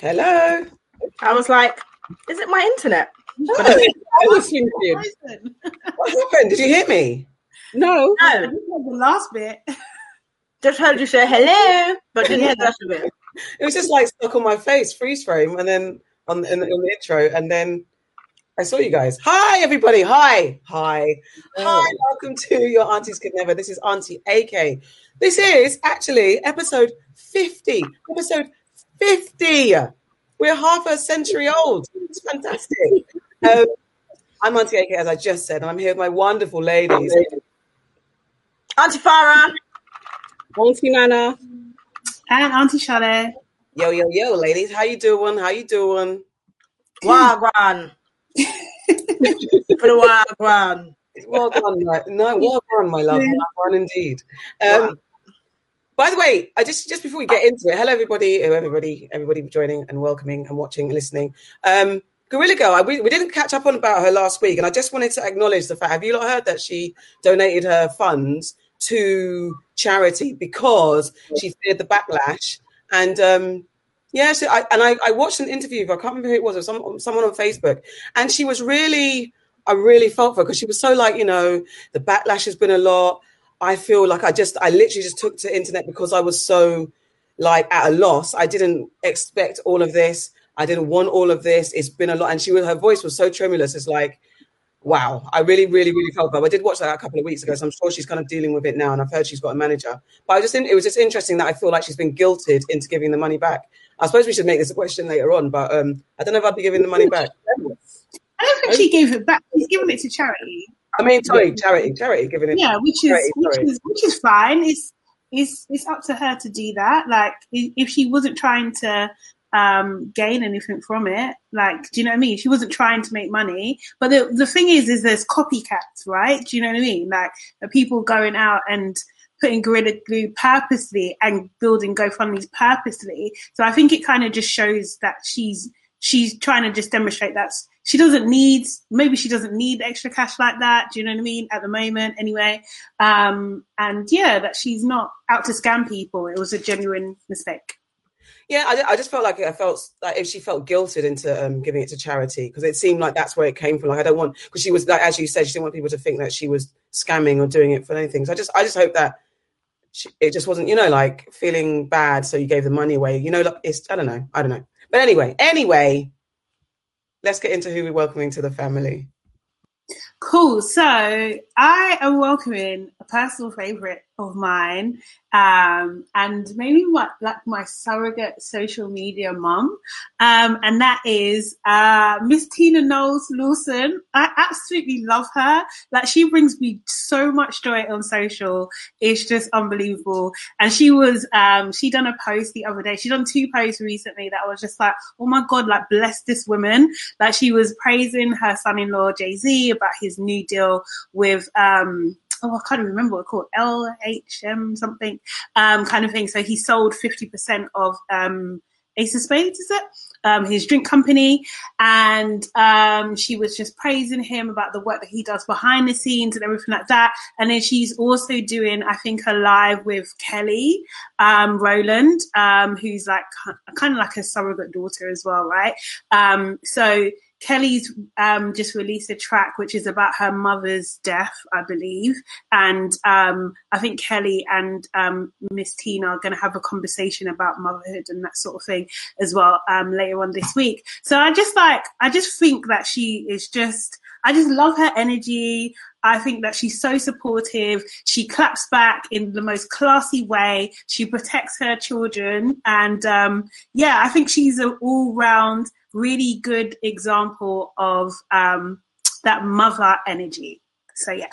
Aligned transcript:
Hello. 0.00 0.64
I 1.20 1.32
was 1.32 1.48
like, 1.48 1.80
is 2.28 2.38
it 2.38 2.48
my 2.48 2.60
internet? 2.60 3.10
No, 3.38 3.54
I 3.58 3.86
was 4.26 4.50
thinking. 4.50 5.02
What 5.96 6.10
happened? 6.10 6.50
Did 6.50 6.58
you 6.58 6.66
hear 6.66 6.86
me? 6.88 7.26
No. 7.74 8.14
No, 8.20 8.50
The 8.50 8.96
last 8.96 9.32
bit. 9.32 9.60
just 10.62 10.78
heard 10.78 10.98
you 10.98 11.06
say 11.06 11.26
hello, 11.26 11.96
but 12.14 12.26
didn't 12.26 12.44
hear 12.44 12.56
the 12.56 12.64
rest 12.64 12.82
of 12.84 12.90
it. 12.92 13.10
It 13.60 13.64
was 13.64 13.74
just 13.74 13.88
like 13.88 14.08
stuck 14.08 14.34
on 14.34 14.42
my 14.42 14.56
face, 14.56 14.92
freeze 14.92 15.22
frame, 15.22 15.60
and 15.60 15.68
then 15.68 16.00
on 16.26 16.40
the, 16.40 16.52
in 16.52 16.58
the, 16.58 16.66
in 16.66 16.80
the 16.82 16.90
intro, 16.90 17.26
and 17.32 17.48
then 17.48 17.84
I 18.58 18.64
saw 18.64 18.78
you 18.78 18.90
guys. 18.90 19.16
Hi, 19.22 19.60
everybody. 19.62 20.02
Hi. 20.02 20.58
Hi. 20.64 21.06
Hi. 21.56 21.92
Welcome 22.10 22.34
to 22.48 22.62
Your 22.62 22.92
Aunties 22.92 23.20
Could 23.20 23.30
Never. 23.36 23.54
This 23.54 23.68
is 23.68 23.78
Auntie 23.84 24.20
AK. 24.26 24.82
This 25.20 25.38
is 25.38 25.78
actually 25.84 26.42
episode 26.44 26.90
50. 27.14 27.84
Episode 28.10 28.50
50. 28.98 29.74
We're 30.38 30.54
half 30.54 30.86
a 30.86 30.96
century 30.96 31.48
old. 31.48 31.86
It's 31.94 32.20
fantastic. 32.20 33.04
Um, 33.48 33.66
I'm 34.42 34.56
Auntie 34.56 34.76
AK, 34.76 34.92
as 34.92 35.06
I 35.06 35.16
just 35.16 35.46
said, 35.46 35.62
and 35.62 35.70
I'm 35.70 35.78
here 35.78 35.90
with 35.90 35.98
my 35.98 36.08
wonderful 36.08 36.62
ladies. 36.62 37.14
Auntie 38.78 38.98
Farah, 38.98 39.52
Auntie 40.56 40.90
Nana. 40.90 41.36
And 42.30 42.52
Auntie 42.52 42.78
Sade. 42.78 43.34
Yo, 43.74 43.90
yo, 43.90 44.06
yo, 44.10 44.34
ladies. 44.34 44.72
How 44.72 44.82
you 44.82 44.98
doing? 44.98 45.38
How 45.38 45.50
you 45.50 45.64
doing? 45.64 46.22
Wagwan. 47.02 47.90
For 48.36 49.86
the 49.86 50.24
Wagwan. 50.40 50.94
Well 51.26 51.50
done, 51.50 51.84
my, 51.84 52.02
no, 52.06 52.36
well 52.36 52.62
done, 52.70 52.90
my 52.90 53.02
love. 53.02 53.20
Well 53.20 53.70
done 53.70 53.74
indeed. 53.74 54.22
Um, 54.60 54.98
by 55.98 56.10
the 56.10 56.16
way, 56.16 56.52
I 56.56 56.62
just 56.62 56.88
just 56.88 57.02
before 57.02 57.18
we 57.18 57.26
get 57.26 57.44
into 57.44 57.68
it, 57.68 57.76
hello 57.76 57.92
everybody, 57.92 58.44
oh, 58.44 58.52
everybody, 58.52 59.08
everybody 59.10 59.42
joining 59.42 59.84
and 59.88 60.00
welcoming 60.00 60.46
and 60.46 60.56
watching 60.56 60.84
and 60.84 60.94
listening. 60.94 61.34
Um, 61.64 62.02
Gorilla 62.28 62.54
Girl, 62.54 62.72
I, 62.72 62.82
we, 62.82 63.00
we 63.00 63.10
didn't 63.10 63.32
catch 63.32 63.52
up 63.52 63.66
on 63.66 63.74
about 63.74 64.02
her 64.02 64.12
last 64.12 64.40
week, 64.40 64.58
and 64.58 64.66
I 64.66 64.70
just 64.70 64.92
wanted 64.92 65.10
to 65.12 65.24
acknowledge 65.24 65.66
the 65.66 65.74
fact. 65.74 65.90
Have 65.90 66.04
you 66.04 66.12
not 66.12 66.22
heard 66.22 66.44
that 66.44 66.60
she 66.60 66.94
donated 67.24 67.64
her 67.64 67.88
funds 67.88 68.54
to 68.80 69.58
charity 69.74 70.34
because 70.34 71.10
she 71.36 71.52
feared 71.64 71.78
the 71.78 71.84
backlash? 71.84 72.60
And 72.92 73.18
um, 73.18 73.64
yeah, 74.12 74.34
so 74.34 74.46
I, 74.46 74.66
and 74.70 74.80
I, 74.80 74.96
I 75.04 75.10
watched 75.10 75.40
an 75.40 75.48
interview. 75.48 75.82
I 75.82 75.96
can't 75.96 76.14
remember 76.14 76.28
who 76.28 76.34
it 76.34 76.44
was. 76.44 76.54
It 76.54 76.58
was 76.58 76.66
some, 76.66 77.00
someone 77.00 77.24
on 77.24 77.34
Facebook, 77.34 77.82
and 78.14 78.30
she 78.30 78.44
was 78.44 78.62
really, 78.62 79.32
I 79.66 79.72
really 79.72 80.10
felt 80.10 80.36
for 80.36 80.42
her 80.42 80.44
because 80.44 80.58
she 80.58 80.66
was 80.66 80.80
so 80.80 80.92
like, 80.92 81.16
you 81.16 81.24
know, 81.24 81.64
the 81.90 81.98
backlash 81.98 82.44
has 82.44 82.54
been 82.54 82.70
a 82.70 82.78
lot. 82.78 83.20
I 83.60 83.76
feel 83.76 84.06
like 84.06 84.24
I 84.24 84.32
just, 84.32 84.56
I 84.60 84.70
literally 84.70 85.02
just 85.02 85.18
took 85.18 85.36
to 85.38 85.54
internet 85.54 85.86
because 85.86 86.12
I 86.12 86.20
was 86.20 86.44
so 86.44 86.92
like 87.38 87.72
at 87.72 87.88
a 87.88 87.94
loss. 87.94 88.34
I 88.34 88.46
didn't 88.46 88.90
expect 89.02 89.60
all 89.64 89.82
of 89.82 89.92
this. 89.92 90.30
I 90.56 90.66
didn't 90.66 90.88
want 90.88 91.08
all 91.08 91.30
of 91.30 91.42
this. 91.42 91.72
It's 91.72 91.88
been 91.88 92.10
a 92.10 92.16
lot, 92.16 92.30
and 92.30 92.42
she 92.42 92.50
her 92.50 92.74
voice 92.74 93.04
was 93.04 93.16
so 93.16 93.30
tremulous. 93.30 93.76
It's 93.76 93.86
like, 93.86 94.18
wow, 94.82 95.28
I 95.32 95.40
really, 95.40 95.66
really, 95.66 95.92
really 95.92 96.10
felt 96.12 96.32
bad. 96.32 96.42
I 96.42 96.48
did 96.48 96.62
watch 96.62 96.80
that 96.80 96.92
a 96.92 96.98
couple 96.98 97.20
of 97.20 97.24
weeks 97.24 97.42
ago, 97.44 97.54
so 97.54 97.66
I'm 97.66 97.72
sure 97.72 97.90
she's 97.92 98.06
kind 98.06 98.20
of 98.20 98.26
dealing 98.26 98.52
with 98.52 98.66
it 98.66 98.76
now. 98.76 98.92
And 98.92 99.00
I've 99.00 99.10
heard 99.10 99.26
she's 99.26 99.40
got 99.40 99.50
a 99.50 99.54
manager. 99.54 100.00
But 100.26 100.34
I 100.34 100.40
just, 100.40 100.54
it 100.54 100.74
was 100.74 100.84
just 100.84 100.98
interesting 100.98 101.36
that 101.38 101.46
I 101.46 101.52
feel 101.52 101.70
like 101.70 101.84
she's 101.84 101.96
been 101.96 102.14
guilted 102.14 102.62
into 102.68 102.88
giving 102.88 103.12
the 103.12 103.16
money 103.16 103.38
back. 103.38 103.68
I 104.00 104.06
suppose 104.06 104.26
we 104.26 104.32
should 104.32 104.46
make 104.46 104.58
this 104.58 104.70
a 104.70 104.74
question 104.74 105.06
later 105.06 105.32
on, 105.32 105.50
but 105.50 105.72
um, 105.72 106.02
I 106.18 106.24
don't 106.24 106.32
know 106.32 106.40
if 106.40 106.44
I'd 106.44 106.56
be 106.56 106.62
giving 106.62 106.82
the 106.82 106.88
money 106.88 107.08
back. 107.08 107.28
I 108.40 108.44
don't 108.44 108.60
think 108.60 108.74
she 108.74 108.90
gave 108.90 109.12
it 109.12 109.26
back. 109.26 109.42
She's 109.56 109.66
given 109.66 109.90
it 109.90 110.00
to 110.00 110.08
charity. 110.08 110.66
I 110.98 111.02
mean, 111.02 111.22
sorry, 111.24 111.54
charity, 111.54 111.92
charity, 111.94 112.28
giving 112.28 112.50
it. 112.50 112.58
Yeah, 112.58 112.76
which 112.78 113.04
is 113.04 113.10
Charity, 113.10 113.30
which 113.36 113.54
sorry. 113.54 113.66
is 113.68 113.80
which 113.84 114.04
is 114.04 114.18
fine. 114.18 114.64
It's 114.64 114.92
it's 115.32 115.66
it's 115.68 115.86
up 115.86 116.00
to 116.06 116.14
her 116.14 116.36
to 116.36 116.48
do 116.48 116.72
that. 116.76 117.06
Like 117.08 117.34
if 117.52 117.88
she 117.88 118.06
wasn't 118.06 118.38
trying 118.38 118.74
to 118.76 119.10
um 119.54 120.12
gain 120.14 120.42
anything 120.42 120.80
from 120.86 121.06
it, 121.06 121.34
like 121.52 121.90
do 121.90 122.00
you 122.00 122.04
know 122.04 122.10
what 122.10 122.16
I 122.16 122.20
mean? 122.20 122.38
She 122.38 122.48
wasn't 122.48 122.72
trying 122.72 123.02
to 123.02 123.12
make 123.12 123.30
money. 123.30 123.78
But 124.00 124.08
the 124.08 124.30
the 124.32 124.46
thing 124.46 124.68
is, 124.68 124.88
is 124.88 125.02
there's 125.02 125.24
copycats, 125.26 126.06
right? 126.06 126.44
Do 126.44 126.56
you 126.56 126.62
know 126.62 126.68
what 126.68 126.78
I 126.78 126.80
mean? 126.80 127.08
Like 127.08 127.30
the 127.60 127.68
people 127.68 128.02
going 128.02 128.36
out 128.36 128.62
and 128.68 128.96
putting 129.40 129.62
Gorilla 129.62 129.92
Glue 130.06 130.32
purposely 130.32 131.16
and 131.22 131.48
building 131.60 131.94
GoFundMe's 131.94 132.46
purposely. 132.46 133.32
So 133.54 133.64
I 133.64 133.70
think 133.70 133.92
it 133.92 134.04
kind 134.04 134.24
of 134.24 134.32
just 134.32 134.50
shows 134.50 134.98
that 135.00 135.16
she's 135.24 135.70
she's 136.00 136.38
trying 136.38 136.62
to 136.62 136.72
just 136.72 136.90
demonstrate 136.90 137.34
that 137.34 137.50
she 137.88 137.96
doesn't 137.96 138.28
need 138.28 138.66
maybe 138.90 139.16
she 139.16 139.30
doesn't 139.30 139.54
need 139.54 139.80
extra 139.80 140.10
cash 140.10 140.38
like 140.38 140.58
that. 140.60 140.90
Do 140.92 141.00
you 141.00 141.06
know 141.06 141.12
what 141.12 141.20
I 141.20 141.22
mean? 141.22 141.48
At 141.50 141.62
the 141.62 141.68
moment, 141.68 142.16
anyway. 142.18 142.62
Um, 143.00 143.64
and 143.78 144.06
yeah, 144.12 144.38
that 144.40 144.56
she's 144.56 144.84
not 144.84 145.10
out 145.30 145.46
to 145.46 145.52
scam 145.52 145.88
people. 145.88 146.26
It 146.26 146.38
was 146.38 146.52
a 146.52 146.58
genuine 146.58 147.16
mistake. 147.30 147.78
Yeah, 148.46 148.64
I, 148.66 148.92
I 148.92 148.96
just 148.96 149.10
felt 149.10 149.24
like 149.24 149.40
I 149.40 149.52
felt 149.52 149.80
like 150.02 150.18
if 150.18 150.26
she 150.26 150.38
felt 150.38 150.68
guilted 150.68 151.04
into 151.04 151.42
um, 151.42 151.62
giving 151.62 151.80
it 151.80 151.88
to 151.88 151.96
charity 151.96 152.48
because 152.48 152.62
it 152.62 152.76
seemed 152.76 153.00
like 153.00 153.14
that's 153.14 153.38
where 153.38 153.46
it 153.46 153.56
came 153.56 153.78
from. 153.78 153.88
Like 153.88 154.00
I 154.00 154.02
don't 154.02 154.18
want 154.18 154.36
because 154.44 154.60
she 154.60 154.70
was 154.70 154.86
like 154.86 155.00
as 155.00 155.18
you 155.18 155.26
said, 155.26 155.46
she 155.46 155.54
didn't 155.54 155.62
want 155.62 155.74
people 155.74 155.88
to 155.88 155.96
think 155.96 156.18
that 156.18 156.34
she 156.34 156.46
was 156.46 156.70
scamming 156.92 157.38
or 157.38 157.46
doing 157.46 157.70
it 157.70 157.86
for 157.86 157.96
anything. 157.96 158.26
So 158.26 158.32
I 158.32 158.36
just 158.36 158.50
I 158.54 158.64
just 158.64 158.76
hope 158.76 158.92
that 158.92 159.14
it 160.20 160.34
just 160.34 160.46
wasn't 160.46 160.68
you 160.68 160.74
know 160.74 160.90
like 160.90 161.32
feeling 161.32 161.88
bad, 161.88 162.26
so 162.26 162.36
you 162.36 162.46
gave 162.46 162.64
the 162.64 162.70
money 162.70 162.92
away. 162.92 163.16
You 163.16 163.30
know, 163.30 163.40
like 163.40 163.56
it's 163.64 163.80
I 163.88 163.96
don't 163.96 164.04
know, 164.04 164.28
I 164.34 164.42
don't 164.42 164.50
know. 164.50 164.66
But 164.90 165.00
anyway, 165.00 165.34
anyway, 165.38 166.10
let's 167.22 167.40
get 167.40 167.52
into 167.52 167.70
who 167.70 167.84
we're 167.84 167.92
welcoming 167.92 168.30
to 168.30 168.42
the 168.42 168.50
family. 168.50 169.08
Cool. 170.20 170.62
So 170.62 170.82
I 170.82 171.98
am 172.00 172.18
welcoming 172.18 172.90
a 173.00 173.04
personal 173.04 173.52
favorite 173.52 174.02
of 174.18 174.34
mine, 174.34 175.00
um, 175.32 176.04
and 176.14 176.50
maybe 176.56 176.84
my, 176.86 177.08
like 177.20 177.36
my 177.46 177.62
surrogate 177.62 178.42
social 178.42 178.88
media 178.88 179.32
mum, 179.32 179.78
um, 180.18 180.58
and 180.64 180.80
that 180.80 181.00
is 181.04 181.56
uh, 181.64 182.18
Miss 182.24 182.48
Tina 182.48 182.82
Knowles 182.82 183.28
Lawson. 183.30 184.00
I 184.14 184.30
absolutely 184.36 185.04
love 185.04 185.26
her. 185.34 185.62
Like 185.92 186.08
she 186.08 186.28
brings 186.28 186.60
me 186.60 186.80
so 186.86 187.30
much 187.30 187.62
joy 187.62 187.84
on 187.88 188.02
social. 188.02 188.70
It's 189.00 189.24
just 189.24 189.48
unbelievable. 189.52 190.32
And 190.58 190.72
she 190.72 190.90
was 190.90 191.24
um, 191.32 191.70
she 191.70 191.88
done 191.88 192.08
a 192.08 192.16
post 192.24 192.54
the 192.54 192.64
other 192.64 192.82
day. 192.82 192.96
She 192.96 193.08
done 193.08 193.24
two 193.24 193.46
posts 193.54 193.80
recently 193.80 194.28
that 194.30 194.40
I 194.44 194.48
was 194.48 194.60
just 194.60 194.80
like, 194.80 194.94
oh 195.20 195.26
my 195.26 195.44
god, 195.48 195.68
like 195.68 195.88
bless 195.90 196.22
this 196.22 196.44
woman. 196.48 196.92
Like 197.20 197.34
she 197.34 197.52
was 197.52 197.76
praising 197.80 198.32
her 198.32 198.56
son-in-law 198.56 199.12
Jay 199.12 199.36
Z 199.36 199.70
about 199.70 199.90
his 200.00 200.07
new 200.16 200.46
deal 200.46 200.84
with 201.12 201.48
um 201.56 202.16
oh 202.44 202.56
I 202.56 202.60
can't 202.68 202.86
remember 202.86 203.16
what 203.16 203.20
it's 203.22 203.28
called 203.28 203.46
LHM 203.58 204.78
something 204.78 205.18
um 205.56 205.84
kind 205.84 206.04
of 206.04 206.12
thing. 206.12 206.28
So 206.28 206.42
he 206.42 206.56
sold 206.56 206.94
fifty 206.94 207.26
percent 207.26 207.68
of 207.74 207.96
um 208.10 208.62
Ace 208.98 209.14
of 209.14 209.22
Spades, 209.22 209.58
is 209.58 209.70
it? 209.70 209.82
Um, 210.24 210.44
his 210.44 210.66
drink 210.66 210.86
company, 210.86 211.46
and 211.78 212.44
um, 212.56 213.14
she 213.14 213.36
was 213.36 213.56
just 213.56 213.76
praising 213.76 214.22
him 214.22 214.50
about 214.50 214.72
the 214.72 214.80
work 214.80 215.00
that 215.00 215.08
he 215.08 215.22
does 215.22 215.44
behind 215.44 215.88
the 215.88 215.94
scenes 215.94 216.34
and 216.34 216.44
everything 216.44 216.74
like 216.74 216.88
that. 216.88 217.14
And 217.38 217.50
then 217.50 217.60
she's 217.60 217.96
also 217.96 218.40
doing, 218.40 218.82
I 218.82 218.96
think, 218.96 219.22
a 219.26 219.32
live 219.32 219.86
with 219.86 220.12
Kelly 220.18 220.82
um, 221.20 221.58
Rowland, 221.58 222.20
um, 222.34 222.76
who's 222.76 223.06
like 223.06 223.24
kind 223.76 223.94
of 223.94 223.98
like 223.98 224.16
a 224.16 224.24
surrogate 224.24 224.72
daughter 224.72 225.08
as 225.08 225.22
well, 225.24 225.44
right? 225.44 225.74
Um, 226.10 226.58
so 226.64 227.10
Kelly's 227.40 227.92
um, 228.16 228.52
just 228.54 228.74
released 228.74 229.10
a 229.10 229.14
track 229.14 229.58
which 229.58 229.74
is 229.74 229.86
about 229.86 230.14
her 230.18 230.32
mother's 230.32 230.98
death, 231.04 231.34
I 231.52 231.62
believe, 231.66 232.16
and 232.50 232.92
um, 233.04 233.54
I 233.72 233.78
think 233.78 234.00
Kelly 234.00 234.44
and 234.50 234.86
um, 234.94 235.32
Miss 235.50 235.74
Tina 235.74 236.08
are 236.08 236.18
going 236.20 236.34
to 236.34 236.40
have 236.40 236.56
a 236.56 236.60
conversation 236.60 237.28
about 237.28 237.60
motherhood 237.60 238.06
and 238.08 238.24
that 238.24 238.36
sort 238.36 238.56
of 238.56 238.64
thing 238.64 238.88
as 239.20 239.34
well 239.34 239.60
um, 239.68 239.92
later 239.92 240.22
on 240.22 240.32
this 240.32 240.54
week. 240.56 240.84
So 241.02 241.18
I 241.18 241.32
just 241.32 241.54
like, 241.54 241.84
I 242.00 242.10
just 242.10 242.38
think 242.38 242.66
that 242.68 242.86
she 242.86 243.26
is 243.28 243.48
just, 243.48 243.98
I 244.24 244.32
just 244.32 244.48
love 244.48 244.76
her 244.76 244.90
energy. 244.96 245.74
I 246.02 246.18
think 246.18 246.42
that 246.42 246.54
she's 246.54 246.80
so 246.80 246.98
supportive. 246.98 247.84
She 248.06 248.26
claps 248.26 248.66
back 248.70 249.04
in 249.10 249.32
the 249.32 249.42
most 249.42 249.70
classy 249.70 250.24
way. 250.24 250.72
She 250.86 251.04
protects 251.06 251.58
her 251.60 251.76
children, 251.76 252.60
and 252.64 253.04
um, 253.04 253.48
yeah, 253.74 254.00
I 254.04 254.08
think 254.08 254.28
she's 254.28 254.58
an 254.58 254.76
all-round 254.80 255.66
really 255.94 256.40
good 256.42 256.76
example 256.82 257.72
of 257.78 258.12
um, 258.30 258.82
that 259.24 259.44
mother 259.44 259.96
energy. 260.06 260.60
So 260.94 261.12
yeah, 261.12 261.26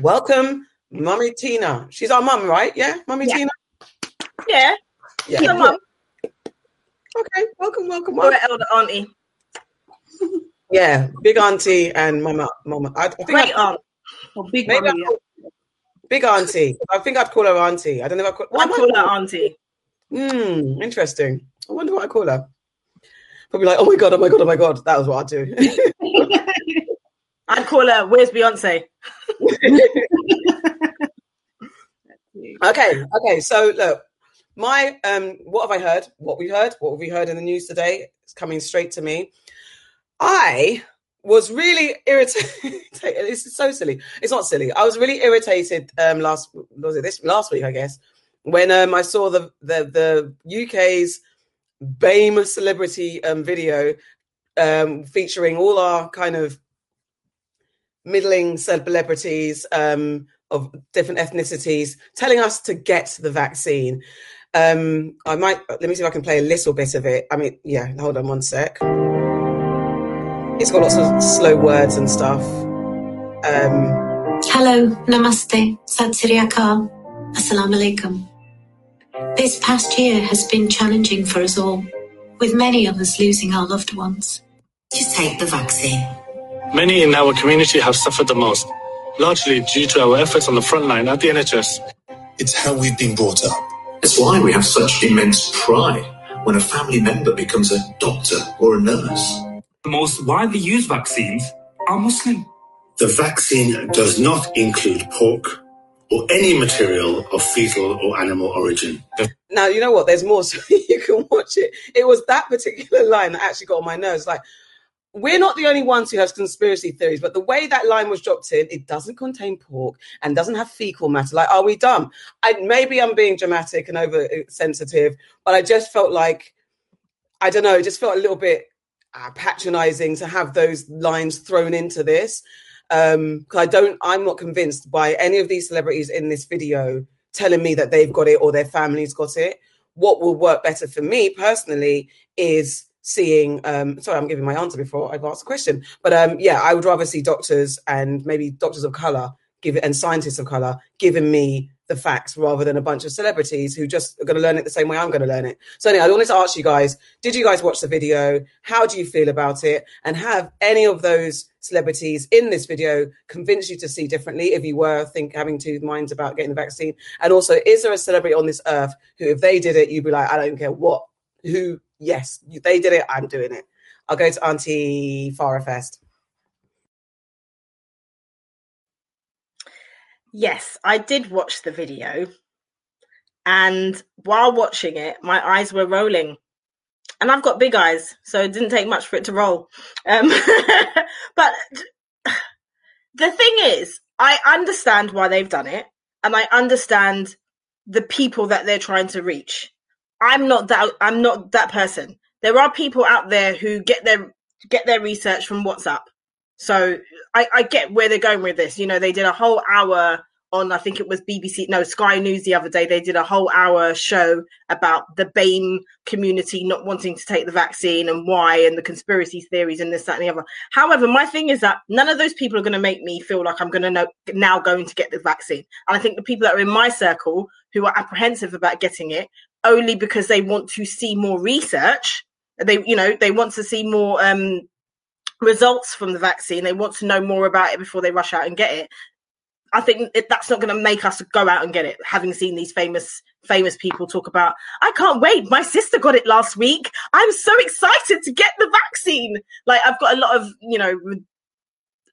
Welcome, 0.00 0.66
Mummy 0.90 1.32
Tina. 1.36 1.86
She's 1.90 2.10
our 2.10 2.22
mum, 2.22 2.46
right? 2.48 2.72
Yeah, 2.76 2.98
Mummy 3.08 3.26
Yeah. 3.26 3.34
Tina. 3.36 3.50
Yeah, 4.48 4.74
Yeah. 5.26 5.52
mum 5.52 5.76
Okay. 6.24 7.46
Welcome, 7.58 7.88
welcome, 7.88 8.14
welcome. 8.16 8.38
elder 8.48 8.64
auntie. 8.74 9.06
Yeah, 10.70 11.08
big 11.22 11.38
auntie 11.38 11.90
and 11.92 12.22
mama. 12.22 12.46
Mama, 12.66 12.92
I, 12.94 13.06
I 13.06 13.08
think 13.08 13.28
Great 13.30 13.44
I'd- 13.44 13.52
aunt. 13.54 13.80
Or 14.36 14.44
big 14.52 14.68
mommy. 14.68 14.88
I'd 14.90 15.50
big 16.10 16.24
auntie. 16.24 16.76
I 16.92 16.98
think 16.98 17.16
I'd 17.16 17.30
call 17.30 17.44
her 17.46 17.56
auntie. 17.56 18.02
I 18.02 18.08
don't 18.08 18.18
know 18.18 18.26
if 18.26 18.34
I 18.34 18.36
call. 18.36 18.60
I 18.60 18.66
call 18.66 18.94
her 18.94 19.08
auntie. 19.16 19.56
Hmm, 20.10 20.82
interesting. 20.82 21.40
I 21.68 21.72
wonder 21.72 21.94
what 21.94 22.04
I 22.04 22.06
call 22.06 22.26
her. 22.26 22.46
Probably 23.50 23.66
like, 23.66 23.78
oh 23.78 23.86
my 23.86 23.96
god, 23.96 24.12
oh 24.12 24.18
my 24.18 24.28
god, 24.28 24.40
oh 24.40 24.44
my 24.44 24.56
god. 24.56 24.84
That 24.84 24.98
was 24.98 25.08
what 25.08 25.20
I'd 25.20 25.28
do. 25.28 25.54
I'd 27.48 27.66
call 27.66 27.86
her, 27.86 28.06
where's 28.06 28.30
Beyonce? 28.30 28.84
okay, 32.62 33.04
okay. 33.16 33.40
So 33.40 33.72
look, 33.74 34.02
my 34.54 34.98
um, 35.04 35.38
what 35.44 35.70
have 35.70 35.70
I 35.70 35.78
heard? 35.82 36.06
What 36.18 36.38
we 36.38 36.48
heard? 36.48 36.74
What 36.80 36.90
have 36.90 36.98
we 36.98 37.08
heard 37.08 37.30
in 37.30 37.36
the 37.36 37.42
news 37.42 37.66
today? 37.66 38.08
It's 38.24 38.34
coming 38.34 38.60
straight 38.60 38.90
to 38.92 39.02
me. 39.02 39.32
I 40.20 40.82
was 41.22 41.50
really 41.50 41.96
irritated. 42.06 42.50
it's 43.02 43.56
so 43.56 43.72
silly. 43.72 44.02
It's 44.20 44.32
not 44.32 44.46
silly. 44.46 44.70
I 44.72 44.84
was 44.84 44.98
really 44.98 45.22
irritated 45.22 45.90
um 45.98 46.20
last 46.20 46.50
was 46.76 46.96
it 46.96 47.02
this 47.02 47.24
last 47.24 47.50
week, 47.50 47.64
I 47.64 47.70
guess, 47.70 47.98
when 48.42 48.70
um 48.70 48.92
I 48.94 49.02
saw 49.02 49.30
the 49.30 49.50
the 49.62 50.34
the 50.44 50.64
UK's 50.64 51.20
BAME 51.82 52.44
celebrity 52.44 53.22
um 53.24 53.44
video 53.44 53.94
um 54.56 55.04
featuring 55.04 55.56
all 55.56 55.78
our 55.78 56.08
kind 56.10 56.36
of 56.36 56.58
middling 58.04 58.56
celebrities 58.56 59.66
um 59.72 60.26
of 60.50 60.74
different 60.92 61.20
ethnicities 61.20 61.96
telling 62.16 62.38
us 62.40 62.60
to 62.60 62.74
get 62.74 63.18
the 63.20 63.30
vaccine. 63.30 64.02
Um 64.54 65.16
I 65.26 65.36
might 65.36 65.60
let 65.68 65.82
me 65.88 65.94
see 65.94 66.02
if 66.02 66.08
I 66.08 66.10
can 66.10 66.22
play 66.22 66.38
a 66.38 66.42
little 66.42 66.72
bit 66.72 66.94
of 66.94 67.06
it. 67.06 67.26
I 67.30 67.36
mean, 67.36 67.58
yeah, 67.64 67.92
hold 67.98 68.16
on 68.16 68.26
one 68.26 68.42
sec. 68.42 68.78
It's 70.60 70.72
got 70.72 70.82
lots 70.82 70.96
of 70.96 71.22
slow 71.22 71.54
words 71.54 71.96
and 71.96 72.10
stuff. 72.10 72.42
Um, 73.46 73.94
Hello, 74.50 74.90
namaste, 75.06 75.78
sat 75.86 76.14
sri 76.14 76.36
akal, 76.36 76.90
assalamu 77.36 77.74
alaikum. 77.78 78.26
This 79.38 79.56
past 79.60 79.96
year 80.00 80.20
has 80.20 80.48
been 80.48 80.68
challenging 80.68 81.24
for 81.24 81.40
us 81.40 81.56
all, 81.56 81.84
with 82.40 82.56
many 82.56 82.86
of 82.86 82.96
us 82.98 83.20
losing 83.20 83.54
our 83.54 83.68
loved 83.68 83.94
ones. 83.94 84.42
To 84.90 85.04
take 85.14 85.38
the 85.38 85.46
vaccine. 85.46 86.04
Many 86.74 87.04
in 87.04 87.14
our 87.14 87.32
community 87.34 87.78
have 87.78 87.94
suffered 87.94 88.26
the 88.26 88.34
most, 88.34 88.66
largely 89.20 89.60
due 89.72 89.86
to 89.86 90.02
our 90.02 90.16
efforts 90.16 90.48
on 90.48 90.56
the 90.56 90.60
front 90.60 90.86
line 90.86 91.06
at 91.06 91.20
the 91.20 91.28
NHS. 91.28 91.78
It's 92.40 92.52
how 92.52 92.76
we've 92.76 92.98
been 92.98 93.14
brought 93.14 93.44
up. 93.44 93.56
It's 94.02 94.18
why 94.18 94.42
we 94.42 94.52
have 94.52 94.64
such 94.64 95.04
immense 95.04 95.52
pride 95.64 96.04
when 96.42 96.56
a 96.56 96.60
family 96.60 97.00
member 97.00 97.32
becomes 97.32 97.70
a 97.70 97.78
doctor 98.00 98.40
or 98.58 98.78
a 98.78 98.80
nurse. 98.80 99.38
The 99.84 99.90
most 99.90 100.26
widely 100.26 100.58
used 100.58 100.88
vaccines 100.88 101.48
are 101.86 102.00
Muslim. 102.00 102.44
The 102.98 103.06
vaccine 103.06 103.86
does 103.92 104.18
not 104.18 104.56
include 104.56 105.08
pork 105.12 105.62
or 106.10 106.26
any 106.30 106.58
material 106.58 107.26
of 107.32 107.42
fetal 107.42 107.98
or 108.02 108.18
animal 108.20 108.48
origin. 108.48 109.02
now 109.50 109.66
you 109.66 109.80
know 109.80 109.90
what? 109.90 110.06
There's 110.06 110.24
more, 110.24 110.42
so 110.42 110.58
you 110.88 111.00
can 111.00 111.26
watch 111.30 111.56
it. 111.56 111.74
It 111.94 112.06
was 112.06 112.24
that 112.26 112.48
particular 112.48 113.04
line 113.08 113.32
that 113.32 113.42
actually 113.42 113.66
got 113.66 113.78
on 113.78 113.84
my 113.84 113.96
nerves. 113.96 114.26
Like, 114.26 114.40
we're 115.12 115.38
not 115.38 115.56
the 115.56 115.66
only 115.66 115.82
ones 115.82 116.10
who 116.10 116.18
have 116.18 116.34
conspiracy 116.34 116.92
theories, 116.92 117.20
but 117.20 117.34
the 117.34 117.40
way 117.40 117.66
that 117.66 117.86
line 117.86 118.08
was 118.08 118.20
dropped 118.20 118.52
in, 118.52 118.66
it 118.70 118.86
doesn't 118.86 119.16
contain 119.16 119.56
pork 119.56 119.96
and 120.22 120.36
doesn't 120.36 120.54
have 120.54 120.70
fecal 120.70 121.08
matter. 121.08 121.34
Like, 121.34 121.50
are 121.50 121.64
we 121.64 121.76
dumb? 121.76 122.10
I 122.42 122.54
maybe 122.62 123.00
I'm 123.00 123.14
being 123.14 123.36
dramatic 123.36 123.88
and 123.88 123.98
oversensitive, 123.98 125.16
but 125.44 125.54
I 125.54 125.62
just 125.62 125.92
felt 125.92 126.12
like 126.12 126.54
I 127.40 127.50
don't 127.50 127.62
know. 127.62 127.76
It 127.76 127.84
just 127.84 128.00
felt 128.00 128.16
a 128.16 128.20
little 128.20 128.36
bit 128.36 128.66
uh, 129.14 129.30
patronizing 129.34 130.16
to 130.16 130.26
have 130.26 130.54
those 130.54 130.88
lines 130.88 131.38
thrown 131.38 131.74
into 131.74 132.02
this. 132.02 132.42
Um, 132.90 133.46
I 133.56 133.66
don't, 133.66 133.98
I'm 134.02 134.24
not 134.24 134.38
convinced 134.38 134.90
by 134.90 135.14
any 135.14 135.38
of 135.38 135.48
these 135.48 135.68
celebrities 135.68 136.10
in 136.10 136.28
this 136.28 136.44
video 136.44 137.04
telling 137.32 137.62
me 137.62 137.74
that 137.74 137.90
they've 137.90 138.12
got 138.12 138.28
it 138.28 138.40
or 138.40 138.52
their 138.52 138.64
family's 138.64 139.14
got 139.14 139.36
it. 139.36 139.58
What 139.94 140.20
will 140.20 140.34
work 140.34 140.62
better 140.62 140.88
for 140.88 141.02
me 141.02 141.30
personally 141.30 142.08
is 142.36 142.88
seeing 143.02 143.58
um 143.64 143.98
sorry 144.02 144.18
i'm 144.18 144.28
giving 144.28 144.44
my 144.44 144.54
answer 144.54 144.76
before 144.76 145.12
i've 145.14 145.24
asked 145.24 145.42
a 145.42 145.46
question 145.46 145.82
but 146.02 146.12
um 146.12 146.38
yeah 146.38 146.60
i 146.62 146.74
would 146.74 146.84
rather 146.84 147.06
see 147.06 147.22
doctors 147.22 147.78
and 147.86 148.26
maybe 148.26 148.50
doctors 148.50 148.84
of 148.84 148.92
color 148.92 149.30
give 149.62 149.78
and 149.82 149.96
scientists 149.96 150.38
of 150.38 150.44
color 150.44 150.76
giving 150.98 151.30
me 151.30 151.70
the 151.88 151.96
facts 151.96 152.36
rather 152.36 152.64
than 152.64 152.76
a 152.76 152.82
bunch 152.82 153.04
of 153.04 153.12
celebrities 153.12 153.74
who 153.74 153.86
just 153.86 154.20
are 154.20 154.24
going 154.24 154.36
to 154.36 154.42
learn 154.42 154.58
it 154.58 154.64
the 154.64 154.70
same 154.70 154.88
way 154.88 154.98
i'm 154.98 155.08
going 155.08 155.22
to 155.22 155.26
learn 155.26 155.46
it. 155.46 155.58
So 155.78 155.90
anyway 155.90 156.04
i 156.04 156.08
wanted 156.08 156.26
to 156.26 156.34
ask 156.34 156.56
you 156.56 156.62
guys 156.62 156.96
did 157.22 157.34
you 157.34 157.44
guys 157.44 157.62
watch 157.62 157.80
the 157.80 157.88
video? 157.88 158.40
How 158.62 158.86
do 158.86 158.98
you 158.98 159.06
feel 159.06 159.28
about 159.28 159.64
it? 159.64 159.84
And 160.04 160.16
have 160.16 160.52
any 160.60 160.84
of 160.84 161.02
those 161.02 161.46
celebrities 161.60 162.28
in 162.30 162.50
this 162.50 162.66
video 162.66 163.10
convince 163.26 163.68
you 163.68 163.76
to 163.78 163.88
see 163.88 164.06
differently 164.06 164.54
if 164.54 164.64
you 164.64 164.76
were 164.76 165.04
think 165.06 165.34
having 165.34 165.58
two 165.58 165.80
minds 165.80 166.12
about 166.12 166.36
getting 166.36 166.50
the 166.50 166.54
vaccine? 166.54 166.94
And 167.20 167.32
also 167.32 167.56
is 167.66 167.82
there 167.82 167.92
a 167.92 167.98
celebrity 167.98 168.34
on 168.34 168.46
this 168.46 168.60
earth 168.66 168.94
who 169.18 169.26
if 169.26 169.40
they 169.40 169.58
did 169.58 169.76
it 169.76 169.90
you'd 169.90 170.04
be 170.04 170.10
like 170.10 170.30
i 170.30 170.36
don't 170.36 170.58
care 170.58 170.72
what 170.72 171.04
who 171.42 171.80
yes 171.98 172.40
they 172.62 172.80
did 172.80 172.92
it 172.92 173.04
i'm 173.08 173.26
doing 173.26 173.52
it. 173.52 173.64
I'll 174.08 174.16
go 174.16 174.30
to 174.30 174.46
auntie 174.46 175.34
farah 175.36 175.64
first 175.64 176.02
Yes, 180.32 180.78
I 180.84 180.98
did 180.98 181.30
watch 181.30 181.62
the 181.62 181.70
video. 181.70 182.26
And 183.46 184.00
while 184.16 184.52
watching 184.52 184.96
it, 184.96 185.16
my 185.22 185.46
eyes 185.46 185.72
were 185.72 185.86
rolling. 185.86 186.36
And 187.20 187.30
I've 187.30 187.42
got 187.42 187.58
big 187.58 187.74
eyes, 187.74 188.14
so 188.22 188.42
it 188.42 188.52
didn't 188.52 188.70
take 188.70 188.86
much 188.86 189.06
for 189.06 189.16
it 189.16 189.24
to 189.24 189.32
roll. 189.32 189.68
Um, 190.06 190.28
but 191.36 191.54
the 193.14 193.30
thing 193.30 193.54
is, 193.62 194.00
I 194.18 194.38
understand 194.46 195.10
why 195.10 195.28
they've 195.28 195.48
done 195.48 195.66
it, 195.66 195.86
and 196.22 196.36
I 196.36 196.46
understand 196.52 197.34
the 197.86 198.02
people 198.02 198.48
that 198.48 198.66
they're 198.66 198.78
trying 198.78 199.08
to 199.08 199.22
reach. 199.22 199.72
I'm 200.20 200.46
not 200.46 200.68
that 200.68 200.90
I'm 201.00 201.22
not 201.22 201.52
that 201.52 201.72
person. 201.72 202.18
There 202.42 202.58
are 202.58 202.70
people 202.70 203.04
out 203.04 203.30
there 203.30 203.54
who 203.54 203.82
get 203.82 204.04
their 204.04 204.34
get 204.68 204.86
their 204.86 205.00
research 205.00 205.46
from 205.46 205.64
WhatsApp. 205.64 206.02
So 206.58 206.98
I, 207.34 207.46
I 207.54 207.62
get 207.62 207.92
where 207.92 208.08
they're 208.08 208.18
going 208.18 208.42
with 208.42 208.56
this. 208.56 208.78
You 208.78 208.86
know, 208.86 208.98
they 208.98 209.12
did 209.12 209.24
a 209.24 209.32
whole 209.32 209.62
hour 209.70 210.24
on 210.52 210.72
I 210.72 210.78
think 210.78 210.98
it 210.98 211.08
was 211.08 211.20
BBC 211.20 211.68
no 211.68 211.82
Sky 211.82 212.18
News 212.18 212.44
the 212.44 212.54
other 212.54 212.70
day. 212.70 212.86
They 212.86 213.00
did 213.00 213.16
a 213.16 213.22
whole 213.22 213.50
hour 213.54 213.94
show 213.94 214.44
about 214.68 215.16
the 215.16 215.26
BAME 215.26 215.80
community 216.06 216.64
not 216.64 216.86
wanting 216.86 217.16
to 217.16 217.26
take 217.26 217.46
the 217.46 217.52
vaccine 217.52 218.08
and 218.08 218.26
why 218.26 218.56
and 218.60 218.76
the 218.76 218.82
conspiracy 218.82 219.42
theories 219.50 219.80
and 219.80 219.92
this 219.92 220.04
that 220.04 220.14
and 220.14 220.22
the 220.22 220.30
other. 220.30 220.44
However, 220.72 221.06
my 221.06 221.26
thing 221.26 221.50
is 221.50 221.60
that 221.60 221.78
none 221.88 222.08
of 222.08 222.18
those 222.18 222.32
people 222.34 222.58
are 222.58 222.62
going 222.62 222.72
to 222.72 222.78
make 222.78 223.02
me 223.02 223.20
feel 223.20 223.44
like 223.44 223.60
I'm 223.60 223.70
going 223.70 223.82
to 223.82 223.90
know 223.90 224.06
now 224.32 224.58
going 224.58 224.86
to 224.86 224.94
get 224.94 225.10
the 225.10 225.18
vaccine. 225.18 225.64
And 225.86 225.96
I 225.96 225.98
think 225.98 226.16
the 226.16 226.22
people 226.22 226.46
that 226.46 226.54
are 226.54 226.60
in 226.60 226.68
my 226.68 226.88
circle 226.88 227.48
who 227.74 227.84
are 227.84 227.96
apprehensive 227.96 228.54
about 228.54 228.80
getting 228.80 229.10
it 229.10 229.28
only 229.64 229.96
because 229.96 230.28
they 230.28 230.40
want 230.40 230.70
to 230.70 230.84
see 230.86 231.14
more 231.14 231.40
research. 231.40 232.24
They 232.56 232.82
you 232.86 232.96
know 232.96 233.16
they 233.20 233.30
want 233.30 233.52
to 233.54 233.64
see 233.64 233.88
more 233.88 234.24
um 234.24 234.62
results 235.40 235.94
from 235.94 236.12
the 236.12 236.18
vaccine. 236.18 236.64
They 236.64 236.72
want 236.72 236.94
to 236.96 237.06
know 237.06 237.20
more 237.20 237.46
about 237.46 237.72
it 237.72 237.78
before 237.78 238.02
they 238.02 238.10
rush 238.10 238.32
out 238.32 238.46
and 238.46 238.56
get 238.56 238.74
it. 238.74 238.88
I 239.72 239.82
think 239.82 240.16
that's 240.30 240.48
not 240.48 240.60
going 240.60 240.74
to 240.74 240.82
make 240.82 241.04
us 241.04 241.20
go 241.32 241.48
out 241.48 241.62
and 241.62 241.72
get 241.72 241.84
it. 241.84 241.98
Having 242.04 242.32
seen 242.34 242.54
these 242.54 242.72
famous 242.72 243.22
famous 243.44 243.76
people 243.76 244.06
talk 244.06 244.26
about, 244.26 244.54
I 244.82 244.92
can't 244.96 245.20
wait. 245.20 245.50
My 245.50 245.62
sister 245.62 245.98
got 245.98 246.14
it 246.14 246.26
last 246.26 246.56
week. 246.56 246.90
I'm 247.12 247.32
so 247.32 247.52
excited 247.58 248.22
to 248.22 248.32
get 248.32 248.52
the 248.58 248.70
vaccine. 248.70 249.36
Like 249.66 249.80
I've 249.84 249.98
got 250.00 250.16
a 250.16 250.20
lot 250.20 250.36
of 250.36 250.48
you 250.62 250.78
know, 250.78 250.98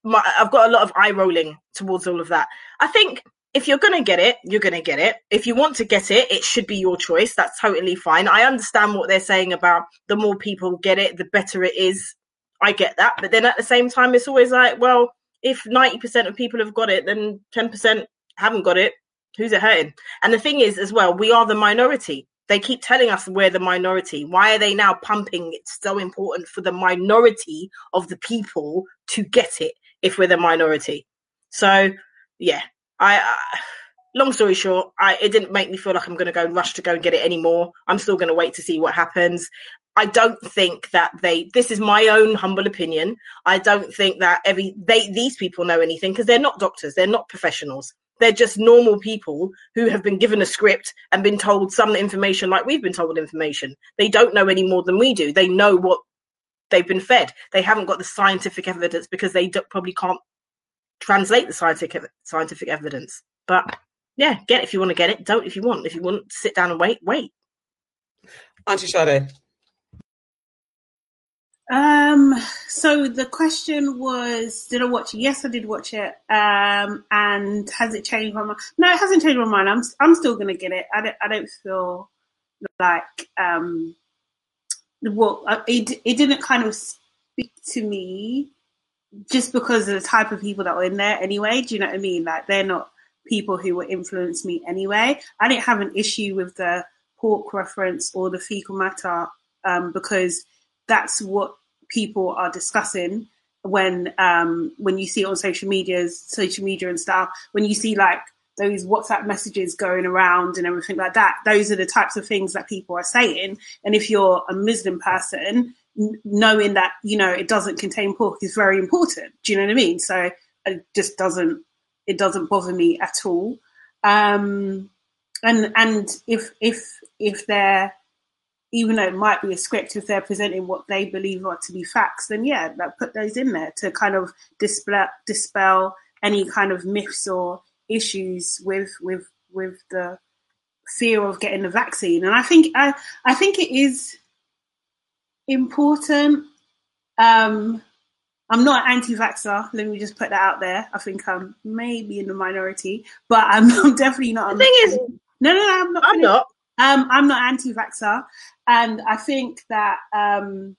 my, 0.03 0.21
I've 0.37 0.51
got 0.51 0.69
a 0.69 0.71
lot 0.71 0.83
of 0.83 0.91
eye 0.95 1.11
rolling 1.11 1.57
towards 1.73 2.07
all 2.07 2.19
of 2.19 2.27
that. 2.27 2.47
I 2.79 2.87
think 2.87 3.23
if 3.53 3.69
you're 3.69 3.77
going 3.77 3.97
to 3.97 4.03
get 4.03 4.19
it, 4.19 4.35
you're 4.43 4.59
going 4.59 4.73
to 4.73 4.81
get 4.81 4.99
it. 4.99 5.15
If 5.31 5.47
you 5.47 5.55
want 5.55 5.77
to 5.77 5.85
get 5.85 6.11
it, 6.11 6.29
it 6.29 6.43
should 6.43 6.67
be 6.67 6.75
your 6.75 6.97
choice. 6.97 7.35
That's 7.35 7.59
totally 7.59 7.95
fine. 7.95 8.27
I 8.27 8.43
understand 8.43 8.95
what 8.95 9.07
they're 9.07 9.21
saying 9.21 9.53
about 9.53 9.83
the 10.09 10.17
more 10.17 10.35
people 10.35 10.77
get 10.77 10.99
it, 10.99 11.15
the 11.15 11.23
better 11.23 11.63
it 11.63 11.75
is. 11.77 12.15
I 12.61 12.71
get 12.71 12.97
that. 12.97 13.13
But 13.21 13.31
then 13.31 13.45
at 13.45 13.57
the 13.57 13.63
same 13.63 13.89
time, 13.89 14.15
it's 14.15 14.27
always 14.27 14.51
like, 14.51 14.79
well, 14.79 15.11
if 15.43 15.63
90% 15.63 16.27
of 16.27 16.35
people 16.35 16.59
have 16.59 16.73
got 16.73 16.89
it, 16.89 17.05
then 17.05 17.39
10% 17.55 18.05
haven't 18.37 18.63
got 18.63 18.77
it. 18.77 18.93
Who's 19.37 19.51
it 19.51 19.61
hurting? 19.61 19.93
And 20.23 20.33
the 20.33 20.39
thing 20.39 20.61
is, 20.61 20.77
as 20.77 20.93
well, 20.93 21.13
we 21.13 21.31
are 21.31 21.45
the 21.45 21.55
minority. 21.55 22.27
They 22.47 22.59
keep 22.59 22.81
telling 22.81 23.09
us 23.09 23.27
we're 23.27 23.49
the 23.49 23.59
minority. 23.59 24.23
Why 24.23 24.55
are 24.55 24.59
they 24.59 24.73
now 24.73 24.93
pumping 24.93 25.51
it's 25.53 25.79
so 25.81 25.97
important 25.97 26.47
for 26.47 26.61
the 26.61 26.71
minority 26.71 27.69
of 27.93 28.07
the 28.07 28.17
people 28.17 28.83
to 29.07 29.23
get 29.23 29.59
it 29.59 29.73
if 30.01 30.17
we're 30.17 30.27
the 30.27 30.37
minority? 30.37 31.05
So, 31.49 31.91
yeah, 32.39 32.61
I. 32.99 33.17
I 33.17 33.37
long 34.15 34.31
story 34.31 34.53
short, 34.53 34.91
I, 34.97 35.17
it 35.21 35.31
didn't 35.31 35.51
make 35.51 35.69
me 35.69 35.77
feel 35.77 35.93
like 35.93 36.07
I'm 36.07 36.15
going 36.15 36.25
to 36.25 36.31
go 36.31 36.45
rush 36.45 36.73
to 36.75 36.81
go 36.81 36.93
and 36.93 37.03
get 37.03 37.13
it 37.13 37.23
anymore. 37.23 37.71
I'm 37.87 37.99
still 37.99 38.15
going 38.15 38.29
to 38.29 38.33
wait 38.33 38.53
to 38.55 38.61
see 38.61 38.79
what 38.79 38.95
happens. 38.95 39.49
I 39.97 40.05
don't 40.05 40.39
think 40.41 40.89
that 40.91 41.11
they. 41.21 41.49
This 41.53 41.71
is 41.71 41.79
my 41.79 42.07
own 42.07 42.35
humble 42.35 42.67
opinion. 42.67 43.15
I 43.45 43.59
don't 43.59 43.93
think 43.93 44.19
that 44.19 44.41
every 44.45 44.75
they 44.77 45.09
these 45.11 45.37
people 45.37 45.63
know 45.65 45.79
anything 45.79 46.11
because 46.11 46.25
they're 46.25 46.39
not 46.39 46.59
doctors. 46.59 46.95
They're 46.95 47.07
not 47.07 47.29
professionals. 47.29 47.93
They're 48.19 48.31
just 48.31 48.57
normal 48.57 48.99
people 48.99 49.51
who 49.73 49.89
have 49.89 50.03
been 50.03 50.17
given 50.17 50.41
a 50.41 50.45
script 50.45 50.93
and 51.11 51.23
been 51.23 51.37
told 51.37 51.73
some 51.73 51.95
information 51.95 52.49
like 52.49 52.65
we've 52.65 52.81
been 52.81 52.93
told 52.93 53.17
information. 53.17 53.75
They 53.97 54.07
don't 54.07 54.33
know 54.33 54.47
any 54.47 54.67
more 54.67 54.83
than 54.83 54.97
we 54.97 55.13
do. 55.13 55.33
They 55.33 55.47
know 55.47 55.75
what 55.75 55.99
they've 56.71 56.87
been 56.87 57.01
fed. 57.01 57.33
They 57.51 57.61
haven't 57.61 57.87
got 57.87 57.97
the 57.97 58.05
scientific 58.05 58.67
evidence 58.67 59.07
because 59.07 59.33
they 59.33 59.49
probably 59.69 59.93
can't 59.93 60.19
translate 60.99 61.47
the 61.47 61.53
scientific 61.53 62.09
scientific 62.23 62.69
evidence. 62.69 63.21
But 63.47 63.77
yeah, 64.17 64.39
get 64.47 64.61
it 64.61 64.63
if 64.63 64.73
you 64.73 64.79
want 64.79 64.89
to 64.89 64.95
get 64.95 65.09
it. 65.09 65.25
Don't 65.25 65.45
if 65.45 65.55
you 65.55 65.61
want. 65.61 65.85
If 65.85 65.95
you 65.95 66.01
want 66.01 66.29
to 66.29 66.35
sit 66.35 66.55
down 66.55 66.71
and 66.71 66.79
wait, 66.79 66.99
wait. 67.01 67.31
Auntie 68.67 68.87
Sade. 68.87 69.29
Um, 71.75 72.33
so 72.69 73.09
the 73.09 73.25
question 73.25 73.99
was, 73.99 74.65
did 74.67 74.81
I 74.81 74.85
watch 74.85 75.13
it? 75.13 75.17
Yes, 75.17 75.43
I 75.43 75.49
did 75.49 75.65
watch 75.65 75.93
it. 75.93 76.13
Um, 76.29 77.03
and 77.11 77.69
has 77.71 77.93
it 77.93 78.05
changed 78.05 78.33
my 78.33 78.43
mind? 78.43 78.59
No, 78.77 78.89
it 78.89 78.97
hasn't 78.97 79.21
changed 79.21 79.39
my 79.39 79.43
mind. 79.43 79.67
I'm, 79.67 79.81
I'm 79.99 80.15
still 80.15 80.35
going 80.35 80.47
to 80.47 80.53
get 80.53 80.71
it. 80.71 80.85
I 80.93 81.01
don't, 81.01 81.15
I 81.21 81.27
don't 81.27 81.49
feel 81.49 82.09
like, 82.79 83.27
um, 83.37 83.93
well, 85.01 85.43
it, 85.67 86.01
it 86.05 86.15
didn't 86.15 86.41
kind 86.41 86.63
of 86.63 86.75
speak 86.75 87.51
to 87.73 87.83
me 87.83 88.53
just 89.29 89.51
because 89.51 89.89
of 89.89 90.01
the 90.01 90.07
type 90.07 90.31
of 90.31 90.39
people 90.39 90.63
that 90.63 90.77
were 90.77 90.85
in 90.85 90.95
there 90.95 91.21
anyway. 91.21 91.61
Do 91.61 91.75
you 91.75 91.81
know 91.81 91.87
what 91.87 91.95
I 91.95 91.99
mean? 91.99 92.23
Like 92.23 92.47
they're 92.47 92.63
not 92.63 92.89
people 93.27 93.57
who 93.57 93.75
would 93.75 93.89
influence 93.89 94.45
me 94.45 94.63
anyway. 94.65 95.19
I 95.41 95.49
didn't 95.49 95.63
have 95.65 95.81
an 95.81 95.91
issue 95.93 96.35
with 96.35 96.55
the 96.55 96.85
pork 97.19 97.53
reference 97.53 98.15
or 98.15 98.29
the 98.29 98.39
fecal 98.39 98.77
matter 98.77 99.27
um, 99.65 99.91
because 99.91 100.45
that's 100.87 101.21
what 101.21 101.55
people 101.89 102.29
are 102.29 102.51
discussing 102.51 103.27
when 103.63 104.13
um, 104.17 104.73
when 104.77 104.97
you 104.97 105.07
see 105.07 105.21
it 105.21 105.25
on 105.25 105.35
social 105.35 105.67
media, 105.67 106.07
social 106.09 106.63
media 106.63 106.89
and 106.89 106.99
stuff. 106.99 107.29
When 107.51 107.65
you 107.65 107.73
see 107.73 107.95
like 107.95 108.19
those 108.57 108.85
WhatsApp 108.85 109.25
messages 109.25 109.75
going 109.75 110.05
around 110.05 110.57
and 110.57 110.67
everything 110.67 110.95
like 110.97 111.13
that, 111.13 111.35
those 111.45 111.71
are 111.71 111.75
the 111.75 111.85
types 111.85 112.15
of 112.15 112.25
things 112.27 112.53
that 112.53 112.69
people 112.69 112.95
are 112.95 113.03
saying. 113.03 113.57
And 113.83 113.95
if 113.95 114.09
you're 114.09 114.43
a 114.49 114.53
Muslim 114.53 114.99
person, 114.99 115.73
knowing 116.23 116.73
that 116.75 116.93
you 117.03 117.17
know 117.17 117.31
it 117.31 117.47
doesn't 117.47 117.79
contain 117.79 118.15
pork 118.15 118.39
is 118.41 118.55
very 118.55 118.77
important. 118.77 119.33
Do 119.43 119.53
you 119.53 119.57
know 119.57 119.65
what 119.65 119.71
I 119.71 119.75
mean? 119.75 119.99
So 119.99 120.31
it 120.65 120.85
just 120.95 121.17
doesn't 121.17 121.63
it 122.07 122.17
doesn't 122.17 122.49
bother 122.49 122.73
me 122.73 122.99
at 122.99 123.17
all. 123.25 123.57
Um, 124.03 124.89
and 125.43 125.71
and 125.75 126.09
if 126.27 126.51
if 126.61 126.99
if 127.19 127.47
they're 127.47 127.93
even 128.71 128.95
though 128.95 129.07
it 129.07 129.15
might 129.15 129.41
be 129.41 129.53
a 129.53 129.57
script, 129.57 129.95
if 129.95 130.07
they're 130.07 130.21
presenting 130.21 130.67
what 130.67 130.87
they 130.87 131.05
believe 131.05 131.45
are 131.45 131.59
to 131.63 131.73
be 131.73 131.83
facts, 131.83 132.27
then 132.27 132.45
yeah, 132.45 132.73
like 132.77 132.97
put 132.97 133.13
those 133.13 133.37
in 133.37 133.51
there 133.51 133.71
to 133.77 133.91
kind 133.91 134.15
of 134.15 134.33
dispel 134.59 135.07
dispel 135.25 135.95
any 136.23 136.49
kind 136.49 136.71
of 136.71 136.85
myths 136.85 137.27
or 137.27 137.61
issues 137.89 138.61
with 138.65 138.91
with 139.01 139.27
with 139.51 139.75
the 139.91 140.17
fear 140.97 141.23
of 141.23 141.39
getting 141.39 141.61
the 141.63 141.69
vaccine. 141.69 142.25
And 142.25 142.35
I 142.35 142.41
think 142.41 142.71
I 142.75 142.93
I 143.25 143.33
think 143.33 143.59
it 143.59 143.73
is 143.73 144.17
important. 145.47 146.45
Um, 147.17 147.81
I'm 148.49 148.63
not 148.63 148.85
an 148.85 148.97
anti-vaxxer. 148.97 149.69
Let 149.73 149.87
me 149.87 149.97
just 149.97 150.17
put 150.17 150.29
that 150.29 150.41
out 150.41 150.59
there. 150.59 150.87
I 150.93 150.99
think 150.99 151.27
I'm 151.27 151.55
maybe 151.63 152.19
in 152.19 152.27
the 152.27 152.33
minority, 152.33 153.05
but 153.27 153.43
I'm, 153.43 153.71
I'm 153.85 153.95
definitely 153.95 154.33
not. 154.33 154.53
The 154.53 154.59
thing 154.59 154.73
is, 154.83 154.99
no, 155.39 155.53
no, 155.53 155.53
no, 155.53 155.81
I'm 155.81 155.93
not. 155.93 156.03
I'm 156.05 156.21
not. 156.21 156.47
Um, 156.77 157.07
I'm 157.09 157.27
not 157.27 157.43
anti-vaxxer, 157.43 158.23
and 158.67 159.01
I 159.07 159.15
think 159.15 159.61
that 159.69 159.97
um, 160.13 160.75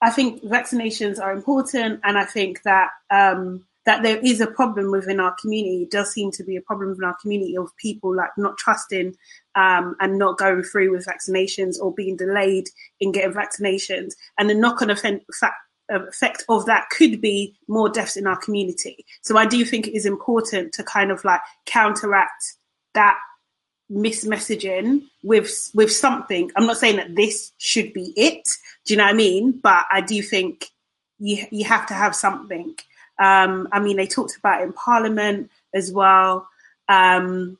I 0.00 0.10
think 0.10 0.42
vaccinations 0.42 1.20
are 1.20 1.32
important, 1.32 2.00
and 2.02 2.18
I 2.18 2.24
think 2.24 2.62
that 2.62 2.90
um, 3.10 3.64
that 3.86 4.02
there 4.02 4.18
is 4.18 4.40
a 4.40 4.46
problem 4.46 4.90
within 4.90 5.20
our 5.20 5.34
community. 5.40 5.82
It 5.82 5.90
does 5.90 6.12
seem 6.12 6.30
to 6.32 6.44
be 6.44 6.56
a 6.56 6.60
problem 6.60 6.90
within 6.90 7.04
our 7.04 7.16
community 7.22 7.56
of 7.56 7.76
people 7.76 8.14
like 8.14 8.30
not 8.36 8.58
trusting 8.58 9.14
um, 9.54 9.96
and 10.00 10.18
not 10.18 10.38
going 10.38 10.62
through 10.62 10.90
with 10.92 11.06
vaccinations 11.06 11.80
or 11.80 11.92
being 11.94 12.16
delayed 12.16 12.68
in 12.98 13.12
getting 13.12 13.32
vaccinations, 13.32 14.14
and 14.38 14.50
the 14.50 14.54
knock-on 14.54 14.90
effect, 14.90 15.24
effect 15.88 16.44
of 16.48 16.66
that 16.66 16.90
could 16.90 17.20
be 17.20 17.54
more 17.68 17.88
deaths 17.88 18.16
in 18.16 18.26
our 18.26 18.38
community. 18.38 19.04
So 19.22 19.36
I 19.36 19.46
do 19.46 19.64
think 19.64 19.86
it 19.86 19.94
is 19.94 20.06
important 20.06 20.72
to 20.74 20.82
kind 20.82 21.12
of 21.12 21.24
like 21.24 21.40
counteract 21.66 22.56
that 22.94 23.18
mismessaging 23.92 25.02
with 25.22 25.70
with 25.74 25.92
something. 25.92 26.50
I'm 26.56 26.66
not 26.66 26.78
saying 26.78 26.96
that 26.96 27.14
this 27.14 27.52
should 27.58 27.92
be 27.92 28.12
it. 28.16 28.48
Do 28.84 28.94
you 28.94 28.98
know 28.98 29.04
what 29.04 29.14
I 29.14 29.16
mean? 29.16 29.52
But 29.52 29.84
I 29.90 30.00
do 30.00 30.22
think 30.22 30.70
you 31.18 31.44
you 31.50 31.64
have 31.64 31.86
to 31.86 31.94
have 31.94 32.16
something. 32.16 32.74
Um, 33.18 33.68
I 33.70 33.78
mean, 33.80 33.96
they 33.96 34.06
talked 34.06 34.36
about 34.36 34.60
it 34.60 34.64
in 34.64 34.72
Parliament 34.72 35.50
as 35.74 35.92
well 35.92 36.48
um, 36.88 37.58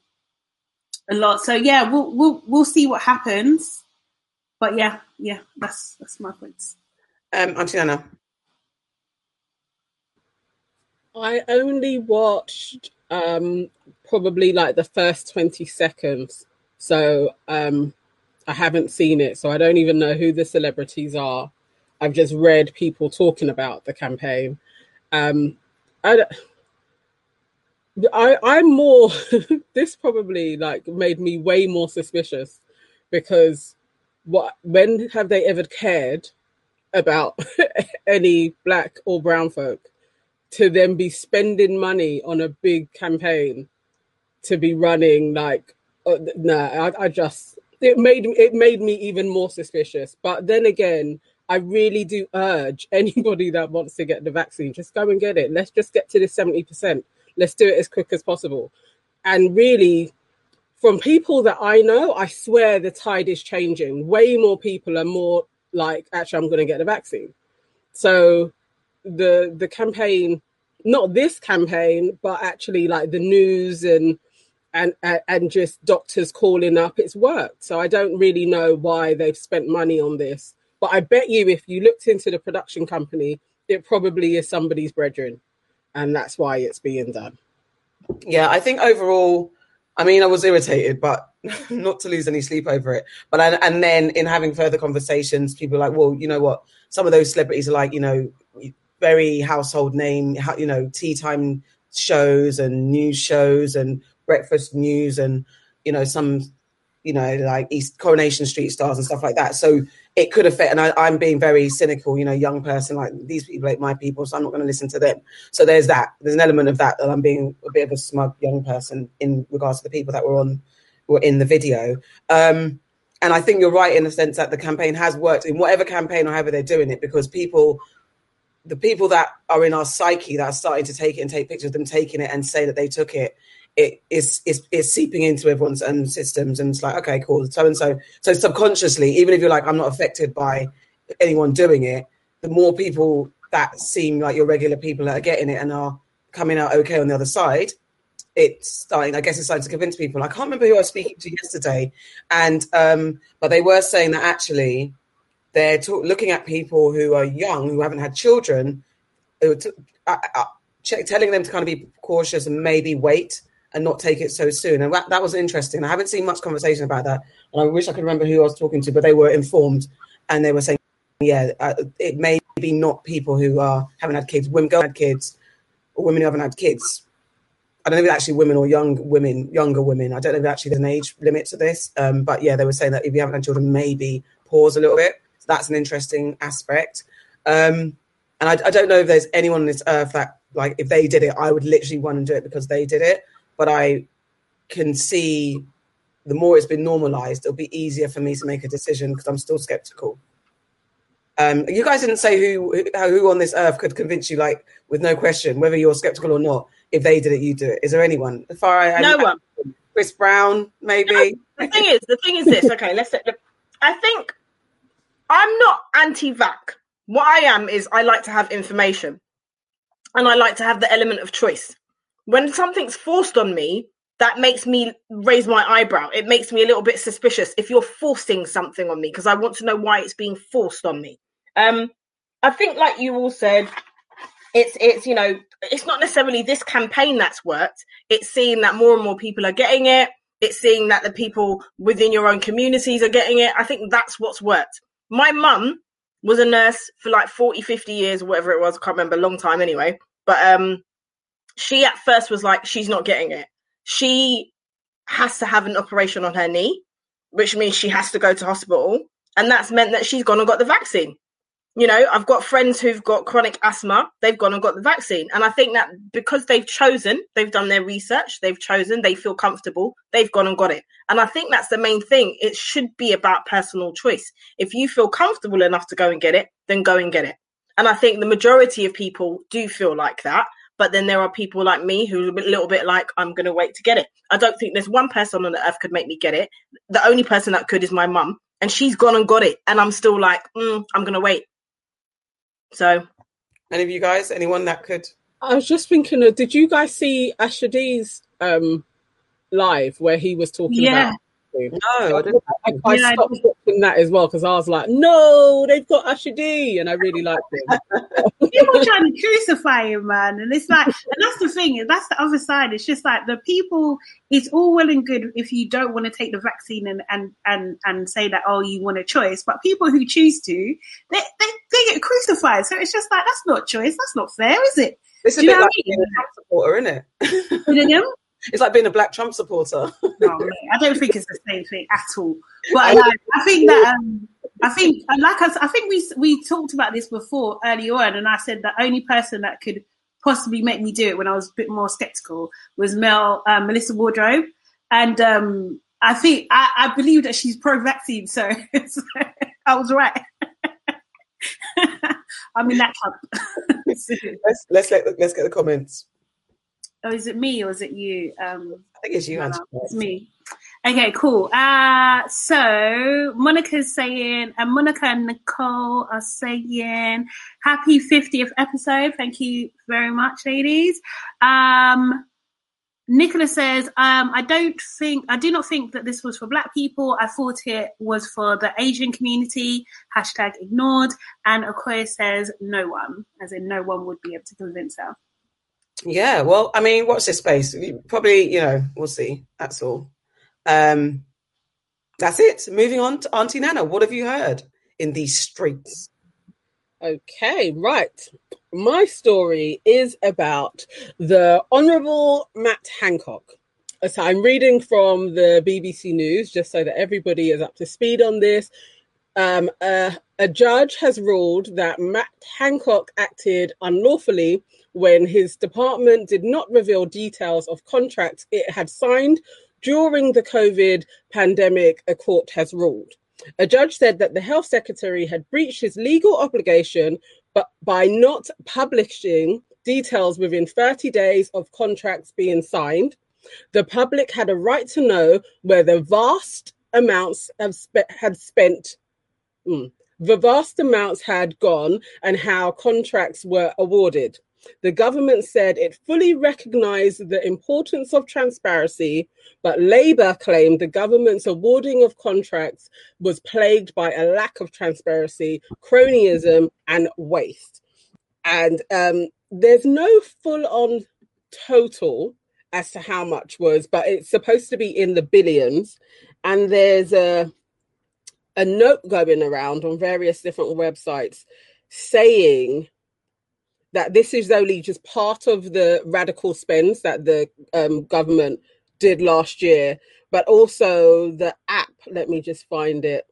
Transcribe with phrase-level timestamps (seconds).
[1.11, 1.41] a lot.
[1.41, 3.83] So yeah, we'll we'll we'll see what happens.
[4.59, 6.77] But yeah, yeah, that's that's my points.
[7.33, 8.05] Um, Auntie Nana.
[11.15, 13.69] I only watched um,
[14.09, 16.47] probably like the first 20 seconds.
[16.79, 17.93] So um,
[18.49, 19.37] I haven't seen it.
[19.39, 21.53] So I don't even know who the celebrities are.
[22.01, 24.59] I've just read people talking about the campaign.
[25.13, 25.59] Um,
[26.03, 26.25] I,
[28.15, 29.11] I, I'm more,
[29.75, 32.61] this probably like made me way more suspicious
[33.11, 33.77] because
[34.25, 36.31] what, when have they ever cared
[36.95, 37.39] about
[38.07, 39.92] any black or brown folk?
[40.53, 43.69] To then be spending money on a big campaign
[44.43, 45.75] to be running like
[46.07, 50.17] uh, no nah, I, I just it made it made me even more suspicious.
[50.23, 54.95] But then again i really do urge anybody that wants to get the vaccine just
[54.95, 55.51] go and get it.
[55.51, 57.03] Let's just get to the 70%
[57.37, 58.71] let's do it as quick as possible.
[59.25, 60.13] And really
[60.77, 64.07] from people that i know i swear the tide is changing.
[64.07, 67.33] Way more people are more like actually i'm going to get the vaccine.
[67.93, 68.53] So
[69.05, 70.41] the the campaign
[70.85, 74.19] not this campaign but actually like the news and
[74.75, 74.95] and
[75.29, 77.63] and just doctors calling up it's worked.
[77.63, 80.55] So i don't really know why they've spent money on this.
[80.81, 84.93] But i bet you if you looked into the production company it probably is somebody's
[84.93, 85.41] brethren.
[85.95, 87.39] And that's why it's being done.
[88.27, 89.53] Yeah i think overall
[89.97, 91.29] i mean i was irritated but
[91.71, 93.05] not to lose any sleep over it.
[93.31, 96.63] But I, and then in having further conversations people are like well you know what?
[96.89, 98.33] Some of those celebrities are like you know
[99.03, 105.45] very household name, you know, tea time shows and news shows and breakfast news and
[105.85, 106.41] you know some
[107.03, 109.55] you know like East Coronation Street stars and stuff like that.
[109.55, 109.83] So
[110.15, 110.71] it could affect.
[110.71, 113.95] And I, am being very cynical, you know, young person like these people like my
[113.95, 115.21] people, so I'm not going to listen to them.
[115.51, 116.11] So there's that.
[116.21, 119.11] There's an element of that that I'm being a bit of a smug young person
[119.21, 120.63] in regards to the people that were on
[121.09, 121.97] were in the video.
[122.29, 122.79] Um,
[123.23, 125.85] and I think you're right in the sense that the campaign has worked in whatever
[125.85, 127.81] campaign or however they're doing it because people
[128.65, 131.49] the people that are in our psyche that are starting to take it and take
[131.49, 133.37] pictures of them taking it and say that they took it,
[133.77, 137.65] it is is is seeping into everyone's own systems and it's like okay cool so
[137.65, 140.69] and so so subconsciously even if you're like I'm not affected by
[141.21, 142.07] anyone doing it,
[142.43, 145.99] the more people that seem like your regular people that are getting it and are
[146.33, 147.73] coming out okay on the other side,
[148.35, 149.15] it's starting.
[149.15, 150.23] I guess it's starting to convince people.
[150.23, 151.93] I can't remember who I was speaking to yesterday,
[152.31, 154.95] and um, but they were saying that actually
[155.53, 158.85] they're looking at people who are young who haven't had children,
[160.83, 163.43] check, telling them to kind of be cautious and maybe wait
[163.75, 164.83] and not take it so soon.
[164.83, 165.85] And that, that was interesting.
[165.85, 168.45] I haven't seen much conversation about that, and I wish I could remember who I
[168.45, 169.89] was talking to, but they were informed
[170.29, 170.79] and they were saying,
[171.21, 174.95] yeah, uh, it may be not people who are haven't had kids, women who had
[174.95, 175.39] kids,
[175.95, 177.03] or women who haven't had kids.
[177.85, 180.13] I don't know if it's actually women or young women, younger women.
[180.13, 181.91] I don't know if actually there's an age limit to this.
[181.97, 184.81] Um, but yeah, they were saying that if you haven't had children, maybe pause a
[184.81, 185.21] little bit.
[185.43, 187.03] So that's an interesting aspect.
[187.47, 187.97] Um,
[188.41, 191.09] and I, I, don't know if there's anyone on this earth that, like, if they
[191.09, 193.25] did it, I would literally want to do it because they did it.
[193.57, 194.07] But I
[194.69, 195.65] can see
[196.27, 199.27] the more it's been normalized, it'll be easier for me to make a decision because
[199.27, 200.17] I'm still skeptical.
[201.39, 205.01] Um, you guys didn't say who, who on this earth could convince you, like, with
[205.01, 206.69] no question, whether you're skeptical or not.
[206.93, 207.81] If they did it, you do it.
[207.83, 208.47] Is there anyone?
[208.49, 209.39] As far as no one.
[209.93, 211.13] Chris Brown, maybe.
[211.13, 212.71] No, the thing is, the thing is this.
[212.71, 213.13] Okay, let's.
[213.81, 214.33] I think
[215.33, 216.75] I'm not anti-vac.
[217.07, 219.19] What I am is I like to have information,
[220.15, 221.75] and I like to have the element of choice.
[222.27, 226.11] When something's forced on me, that makes me raise my eyebrow.
[226.11, 229.35] It makes me a little bit suspicious if you're forcing something on me because I
[229.35, 231.19] want to know why it's being forced on me.
[231.57, 231.91] Um,
[232.43, 233.71] I think, like you all said,
[234.55, 237.87] it's it's you know it's not necessarily this campaign that's worked.
[238.11, 240.11] It's seeing that more and more people are getting it.
[240.43, 243.55] It's seeing that the people within your own communities are getting it.
[243.57, 244.79] I think that's what's worked.
[245.13, 245.79] My mum
[246.23, 248.77] was a nurse for like 40, 50 years or whatever it was.
[248.77, 249.99] I can't remember, a long time anyway.
[250.25, 250.83] But um,
[251.57, 253.47] she at first was like, she's not getting it.
[253.85, 254.53] She
[255.09, 256.83] has to have an operation on her knee,
[257.31, 259.01] which means she has to go to hospital.
[259.37, 261.17] And that's meant that she's gone and got the vaccine
[261.75, 265.29] you know i've got friends who've got chronic asthma they've gone and got the vaccine.
[265.33, 269.35] And i think that because they've chosen they've done their research they've chosen they feel
[269.35, 270.85] comfortable they've gone and got it.
[271.09, 272.37] And i think that's the main thing.
[272.41, 274.33] It should be about personal choice.
[274.59, 277.37] If you feel comfortable enough to go and get it then go and get it.
[277.79, 280.47] And i think the majority of people do feel like that.
[280.79, 283.47] But then there are people like me who are a little bit like i'm going
[283.47, 284.09] to wait to get it.
[284.31, 286.51] I don't think there's one person on earth could make me get it.
[286.91, 289.59] The only person that could is my mum and she's gone and got it.
[289.67, 291.45] And i'm still like mm, i'm going to wait
[292.73, 293.07] so,
[293.71, 295.07] any of you guys, anyone that could?
[295.41, 298.85] I was just thinking, of, did you guys see Asher D's um,
[299.51, 301.11] live where he was talking yeah.
[301.11, 301.19] about
[301.55, 302.45] no, I didn't.
[302.65, 306.07] I, I yeah, stopped watching that as well because I was like, no, they've got
[306.07, 307.79] Asher D, and I really liked him.
[308.51, 312.21] people trying to crucify him, man, and it's like, and that's the thing, that's the
[312.21, 312.73] other side.
[312.73, 313.99] It's just like the people.
[314.31, 317.33] It's all well and good if you don't want to take the vaccine and and
[317.45, 321.19] and and say that oh you want a choice, but people who choose to, they
[321.41, 322.67] they, they get crucified.
[322.67, 323.93] So it's just like that's not choice.
[323.93, 324.99] That's not fair, is it?
[325.25, 328.15] It's a bit like being a supporter, isn't it?
[328.47, 329.93] It's like being a black Trump supporter.
[330.21, 330.39] no,
[330.73, 332.37] I don't think it's the same thing at all.
[332.73, 334.29] But like, I think that um,
[334.63, 338.29] I think, like I, I think we we talked about this before earlier on, and
[338.29, 339.85] I said the only person that could
[340.25, 343.67] possibly make me do it when I was a bit more skeptical was Mel um,
[343.67, 344.45] Melissa Wardrobe,
[344.91, 348.51] and um, I think I, I, believe that she's pro-vaccine, so,
[348.87, 349.03] so
[349.67, 350.21] I was right.
[352.57, 353.17] I'm in that camp.
[353.87, 354.09] let's
[354.71, 356.07] let's let, let's get the comments.
[357.05, 358.33] Oh, is it me or is it you?
[358.41, 360.29] Um, I think it's you, no, It's me.
[360.85, 361.49] Okay, cool.
[361.53, 367.29] Uh, so Monica's saying, and Monica and Nicole are saying,
[367.63, 369.15] happy 50th episode.
[369.17, 371.01] Thank you very much, ladies.
[371.41, 372.25] Um,
[373.07, 376.75] Nicola says, um, I don't think, I do not think that this was for black
[376.75, 377.17] people.
[377.21, 379.85] I thought it was for the Asian community.
[380.17, 381.13] Hashtag ignored.
[381.45, 385.17] And Okoye says, no one, as in no one would be able to convince her.
[386.05, 387.77] Yeah, well, I mean, what's this space?
[388.09, 389.47] Probably, you know, we'll see.
[389.59, 390.11] That's all.
[390.67, 391.25] Um,
[392.19, 392.69] that's it.
[392.71, 393.85] Moving on to Auntie Nana.
[393.85, 394.63] What have you heard
[394.99, 396.09] in these streets?
[397.03, 398.29] Okay, right.
[398.73, 400.87] My story is about
[401.19, 403.43] the Honourable Matt Hancock.
[404.09, 408.23] So I'm reading from the BBC News just so that everybody is up to speed
[408.23, 408.71] on this.
[409.37, 412.27] Um, uh, a judge has ruled that Matt
[412.59, 419.41] Hancock acted unlawfully when his department did not reveal details of contracts it had signed
[419.83, 423.13] during the COVID pandemic, a court has ruled.
[423.59, 427.19] A judge said that the health secretary had breached his legal obligation
[427.55, 433.17] but by not publishing details within 30 days of contracts being signed.
[433.73, 438.97] The public had a right to know where the vast amounts spe- had spent,
[439.67, 444.39] mm, the vast amounts had gone and how contracts were awarded.
[444.83, 449.29] The government said it fully recognized the importance of transparency,
[449.63, 452.89] but Labour claimed the government's awarding of contracts
[453.21, 457.83] was plagued by a lack of transparency, cronyism, and waste.
[458.45, 460.09] And um, there's no
[460.43, 461.05] full on
[461.67, 462.35] total
[462.73, 465.99] as to how much was, but it's supposed to be in the billions.
[466.45, 467.53] And there's a
[468.57, 471.45] a note going around on various different websites
[471.89, 472.89] saying
[473.93, 478.61] that this is only just part of the radical spends that the um, government
[478.99, 479.99] did last year,
[480.31, 481.93] but also the app.
[482.07, 483.27] Let me just find it,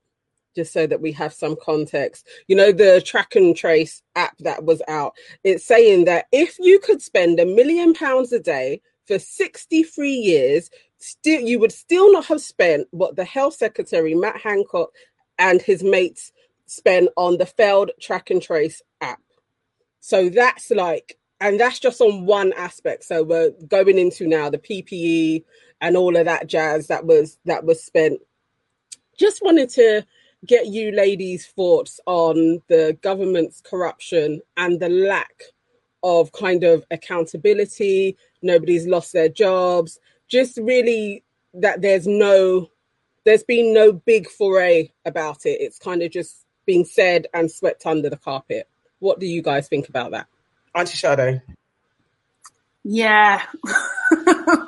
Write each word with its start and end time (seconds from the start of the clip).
just 0.55 0.73
so 0.73 0.87
that 0.87 1.01
we 1.01 1.13
have 1.13 1.33
some 1.33 1.57
context. 1.63 2.27
You 2.49 2.57
know, 2.57 2.73
the 2.73 3.03
track 3.05 3.37
and 3.37 3.57
trace 3.57 4.03
app 4.17 4.37
that 4.39 4.65
was 4.65 4.83
out. 4.89 5.15
It's 5.45 5.65
saying 5.65 6.05
that 6.07 6.27
if 6.33 6.57
you 6.59 6.79
could 6.79 7.03
spend 7.03 7.41
a 7.41 7.47
million 7.47 7.95
pounds 7.95 8.33
a 8.33 8.41
day 8.41 8.83
for 9.07 9.19
63 9.19 10.11
years, 10.11 10.71
still 10.99 11.41
you 11.41 11.59
would 11.59 11.73
still 11.73 12.13
not 12.13 12.27
have 12.27 12.41
spent 12.41 12.87
what 12.91 13.17
the 13.17 13.25
health 13.25 13.55
secretary 13.55 14.15
Matt 14.15 14.41
Hancock 14.41 14.91
and 15.39 15.63
his 15.63 15.83
mates 15.83 16.33
spent 16.67 17.09
on 17.17 17.39
the 17.39 17.47
failed 17.47 17.91
track 18.01 18.31
and 18.31 18.43
trace 18.43 18.83
app. 19.01 19.21
So 20.01 20.29
that's 20.29 20.71
like, 20.71 21.19
and 21.41 21.59
that's 21.59 21.79
just 21.79 22.01
on 22.01 22.27
one 22.27 22.53
aspect. 22.55 23.05
So 23.05 23.23
we're 23.23 23.51
going 23.69 23.99
into 23.99 24.27
now 24.27 24.51
the 24.51 24.59
PPE 24.59 25.45
and 25.81 25.97
all 25.97 26.17
of 26.17 26.27
that 26.27 26.47
jazz 26.47 26.89
that 26.89 27.07
was 27.07 27.39
that 27.45 27.65
was 27.65 27.83
spent. 27.83 28.21
Just 29.17 29.43
wanted 29.43 29.71
to 29.71 30.05
get 30.47 30.67
you 30.67 30.93
ladies' 30.93 31.47
thoughts 31.47 32.01
on 32.07 32.63
the 32.69 32.97
government's 33.03 33.61
corruption 33.61 34.41
and 34.57 34.81
the 34.81 34.89
lack 34.89 35.43
of 36.03 36.33
kind 36.33 36.65
of 36.65 36.85
accountability. 36.91 38.17
Nobody's 38.43 38.87
lost 38.87 39.13
their 39.13 39.29
jobs. 39.29 39.99
Just 40.29 40.57
really 40.59 41.25
that 41.55 41.83
there's 41.83 42.07
no 42.07 42.71
there's 43.25 43.43
been 43.43 43.75
no 43.75 43.93
big 43.93 44.29
foray 44.29 44.91
about 45.05 45.45
it. 45.45 45.61
It's 45.61 45.79
kind 45.79 46.03
of 46.03 46.11
just 46.11 46.47
being 46.65 46.85
said 46.85 47.27
and 47.35 47.51
swept 47.51 47.85
under 47.85 48.09
the 48.09 48.17
carpet. 48.17 48.70
What 49.01 49.19
do 49.19 49.27
you 49.27 49.43
guys 49.43 49.69
think 49.69 49.89
about 49.89 50.13
that? 50.13 50.27
Auntie 50.75 50.97
Sade. 50.97 51.43
Yeah. 52.85 53.43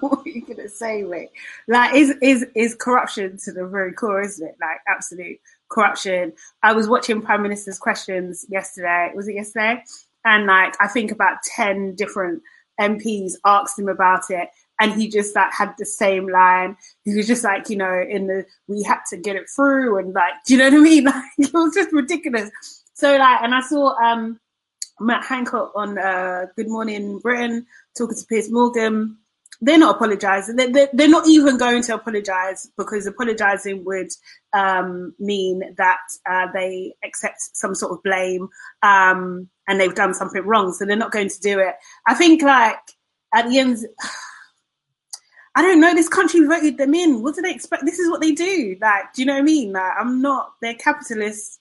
what 0.01 0.27
are 0.27 0.29
you 0.29 0.45
gonna 0.47 0.69
say, 0.69 1.03
mate? 1.03 1.31
Like 1.69 1.95
is 1.95 2.15
is 2.21 2.47
is 2.55 2.75
corruption 2.75 3.39
to 3.45 3.53
the 3.53 3.67
very 3.67 3.93
core, 3.93 4.21
isn't 4.21 4.47
it? 4.47 4.57
Like 4.61 4.79
absolute 4.89 5.39
corruption. 5.69 6.33
I 6.63 6.73
was 6.73 6.89
watching 6.89 7.23
Prime 7.23 7.43
Minister's 7.43 7.79
questions 7.79 8.45
yesterday. 8.49 9.13
Was 9.15 9.29
it 9.29 9.35
yesterday? 9.35 9.83
And 10.25 10.47
like 10.47 10.75
I 10.81 10.89
think 10.89 11.11
about 11.11 11.39
ten 11.43 11.95
different 11.95 12.43
MPs 12.81 13.35
asked 13.45 13.79
him 13.79 13.89
about 13.89 14.31
it 14.31 14.49
and 14.81 14.93
he 14.93 15.09
just 15.09 15.35
like 15.37 15.53
had 15.53 15.75
the 15.79 15.87
same 15.87 16.29
line. 16.29 16.77
He 17.05 17.15
was 17.15 17.27
just 17.27 17.45
like, 17.45 17.71
you 17.71 17.77
know, 17.77 18.03
in 18.09 18.27
the 18.27 18.45
we 18.67 18.83
had 18.83 19.01
to 19.11 19.17
get 19.17 19.37
it 19.37 19.49
through 19.55 19.99
and 19.99 20.13
like, 20.13 20.33
do 20.45 20.55
you 20.55 20.59
know 20.59 20.65
what 20.65 20.75
I 20.75 20.79
mean? 20.79 21.05
Like 21.13 21.25
it 21.39 21.55
was 21.55 21.75
just 21.75 21.93
ridiculous. 21.93 22.51
So 23.03 23.17
like, 23.17 23.43
and 23.43 23.53
I 23.53 23.61
saw 23.63 23.97
um 24.01 24.39
Matt 25.01 25.25
Hancock 25.25 25.73
on 25.75 25.99
uh, 25.99 26.47
Good 26.55 26.69
Morning 26.69 27.19
Britain 27.19 27.67
talking 27.99 28.17
to 28.17 28.27
Piers 28.27 28.49
Morgan. 28.49 29.19
They're 29.61 29.77
not 29.77 29.97
apologizing. 29.97 30.55
They're, 30.55 30.89
they're, 30.93 31.09
not 31.09 31.27
even 31.27 31.59
going 31.59 31.83
to 31.83 31.95
apologize 31.95 32.71
because 32.79 33.07
apologizing 33.07 33.85
would 33.85 34.11
um, 34.53 35.15
mean 35.19 35.75
that 35.79 35.99
uh, 36.31 36.47
they 36.55 36.95
accept 37.05 37.41
some 37.55 37.75
sort 37.75 37.91
of 37.91 38.05
blame 38.05 38.49
um, 38.85 39.49
and 39.67 39.81
they've 39.81 39.95
done 39.95 40.15
something 40.15 40.45
wrong. 40.45 40.73
So 40.73 40.85
they're 40.85 40.97
not 40.97 41.11
going 41.11 41.29
to 41.29 41.41
do 41.41 41.59
it. 41.59 41.75
I 42.07 42.15
think 42.15 42.43
like 42.43 42.79
at 43.35 43.49
the 43.49 43.59
end, 43.59 43.79
I 45.57 45.63
don't 45.63 45.81
know. 45.81 45.93
This 45.93 46.09
country 46.09 46.47
voted 46.47 46.79
them 46.79 46.95
in. 46.95 47.21
What 47.21 47.35
do 47.35 47.43
they 47.43 47.53
expect? 47.53 47.85
This 47.85 47.99
is 47.99 48.09
what 48.09 48.21
they 48.21 48.33
do. 48.33 48.77
Like, 48.81 49.13
do 49.13 49.23
you 49.23 49.27
know 49.27 49.35
what 49.35 49.41
I 49.41 49.45
mean? 49.45 49.73
Like, 49.73 49.93
I'm 49.99 50.23
not. 50.23 50.53
They're 50.63 50.75
capitalists 50.75 51.59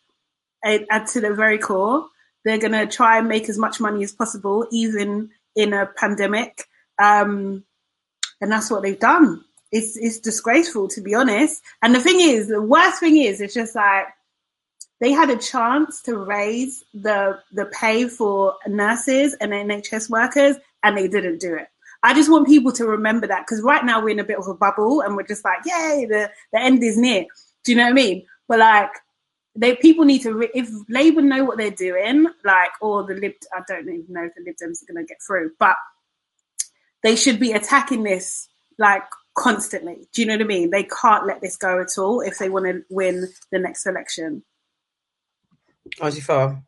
at, 0.64 1.08
to 1.08 1.22
the 1.22 1.34
very 1.34 1.58
core. 1.58 2.06
They're 2.44 2.58
gonna 2.58 2.88
try 2.88 3.20
and 3.20 3.28
make 3.28 3.50
as 3.50 3.58
much 3.58 3.80
money 3.80 4.04
as 4.04 4.12
possible, 4.12 4.68
even 4.72 5.30
in 5.56 5.74
a 5.74 5.86
pandemic. 5.86 6.66
Um, 7.02 7.64
and 8.40 8.52
that's 8.52 8.72
what 8.72 8.82
they've 8.82 9.00
done. 9.00 9.44
It's 9.72 9.96
it's 9.98 10.20
disgraceful, 10.20 10.88
to 10.90 11.02
be 11.02 11.16
honest. 11.16 11.62
And 11.82 11.96
the 11.96 12.02
thing 12.02 12.20
is, 12.20 12.48
the 12.48 12.62
worst 12.62 13.00
thing 13.00 13.18
is, 13.18 13.40
it's 13.42 13.54
just 13.54 13.76
like 13.76 14.08
they 15.00 15.12
had 15.12 15.30
a 15.30 15.38
chance 15.38 16.02
to 16.04 16.18
raise 16.18 16.84
the 16.94 17.40
the 17.52 17.66
pay 17.66 18.08
for 18.08 18.56
nurses 18.68 19.36
and 19.40 19.52
NHS 19.52 20.10
workers, 20.10 20.58
and 20.84 20.98
they 20.98 21.08
didn't 21.08 21.40
do 21.40 21.56
it. 21.56 21.68
I 22.04 22.14
just 22.14 22.32
want 22.32 22.48
people 22.48 22.72
to 22.74 22.86
remember 22.86 23.28
that 23.28 23.46
because 23.46 23.62
right 23.62 23.86
now 23.86 24.02
we're 24.02 24.10
in 24.10 24.20
a 24.20 24.24
bit 24.24 24.40
of 24.40 24.48
a 24.48 24.54
bubble 24.54 25.02
and 25.02 25.16
we're 25.16 25.28
just 25.28 25.46
like, 25.46 25.60
yay, 25.66 26.08
the, 26.10 26.32
the 26.52 26.60
end 26.60 26.84
is 26.84 26.98
near. 26.98 27.26
Do 27.64 27.72
you 27.72 27.78
know 27.78 27.84
what 27.84 27.92
I 27.92 27.94
mean? 27.94 28.26
But 28.48 28.60
like, 28.60 28.90
they 29.56 29.76
people 29.76 30.06
need 30.06 30.24
to 30.24 30.50
if 30.54 30.70
Labour 30.88 31.22
know 31.22 31.44
what 31.44 31.58
they're 31.58 31.72
doing, 31.72 32.28
like, 32.44 32.72
or 32.82 33.04
the 33.04 33.16
Lib, 33.16 33.34
I 33.54 33.62
don't 33.68 33.88
even 33.88 34.06
know 34.10 34.26
if 34.26 34.34
the 34.36 34.44
Lib 34.46 34.56
Dems 34.56 34.84
are 34.84 34.94
going 34.94 35.06
to 35.06 35.08
get 35.08 35.18
through, 35.26 35.52
but 35.60 35.76
they 37.04 37.16
should 37.16 37.40
be 37.40 37.52
attacking 37.52 38.04
this 38.04 38.48
like 38.78 39.04
constantly. 39.36 40.08
Do 40.14 40.22
you 40.22 40.28
know 40.28 40.36
what 40.36 40.42
I 40.42 40.48
mean? 40.48 40.70
They 40.70 40.84
can't 40.84 41.26
let 41.26 41.42
this 41.42 41.58
go 41.58 41.82
at 41.82 41.98
all 41.98 42.22
if 42.22 42.38
they 42.38 42.50
want 42.50 42.66
to 42.66 42.84
win 42.90 43.28
the 43.52 43.60
next 43.60 43.86
election. 43.86 44.44
How's 46.00 46.16
you 46.16 46.22
far? 46.22 46.64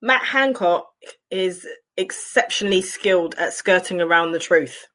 Matt 0.00 0.24
Hancock 0.24 0.88
is 1.30 1.66
exceptionally 1.96 2.80
skilled 2.80 3.34
at 3.34 3.52
skirting 3.52 4.00
around 4.00 4.32
the 4.32 4.38
truth. 4.38 4.86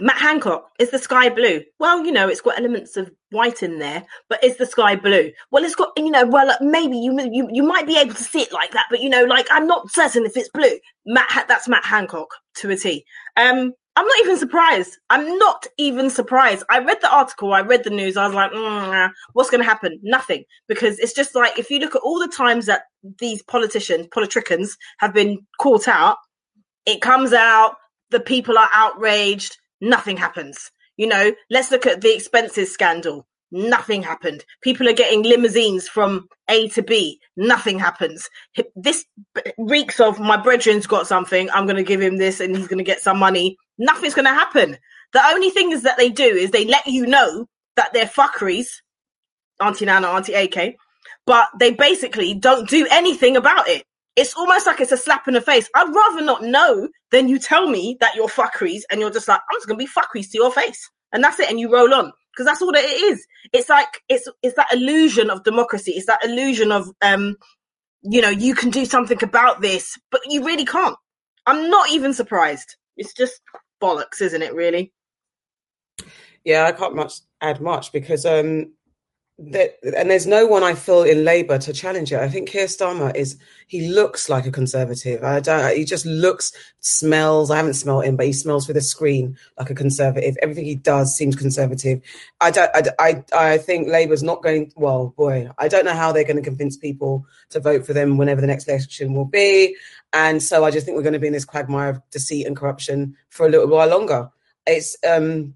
Matt 0.00 0.18
Hancock, 0.18 0.70
is 0.78 0.90
the 0.90 0.98
sky 0.98 1.28
blue? 1.28 1.62
Well, 1.78 2.04
you 2.04 2.12
know, 2.12 2.28
it's 2.28 2.40
got 2.40 2.58
elements 2.58 2.96
of 2.96 3.10
white 3.30 3.62
in 3.62 3.78
there, 3.78 4.04
but 4.28 4.42
is 4.42 4.56
the 4.56 4.66
sky 4.66 4.96
blue? 4.96 5.30
Well, 5.50 5.64
it's 5.64 5.74
got, 5.74 5.92
you 5.96 6.10
know, 6.10 6.26
well, 6.26 6.56
maybe 6.60 6.96
you 6.96 7.16
you 7.30 7.48
you 7.52 7.62
might 7.62 7.86
be 7.86 7.98
able 7.98 8.14
to 8.14 8.24
see 8.24 8.40
it 8.40 8.52
like 8.52 8.72
that, 8.72 8.86
but 8.90 9.00
you 9.00 9.08
know, 9.08 9.24
like 9.24 9.46
I'm 9.50 9.66
not 9.66 9.90
certain 9.90 10.24
if 10.24 10.36
it's 10.36 10.48
blue. 10.48 10.78
Matt, 11.06 11.46
that's 11.46 11.68
Matt 11.68 11.84
Hancock 11.84 12.28
to 12.56 12.70
a 12.70 12.76
T. 12.76 13.04
Um, 13.36 13.72
I'm 13.94 14.06
not 14.06 14.20
even 14.20 14.38
surprised. 14.38 14.98
I'm 15.10 15.38
not 15.38 15.66
even 15.76 16.08
surprised. 16.08 16.64
I 16.70 16.78
read 16.78 16.98
the 17.02 17.14
article, 17.14 17.52
I 17.52 17.60
read 17.60 17.84
the 17.84 17.90
news, 17.90 18.16
I 18.16 18.26
was 18.26 18.34
like, 18.34 18.50
mm, 18.50 19.10
what's 19.34 19.50
going 19.50 19.62
to 19.62 19.68
happen? 19.68 20.00
Nothing. 20.02 20.44
Because 20.66 20.98
it's 20.98 21.12
just 21.12 21.34
like, 21.34 21.58
if 21.58 21.70
you 21.70 21.78
look 21.78 21.94
at 21.94 22.02
all 22.02 22.18
the 22.18 22.28
times 22.34 22.66
that 22.66 22.84
these 23.18 23.42
politicians, 23.42 24.06
politricans, 24.06 24.70
have 24.98 25.12
been 25.12 25.40
caught 25.60 25.88
out, 25.88 26.16
it 26.86 27.02
comes 27.02 27.34
out, 27.34 27.74
the 28.10 28.20
people 28.20 28.56
are 28.56 28.70
outraged, 28.72 29.58
nothing 29.82 30.16
happens. 30.16 30.70
You 30.96 31.08
know, 31.08 31.32
let's 31.50 31.70
look 31.70 31.86
at 31.86 32.00
the 32.00 32.14
expenses 32.14 32.72
scandal. 32.72 33.26
Nothing 33.50 34.02
happened. 34.02 34.46
People 34.62 34.88
are 34.88 34.94
getting 34.94 35.22
limousines 35.22 35.86
from 35.86 36.26
A 36.48 36.68
to 36.70 36.82
B. 36.82 37.20
Nothing 37.36 37.78
happens. 37.78 38.30
This 38.74 39.04
reeks 39.58 40.00
of 40.00 40.18
my 40.18 40.38
brethren's 40.38 40.86
got 40.86 41.06
something. 41.06 41.50
I'm 41.50 41.66
going 41.66 41.76
to 41.76 41.82
give 41.82 42.00
him 42.00 42.16
this 42.16 42.40
and 42.40 42.56
he's 42.56 42.68
going 42.68 42.78
to 42.78 42.84
get 42.84 43.02
some 43.02 43.18
money. 43.18 43.58
Nothing's 43.76 44.14
going 44.14 44.24
to 44.24 44.30
happen. 44.30 44.78
The 45.12 45.22
only 45.26 45.50
thing 45.50 45.72
is 45.72 45.82
that 45.82 45.98
they 45.98 46.08
do 46.08 46.24
is 46.24 46.50
they 46.50 46.64
let 46.64 46.86
you 46.86 47.06
know 47.06 47.46
that 47.76 47.92
they're 47.92 48.06
fuckeries, 48.06 48.68
Auntie 49.60 49.84
Nana, 49.84 50.08
Auntie 50.08 50.32
AK, 50.32 50.76
but 51.26 51.48
they 51.58 51.72
basically 51.72 52.32
don't 52.32 52.68
do 52.68 52.86
anything 52.90 53.36
about 53.36 53.68
it. 53.68 53.84
It's 54.14 54.34
almost 54.34 54.66
like 54.66 54.80
it's 54.80 54.92
a 54.92 54.96
slap 54.96 55.26
in 55.26 55.34
the 55.34 55.40
face. 55.40 55.70
I'd 55.74 55.94
rather 55.94 56.22
not 56.22 56.42
know 56.42 56.88
than 57.10 57.28
you 57.28 57.38
tell 57.38 57.68
me 57.68 57.96
that 58.00 58.14
you're 58.14 58.28
fuckeries 58.28 58.82
and 58.90 59.00
you're 59.00 59.10
just 59.10 59.28
like, 59.28 59.40
I'm 59.40 59.56
just 59.56 59.68
to 59.68 59.74
be 59.74 59.86
fuckeries 59.86 60.30
to 60.30 60.38
your 60.38 60.52
face. 60.52 60.90
And 61.12 61.24
that's 61.24 61.40
it. 61.40 61.48
And 61.48 61.58
you 61.58 61.72
roll 61.72 61.92
on 61.94 62.12
because 62.32 62.46
that's 62.46 62.62
all 62.62 62.72
that 62.72 62.84
it 62.84 63.02
is. 63.02 63.26
It's 63.52 63.68
like 63.68 64.00
it's 64.08 64.28
it's 64.42 64.56
that 64.56 64.72
illusion 64.72 65.30
of 65.30 65.44
democracy. 65.44 65.92
It's 65.92 66.06
that 66.06 66.24
illusion 66.24 66.72
of 66.72 66.90
um, 67.02 67.36
you 68.02 68.20
know, 68.20 68.30
you 68.30 68.54
can 68.54 68.70
do 68.70 68.84
something 68.84 69.22
about 69.22 69.60
this, 69.60 69.98
but 70.10 70.20
you 70.28 70.44
really 70.44 70.64
can't. 70.64 70.96
I'm 71.46 71.70
not 71.70 71.90
even 71.90 72.12
surprised. 72.12 72.76
It's 72.96 73.14
just 73.14 73.40
bollocks, 73.80 74.20
isn't 74.20 74.42
it? 74.42 74.54
Really? 74.54 74.92
Yeah, 76.44 76.64
I 76.66 76.72
can't 76.72 76.96
much 76.96 77.14
add 77.40 77.60
much 77.60 77.92
because 77.92 78.26
um, 78.26 78.72
that 79.38 79.76
and 79.96 80.10
there's 80.10 80.26
no 80.26 80.46
one 80.46 80.62
I 80.62 80.74
feel 80.74 81.02
in 81.02 81.24
Labour 81.24 81.58
to 81.58 81.72
challenge 81.72 82.12
it. 82.12 82.20
I 82.20 82.28
think 82.28 82.48
Keir 82.48 82.66
Starmer 82.66 83.14
is 83.16 83.38
he 83.66 83.88
looks 83.88 84.28
like 84.28 84.46
a 84.46 84.52
conservative. 84.52 85.24
I 85.24 85.40
don't. 85.40 85.76
He 85.76 85.84
just 85.84 86.04
looks, 86.04 86.52
smells. 86.80 87.50
I 87.50 87.56
haven't 87.56 87.74
smelled 87.74 88.04
him, 88.04 88.16
but 88.16 88.26
he 88.26 88.32
smells 88.32 88.66
through 88.66 88.74
the 88.74 88.82
screen 88.82 89.36
like 89.58 89.70
a 89.70 89.74
conservative. 89.74 90.36
Everything 90.42 90.66
he 90.66 90.74
does 90.74 91.16
seems 91.16 91.34
conservative. 91.34 92.02
I 92.40 92.50
don't. 92.50 92.70
I. 92.76 93.24
I, 93.32 93.52
I 93.54 93.58
think 93.58 93.88
Labour's 93.88 94.22
not 94.22 94.42
going. 94.42 94.72
Well, 94.76 95.14
boy, 95.16 95.48
I 95.58 95.68
don't 95.68 95.86
know 95.86 95.94
how 95.94 96.12
they're 96.12 96.24
going 96.24 96.36
to 96.36 96.42
convince 96.42 96.76
people 96.76 97.24
to 97.50 97.60
vote 97.60 97.86
for 97.86 97.94
them 97.94 98.18
whenever 98.18 98.40
the 98.40 98.46
next 98.46 98.68
election 98.68 99.14
will 99.14 99.24
be. 99.24 99.76
And 100.12 100.42
so 100.42 100.64
I 100.64 100.70
just 100.70 100.84
think 100.84 100.96
we're 100.96 101.02
going 101.02 101.14
to 101.14 101.18
be 101.18 101.26
in 101.26 101.32
this 101.32 101.46
quagmire 101.46 101.88
of 101.88 102.10
deceit 102.10 102.46
and 102.46 102.56
corruption 102.56 103.16
for 103.30 103.46
a 103.46 103.48
little 103.48 103.68
while 103.68 103.88
longer. 103.88 104.30
It's 104.66 104.96
um 105.08 105.54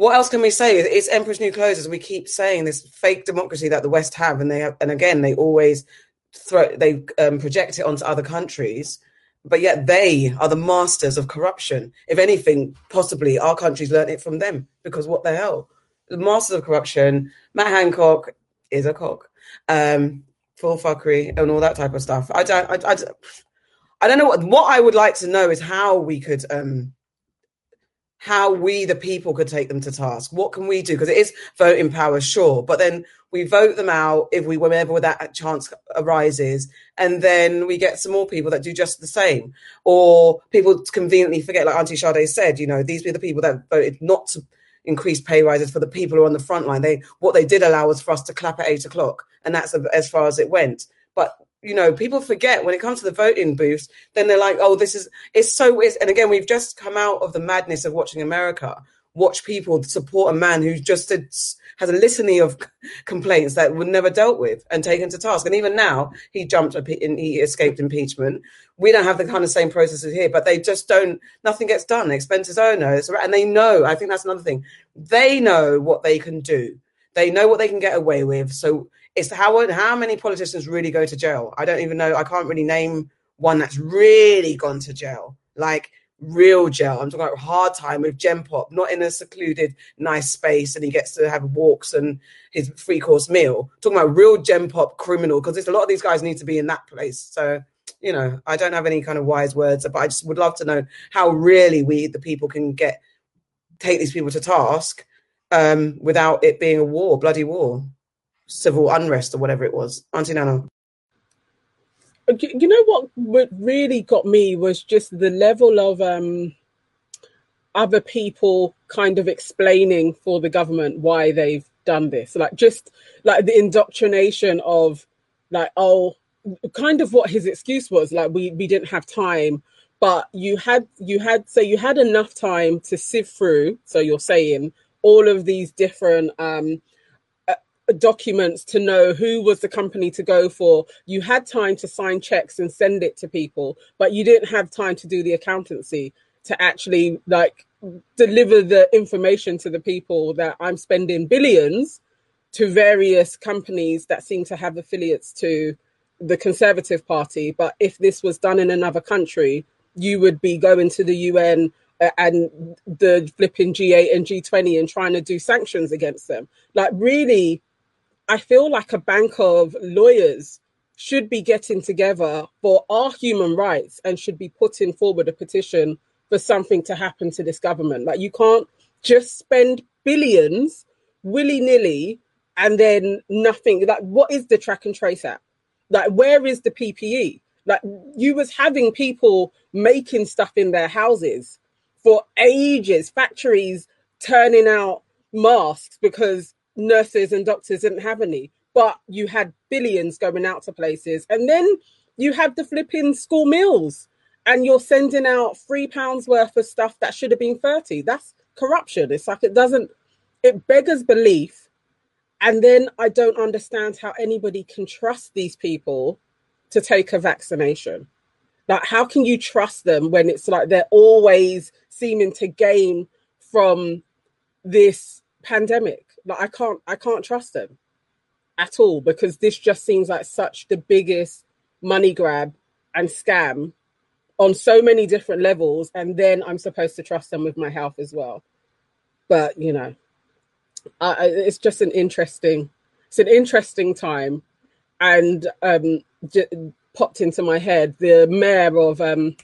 what 0.00 0.14
else 0.14 0.30
can 0.30 0.40
we 0.40 0.48
say? 0.48 0.78
It's 0.78 1.10
Emperor's 1.10 1.40
New 1.40 1.52
Clothes, 1.52 1.78
as 1.78 1.86
we 1.86 1.98
keep 1.98 2.26
saying, 2.26 2.64
this 2.64 2.88
fake 2.88 3.26
democracy 3.26 3.68
that 3.68 3.82
the 3.82 3.90
West 3.90 4.14
have, 4.14 4.40
and 4.40 4.50
they 4.50 4.60
have, 4.60 4.74
and 4.80 4.90
again 4.90 5.20
they 5.20 5.34
always 5.34 5.84
throw 6.34 6.74
they 6.74 7.02
um, 7.18 7.38
project 7.38 7.78
it 7.78 7.84
onto 7.84 8.02
other 8.06 8.22
countries, 8.22 8.98
but 9.44 9.60
yet 9.60 9.86
they 9.86 10.34
are 10.40 10.48
the 10.48 10.56
masters 10.56 11.18
of 11.18 11.28
corruption. 11.28 11.92
If 12.08 12.18
anything, 12.18 12.74
possibly 12.88 13.38
our 13.38 13.54
countries 13.54 13.92
learned 13.92 14.08
it 14.08 14.22
from 14.22 14.38
them 14.38 14.68
because 14.84 15.06
what 15.06 15.22
the 15.22 15.36
hell, 15.36 15.68
the 16.08 16.16
masters 16.16 16.56
of 16.56 16.64
corruption. 16.64 17.30
Matt 17.52 17.66
Hancock 17.66 18.30
is 18.70 18.86
a 18.86 18.94
cock, 18.94 19.28
um, 19.68 20.24
full 20.56 20.78
fuckery 20.78 21.38
and 21.38 21.50
all 21.50 21.60
that 21.60 21.76
type 21.76 21.92
of 21.92 22.00
stuff. 22.00 22.30
I 22.34 22.42
don't, 22.42 22.70
I, 22.70 22.92
I, 22.92 22.96
I 24.00 24.08
don't 24.08 24.16
know 24.16 24.28
what 24.28 24.44
what 24.44 24.74
I 24.74 24.80
would 24.80 24.94
like 24.94 25.16
to 25.16 25.26
know 25.26 25.50
is 25.50 25.60
how 25.60 25.98
we 25.98 26.20
could. 26.20 26.42
Um, 26.50 26.94
how 28.20 28.52
we, 28.52 28.84
the 28.84 28.94
people, 28.94 29.32
could 29.32 29.48
take 29.48 29.68
them 29.68 29.80
to 29.80 29.90
task. 29.90 30.30
What 30.30 30.52
can 30.52 30.66
we 30.66 30.82
do? 30.82 30.92
Because 30.92 31.08
it 31.08 31.16
is 31.16 31.32
voting 31.56 31.90
power, 31.90 32.20
sure, 32.20 32.62
but 32.62 32.78
then 32.78 33.06
we 33.32 33.44
vote 33.44 33.76
them 33.76 33.88
out 33.88 34.28
if 34.30 34.44
we, 34.44 34.58
whenever 34.58 35.00
that 35.00 35.34
chance 35.34 35.72
arises, 35.96 36.70
and 36.98 37.22
then 37.22 37.66
we 37.66 37.78
get 37.78 37.98
some 37.98 38.12
more 38.12 38.26
people 38.26 38.50
that 38.50 38.62
do 38.62 38.74
just 38.74 39.00
the 39.00 39.06
same. 39.06 39.54
Or 39.84 40.42
people 40.50 40.82
conveniently 40.92 41.40
forget, 41.40 41.64
like 41.64 41.76
Auntie 41.76 41.96
Sade 41.96 42.28
said, 42.28 42.58
you 42.58 42.66
know, 42.66 42.82
these 42.82 43.06
were 43.06 43.12
the 43.12 43.18
people 43.18 43.40
that 43.40 43.68
voted 43.70 43.96
not 44.02 44.26
to 44.28 44.42
increase 44.84 45.20
pay 45.20 45.42
rises 45.42 45.70
for 45.70 45.80
the 45.80 45.86
people 45.86 46.16
who 46.16 46.24
are 46.24 46.26
on 46.26 46.34
the 46.34 46.38
front 46.38 46.66
line. 46.66 46.82
They 46.82 47.02
what 47.20 47.32
they 47.32 47.44
did 47.44 47.62
allow 47.62 47.86
was 47.86 48.02
for 48.02 48.10
us 48.10 48.22
to 48.24 48.34
clap 48.34 48.60
at 48.60 48.68
eight 48.68 48.84
o'clock, 48.84 49.24
and 49.44 49.54
that's 49.54 49.74
as 49.94 50.10
far 50.10 50.26
as 50.26 50.38
it 50.38 50.50
went. 50.50 50.86
But 51.14 51.36
you 51.62 51.74
know, 51.74 51.92
people 51.92 52.20
forget 52.20 52.64
when 52.64 52.74
it 52.74 52.80
comes 52.80 53.00
to 53.00 53.04
the 53.04 53.10
voting 53.10 53.56
booths, 53.56 53.88
then 54.14 54.26
they're 54.26 54.38
like, 54.38 54.56
oh, 54.60 54.76
this 54.76 54.94
is, 54.94 55.08
it's 55.34 55.54
so 55.54 55.74
weird. 55.74 55.94
And 56.00 56.08
again, 56.08 56.30
we've 56.30 56.46
just 56.46 56.76
come 56.76 56.96
out 56.96 57.22
of 57.22 57.32
the 57.32 57.40
madness 57.40 57.84
of 57.84 57.92
watching 57.92 58.22
America, 58.22 58.82
watch 59.14 59.44
people 59.44 59.82
support 59.82 60.34
a 60.34 60.38
man 60.38 60.62
who 60.62 60.78
just 60.78 61.10
has 61.10 61.56
a 61.80 61.92
litany 61.92 62.40
of 62.40 62.56
complaints 63.04 63.54
that 63.54 63.74
were 63.74 63.84
never 63.84 64.08
dealt 64.08 64.38
with 64.38 64.64
and 64.70 64.84
taken 64.84 65.08
to 65.10 65.18
task. 65.18 65.44
And 65.44 65.54
even 65.54 65.74
now, 65.76 66.12
he 66.32 66.44
jumped 66.46 66.76
up 66.76 66.88
and 66.88 67.18
he 67.18 67.40
escaped 67.40 67.80
impeachment. 67.80 68.42
We 68.76 68.92
don't 68.92 69.04
have 69.04 69.18
the 69.18 69.26
kind 69.26 69.44
of 69.44 69.50
same 69.50 69.70
processes 69.70 70.14
here, 70.14 70.30
but 70.30 70.44
they 70.44 70.58
just 70.58 70.88
don't, 70.88 71.20
nothing 71.44 71.66
gets 71.66 71.84
done. 71.84 72.10
Expenses 72.10 72.56
oh 72.56 72.72
owners, 72.72 73.10
and 73.10 73.34
they 73.34 73.44
know, 73.44 73.84
I 73.84 73.94
think 73.94 74.10
that's 74.10 74.24
another 74.24 74.42
thing. 74.42 74.64
They 74.96 75.40
know 75.40 75.80
what 75.80 76.02
they 76.02 76.18
can 76.18 76.40
do. 76.40 76.78
They 77.14 77.30
know 77.30 77.48
what 77.48 77.58
they 77.58 77.68
can 77.68 77.80
get 77.80 77.96
away 77.96 78.24
with. 78.24 78.52
So 78.52 78.88
it's 79.20 79.30
how 79.30 79.70
how 79.70 79.94
many 79.94 80.16
politicians 80.16 80.66
really 80.66 80.90
go 80.90 81.06
to 81.06 81.16
jail? 81.16 81.54
I 81.58 81.64
don't 81.64 81.80
even 81.80 81.96
know. 81.96 82.16
I 82.16 82.24
can't 82.24 82.46
really 82.46 82.64
name 82.64 83.10
one 83.36 83.58
that's 83.58 83.78
really 83.78 84.56
gone 84.56 84.80
to 84.80 84.92
jail, 84.92 85.36
like 85.56 85.90
real 86.20 86.68
jail. 86.68 86.98
I'm 87.00 87.10
talking 87.10 87.26
about 87.26 87.38
hard 87.38 87.74
time 87.74 88.02
with 88.02 88.18
Gen 88.18 88.42
Pop, 88.42 88.72
not 88.72 88.90
in 88.90 89.02
a 89.02 89.10
secluded, 89.10 89.74
nice 89.98 90.30
space, 90.30 90.74
and 90.74 90.84
he 90.84 90.90
gets 90.90 91.14
to 91.14 91.28
have 91.30 91.44
walks 91.44 91.94
and 91.94 92.18
his 92.52 92.70
three 92.70 93.00
course 93.00 93.28
meal. 93.28 93.70
talking 93.80 93.98
about 93.98 94.16
real 94.16 94.40
Gen 94.40 94.68
Pop 94.68 94.96
criminal 94.96 95.40
because 95.40 95.56
it's 95.56 95.68
a 95.68 95.72
lot 95.72 95.82
of 95.82 95.88
these 95.88 96.02
guys 96.02 96.22
need 96.22 96.38
to 96.38 96.44
be 96.44 96.58
in 96.58 96.66
that 96.66 96.86
place. 96.86 97.18
So 97.18 97.62
you 98.00 98.12
know, 98.12 98.40
I 98.46 98.56
don't 98.56 98.72
have 98.72 98.86
any 98.86 99.02
kind 99.02 99.18
of 99.18 99.26
wise 99.26 99.54
words, 99.54 99.86
but 99.86 99.98
I 99.98 100.06
just 100.06 100.26
would 100.26 100.38
love 100.38 100.54
to 100.56 100.64
know 100.64 100.86
how 101.10 101.28
really 101.30 101.82
we, 101.82 102.06
the 102.06 102.18
people, 102.18 102.48
can 102.48 102.72
get 102.72 103.02
take 103.78 103.98
these 103.98 104.12
people 104.12 104.30
to 104.30 104.40
task 104.40 105.04
um, 105.50 105.98
without 106.00 106.42
it 106.42 106.60
being 106.60 106.78
a 106.78 106.84
war, 106.84 107.18
bloody 107.18 107.44
war 107.44 107.84
civil 108.50 108.90
unrest 108.90 109.34
or 109.34 109.38
whatever 109.38 109.64
it 109.64 109.72
was. 109.72 110.04
Auntie 110.12 110.34
Nana. 110.34 110.64
You 112.38 112.68
know 112.68 113.08
what 113.14 113.48
really 113.58 114.02
got 114.02 114.24
me 114.24 114.54
was 114.54 114.82
just 114.82 115.16
the 115.18 115.30
level 115.30 115.80
of 115.80 116.00
um, 116.00 116.54
other 117.74 118.00
people 118.00 118.74
kind 118.88 119.18
of 119.18 119.26
explaining 119.26 120.14
for 120.14 120.40
the 120.40 120.50
government 120.50 121.00
why 121.00 121.32
they've 121.32 121.64
done 121.84 122.10
this. 122.10 122.36
Like 122.36 122.54
just 122.54 122.92
like 123.24 123.46
the 123.46 123.58
indoctrination 123.58 124.60
of 124.64 125.06
like, 125.50 125.70
oh, 125.76 126.14
kind 126.72 127.00
of 127.00 127.12
what 127.12 127.30
his 127.30 127.46
excuse 127.46 127.90
was. 127.90 128.12
Like 128.12 128.30
we 128.30 128.52
we 128.52 128.66
didn't 128.66 128.88
have 128.88 129.06
time, 129.06 129.62
but 129.98 130.28
you 130.32 130.56
had 130.56 130.86
you 130.98 131.18
had 131.18 131.48
so 131.48 131.60
you 131.60 131.78
had 131.78 131.98
enough 131.98 132.34
time 132.34 132.80
to 132.80 132.96
sift 132.96 133.36
through. 133.36 133.78
So 133.84 133.98
you're 133.98 134.20
saying 134.20 134.72
all 135.02 135.28
of 135.28 135.44
these 135.44 135.72
different 135.72 136.30
um, 136.38 136.80
documents 137.92 138.64
to 138.64 138.78
know 138.78 139.12
who 139.12 139.42
was 139.42 139.60
the 139.60 139.68
company 139.68 140.10
to 140.12 140.22
go 140.22 140.48
for. 140.48 140.86
You 141.06 141.20
had 141.20 141.46
time 141.46 141.76
to 141.76 141.88
sign 141.88 142.20
checks 142.20 142.58
and 142.58 142.72
send 142.72 143.02
it 143.02 143.16
to 143.18 143.28
people, 143.28 143.78
but 143.98 144.12
you 144.12 144.24
didn't 144.24 144.48
have 144.48 144.70
time 144.70 144.96
to 144.96 145.06
do 145.06 145.22
the 145.22 145.32
accountancy 145.32 146.12
to 146.44 146.60
actually 146.60 147.20
like 147.26 147.66
deliver 148.16 148.62
the 148.62 148.88
information 148.92 149.58
to 149.58 149.70
the 149.70 149.80
people 149.80 150.34
that 150.34 150.56
I'm 150.60 150.76
spending 150.76 151.26
billions 151.26 152.00
to 152.52 152.72
various 152.72 153.36
companies 153.36 154.06
that 154.06 154.24
seem 154.24 154.44
to 154.46 154.56
have 154.56 154.76
affiliates 154.76 155.32
to 155.34 155.76
the 156.20 156.36
Conservative 156.36 157.06
Party. 157.06 157.52
But 157.52 157.74
if 157.80 157.98
this 157.98 158.22
was 158.22 158.38
done 158.38 158.58
in 158.58 158.70
another 158.70 159.00
country, 159.00 159.64
you 159.94 160.20
would 160.20 160.40
be 160.40 160.58
going 160.58 160.90
to 160.90 161.04
the 161.04 161.16
UN 161.16 161.72
uh, 162.00 162.10
and 162.18 162.76
the 162.86 163.30
flipping 163.36 163.72
G8 163.74 164.14
and 164.14 164.26
G20 164.26 164.78
and 164.78 164.88
trying 164.88 165.12
to 165.12 165.20
do 165.20 165.38
sanctions 165.38 165.92
against 165.92 166.28
them. 166.28 166.48
Like, 166.74 166.90
really, 166.94 167.62
I 168.30 168.38
feel 168.38 168.70
like 168.70 168.92
a 168.92 168.98
bank 168.98 169.40
of 169.40 169.74
lawyers 169.82 170.60
should 170.94 171.28
be 171.28 171.42
getting 171.42 171.82
together 171.82 172.44
for 172.62 172.84
our 172.88 173.10
human 173.10 173.56
rights 173.56 174.00
and 174.04 174.20
should 174.20 174.38
be 174.38 174.48
putting 174.48 174.92
forward 174.92 175.26
a 175.26 175.32
petition 175.32 175.98
for 176.28 176.38
something 176.38 176.80
to 176.84 176.94
happen 176.94 177.32
to 177.32 177.42
this 177.42 177.58
government. 177.58 178.04
Like 178.04 178.20
you 178.20 178.30
can't 178.30 178.68
just 179.02 179.36
spend 179.36 179.82
billions 180.04 180.86
willy 181.24 181.60
nilly 181.60 182.20
and 182.56 182.78
then 182.78 183.20
nothing. 183.28 183.84
Like 183.84 183.98
what 183.98 184.30
is 184.30 184.46
the 184.46 184.58
track 184.58 184.86
and 184.86 184.94
trace 184.94 185.24
app? 185.24 185.42
Like 185.88 186.12
where 186.12 186.46
is 186.46 186.60
the 186.60 186.70
PPE? 186.70 187.40
Like 187.66 187.80
you 188.16 188.36
was 188.36 188.56
having 188.56 188.92
people 188.92 189.52
making 189.72 190.26
stuff 190.26 190.52
in 190.54 190.70
their 190.70 190.86
houses 190.86 191.58
for 192.04 192.22
ages, 192.36 193.10
factories 193.10 193.88
turning 194.20 194.68
out 194.68 195.02
masks 195.32 195.98
because 196.00 196.54
nurses 196.76 197.32
and 197.32 197.46
doctors 197.46 197.80
didn't 197.80 198.00
have 198.00 198.20
any, 198.20 198.50
but 198.74 198.98
you 199.08 199.26
had 199.26 199.52
billions 199.68 200.18
going 200.18 200.46
out 200.46 200.62
to 200.64 200.72
places. 200.72 201.26
And 201.30 201.48
then 201.48 201.76
you 202.16 202.32
had 202.32 202.56
the 202.56 202.64
flipping 202.64 203.14
school 203.14 203.46
meals 203.46 204.08
and 204.46 204.64
you're 204.64 204.80
sending 204.80 205.26
out 205.26 205.56
three 205.56 205.86
pounds 205.86 206.26
worth 206.26 206.56
of 206.56 206.66
stuff 206.66 206.98
that 207.00 207.14
should 207.14 207.30
have 207.30 207.40
been 207.40 207.58
30. 207.58 208.02
That's 208.02 208.34
corruption. 208.56 209.12
It's 209.12 209.28
like 209.28 209.42
it 209.42 209.54
doesn't, 209.54 209.90
it 210.42 210.66
beggars 210.66 211.02
belief. 211.02 211.68
And 212.40 212.62
then 212.62 212.88
I 212.98 213.10
don't 213.10 213.38
understand 213.38 213.98
how 214.00 214.12
anybody 214.18 214.64
can 214.64 214.86
trust 214.86 215.34
these 215.34 215.56
people 215.56 216.18
to 216.70 216.80
take 216.80 217.12
a 217.12 217.18
vaccination. 217.18 218.06
Like, 218.68 218.84
how 218.84 219.04
can 219.04 219.24
you 219.26 219.36
trust 219.36 219.84
them 219.84 220.10
when 220.10 220.30
it's 220.30 220.48
like 220.48 220.68
they're 220.68 220.86
always 220.90 221.72
seeming 221.88 222.32
to 222.34 222.46
gain 222.46 223.08
from 223.40 224.02
this 224.64 225.22
pandemic? 225.42 226.06
Like 226.30 226.40
I 226.40 226.46
can't 226.46 226.80
I 226.86 226.96
can't 226.96 227.24
trust 227.24 227.52
them 227.52 227.76
at 228.56 228.78
all 228.78 229.00
because 229.00 229.38
this 229.38 229.58
just 229.58 229.84
seems 229.84 230.08
like 230.08 230.24
such 230.24 230.68
the 230.68 230.76
biggest 230.76 231.44
money 231.82 232.14
grab 232.14 232.54
and 232.94 233.08
scam 233.08 233.72
on 234.38 234.54
so 234.54 234.80
many 234.80 235.06
different 235.06 235.42
levels. 235.42 235.90
And 235.94 236.16
then 236.16 236.42
i'm 236.46 236.58
supposed 236.58 236.96
to 236.96 237.02
trust 237.02 237.30
them 237.30 237.42
with 237.44 237.56
my 237.56 237.68
health 237.70 237.98
as 237.98 238.12
well. 238.12 238.44
But 239.28 239.60
you 239.60 239.72
know 239.72 239.94
I, 241.00 241.16
it's 241.26 241.58
just 241.58 241.80
an 241.80 241.90
interesting 241.90 242.70
it's 243.08 243.18
an 243.18 243.28
interesting 243.28 243.94
time. 243.94 244.42
And 245.00 245.46
um 245.62 246.00
j- 246.32 246.46
popped 246.94 247.20
into 247.20 247.42
my 247.42 247.58
head 247.58 247.96
the 247.98 248.26
mayor 248.30 248.78
of 248.78 249.00
um 249.00 249.36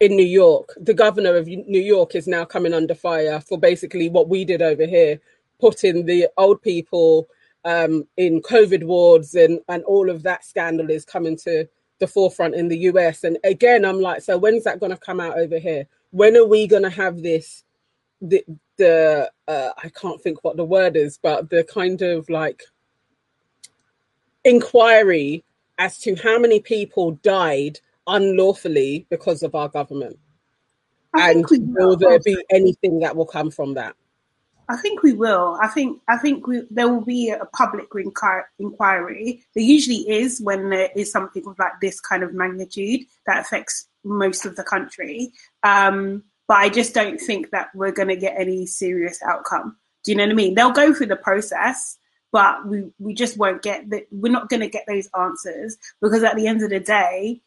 in 0.00 0.16
new 0.16 0.26
york. 0.26 0.70
The 0.76 0.94
governor 0.94 1.36
of 1.36 1.46
new 1.46 1.80
york 1.80 2.14
is 2.14 2.26
now 2.26 2.44
coming 2.44 2.74
under 2.74 2.94
fire 2.94 3.40
for 3.40 3.58
basically 3.58 4.08
what 4.08 4.28
we 4.28 4.44
did 4.44 4.62
over 4.62 4.86
here 4.86 5.20
putting 5.64 6.04
the 6.04 6.28
old 6.36 6.60
people 6.60 7.26
um, 7.64 8.06
in 8.18 8.42
COVID 8.42 8.84
wards 8.84 9.34
and, 9.34 9.60
and 9.70 9.82
all 9.84 10.10
of 10.10 10.22
that 10.24 10.44
scandal 10.44 10.90
is 10.90 11.06
coming 11.06 11.38
to 11.38 11.66
the 12.00 12.06
forefront 12.06 12.54
in 12.54 12.68
the 12.68 12.80
US. 12.90 13.24
And 13.24 13.38
again, 13.44 13.82
I'm 13.86 13.98
like, 13.98 14.20
so 14.20 14.36
when's 14.36 14.64
that 14.64 14.78
going 14.78 14.92
to 14.92 14.98
come 14.98 15.20
out 15.20 15.38
over 15.38 15.58
here? 15.58 15.86
When 16.10 16.36
are 16.36 16.44
we 16.46 16.66
going 16.66 16.82
to 16.82 16.90
have 16.90 17.22
this, 17.22 17.64
the, 18.20 18.44
the 18.76 19.30
uh, 19.48 19.70
I 19.82 19.88
can't 19.88 20.20
think 20.20 20.44
what 20.44 20.58
the 20.58 20.66
word 20.66 20.96
is, 20.98 21.16
but 21.16 21.48
the 21.48 21.64
kind 21.64 22.02
of 22.02 22.28
like 22.28 22.62
inquiry 24.44 25.44
as 25.78 25.96
to 26.00 26.16
how 26.16 26.38
many 26.38 26.60
people 26.60 27.12
died 27.22 27.80
unlawfully 28.06 29.06
because 29.08 29.42
of 29.42 29.54
our 29.54 29.70
government. 29.70 30.18
I 31.16 31.30
and 31.30 31.48
think 31.48 31.48
we 31.50 31.58
will 31.72 31.88
will. 31.88 31.96
there 31.96 32.20
be 32.20 32.36
anything 32.50 32.98
that 32.98 33.16
will 33.16 33.24
come 33.24 33.50
from 33.50 33.72
that? 33.74 33.96
I 34.68 34.76
think 34.76 35.02
we 35.02 35.12
will. 35.12 35.58
I 35.60 35.68
think 35.68 36.00
I 36.08 36.16
think 36.16 36.46
we, 36.46 36.62
there 36.70 36.88
will 36.88 37.04
be 37.04 37.30
a 37.30 37.44
public 37.46 37.90
inquir- 37.90 38.44
inquiry. 38.58 39.44
There 39.54 39.64
usually 39.64 40.08
is 40.08 40.40
when 40.40 40.70
there 40.70 40.90
is 40.96 41.12
something 41.12 41.46
of 41.46 41.58
like 41.58 41.80
this 41.80 42.00
kind 42.00 42.22
of 42.22 42.32
magnitude 42.32 43.02
that 43.26 43.40
affects 43.40 43.88
most 44.04 44.46
of 44.46 44.56
the 44.56 44.64
country. 44.64 45.32
Um, 45.62 46.24
but 46.48 46.58
I 46.58 46.68
just 46.68 46.94
don't 46.94 47.20
think 47.20 47.50
that 47.50 47.68
we're 47.74 47.92
going 47.92 48.08
to 48.08 48.16
get 48.16 48.38
any 48.38 48.66
serious 48.66 49.22
outcome. 49.22 49.76
Do 50.04 50.12
you 50.12 50.16
know 50.16 50.24
what 50.24 50.32
I 50.32 50.34
mean? 50.34 50.54
They'll 50.54 50.72
go 50.72 50.92
through 50.92 51.06
the 51.06 51.16
process, 51.16 51.98
but 52.32 52.66
we 52.66 52.90
we 52.98 53.14
just 53.14 53.36
won't 53.36 53.62
get 53.62 53.90
that. 53.90 54.04
We're 54.10 54.32
not 54.32 54.48
going 54.48 54.60
to 54.60 54.68
get 54.68 54.84
those 54.86 55.08
answers 55.18 55.76
because 56.00 56.22
at 56.22 56.36
the 56.36 56.46
end 56.46 56.62
of 56.62 56.70
the 56.70 56.80
day, 56.80 57.40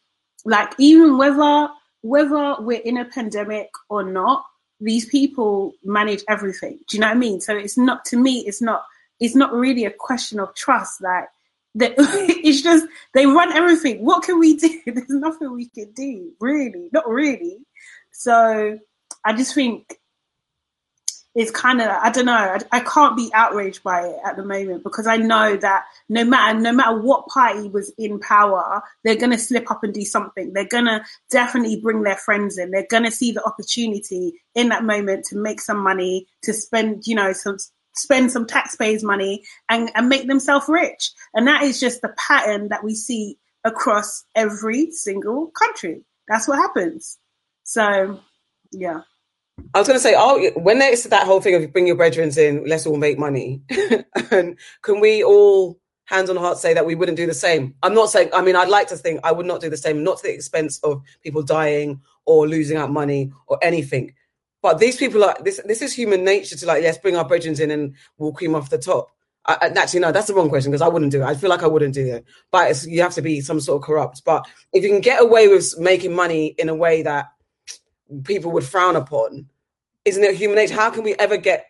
like 0.44 0.72
even 0.78 1.18
whether 1.18 1.68
whether 2.02 2.56
we're 2.60 2.80
in 2.80 2.96
a 2.96 3.04
pandemic 3.04 3.70
or 3.88 4.04
not, 4.04 4.44
these 4.80 5.06
people 5.06 5.72
manage 5.84 6.22
everything. 6.28 6.78
Do 6.88 6.96
you 6.96 7.00
know 7.00 7.08
what 7.08 7.16
I 7.16 7.18
mean? 7.18 7.40
So 7.40 7.56
it's 7.56 7.78
not 7.78 8.04
to 8.06 8.16
me, 8.16 8.44
it's 8.46 8.62
not 8.62 8.84
it's 9.20 9.34
not 9.34 9.52
really 9.52 9.84
a 9.84 9.90
question 9.90 10.38
of 10.38 10.54
trust. 10.54 11.00
Like 11.02 11.28
that 11.76 11.94
it's 11.98 12.62
just 12.62 12.86
they 13.14 13.26
run 13.26 13.52
everything. 13.52 14.04
What 14.04 14.22
can 14.22 14.38
we 14.38 14.56
do? 14.56 14.80
There's 14.86 15.08
nothing 15.08 15.52
we 15.52 15.68
can 15.68 15.92
do, 15.92 16.32
really. 16.40 16.90
Not 16.92 17.08
really. 17.08 17.58
So 18.12 18.78
I 19.24 19.32
just 19.32 19.54
think 19.54 19.97
it's 21.38 21.52
kind 21.52 21.80
of 21.80 21.86
I 21.86 22.10
don't 22.10 22.24
know. 22.24 22.32
I, 22.32 22.58
I 22.72 22.80
can't 22.80 23.16
be 23.16 23.30
outraged 23.32 23.84
by 23.84 24.04
it 24.08 24.16
at 24.26 24.36
the 24.36 24.44
moment 24.44 24.82
because 24.82 25.06
I 25.06 25.18
know 25.18 25.56
that 25.56 25.84
no 26.08 26.24
matter 26.24 26.58
no 26.58 26.72
matter 26.72 26.98
what 27.00 27.28
party 27.28 27.68
was 27.68 27.92
in 27.96 28.18
power, 28.18 28.82
they're 29.04 29.14
gonna 29.14 29.38
slip 29.38 29.70
up 29.70 29.84
and 29.84 29.94
do 29.94 30.04
something. 30.04 30.52
They're 30.52 30.64
gonna 30.64 31.04
definitely 31.30 31.80
bring 31.80 32.02
their 32.02 32.16
friends 32.16 32.58
in. 32.58 32.72
They're 32.72 32.88
gonna 32.90 33.12
see 33.12 33.30
the 33.30 33.44
opportunity 33.44 34.32
in 34.56 34.70
that 34.70 34.82
moment 34.82 35.26
to 35.26 35.36
make 35.36 35.60
some 35.60 35.78
money, 35.78 36.26
to 36.42 36.52
spend 36.52 37.06
you 37.06 37.14
know 37.14 37.32
some 37.32 37.58
spend 37.94 38.32
some 38.32 38.44
taxpayers' 38.44 39.04
money 39.04 39.44
and, 39.68 39.92
and 39.94 40.08
make 40.08 40.26
themselves 40.26 40.66
rich. 40.68 41.12
And 41.34 41.46
that 41.46 41.62
is 41.62 41.78
just 41.78 42.02
the 42.02 42.14
pattern 42.18 42.70
that 42.70 42.82
we 42.82 42.96
see 42.96 43.38
across 43.62 44.24
every 44.34 44.90
single 44.90 45.52
country. 45.56 46.02
That's 46.26 46.48
what 46.48 46.58
happens. 46.58 47.16
So 47.62 48.20
yeah. 48.72 49.02
I 49.74 49.78
was 49.78 49.88
going 49.88 49.98
to 49.98 50.02
say, 50.02 50.14
oh, 50.16 50.50
when 50.56 50.78
there's 50.78 51.04
that 51.04 51.26
whole 51.26 51.40
thing 51.40 51.54
of 51.54 51.72
bring 51.72 51.86
your 51.86 51.96
brethren 51.96 52.30
in, 52.36 52.64
let's 52.66 52.86
all 52.86 52.96
make 52.96 53.18
money. 53.18 53.62
and 54.30 54.58
can 54.82 55.00
we 55.00 55.22
all, 55.22 55.78
hands 56.04 56.30
on 56.30 56.36
heart, 56.36 56.58
say 56.58 56.74
that 56.74 56.86
we 56.86 56.94
wouldn't 56.94 57.16
do 57.16 57.26
the 57.26 57.34
same? 57.34 57.74
I'm 57.82 57.94
not 57.94 58.10
saying, 58.10 58.30
I 58.32 58.42
mean, 58.42 58.56
I'd 58.56 58.68
like 58.68 58.88
to 58.88 58.96
think 58.96 59.20
I 59.24 59.32
would 59.32 59.46
not 59.46 59.60
do 59.60 59.70
the 59.70 59.76
same, 59.76 60.02
not 60.02 60.18
to 60.18 60.22
the 60.24 60.34
expense 60.34 60.78
of 60.80 61.02
people 61.22 61.42
dying 61.42 62.00
or 62.24 62.48
losing 62.48 62.76
out 62.76 62.90
money 62.90 63.32
or 63.46 63.58
anything. 63.62 64.14
But 64.62 64.78
these 64.78 64.96
people 64.96 65.22
are, 65.22 65.36
this 65.40 65.60
this 65.64 65.82
is 65.82 65.92
human 65.92 66.24
nature 66.24 66.56
to 66.56 66.66
like, 66.66 66.82
let's 66.82 66.98
bring 66.98 67.16
our 67.16 67.24
brethren 67.24 67.60
in 67.60 67.70
and 67.70 67.94
we'll 68.16 68.32
cream 68.32 68.54
off 68.54 68.70
the 68.70 68.78
top. 68.78 69.10
I, 69.46 69.70
actually, 69.76 70.00
no, 70.00 70.12
that's 70.12 70.26
the 70.26 70.34
wrong 70.34 70.48
question 70.48 70.70
because 70.70 70.82
I 70.82 70.88
wouldn't 70.88 71.12
do 71.12 71.22
it. 71.22 71.26
I 71.26 71.34
feel 71.34 71.48
like 71.48 71.62
I 71.62 71.68
wouldn't 71.68 71.94
do 71.94 72.06
it. 72.06 72.24
But 72.50 72.84
you 72.84 73.00
have 73.02 73.14
to 73.14 73.22
be 73.22 73.40
some 73.40 73.60
sort 73.60 73.80
of 73.80 73.86
corrupt. 73.86 74.22
But 74.24 74.46
if 74.72 74.82
you 74.82 74.90
can 74.90 75.00
get 75.00 75.22
away 75.22 75.48
with 75.48 75.78
making 75.78 76.14
money 76.14 76.54
in 76.58 76.68
a 76.68 76.74
way 76.74 77.02
that 77.02 77.32
people 78.24 78.50
would 78.52 78.64
frown 78.64 78.96
upon, 78.96 79.46
isn't 80.04 80.22
it 80.22 80.36
human 80.36 80.56
nature? 80.56 80.74
How 80.74 80.90
can 80.90 81.02
we 81.02 81.14
ever 81.14 81.36
get? 81.36 81.66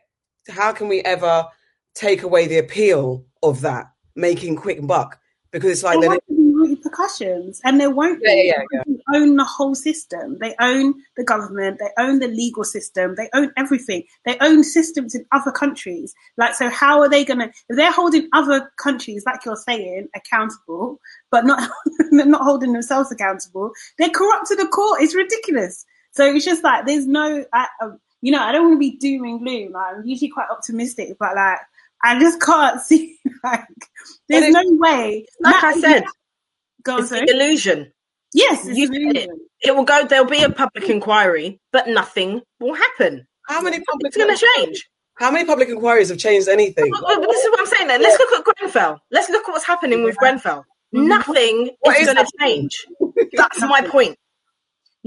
How 0.48 0.72
can 0.72 0.88
we 0.88 1.00
ever 1.02 1.46
take 1.94 2.22
away 2.22 2.46
the 2.46 2.58
appeal 2.58 3.24
of 3.42 3.60
that 3.62 3.92
making 4.14 4.56
quick 4.56 4.86
buck? 4.86 5.18
Because 5.50 5.70
it's 5.70 5.82
like 5.82 6.00
there 6.00 6.10
won't 6.10 6.28
be 6.28 6.38
repercussions, 6.58 7.60
and 7.64 7.80
there 7.80 7.90
won't 7.90 8.22
be. 8.22 8.52
yeah, 8.54 8.62
yeah. 8.72 8.82
They 8.86 9.18
own 9.18 9.36
the 9.36 9.44
whole 9.44 9.74
system. 9.74 10.38
They 10.40 10.54
own 10.60 10.94
the 11.16 11.24
government. 11.24 11.78
They 11.78 11.90
own 11.98 12.18
the 12.18 12.28
legal 12.28 12.64
system. 12.64 13.14
They 13.16 13.28
own 13.34 13.52
everything. 13.56 14.04
They 14.24 14.36
own 14.40 14.64
systems 14.64 15.14
in 15.14 15.24
other 15.32 15.50
countries. 15.50 16.14
Like, 16.36 16.54
so 16.54 16.68
how 16.68 17.00
are 17.00 17.08
they 17.08 17.24
gonna? 17.24 17.50
If 17.68 17.76
they're 17.76 17.92
holding 17.92 18.28
other 18.32 18.70
countries, 18.76 19.24
like 19.26 19.44
you're 19.44 19.56
saying, 19.56 20.08
accountable, 20.14 21.00
but 21.30 21.44
not 21.44 21.70
not 22.12 22.42
holding 22.42 22.72
themselves 22.72 23.10
accountable, 23.10 23.72
they're 23.98 24.10
corrupt 24.10 24.46
to 24.48 24.56
the 24.56 24.68
core. 24.68 25.00
It's 25.00 25.14
ridiculous. 25.14 25.84
So 26.18 26.24
it's 26.34 26.44
just 26.44 26.64
like 26.64 26.84
there's 26.84 27.06
no. 27.06 27.44
I, 27.52 27.68
uh, 27.80 27.90
you 28.20 28.32
know, 28.32 28.42
I 28.42 28.50
don't 28.50 28.64
want 28.64 28.74
to 28.74 28.78
be 28.80 28.96
doom 28.96 29.22
and 29.24 29.38
gloom. 29.40 29.70
Like, 29.72 29.94
I'm 29.98 30.04
usually 30.04 30.30
quite 30.30 30.48
optimistic, 30.50 31.16
but 31.20 31.36
like, 31.36 31.58
I 32.02 32.18
just 32.18 32.40
can't 32.42 32.80
see 32.88 33.16
like 33.44 33.64
there's 34.28 34.52
no 34.52 34.62
way. 34.72 35.24
Like 35.40 35.62
I 35.62 35.80
said, 35.80 36.04
go 36.82 36.94
on, 36.94 37.00
it's 37.00 37.10
sorry. 37.10 37.24
the 37.26 37.32
illusion. 37.34 37.92
Yes, 38.34 38.66
it's 38.66 38.76
You 38.76 38.88
an 38.88 38.94
it. 38.94 39.00
illusion. 39.02 39.38
It 39.62 39.76
will 39.76 39.84
go. 39.84 40.04
There'll 40.06 40.24
be 40.26 40.42
a 40.42 40.50
public 40.50 40.90
inquiry, 40.90 41.60
but 41.72 41.88
nothing 41.88 42.42
will 42.60 42.74
happen. 42.74 43.26
how 43.48 43.62
many 43.62 43.78
public 43.80 44.08
It's 44.08 44.16
going 44.16 44.36
to 44.36 44.46
change. 44.56 44.88
how 45.18 45.30
many 45.30 45.44
public 45.46 45.68
inquiries 45.68 46.08
have 46.10 46.18
changed 46.18 46.48
anything? 46.48 46.90
Well, 46.90 47.02
well, 47.20 47.30
this 47.30 47.44
is 47.44 47.50
what 47.50 47.60
I'm 47.60 47.66
saying. 47.66 47.86
Then 47.88 48.02
let's 48.02 48.18
look 48.18 48.32
at 48.40 48.56
Grenfell. 48.56 48.98
Let's 49.12 49.30
look 49.30 49.48
at 49.48 49.52
what's 49.52 49.64
happening 49.66 50.02
with 50.04 50.16
Grenfell. 50.16 50.64
Nothing 50.92 51.70
What 51.80 51.96
is 51.96 52.08
is 52.08 52.14
going 52.14 52.26
to 52.26 52.32
change. 52.40 52.86
That's 53.34 53.60
my 53.62 53.82
point. 53.94 54.16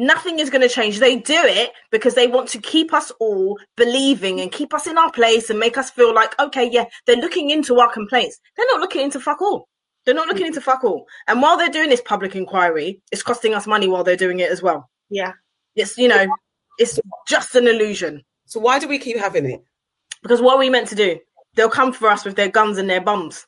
Nothing 0.02 0.40
is 0.40 0.50
going 0.50 0.64
to 0.64 0.68
change. 0.68 0.98
They 0.98 1.18
do 1.18 1.40
it 1.46 1.74
because 1.92 2.16
they 2.16 2.26
want 2.26 2.50
to 2.50 2.60
keep 2.60 2.92
us 2.92 3.12
all 3.20 3.60
believing 3.78 4.42
and 4.42 4.52
keep 4.52 4.74
us 4.74 4.88
in 4.88 4.98
our 4.98 5.12
place 5.12 5.52
and 5.52 5.60
make 5.60 5.78
us 5.78 5.92
feel 5.92 6.12
like, 6.12 6.38
okay, 6.40 6.68
yeah, 6.68 6.86
they're 7.06 7.18
looking 7.18 7.52
into 7.52 7.80
our 7.80 7.94
complaints. 7.94 8.40
They're 8.58 8.66
not 8.72 8.80
looking 8.80 9.04
into 9.04 9.20
fuck 9.20 9.44
all. 9.44 9.68
They're 10.04 10.16
not 10.16 10.28
looking 10.28 10.48
into 10.48 10.60
fuck 10.60 10.84
all. 10.84 11.06
And 11.28 11.40
while 11.40 11.56
they're 11.56 11.70
doing 11.70 11.90
this 11.90 12.02
public 12.02 12.36
inquiry, 12.36 13.00
it's 13.12 13.22
costing 13.22 13.54
us 13.54 13.68
money 13.68 13.88
while 13.88 14.04
they're 14.04 14.16
doing 14.16 14.40
it 14.40 14.50
as 14.50 14.64
well. 14.64 14.90
Yeah. 15.12 15.34
It's, 15.76 15.96
you 16.00 16.08
know, 16.08 16.26
it's 16.80 17.00
just 17.28 17.54
an 17.54 17.68
illusion. 17.68 18.24
So 18.46 18.60
why 18.60 18.80
do 18.80 18.88
we 18.88 18.98
keep 18.98 19.18
having 19.18 19.46
it? 19.46 19.62
Because 20.24 20.42
what 20.42 20.56
are 20.56 20.60
we 20.60 20.72
meant 20.72 20.88
to 20.88 20.96
do? 20.96 21.20
They'll 21.54 21.70
come 21.70 21.94
for 21.94 22.08
us 22.08 22.26
with 22.26 22.36
their 22.36 22.50
guns 22.50 22.80
and 22.80 22.90
their 22.90 23.02
bombs. 23.02 23.46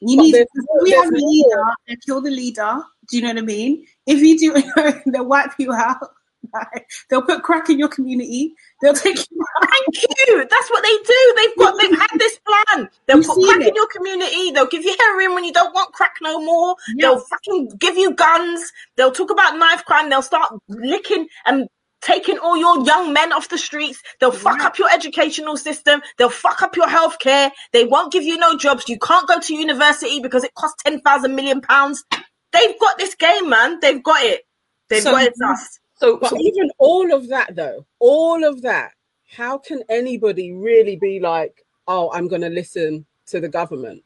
You 0.00 0.16
But 0.16 0.22
need 0.22 0.46
more- 0.56 0.82
we 0.82 0.90
have 0.92 1.08
a 1.12 1.16
leader 1.16 1.64
and 1.88 1.98
kill 2.04 2.20
the 2.20 2.30
leader. 2.30 2.80
Do 3.10 3.16
you 3.16 3.22
know 3.22 3.30
what 3.30 3.38
I 3.38 3.42
mean? 3.42 3.86
If 4.06 4.20
you 4.20 4.38
do, 4.38 5.02
they'll 5.10 5.26
wipe 5.26 5.52
you 5.58 5.72
out. 5.72 5.98
Like, 6.54 6.88
they'll 7.10 7.20
put 7.20 7.42
crack 7.42 7.68
in 7.68 7.78
your 7.78 7.88
community. 7.88 8.54
They'll 8.80 8.94
take 9.06 9.16
you 9.18 9.44
out. 9.62 9.68
Thank 9.68 10.02
you. 10.28 10.46
That's 10.48 10.70
what 10.70 10.82
they 10.82 10.96
do. 11.04 11.34
They've 11.36 11.56
got 11.58 11.74
they've 11.78 11.98
had 11.98 12.10
this 12.18 12.38
plan. 12.38 12.88
They'll 13.06 13.18
You've 13.18 13.26
put 13.26 13.44
crack 13.44 13.60
it. 13.60 13.68
in 13.68 13.74
your 13.74 13.88
community. 13.88 14.52
They'll 14.52 14.66
give 14.68 14.82
you 14.82 14.96
heroin 14.98 15.34
when 15.34 15.44
you 15.44 15.52
don't 15.52 15.74
want 15.74 15.92
crack 15.92 16.14
no 16.22 16.40
more. 16.42 16.76
Yeah. 16.94 17.08
They'll 17.08 17.20
fucking 17.20 17.72
give 17.78 17.98
you 17.98 18.14
guns. 18.14 18.72
They'll 18.96 19.12
talk 19.12 19.30
about 19.30 19.58
knife 19.58 19.84
crime. 19.84 20.08
They'll 20.08 20.22
start 20.22 20.50
licking 20.68 21.26
and 21.44 21.68
taking 22.00 22.38
all 22.38 22.56
your 22.56 22.84
young 22.84 23.12
men 23.12 23.32
off 23.32 23.48
the 23.48 23.58
streets. 23.58 24.00
They'll 24.20 24.32
fuck 24.32 24.60
up 24.60 24.78
your 24.78 24.90
educational 24.92 25.56
system. 25.56 26.02
They'll 26.16 26.30
fuck 26.30 26.62
up 26.62 26.76
your 26.76 26.86
healthcare. 26.86 27.50
They 27.72 27.84
won't 27.84 28.12
give 28.12 28.24
you 28.24 28.36
no 28.38 28.56
jobs. 28.56 28.88
You 28.88 28.98
can't 28.98 29.26
go 29.28 29.40
to 29.40 29.54
university 29.54 30.20
because 30.20 30.44
it 30.44 30.54
costs 30.54 30.82
ten 30.82 31.00
thousand 31.00 31.34
million 31.34 31.60
pounds. 31.60 32.04
They've 32.52 32.78
got 32.80 32.98
this 32.98 33.14
game, 33.14 33.48
man. 33.48 33.78
They've 33.80 34.02
got 34.02 34.22
it. 34.22 34.46
They've 34.88 35.02
So- 35.02 35.12
got 35.12 35.24
it 35.24 35.34
us. 35.44 35.78
So, 36.00 36.16
But 36.16 36.30
so 36.30 36.38
even 36.38 36.70
all 36.78 37.12
of 37.12 37.28
that, 37.28 37.56
though, 37.56 37.84
all 37.98 38.44
of 38.44 38.62
that, 38.62 38.92
how 39.28 39.58
can 39.58 39.82
anybody 39.88 40.52
really 40.52 40.94
be 40.94 41.18
like, 41.18 41.64
oh, 41.88 42.12
I'm 42.12 42.28
going 42.28 42.42
to 42.42 42.48
listen 42.48 43.04
to 43.26 43.40
the 43.40 43.48
government? 43.48 44.04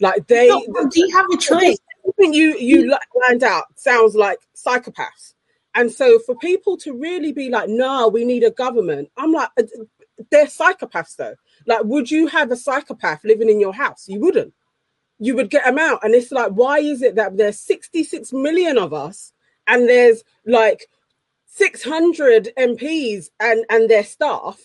Like 0.00 0.26
they, 0.26 0.48
So, 0.48 0.62
do 0.88 1.00
you 1.00 1.14
have 1.14 1.26
a 1.30 1.36
choice? 1.36 1.76
everything 2.08 2.32
you 2.32 2.56
you 2.58 2.84
mm. 2.84 2.90
li- 2.90 3.20
lined 3.28 3.42
out 3.42 3.64
sounds 3.76 4.14
like 4.14 4.38
psychopaths. 4.56 5.34
And 5.78 5.92
so 5.92 6.18
for 6.18 6.34
people 6.34 6.76
to 6.78 6.92
really 6.92 7.30
be 7.30 7.50
like, 7.50 7.68
no, 7.68 8.08
we 8.08 8.24
need 8.24 8.42
a 8.42 8.50
government, 8.50 9.12
I'm 9.16 9.32
like, 9.32 9.50
uh, 9.56 9.62
they're 10.28 10.46
psychopaths 10.46 11.14
though. 11.14 11.36
Like, 11.66 11.84
would 11.84 12.10
you 12.10 12.26
have 12.26 12.50
a 12.50 12.56
psychopath 12.56 13.22
living 13.22 13.48
in 13.48 13.60
your 13.60 13.72
house? 13.72 14.06
You 14.08 14.18
wouldn't. 14.18 14.52
You 15.20 15.36
would 15.36 15.50
get 15.50 15.64
them 15.64 15.78
out. 15.78 16.00
And 16.02 16.16
it's 16.16 16.32
like, 16.32 16.50
why 16.50 16.80
is 16.80 17.00
it 17.00 17.14
that 17.14 17.36
there's 17.36 17.60
66 17.60 18.32
million 18.32 18.76
of 18.76 18.92
us 18.92 19.32
and 19.68 19.88
there's 19.88 20.24
like 20.44 20.88
600 21.46 22.48
MPs 22.58 23.30
and, 23.38 23.64
and 23.70 23.88
their 23.88 24.02
staff 24.02 24.58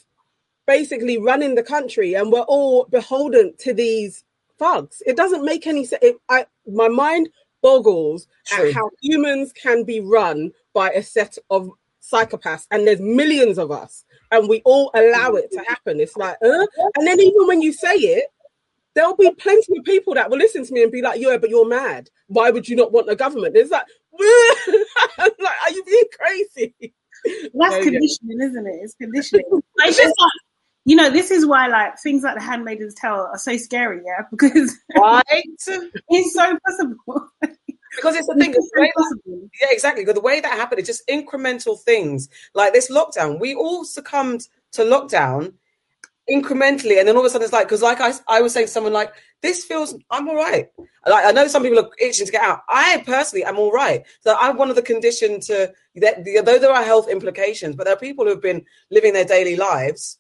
basically 0.66 1.20
running 1.20 1.54
the 1.54 1.62
country 1.62 2.16
and 2.16 2.32
we're 2.32 2.42
all 2.42 2.86
beholden 2.86 3.54
to 3.60 3.72
these 3.72 4.24
thugs? 4.58 5.04
It 5.06 5.16
doesn't 5.16 5.46
make 5.46 5.68
any 5.68 5.86
sense. 5.86 6.02
It, 6.02 6.16
I, 6.28 6.48
my 6.66 6.88
mind 6.88 7.30
boggles 7.64 8.28
True. 8.46 8.70
at 8.70 8.76
how 8.76 8.90
humans 9.02 9.52
can 9.54 9.84
be 9.84 10.00
run 10.00 10.52
by 10.74 10.92
a 10.92 11.02
set 11.02 11.38
of 11.50 11.72
psychopaths 12.02 12.68
and 12.70 12.86
there's 12.86 13.00
millions 13.00 13.58
of 13.58 13.72
us 13.72 14.04
and 14.30 14.50
we 14.50 14.62
all 14.66 14.92
allow 14.94 15.32
it 15.32 15.50
to 15.52 15.60
happen 15.68 16.00
it's 16.00 16.18
like 16.18 16.36
uh? 16.44 16.66
and 16.96 17.08
then 17.08 17.20
even 17.20 17.48
when 17.48 17.62
you 17.62 17.72
say 17.72 17.96
it 17.96 18.26
there'll 18.94 19.16
be 19.16 19.32
plenty 19.32 19.78
of 19.78 19.86
people 19.86 20.14
that 20.14 20.30
will 20.30 20.38
listen 20.38 20.66
to 20.66 20.74
me 20.74 20.84
and 20.84 20.92
be 20.92 21.02
like 21.02 21.20
yeah 21.20 21.38
but 21.38 21.50
you're 21.50 21.68
mad 21.68 22.10
why 22.28 22.52
would 22.52 22.68
you 22.68 22.76
not 22.76 22.92
want 22.92 23.10
a 23.10 23.16
government 23.16 23.56
it's 23.56 23.72
like, 23.72 23.86
like 25.20 25.56
are 25.64 25.72
you 25.72 25.84
being 25.86 26.04
crazy 26.20 26.94
That's 27.54 27.84
conditioning, 27.84 28.42
isn't 28.42 28.68
it? 28.68 28.80
It's 28.82 28.96
conditioning. 28.96 29.46
it's 29.78 29.98
just 29.98 30.14
like 30.20 30.32
you 30.86 30.98
know, 30.98 31.10
this 31.10 31.32
is 31.32 31.46
why 31.46 31.68
like 31.68 31.98
things 32.00 32.24
like 32.24 32.36
the 32.36 32.42
Handmaid's 32.42 32.94
Tale 32.96 33.30
are 33.32 33.38
so 33.38 33.56
scary, 33.56 34.02
yeah, 34.06 34.26
because 34.32 34.76
right, 34.96 35.24
it's 35.30 36.34
so 36.34 36.58
possible. 36.66 37.30
Because 37.96 38.16
it's 38.16 38.28
the 38.28 38.36
thing. 38.36 38.54
It's 38.56 38.70
that- 38.72 39.20
yeah, 39.62 39.68
exactly. 39.72 40.04
Because 40.04 40.16
the 40.16 40.22
way 40.22 40.40
that 40.40 40.52
happened, 40.52 40.80
it's 40.80 40.88
just 40.88 41.08
incremental 41.08 41.80
things 41.80 42.30
like 42.54 42.74
this 42.74 42.90
lockdown. 42.92 43.40
We 43.40 43.56
all 43.56 43.86
succumbed 43.86 44.48
to 44.74 44.84
lockdown 44.84 45.54
incrementally, 46.30 47.00
and 47.00 47.08
then 47.08 47.16
all 47.16 47.22
of 47.22 47.26
a 47.26 47.30
sudden 47.30 47.44
it's 47.44 47.54
like 47.54 47.68
because, 47.68 47.82
like 47.82 48.00
I, 48.02 48.14
I 48.28 48.42
was 48.42 48.54
saying 48.54 48.68
to 48.68 48.72
someone, 48.72 48.94
like 48.94 49.14
this 49.42 49.64
feels 49.66 49.96
I'm 50.10 50.28
all 50.30 50.36
right. 50.36 50.70
Like 51.06 51.26
I 51.26 51.32
know 51.32 51.48
some 51.48 51.64
people 51.64 51.80
are 51.80 51.90
itching 52.00 52.26
to 52.26 52.32
get 52.32 52.44
out. 52.44 52.62
I 52.70 53.04
personally 53.06 53.44
am 53.44 53.60
all 53.60 53.72
right. 53.72 54.04
So 54.22 54.36
I'm 54.40 54.58
one 54.58 54.70
of 54.70 54.76
the 54.76 54.82
conditioned 54.82 55.44
to 55.44 55.74
that. 55.96 56.24
Though 56.46 56.60
there 56.60 56.72
are 56.72 56.84
health 56.84 57.10
implications, 57.10 57.76
but 57.76 57.86
there 57.86 57.94
are 57.94 58.00
people 58.00 58.26
who 58.26 58.32
have 58.32 58.42
been 58.42 58.66
living 58.90 59.14
their 59.14 59.26
daily 59.26 59.56
lives 59.56 60.18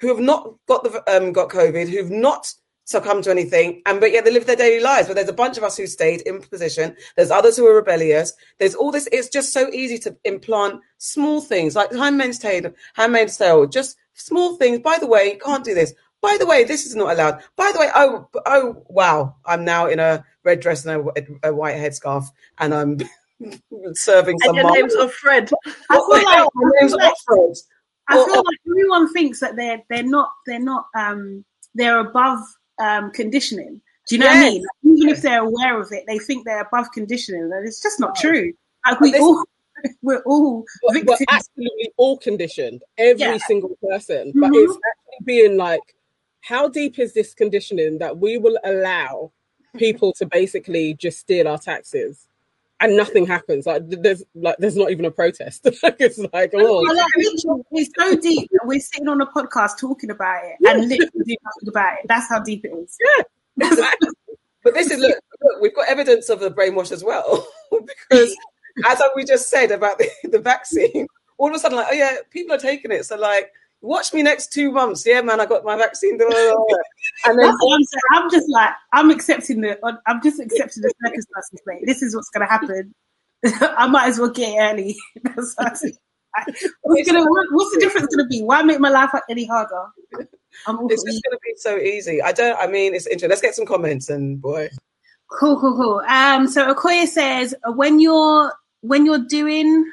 who 0.00 0.08
have 0.08 0.20
not 0.20 0.54
got 0.66 0.84
the 0.84 1.02
um, 1.16 1.32
got 1.32 1.50
COVID, 1.50 1.88
who've 1.88 2.10
not 2.10 2.52
succumbed 2.88 3.22
to 3.24 3.30
anything, 3.30 3.82
and 3.84 4.00
but 4.00 4.12
yet 4.12 4.24
they 4.24 4.30
live 4.30 4.46
their 4.46 4.56
daily 4.56 4.82
lives. 4.82 5.06
But 5.08 5.14
there's 5.16 5.28
a 5.28 5.32
bunch 5.34 5.58
of 5.58 5.62
us 5.64 5.76
who 5.76 5.86
stayed 5.86 6.22
in 6.22 6.40
position. 6.40 6.96
There's 7.16 7.30
others 7.30 7.56
who 7.56 7.66
are 7.66 7.74
rebellious. 7.76 8.32
There's 8.58 8.74
all 8.74 8.90
this. 8.90 9.06
It's 9.12 9.28
just 9.28 9.52
so 9.52 9.68
easy 9.72 9.98
to 9.98 10.16
implant 10.24 10.80
small 10.96 11.42
things 11.42 11.76
like 11.76 11.92
Handmaid's 11.92 12.38
Tale, 12.38 12.72
Handmaid's 12.94 13.36
Tale, 13.36 13.66
just 13.66 13.96
small 14.14 14.56
things. 14.56 14.80
By 14.80 14.96
the 14.98 15.06
way, 15.06 15.32
you 15.34 15.38
can't 15.38 15.64
do 15.64 15.74
this. 15.74 15.92
By 16.22 16.36
the 16.40 16.46
way, 16.46 16.64
this 16.64 16.86
is 16.86 16.96
not 16.96 17.12
allowed. 17.12 17.42
By 17.56 17.70
the 17.72 17.78
way, 17.80 17.90
oh 17.94 18.28
oh 18.46 18.82
wow, 18.88 19.36
I'm 19.44 19.64
now 19.66 19.86
in 19.86 19.98
a 20.00 20.24
red 20.44 20.60
dress 20.60 20.86
and 20.86 21.08
a, 21.42 21.48
a 21.50 21.54
white 21.54 21.76
headscarf, 21.76 22.24
and 22.58 22.72
I'm 22.74 22.98
serving 23.92 24.36
And 24.36 24.42
some. 24.46 24.56
your 24.56 24.64
mum. 24.64 24.74
name's 24.74 24.96
Offred. 24.96 25.52
I 25.90 25.94
feel 25.96 26.08
like, 26.24 26.48
My 26.54 26.70
name's 26.80 26.94
Alfred. 26.94 27.56
I 28.08 28.14
feel 28.24 28.36
like 28.42 28.58
everyone 28.66 29.12
thinks 29.12 29.40
that 29.40 29.56
they're 29.56 29.82
they're 29.90 30.02
not 30.02 30.30
they're 30.46 30.58
not 30.58 30.86
um 30.96 31.44
they're 31.74 31.98
above 32.00 32.40
um 32.80 33.10
conditioning. 33.12 33.80
Do 34.08 34.14
you 34.14 34.20
know 34.20 34.26
what 34.28 34.36
I 34.36 34.40
Yes. 34.40 34.52
mean? 34.82 34.96
Even 34.96 35.08
if 35.10 35.22
they're 35.22 35.42
aware 35.42 35.80
of 35.80 35.92
it, 35.92 36.04
they 36.06 36.18
think 36.18 36.44
they're 36.46 36.62
above 36.62 36.90
conditioning, 36.92 37.42
and 37.42 37.66
it's 37.68 37.82
just 37.82 38.00
not 38.00 38.16
true. 38.16 38.52
Like 38.86 39.00
we 39.00 39.14
all 39.18 39.44
we're 40.02 40.22
all 40.22 40.64
But 40.82 41.04
we're 41.06 41.16
absolutely 41.28 41.92
all 41.96 42.16
conditioned, 42.18 42.82
every 42.96 43.20
Yeah. 43.20 43.36
single 43.38 43.76
person. 43.82 44.32
But 44.34 44.50
Mhm. 44.50 44.64
it's 44.64 44.74
actually 44.74 45.24
being 45.24 45.56
like, 45.56 45.80
how 46.40 46.68
deep 46.68 46.98
is 46.98 47.12
this 47.14 47.34
conditioning 47.34 47.98
that 47.98 48.18
we 48.18 48.38
will 48.38 48.58
allow 48.64 49.32
people 49.76 50.12
to 50.14 50.26
basically 50.26 50.94
just 50.94 51.18
steal 51.18 51.46
our 51.46 51.58
taxes 51.58 52.27
and 52.80 52.96
nothing 52.96 53.26
happens? 53.26 53.66
Like 53.66 53.82
there's 53.86 54.22
like 54.34 54.56
there's 54.58 54.76
not 54.76 54.90
even 54.90 55.04
a 55.04 55.10
protest. 55.10 55.66
It's 55.82 56.18
like 56.18 56.52
oh, 56.54 56.82
Well, 56.82 56.96
like, 56.96 57.06
it's 57.16 57.92
so 57.96 58.16
deep 58.16 58.48
that 58.52 58.66
we're 58.66 58.80
sitting 58.80 59.08
on 59.08 59.20
a 59.20 59.26
podcast 59.26 59.78
talking 59.78 60.10
about 60.10 60.44
it 60.44 60.56
and 60.66 60.88
literally 60.88 61.10
doing 61.24 61.36
nothing 61.44 61.68
about 61.68 61.94
it. 61.94 62.06
That's 62.06 62.28
how 62.28 62.40
deep 62.40 62.64
it 62.64 62.72
is. 62.72 62.96
Yeah. 63.56 63.80
But 64.64 64.74
this 64.74 64.90
is 64.90 64.98
look, 64.98 65.16
look, 65.40 65.62
we've 65.62 65.74
got 65.74 65.88
evidence 65.88 66.28
of 66.28 66.40
the 66.40 66.50
brainwash 66.50 66.92
as 66.92 67.04
well, 67.04 67.46
because 67.70 68.36
as 68.86 69.00
we 69.14 69.24
just 69.24 69.48
said 69.48 69.70
about 69.70 69.98
the, 69.98 70.10
the 70.24 70.38
vaccine, 70.38 71.06
all 71.38 71.48
of 71.48 71.54
a 71.54 71.58
sudden, 71.58 71.78
like, 71.78 71.86
oh 71.90 71.94
yeah, 71.94 72.16
people 72.30 72.54
are 72.54 72.58
taking 72.58 72.90
it. 72.90 73.06
So 73.06 73.16
like, 73.16 73.52
watch 73.80 74.12
me 74.12 74.22
next 74.22 74.52
two 74.52 74.72
months. 74.72 75.04
Yeah, 75.06 75.20
man, 75.20 75.40
I 75.40 75.46
got 75.46 75.64
my 75.64 75.76
vaccine. 75.76 76.18
blah, 76.18 76.28
blah, 76.28 76.54
blah. 76.54 76.76
And 77.26 77.38
then 77.38 77.48
I'm. 77.48 77.82
I'm 78.12 78.30
just 78.30 78.48
like 78.50 78.74
I'm 78.92 79.10
accepting 79.10 79.60
the 79.60 79.78
I'm 80.06 80.22
just 80.22 80.40
accepting 80.40 80.82
the 80.82 80.92
circumstances. 81.04 81.60
Mate. 81.66 81.82
This 81.84 82.02
is 82.02 82.14
what's 82.14 82.30
going 82.30 82.46
to 82.46 82.52
happen. 82.52 82.94
I 83.76 83.86
might 83.86 84.08
as 84.08 84.18
well 84.18 84.30
get 84.30 84.48
it 84.48 84.58
early. 84.60 84.96
That's 85.22 85.54
what 85.56 85.72
I 85.72 85.74
think. 85.74 85.96
what's, 86.82 87.10
gonna, 87.10 87.24
what's 87.24 87.74
the 87.74 87.80
difference 87.80 88.14
going 88.14 88.24
to 88.24 88.28
be? 88.28 88.42
Why 88.42 88.62
make 88.62 88.80
my 88.80 88.90
life 88.90 89.10
any 89.30 89.46
harder? 89.46 89.86
It's 90.10 91.04
just 91.04 91.22
going 91.24 91.32
to 91.32 91.38
be 91.44 91.54
so 91.56 91.76
easy. 91.76 92.20
I 92.20 92.32
don't. 92.32 92.58
I 92.58 92.66
mean, 92.66 92.94
it's 92.94 93.06
interesting. 93.06 93.30
Let's 93.30 93.42
get 93.42 93.54
some 93.54 93.66
comments 93.66 94.08
and 94.08 94.40
boy, 94.40 94.68
Cool, 95.30 95.60
cool, 95.60 95.76
cool. 95.76 96.00
Um, 96.08 96.48
so 96.48 96.74
Okoye 96.74 97.06
says 97.06 97.54
when 97.74 98.00
you're 98.00 98.52
when 98.80 99.04
you're 99.04 99.26
doing 99.26 99.84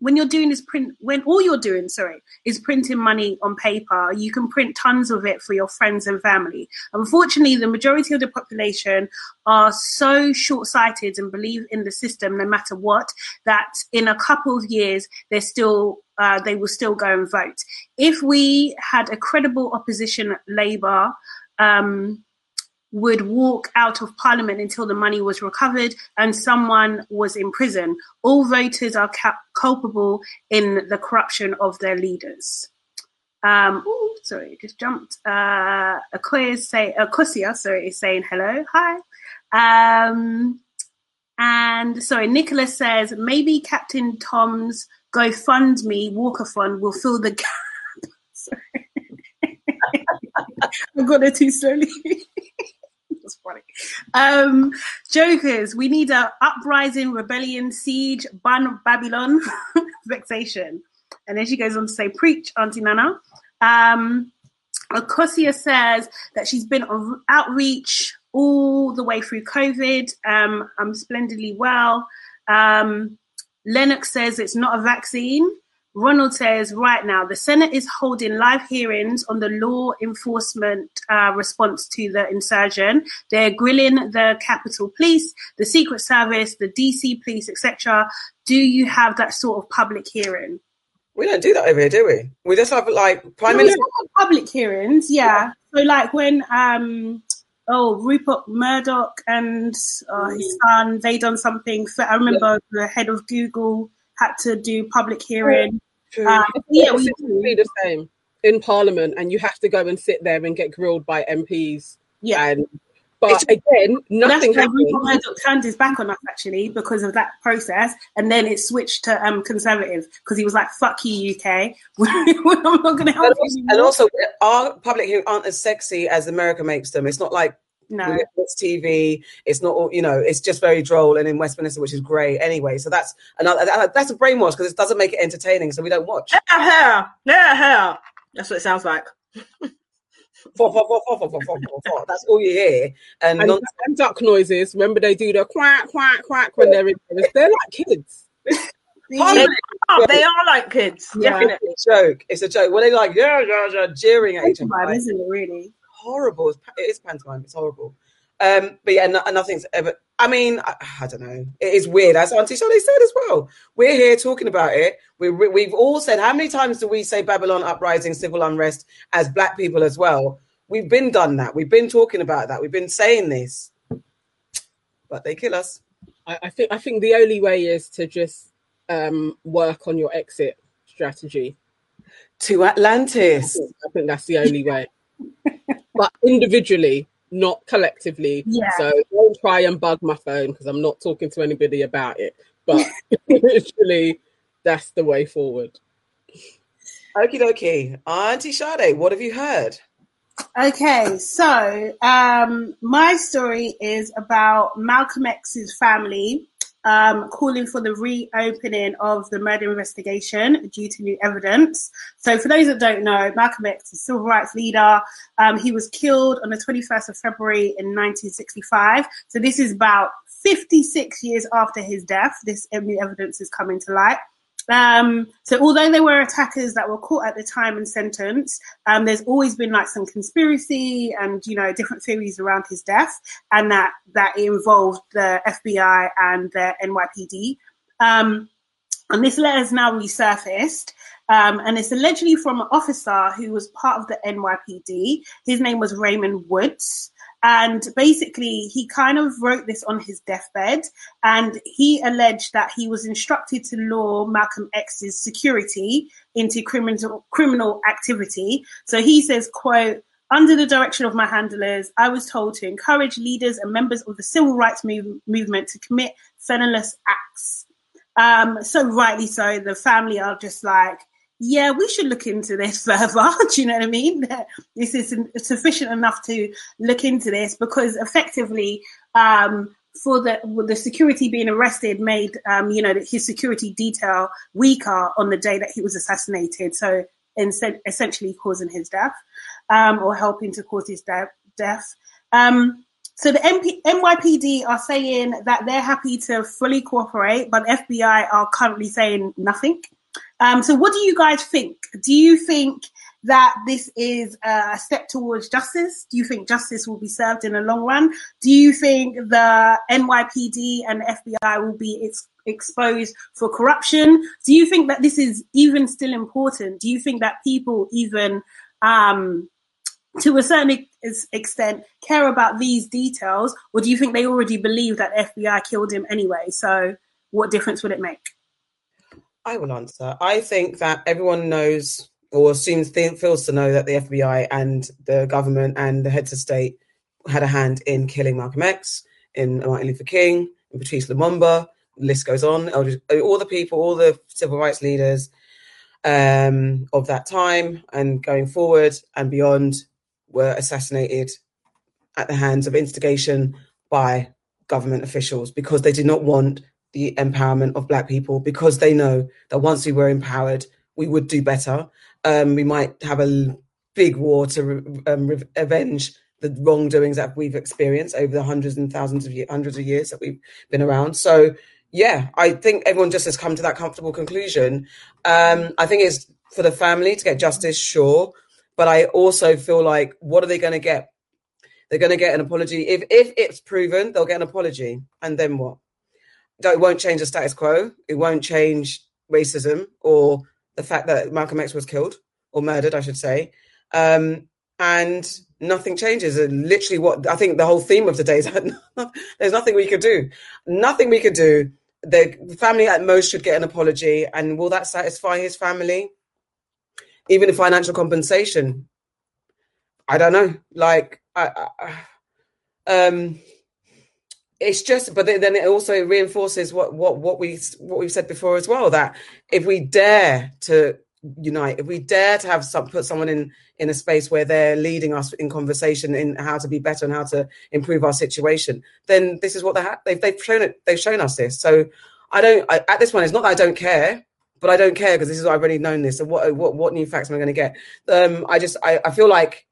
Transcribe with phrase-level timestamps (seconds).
[0.00, 4.12] when you're doing this print when all you're doing, sorry, is printing money on paper,
[4.12, 6.68] you can print tons of it for your friends and family.
[6.92, 9.08] Unfortunately, the majority of the population
[9.46, 13.12] are so short-sighted and believe in the system no matter what
[13.46, 17.56] that in a couple of years they're still uh, they will still go and vote.
[17.96, 21.12] If we had a credible opposition, Labour.
[21.58, 22.24] Um,
[22.92, 27.96] would walk out of parliament until the money was recovered and someone was in prison.
[28.22, 32.68] All voters are ca- culpable in the corruption of their leaders.
[33.42, 35.18] Um, ooh, sorry, just jumped.
[35.24, 38.98] Uh, Akoya say, Akosia, sorry, is saying hello, hi.
[39.52, 40.60] Um,
[41.38, 47.46] and sorry, Nicholas says maybe Captain Tom's GoFundMe Walker Fund will fill the gap.
[48.32, 48.60] sorry.
[50.62, 51.88] I got it too slowly.
[54.14, 54.72] Um,
[55.10, 59.40] jokers, we need a uprising, rebellion, siege, ban Babylon,
[60.06, 60.82] vexation.
[61.26, 63.20] And then she goes on to say, preach, Auntie Nana.
[63.60, 64.32] Um,
[64.92, 70.12] Akosia says that she's been on outreach all the way through COVID.
[70.24, 72.06] Um, I'm splendidly well.
[72.48, 73.18] Um,
[73.66, 75.48] Lennox says it's not a vaccine.
[76.00, 81.32] Ronald says, right now, the Senate is holding live hearings on the law enforcement uh,
[81.34, 83.08] response to the insurgent.
[83.30, 88.08] They're grilling the Capitol Police, the Secret Service, the DC Police, etc.
[88.46, 90.60] Do you have that sort of public hearing?
[91.20, 92.30] we don't do that over here, do we?
[92.44, 93.82] We just have like prime No, we minister.
[94.00, 95.52] have public hearings, yeah.
[95.74, 97.22] So, like when um,
[97.68, 99.74] oh Rupert Murdoch and
[100.08, 101.86] uh, his son, they done something.
[101.86, 105.80] For, I remember the head of Google had to do public hearing.
[106.10, 106.28] True.
[106.28, 107.12] Uh, yeah, we do.
[107.18, 108.08] the same
[108.42, 111.98] in Parliament, and you have to go and sit there and get grilled by MPs.
[112.22, 112.46] Yeah.
[112.48, 112.66] And
[113.20, 117.12] but It's- again, nothing That's why Murdoch turned his back on us actually because of
[117.12, 121.34] that process, and then it switched to um, conservative because he was like, "Fuck you,
[121.34, 121.74] UK.
[122.00, 122.42] I'm
[122.72, 124.08] not going to help And you." also, anymore." and also,
[124.40, 127.06] our public hearings aren't as sexy as America makes them.
[127.06, 127.54] It's not like
[127.90, 128.16] no.
[128.36, 129.22] It's TV.
[129.44, 132.38] It's not all, you know, it's just very droll and in Westminster, which is great
[132.38, 132.78] anyway.
[132.78, 135.72] So that's another, that's a brainwash because it doesn't make it entertaining.
[135.72, 136.32] So we don't watch.
[136.50, 137.96] Yeah, yeah,
[138.34, 139.06] That's what it sounds like.
[142.08, 142.94] That's all you hear.
[143.20, 143.60] And, and, non-
[143.94, 144.74] duck noises.
[144.74, 146.94] Remember, they do the quack, quack, quack when they're in
[147.34, 148.28] They're like kids.
[149.10, 151.08] they, are, they are like kids.
[151.18, 151.30] Yeah.
[151.30, 151.68] Definitely.
[151.70, 152.24] It's a joke.
[152.28, 152.72] It's a joke.
[152.72, 154.92] Well, they like, yeah, yeah, yeah, jeering at each other.
[154.92, 155.72] Isn't it, really?
[156.00, 156.50] Horrible.
[156.50, 157.42] It is pantomime.
[157.42, 157.94] It's horrible.
[158.40, 161.46] Um, but yeah, no, nothing's ever I mean, I, I, don't know.
[161.60, 163.48] It is weird, as Auntie Shirley said as well.
[163.74, 164.98] We're here talking about it.
[165.18, 169.30] We, we've all said, how many times do we say Babylon uprising, civil unrest as
[169.30, 170.38] black people as well?
[170.68, 171.54] We've been done that.
[171.54, 172.60] We've been talking about that.
[172.60, 173.72] We've been saying this,
[175.08, 175.80] but they kill us.
[176.26, 178.52] I, I think I think the only way is to just
[178.90, 181.56] um, work on your exit strategy
[182.40, 183.58] to Atlantis.
[183.58, 184.86] I think that's the only way.
[185.94, 188.44] But individually, not collectively.
[188.46, 188.70] Yeah.
[188.76, 192.36] So don't try and bug my phone because I'm not talking to anybody about it.
[192.66, 192.86] But
[193.28, 194.20] literally,
[194.64, 195.78] that's the way forward.
[197.16, 198.00] Okie dokie.
[198.06, 199.78] Auntie Sade, what have you heard?
[200.58, 206.49] Okay, so um, my story is about Malcolm X's family
[206.84, 211.90] um, calling for the reopening of the murder investigation due to new evidence.
[212.18, 215.00] So, for those that don't know, Malcolm X is a civil rights leader.
[215.38, 219.06] Um, he was killed on the 21st of February in 1965.
[219.28, 220.10] So, this is about
[220.42, 222.34] 56 years after his death.
[222.44, 224.18] This new evidence is coming to light.
[224.70, 229.04] Um, so although there were attackers that were caught at the time and sentenced, um,
[229.04, 233.20] there's always been like some conspiracy and you know different theories around his death,
[233.52, 237.56] and that that involved the FBI and the NYPD.
[237.98, 238.48] Um,
[239.10, 240.92] and this letter has now resurfaced,
[241.28, 245.22] um, and it's allegedly from an officer who was part of the NYPD.
[245.46, 247.10] His name was Raymond Woods.
[247.42, 250.82] And basically, he kind of wrote this on his deathbed,
[251.22, 257.80] and he alleged that he was instructed to lure Malcolm X's security into criminal criminal
[257.88, 258.64] activity.
[258.86, 263.18] So he says, "quote." Under the direction of my handlers, I was told to encourage
[263.18, 267.66] leaders and members of the civil rights move- movement to commit felonious acts.
[268.16, 271.00] Um, so rightly so, the family are just like,
[271.40, 273.32] yeah, we should look into this further.
[273.52, 274.28] Do you know what I mean?
[274.76, 278.82] This is sufficient enough to look into this because effectively,
[279.14, 279.74] um,
[280.04, 280.38] for the
[280.68, 285.58] the security being arrested made um, you know his security detail weaker on the day
[285.58, 286.76] that he was assassinated.
[286.76, 287.04] So
[287.86, 289.14] essentially causing his death
[289.70, 291.94] um, or helping to cause his de- death.
[292.32, 292.84] Um,
[293.14, 298.48] so the MP- NYPD are saying that they're happy to fully cooperate, but FBI are
[298.52, 299.80] currently saying nothing.
[300.40, 301.76] Um, so, what do you guys think?
[302.02, 302.84] Do you think
[303.24, 306.06] that this is a step towards justice?
[306.10, 308.12] Do you think justice will be served in the long run?
[308.40, 314.22] Do you think the NYPD and the FBI will be ex- exposed for corruption?
[314.44, 316.80] Do you think that this is even still important?
[316.80, 318.42] Do you think that people even
[318.80, 319.48] um,
[320.20, 320.86] to a certain
[321.32, 325.92] extent care about these details, or do you think they already believe that FBI killed
[325.92, 326.46] him anyway?
[326.48, 326.96] So,
[327.30, 328.30] what difference would it make?
[329.44, 330.16] I will answer.
[330.20, 335.26] I think that everyone knows or assumes feels to know that the FBI and the
[335.26, 336.76] government and the heads of state
[337.28, 339.02] had a hand in killing Malcolm X,
[339.34, 341.66] in Martin Luther King, in Patrice Lumumba.
[341.96, 342.68] The list goes on.
[342.70, 345.28] All the people, all the civil rights leaders
[346.04, 349.74] um, of that time and going forward and beyond
[350.28, 351.30] were assassinated
[352.16, 353.56] at the hands of instigation
[353.90, 354.32] by
[354.68, 356.60] government officials because they did not want
[356.92, 360.66] the empowerment of black people because they know that once we were empowered,
[360.96, 361.88] we would do better.
[362.24, 363.56] Um, we might have a
[363.94, 368.76] big war to re- um, re- avenge the wrongdoings that we've experienced over the hundreds
[368.76, 371.14] and thousands of years, hundreds of years that we've been around.
[371.14, 371.54] So,
[371.92, 374.86] yeah, I think everyone just has come to that comfortable conclusion.
[375.24, 378.32] Um, I think it's for the family to get justice, sure,
[378.76, 381.10] but I also feel like what are they going to get?
[381.88, 382.86] They're going to get an apology.
[382.86, 385.78] If if it's proven, they'll get an apology, and then what?
[386.64, 387.92] It won't change the status quo.
[388.08, 389.00] It won't change
[389.32, 390.42] racism or
[390.76, 392.16] the fact that Malcolm X was killed
[392.52, 393.52] or murdered, I should say.
[393.92, 394.48] Um,
[394.78, 395.30] and
[395.60, 396.38] nothing changes.
[396.38, 398.46] And literally, what I think the whole theme of today is
[398.96, 400.30] that there's nothing we could do.
[400.66, 401.70] Nothing we could do.
[402.02, 406.10] The family at most should get an apology, and will that satisfy his family?
[407.28, 408.88] Even a financial compensation.
[410.08, 410.54] I don't know.
[410.74, 413.38] Like, I, I um,
[414.60, 418.56] it's just but then it also reinforces what what what we what we've said before
[418.56, 419.16] as well that
[419.50, 420.96] if we dare to
[421.40, 424.76] unite if we dare to have some put someone in in a space where they're
[424.76, 428.82] leading us in conversation in how to be better and how to improve our situation
[429.06, 431.58] then this is what they they've, they've shown it they've shown us this.
[431.58, 431.86] So
[432.30, 434.24] i don't I, at this point it's not that i don't care
[434.60, 436.18] but i don't care because this is i've already known this.
[436.18, 437.76] So what what what new facts am i going to get?
[438.08, 439.66] Um i just I, I feel like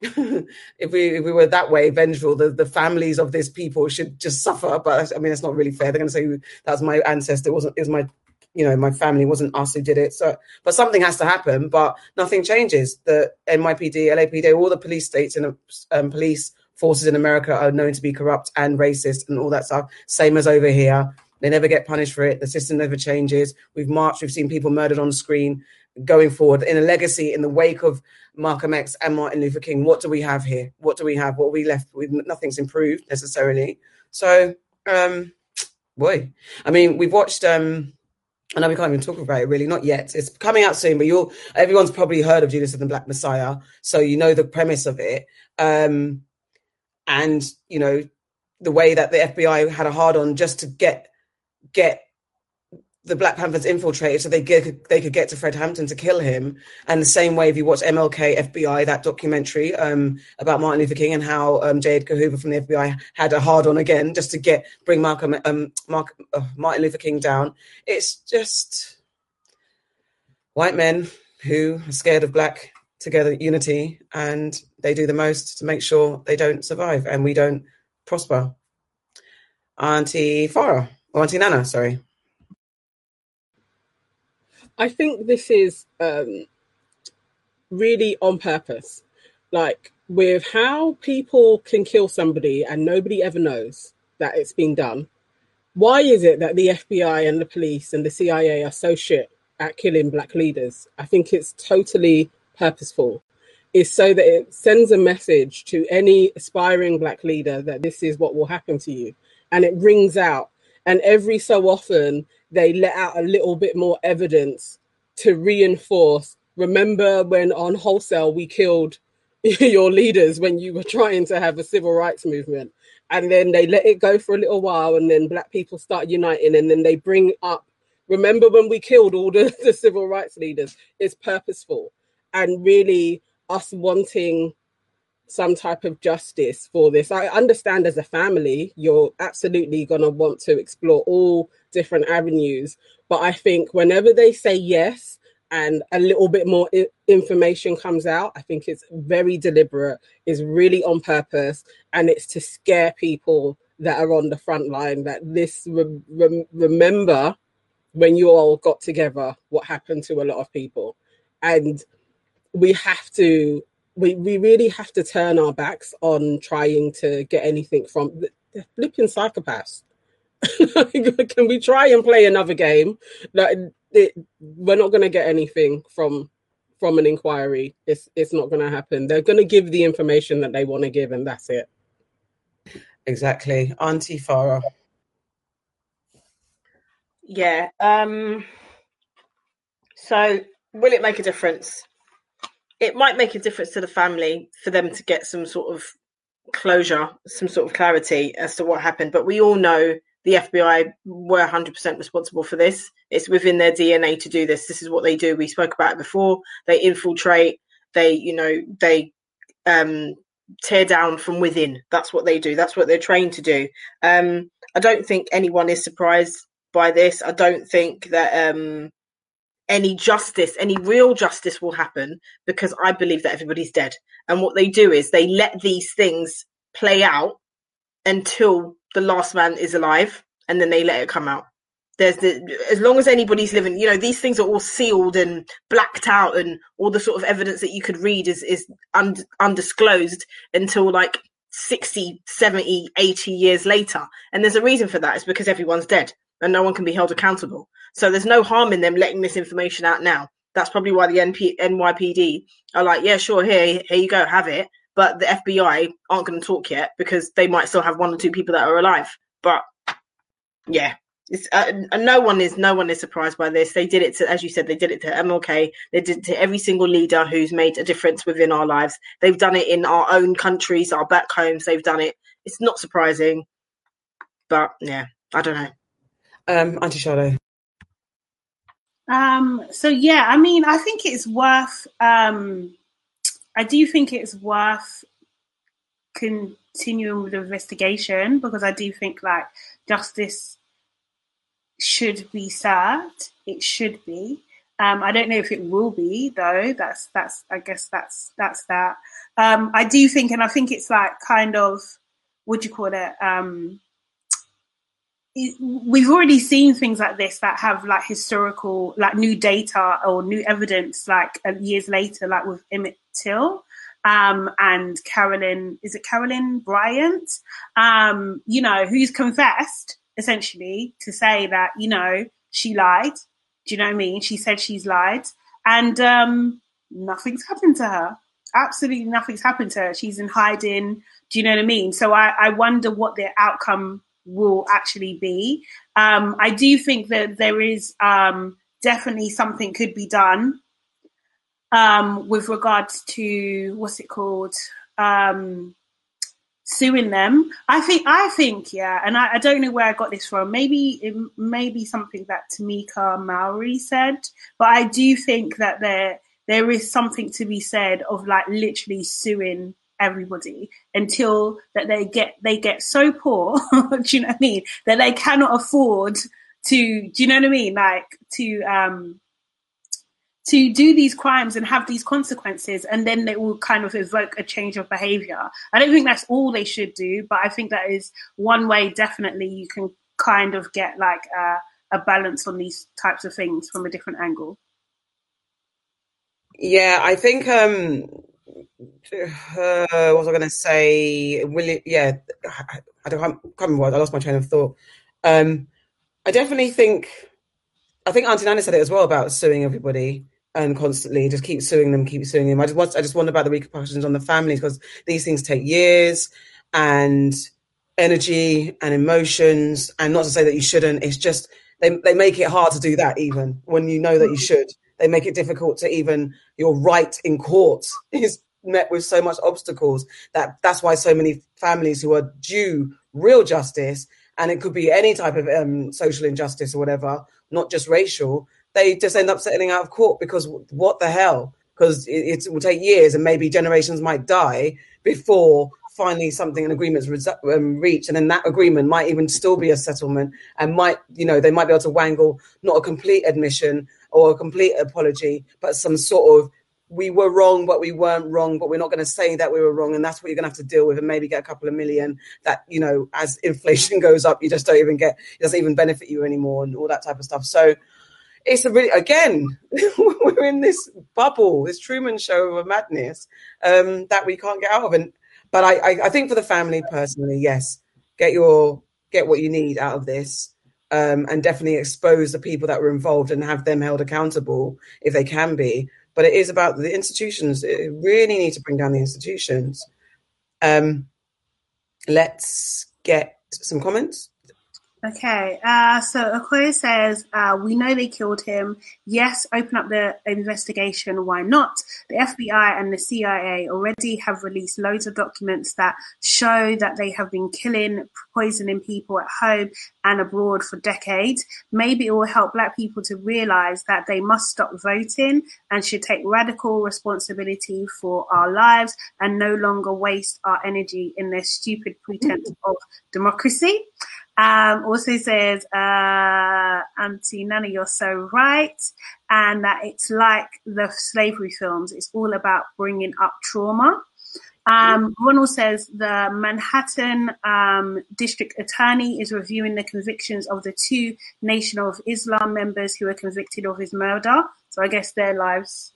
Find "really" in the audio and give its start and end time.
5.56-5.72, 39.48-39.66, 87.70-88.16, 132.64-133.22, 150.42-150.82, 164.38-164.68, 458.70-458.90, 477.92-478.38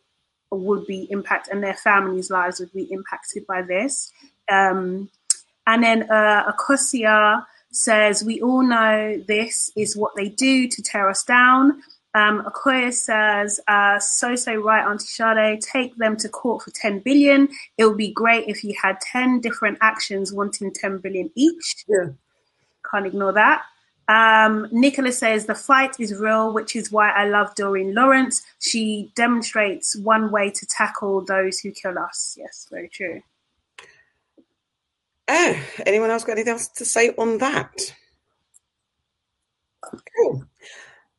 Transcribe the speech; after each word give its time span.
would 0.51 0.86
be 0.86 1.07
impacted 1.11 1.55
and 1.55 1.62
their 1.62 1.74
families' 1.74 2.30
lives 2.30 2.61
would 2.61 2.72
be 2.72 2.90
impacted 2.90 3.47
by 3.47 3.62
this. 3.62 4.11
Um, 4.51 5.11
and 5.66 5.82
then 5.82 6.11
uh, 6.11 6.45
says, 7.73 8.23
We 8.25 8.41
all 8.41 8.62
know 8.62 9.23
this 9.27 9.70
is 9.77 9.97
what 9.97 10.14
they 10.16 10.29
do 10.29 10.68
to 10.68 10.83
tear 10.83 11.09
us 11.09 11.25
down. 11.25 11.83
Um, 12.14 12.45
Okoye 12.45 12.93
says, 12.93 13.59
uh, 13.68 13.99
so, 13.99 14.37
so 14.37 14.55
right, 14.57 14.87
Auntie 14.87 15.07
Sade, 15.07 15.61
take 15.62 15.97
them 15.97 16.16
to 16.18 16.29
court 16.29 16.62
for 16.62 16.70
10 16.70 16.99
billion. 17.01 17.49
It 17.79 17.87
would 17.87 17.97
be 17.97 18.12
great 18.12 18.49
if 18.49 18.62
you 18.62 18.75
had 18.81 19.01
10 19.01 19.41
different 19.41 19.79
actions 19.81 20.33
wanting 20.33 20.73
10 20.75 20.99
billion 20.99 21.31
each. 21.35 21.85
Yeah. 21.89 22.11
Can't 22.91 23.07
ignore 23.07 23.33
that. 23.33 23.62
Um, 24.09 24.68
Nicholas 24.73 25.18
says, 25.18 25.47
the 25.47 25.55
fight 25.55 25.97
is 25.99 26.14
real, 26.14 26.53
which 26.53 26.77
is 26.77 26.93
why 26.93 27.11
I 27.11 27.29
love 27.29 27.55
Doreen 27.55 27.95
Lawrence. 27.95 28.43
She 28.61 29.11
demonstrates 29.14 29.97
one 29.97 30.31
way 30.31 30.51
to 30.51 30.66
tackle 30.66 31.23
those 31.23 31.61
who 31.61 31.70
kill 31.70 31.99
us. 31.99 32.37
Yes, 32.39 32.66
very 32.70 32.89
true. 32.89 33.23
Oh, 35.29 35.57
anyone 35.87 36.11
else 36.11 36.25
got 36.25 36.33
anything 36.35 36.53
else 36.53 36.68
to 36.68 36.85
say 36.85 37.11
on 37.18 37.39
that? 37.39 37.95
Cool. 40.16 40.45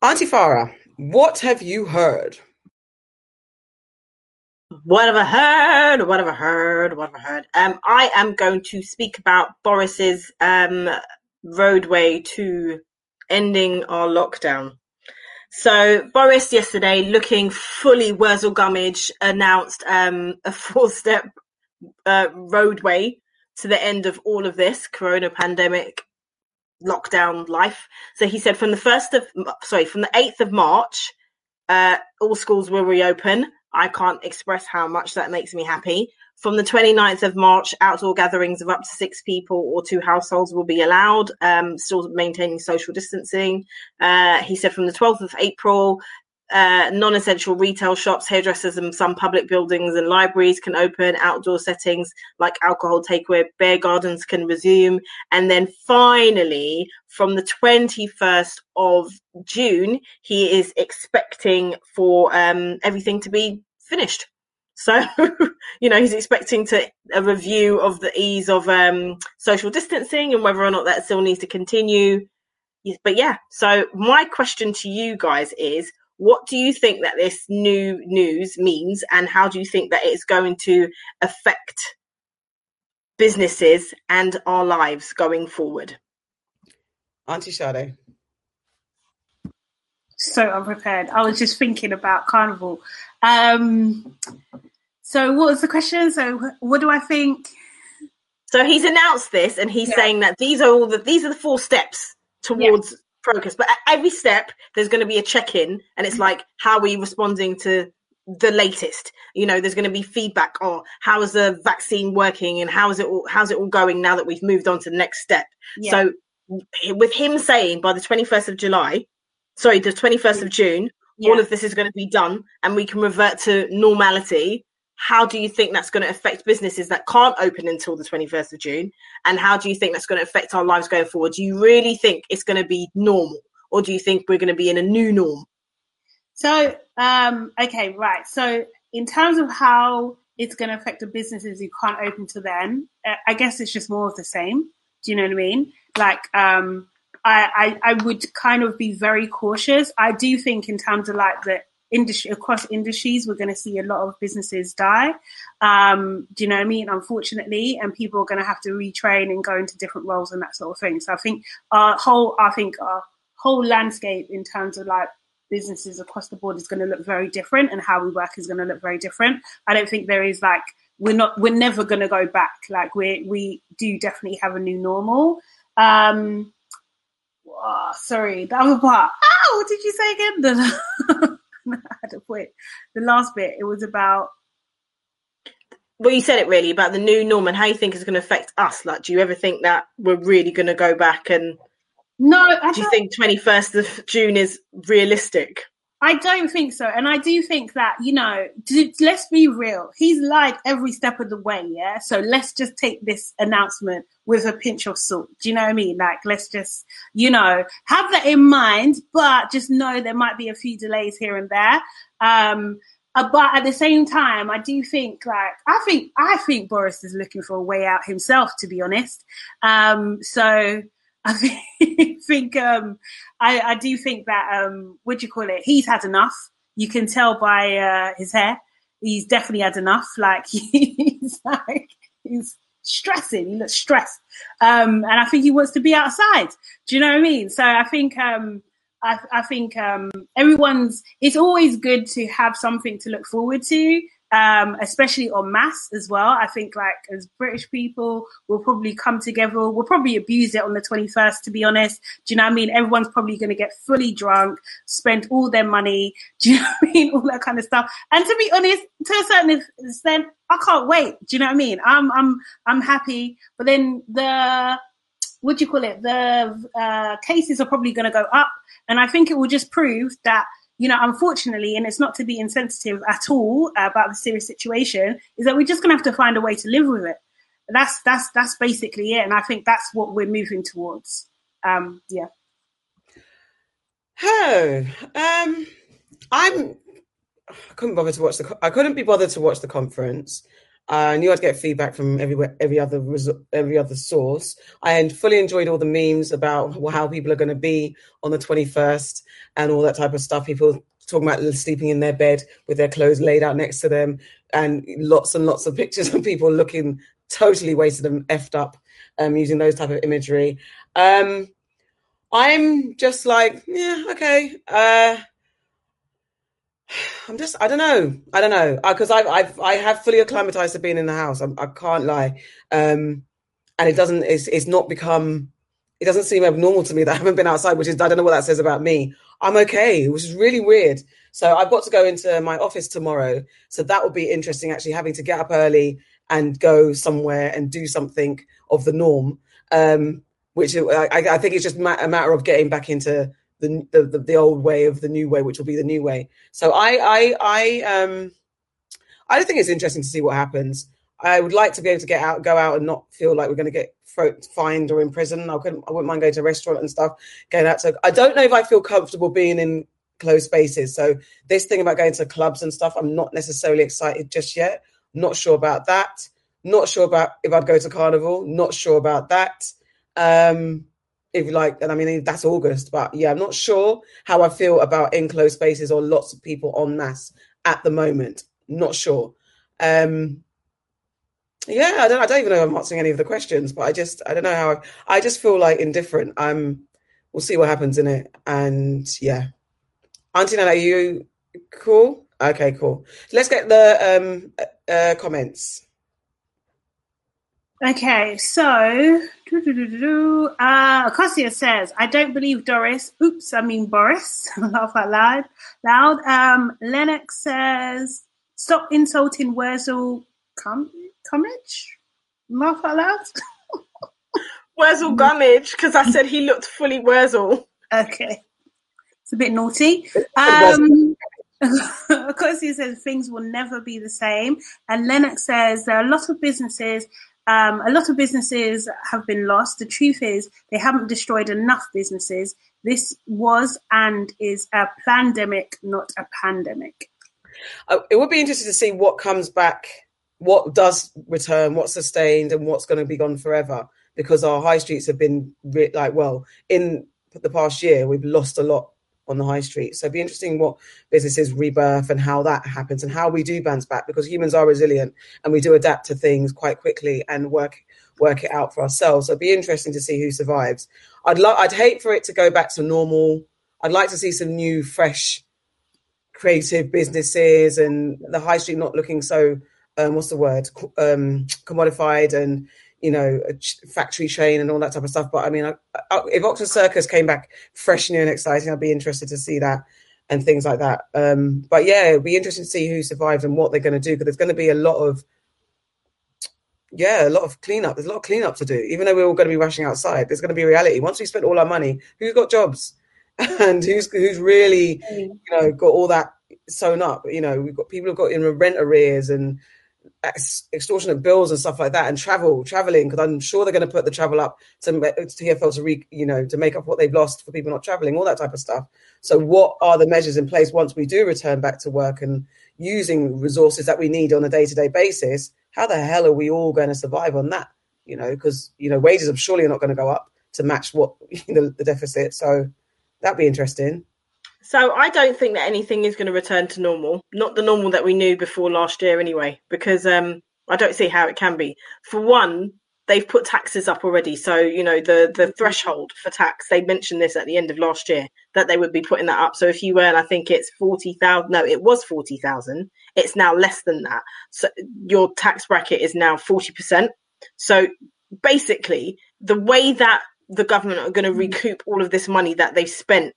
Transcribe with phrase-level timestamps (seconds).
[0.01, 2.39] Auntie Farah, what have you heard?
[4.86, 6.08] What have I heard?
[6.08, 6.97] What have I heard?
[6.97, 7.47] What have I heard?
[7.56, 10.89] Um, I am going to speak about Boris's um,
[11.43, 12.80] roadway to
[13.30, 14.74] ending our lockdown.
[15.51, 21.26] So Boris yesterday, looking fully Wurzel Gummidge, announced um, a four-step
[22.06, 23.18] uh, roadway
[23.58, 26.01] to the end of all of this corona pandemic
[26.84, 27.88] lockdown life.
[28.16, 29.26] So he said from the first of
[29.64, 31.14] sorry, from the eighth of March,
[31.70, 33.51] uh, all schools will reopen.
[33.74, 36.10] I can't express how much that makes me happy.
[36.43, 40.54] from the 29th of March, outdoor gatherings of up to six people or two households
[40.54, 43.64] will be allowed, um, still maintaining social distancing.
[44.01, 46.01] Uh, he said from the 12th of April,
[46.54, 51.16] uh, non-essential retail shops, hairdressers, and some public buildings and libraries can open.
[51.18, 54.99] Outdoor settings like alcohol takeaway, bear gardens can resume,
[55.32, 59.12] and then finally, from the twenty first of
[59.43, 64.28] June, he is expecting for um, everything to be finished.
[64.76, 65.04] So,
[65.80, 70.43] you know, he's expecting to a review of the ease of um, social distancing and
[70.43, 72.28] whether or not that still needs to continue.
[73.04, 75.91] But yeah, so my question to you guys is
[76.24, 80.05] what do you think that this new news means, and how do you think that
[80.05, 80.88] it's going to
[81.21, 81.97] affect
[83.17, 85.97] businesses and our lives going forward?
[87.28, 87.97] Auntie Sade.
[90.17, 91.09] So unprepared.
[91.09, 92.80] I was just thinking about carnival.
[93.21, 94.17] Um,
[95.01, 96.09] so, what was the question?
[96.13, 97.49] So, what do I think?
[98.45, 99.95] So he's announced this, and he's yeah.
[99.95, 103.55] saying that these are all the these are the four steps towards progress.
[103.55, 106.24] But at every step, there's going to be a check in, and it's mm-hmm.
[106.24, 107.91] like, how are we responding to
[108.28, 109.11] the latest?
[109.34, 110.57] You know, there's going to be feedback.
[110.61, 113.67] Or oh, how is the vaccine working, and how is it all, how's it all
[113.67, 115.45] going now that we've moved on to the next step?
[115.78, 115.91] Yeah.
[115.91, 116.11] So,
[116.89, 119.05] with him saying by the 21st of July,
[119.55, 120.51] sorry, the 21st of mm.
[120.51, 121.32] June, yeah.
[121.32, 124.65] all of this is going to be done, and we can revert to normality
[125.04, 128.54] how do you think that's going to affect businesses that can't open until the 21st
[128.54, 128.89] of June?
[129.26, 131.34] And how do you think that's going to affect our lives going forward?
[131.34, 133.41] Do you really think it's going to be normal?
[133.70, 135.43] Or do you think we're going to be in a new norm?
[136.36, 138.26] So, um, okay, right.
[138.26, 142.41] So, in terms of how it's going to affect the businesses who can't open till
[142.41, 144.70] then, uh, I guess it's just more of the same.
[145.04, 145.74] Do you know what I mean?
[145.97, 146.88] Like, um,
[147.26, 149.91] I, I, I would kind of be very cautious.
[149.97, 151.62] I do think in terms of like the
[151.93, 155.13] industry across industries, we're going to see a lot of businesses die.
[155.61, 156.89] Um, do you know what I mean?
[156.89, 160.41] Unfortunately, and people are going to have to retrain and go into different roles and
[160.41, 160.99] that sort of thing.
[160.99, 163.03] So I think our whole, I think our
[163.41, 165.09] whole landscape in terms of like
[165.49, 168.47] businesses across the board is going to look very different, and how we work is
[168.47, 169.41] going to look very different.
[169.67, 170.63] I don't think there is like
[170.99, 172.53] we're not we're never going to go back.
[172.69, 175.39] Like we we do definitely have a new normal.
[175.77, 176.53] Um,
[177.47, 179.11] oh, sorry, the other part.
[179.23, 181.37] Oh, what did you say again?
[182.01, 182.49] had a point.
[182.95, 184.28] The last bit, it was about.
[185.99, 188.16] Well, you said it really about the new norm and how you think it's going
[188.16, 188.86] to affect us.
[188.86, 191.57] Like, do you ever think that we're really going to go back and?
[192.20, 195.64] No, I do you think twenty first of June is realistic?
[196.04, 196.86] I don't think so.
[196.86, 198.47] And I do think that, you know,
[198.99, 199.89] let's be real.
[199.95, 201.64] He's lied every step of the way.
[201.66, 201.99] Yeah.
[201.99, 205.30] So let's just take this announcement with a pinch of salt.
[205.41, 205.95] Do you know what I mean?
[205.95, 206.84] Like, let's just,
[207.14, 211.16] you know, have that in mind, but just know there might be a few delays
[211.16, 211.82] here and there.
[212.20, 212.82] Um,
[213.16, 217.01] uh, but at the same time, I do think like I think I think Boris
[217.06, 219.24] is looking for a way out himself, to be honest.
[219.62, 220.82] Um, so
[221.26, 222.99] I think um,
[223.39, 225.61] I, I, do think that um, what do you call it?
[225.63, 226.36] He's had enough.
[226.76, 228.59] You can tell by uh, his hair.
[228.99, 230.07] He's definitely had enough.
[230.17, 231.89] Like he's like
[232.24, 233.47] he's stressing.
[233.47, 234.19] He looks stressed,
[234.59, 236.49] um, and I think he wants to be outside.
[236.88, 237.49] Do you know what I mean?
[237.49, 238.61] So I think um,
[239.01, 241.03] I, I, think um, everyone's.
[241.21, 244.01] It's always good to have something to look forward to
[244.34, 246.29] um, especially on mass as well.
[246.29, 249.69] I think like as British people, we'll probably come together.
[249.69, 252.01] We'll probably abuse it on the 21st, to be honest.
[252.25, 252.71] Do you know what I mean?
[252.71, 254.57] Everyone's probably going to get fully drunk,
[254.88, 256.15] spend all their money.
[256.39, 257.13] Do you know what I mean?
[257.13, 257.89] All that kind of stuff.
[258.11, 261.15] And to be honest, to a certain extent, I can't wait.
[261.27, 261.77] Do you know what I mean?
[261.86, 263.38] I'm, I'm, I'm happy.
[263.57, 264.79] But then the,
[265.41, 266.01] what do you call it?
[266.01, 268.51] The uh, cases are probably going to go up.
[268.89, 270.45] And I think it will just prove that
[270.78, 275.19] you know, unfortunately, and it's not to be insensitive at all about the serious situation,
[275.38, 277.17] is that we're just going to have to find a way to live with it.
[277.69, 281.30] That's that's that's basically it, and I think that's what we're moving towards.
[281.63, 282.28] Um, yeah.
[284.21, 285.67] Oh, um,
[286.32, 286.78] I'm.
[287.49, 288.57] I couldn't bother to watch the.
[288.61, 290.43] I couldn't be bothered to watch the conference.
[290.88, 293.01] I knew I'd get feedback from everywhere, every other
[293.53, 294.57] every other source.
[294.81, 298.38] I fully enjoyed all the memes about how people are going to be on the
[298.38, 299.23] 21st
[299.55, 300.45] and all that type of stuff.
[300.45, 304.19] People talking about sleeping in their bed with their clothes laid out next to them,
[304.53, 308.77] and lots and lots of pictures of people looking totally wasted and effed up,
[309.19, 310.57] um, using those type of imagery.
[310.95, 311.47] Um,
[312.31, 314.57] I'm just like, yeah, okay.
[314.67, 315.17] Uh,
[317.27, 320.73] I'm just, I don't know, I don't know, because I've, I've, I have fully acclimatized
[320.73, 321.41] to being in the house.
[321.41, 322.41] I'm, I can not lie,
[322.71, 323.23] um,
[323.79, 325.51] and it doesn't, it's, it's not become,
[325.99, 328.17] it doesn't seem abnormal to me that I haven't been outside, which is, I don't
[328.17, 329.13] know what that says about me.
[329.41, 330.99] I'm okay, which is really weird.
[331.31, 334.71] So I've got to go into my office tomorrow, so that would be interesting.
[334.71, 338.39] Actually, having to get up early and go somewhere and do something
[338.69, 339.39] of the norm.
[339.71, 340.21] Um,
[340.53, 343.31] which I, I think it's just a matter of getting back into
[343.68, 346.30] the, the the old way of the new way, which will be the new way.
[346.51, 348.32] So I I I um
[349.30, 350.89] I don't think it's interesting to see what happens.
[351.20, 353.47] I would like to be able to get out, go out, and not feel like
[353.47, 353.95] we're going to get
[354.53, 355.49] fined or in prison.
[355.49, 355.84] I couldn't.
[355.88, 357.14] I wouldn't mind going to a restaurant and stuff.
[357.49, 357.97] Going out to.
[358.03, 359.88] I don't know if I feel comfortable being in
[360.20, 360.95] closed spaces.
[360.95, 361.16] So
[361.47, 364.84] this thing about going to clubs and stuff, I'm not necessarily excited just yet.
[365.14, 366.28] Not sure about that.
[366.64, 368.45] Not sure about if I'd go to carnival.
[368.45, 369.72] Not sure about that.
[370.16, 370.86] Um,
[371.34, 374.49] if you like, and I mean that's August, but yeah, I'm not sure how I
[374.49, 377.34] feel about enclosed spaces or lots of people en masse
[377.65, 378.43] at the moment.
[378.67, 379.34] Not sure.
[379.79, 380.43] Um,
[381.67, 382.21] yeah, I don't.
[382.21, 384.34] I don't even know if I'm answering any of the questions, but I just I
[384.34, 384.71] don't know how.
[384.71, 386.34] I, I just feel like indifferent.
[386.38, 386.84] I'm.
[387.31, 389.47] We'll see what happens in it, and yeah.
[390.36, 391.27] Auntie Nana, are you
[391.71, 392.25] cool?
[392.41, 393.05] Okay, cool.
[393.31, 394.53] Let's get the um
[394.88, 395.86] uh, comments.
[397.84, 399.21] Okay, so
[399.51, 404.49] uh, Acacia says, "I don't believe Doris." Oops, I mean Boris.
[404.57, 405.43] Laugh out loud.
[405.84, 406.19] Loud.
[406.25, 408.23] Um, Lennox says,
[408.55, 410.23] "Stop insulting Wurzel
[410.55, 410.91] Cum-
[411.29, 411.97] Cummage."
[412.49, 413.19] Laugh out loud.
[414.77, 417.67] Wurzel Gummidge, because I said he looked fully Wurzel.
[417.93, 418.43] Okay,
[419.23, 420.09] it's a bit naughty.
[420.38, 421.17] Um,
[422.09, 424.55] Acacia says things will never be the same,
[424.88, 427.07] and Lennox says there are a lot of businesses
[427.47, 429.79] um, a lot of businesses have been lost.
[429.79, 432.55] The truth is, they haven't destroyed enough businesses.
[432.83, 437.09] This was and is a pandemic, not a pandemic.
[437.87, 439.87] Uh, it would be interesting to see what comes back,
[440.37, 443.87] what does return, what's sustained, and what's going to be gone forever.
[444.15, 448.63] Because our high streets have been like, well, in the past year, we've lost a
[448.63, 448.91] lot
[449.28, 449.95] on the high street.
[449.95, 450.78] So it'd be interesting what
[451.09, 454.67] businesses rebirth and how that happens and how we do bounce back because humans are
[454.67, 455.13] resilient
[455.43, 457.78] and we do adapt to things quite quickly and work
[458.19, 459.28] work it out for ourselves.
[459.28, 460.88] So it'd be interesting to see who survives.
[461.26, 463.43] I'd love I'd hate for it to go back to normal.
[463.82, 465.43] I'd like to see some new, fresh,
[466.34, 469.59] creative businesses and the high street not looking so
[469.97, 470.67] um, what's the word
[470.97, 472.67] um, commodified and
[473.04, 473.41] you know,
[473.89, 475.30] factory chain and all that type of stuff.
[475.30, 475.74] But I mean, I,
[476.10, 479.60] I, if Oxford Circus came back fresh, new, and exciting, I'd be interested to see
[479.60, 479.84] that
[480.30, 481.01] and things like that.
[481.14, 483.99] Um, but yeah, it'd be interesting to see who survives and what they're going to
[483.99, 485.22] do because there's going to be a lot of,
[486.93, 487.97] yeah, a lot of cleanup.
[487.97, 488.76] There's a lot of cleanup to do.
[488.76, 491.01] Even though we're all going to be rushing outside, there's going to be reality.
[491.01, 492.93] Once we spent all our money, who's got jobs
[493.38, 496.34] and who's who's really, you know, got all that
[496.70, 497.24] sewn up?
[497.26, 499.60] You know, we've got people who've got in rent arrears and
[500.74, 503.91] extortionate bills and stuff like that, and travel, traveling, because I'm sure they're going to
[503.91, 507.14] put the travel up to TFL to re, you know, to make up what they've
[507.14, 508.86] lost for people not traveling, all that type of stuff.
[509.22, 512.45] So, what are the measures in place once we do return back to work and
[512.78, 515.51] using resources that we need on a day to day basis?
[515.72, 517.70] How the hell are we all going to survive on that?
[518.06, 520.93] You know, because you know wages are surely not going to go up to match
[520.93, 521.16] what
[521.47, 522.34] you know, the deficit.
[522.34, 522.70] So
[523.22, 524.06] that'd be interesting.
[524.64, 527.91] So I don't think that anything is going to return to normal, not the normal
[527.91, 530.39] that we knew before last year anyway, because um,
[530.70, 531.76] I don't see how it can be.
[532.09, 532.72] For one,
[533.07, 534.38] they've put taxes up already.
[534.38, 537.78] So, you know, the, the threshold for tax, they mentioned this at the end of
[537.78, 539.55] last year, that they would be putting that up.
[539.55, 542.89] So if you earn, I think it's 40,000, no, it was 40,000.
[543.18, 544.22] It's now less than that.
[544.51, 544.70] So
[545.07, 547.09] your tax bracket is now 40%.
[547.57, 547.88] So
[548.41, 552.76] basically, the way that the government are going to recoup all of this money that
[552.76, 553.34] they spent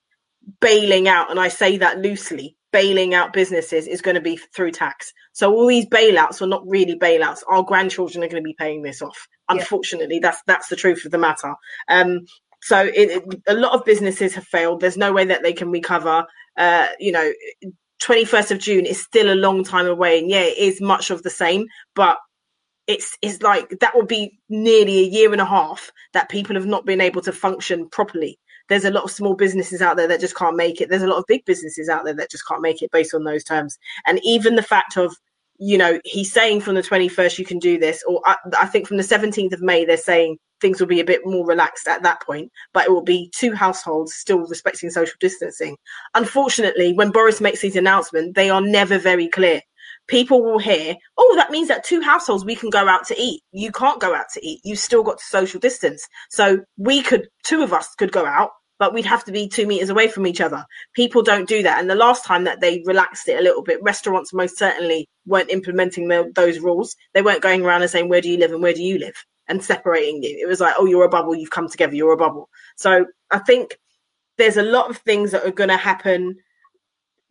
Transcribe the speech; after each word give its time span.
bailing 0.61 1.09
out, 1.09 1.31
and 1.31 1.41
I 1.41 1.49
say 1.49 1.79
that 1.79 1.99
loosely, 1.99 2.57
bailing 2.73 3.15
out 3.15 3.33
businesses 3.33 3.87
is 3.87 4.03
going 4.03 4.17
to 4.17 4.21
be 4.21 4.37
through 4.37 4.73
tax. 4.73 5.13
So 5.33 5.53
all 5.53 5.67
these 5.67 5.87
bailouts 5.87 6.43
are 6.43 6.47
not 6.47 6.67
really 6.67 6.99
bailouts. 6.99 7.43
Our 7.49 7.63
grandchildren 7.63 8.23
are 8.23 8.29
going 8.29 8.43
to 8.43 8.47
be 8.47 8.57
paying 8.59 8.83
this 8.83 9.03
off. 9.03 9.29
Unfortunately, 9.49 10.17
yeah. 10.17 10.29
that's 10.29 10.43
that's 10.47 10.69
the 10.69 10.77
truth 10.77 11.05
of 11.05 11.13
the 11.13 11.19
matter. 11.19 11.55
Um, 11.89 12.27
so 12.63 12.81
it, 12.81 12.93
it, 12.95 13.43
a 13.47 13.55
lot 13.55 13.73
of 13.73 13.85
businesses 13.85 14.35
have 14.35 14.45
failed. 14.45 14.81
There's 14.81 14.97
no 14.97 15.13
way 15.13 15.27
that 15.27 15.43
they 15.43 15.53
can 15.53 15.71
recover. 15.71 16.27
Uh, 16.57 16.89
you 16.99 17.13
know, 17.13 17.33
21st 18.03 18.51
of 18.51 18.59
June 18.59 18.87
is 18.87 19.03
still 19.03 19.33
a 19.33 19.35
long 19.35 19.65
time 19.65 19.87
away, 19.87 20.19
and 20.19 20.31
yeah, 20.31 20.43
it 20.43 20.59
is 20.59 20.81
much 20.81 21.11
of 21.11 21.23
the 21.23 21.31
same, 21.31 21.67
but 21.95 22.19
it's 22.87 23.17
it's 23.21 23.43
like 23.43 23.69
that 23.81 23.95
will 23.95 24.07
be 24.07 24.39
nearly 24.49 24.99
a 25.01 25.09
year 25.09 25.33
and 25.33 25.41
a 25.41 25.47
half 25.47 25.91
that 26.13 26.29
people 26.29 26.57
have 26.57 26.67
not 26.67 26.87
been 26.87 27.01
able 27.01 27.23
to 27.23 27.33
function 27.33 27.89
properly 27.89 28.39
there's 28.69 28.85
a 28.85 28.91
lot 28.91 29.05
of 29.05 29.11
small 29.11 29.35
businesses 29.35 29.83
out 29.83 29.97
there 29.97 30.09
that 30.09 30.21
just 30.21 30.37
can't 30.37 30.57
make 30.57 30.81
it. 30.81 30.89
There's 30.89 31.03
a 31.03 31.09
lot 31.09 31.19
of 31.19 31.27
big 31.27 31.45
businesses 31.45 31.89
out 31.89 32.05
there 32.05 32.15
that 32.15 32.31
just 32.31 32.47
can't 32.47 32.63
make 32.63 32.83
it 32.83 32.91
based 32.91 33.15
on 33.15 33.25
those 33.25 33.45
terms. 33.45 33.79
And 34.07 34.21
even 34.23 34.57
the 34.57 34.63
fact 34.63 34.97
of, 34.97 35.17
you 35.59 35.79
know, 35.79 36.01
he's 36.05 36.33
saying 36.33 36.61
from 36.61 36.75
the 36.75 36.83
21st 36.83 37.39
you 37.39 37.45
can 37.45 37.59
do 37.59 37.79
this, 37.79 38.03
or 38.07 38.21
I, 38.25 38.37
I 38.59 38.67
think 38.67 38.87
from 38.87 38.97
the 38.97 39.03
17th 39.03 39.53
of 39.53 39.63
May 39.63 39.85
they're 39.85 39.97
saying 39.97 40.39
things 40.61 40.81
will 40.81 40.87
be 40.87 41.01
a 41.01 41.05
bit 41.05 41.21
more 41.25 41.47
relaxed 41.47 41.87
at 41.87 42.03
that 42.03 42.23
point, 42.23 42.51
but 42.73 42.87
it 42.87 42.91
will 42.91 43.03
be 43.03 43.31
two 43.35 43.53
households 43.53 44.15
still 44.15 44.41
respecting 44.47 44.91
social 44.91 45.17
distancing. 45.21 45.77
Unfortunately, 46.15 46.93
when 46.93 47.11
Boris 47.11 47.41
makes 47.41 47.61
these 47.61 47.77
announcements, 47.77 48.33
they 48.35 48.51
are 48.51 48.61
never 48.61 48.99
very 48.99 49.29
clear 49.29 49.61
people 50.09 50.43
will 50.43 50.59
hear, 50.59 50.97
oh, 51.19 51.35
that 51.37 51.51
means 51.51 51.69
that 51.69 51.85
two 51.85 52.01
households 52.01 52.45
we 52.45 52.57
can 52.57 52.71
go 52.71 52.89
out 52.89 53.07
to 53.07 53.21
eat. 53.21 53.43
You 53.53 53.73
can't 53.73 54.01
go 54.01 54.15
out 54.15 54.27
to 54.35 54.47
eat. 54.47 54.61
You've 54.65 54.79
still 54.79 55.03
got 55.03 55.19
to 55.19 55.25
social 55.25 55.61
distance. 55.61 56.07
So 56.31 56.61
we 56.77 57.03
could, 57.03 57.29
two 57.45 57.63
of 57.63 57.73
us 57.73 57.95
could 57.95 58.13
go 58.13 58.25
out, 58.25 58.51
but 58.79 58.93
we'd 58.93 59.07
have 59.07 59.25
to 59.25 59.33
be 59.33 59.49
two 59.49 59.67
meters 59.67 59.89
away 59.89 60.09
from 60.09 60.27
each 60.27 60.41
other. 60.41 60.65
People 60.95 61.23
don't 61.23 61.49
do 61.49 61.63
that. 61.63 61.81
And 61.81 61.89
the 61.89 61.95
last 61.95 62.25
time 62.25 62.45
that 62.45 62.61
they 62.61 62.83
relaxed 62.85 63.29
it 63.29 63.39
a 63.39 63.43
little 63.43 63.63
bit, 63.63 63.83
restaurants 63.83 64.33
most 64.33 64.59
certainly 64.59 65.09
weren't 65.25 65.51
implementing 65.51 66.09
the, 66.09 66.31
those 66.35 66.59
rules. 66.59 66.95
They 67.15 67.23
weren't 67.23 67.43
going 67.43 67.65
around 67.65 67.83
and 67.83 67.91
saying, 67.91 68.09
where 68.09 68.21
do 68.21 68.29
you 68.29 68.39
live 68.39 68.53
and 68.53 68.63
where 68.63 68.75
do 68.75 68.83
you 68.83 68.99
live? 68.99 69.17
And 69.49 69.63
separating 69.63 70.23
you. 70.23 70.39
It 70.43 70.47
was 70.47 70.61
like, 70.61 70.75
oh, 70.77 70.87
you're 70.87 71.05
a 71.05 71.09
bubble. 71.09 71.35
You've 71.35 71.51
come 71.51 71.69
together. 71.69 71.95
You're 71.95 72.13
a 72.13 72.17
bubble. 72.19 72.49
So 72.77 73.07
I 73.31 73.39
think 73.39 73.79
there's 74.39 74.57
a 74.57 74.63
lot 74.63 74.91
of 74.91 74.99
things 74.99 75.31
that 75.31 75.47
are 75.47 75.53
going 75.53 75.71
to 75.71 75.77
happen 75.77 76.37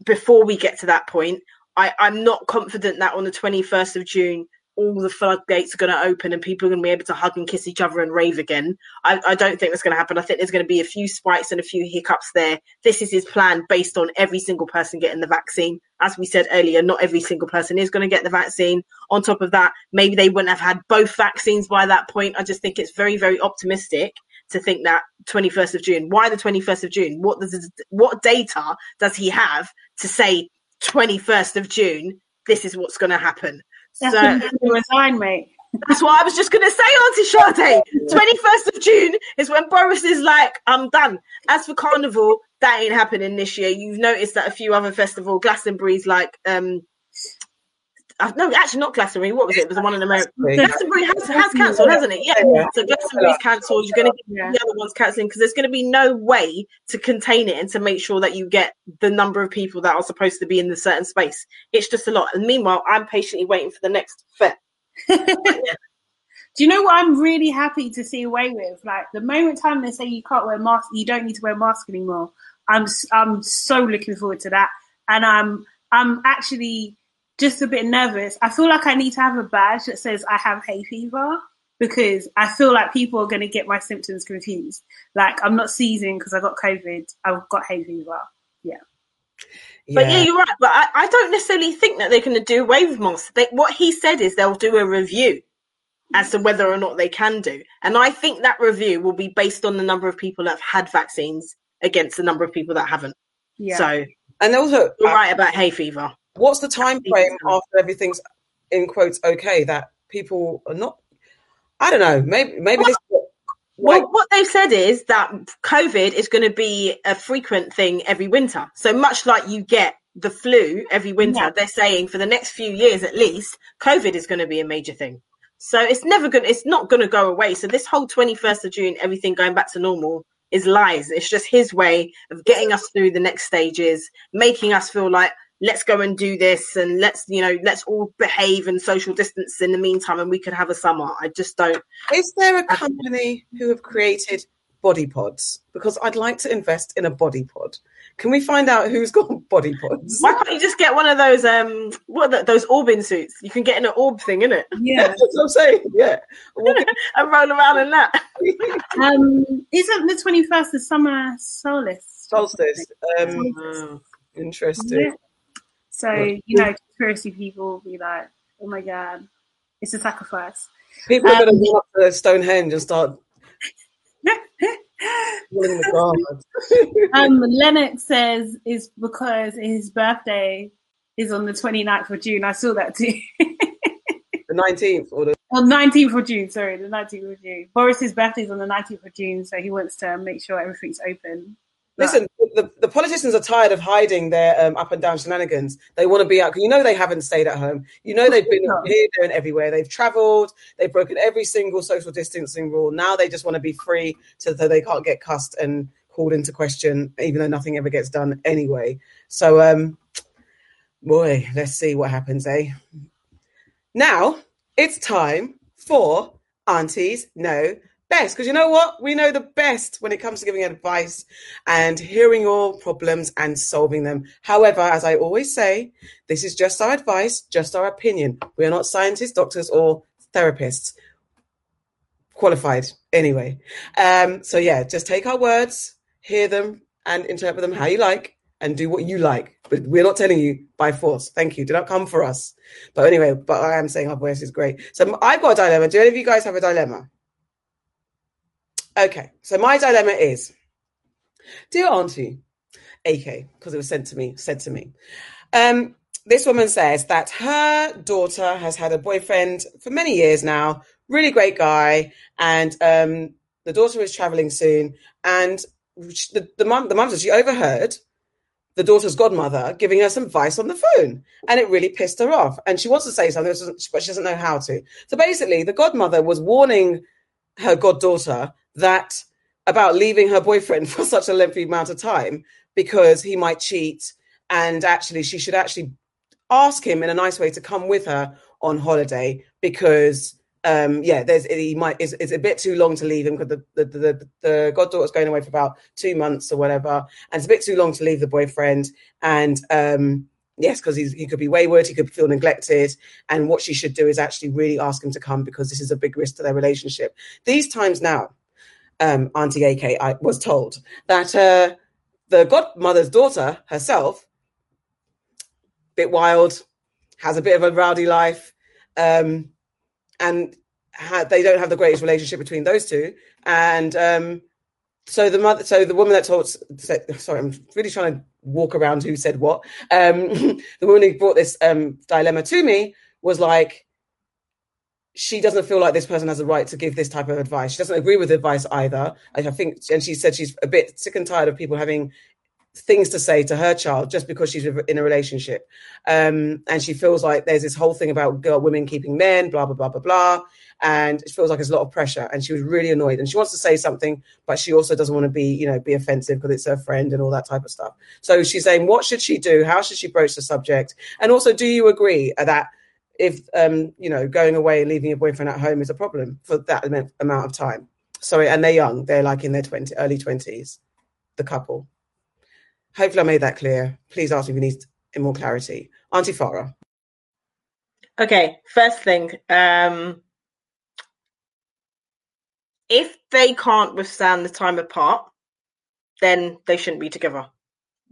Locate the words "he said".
93.73-94.21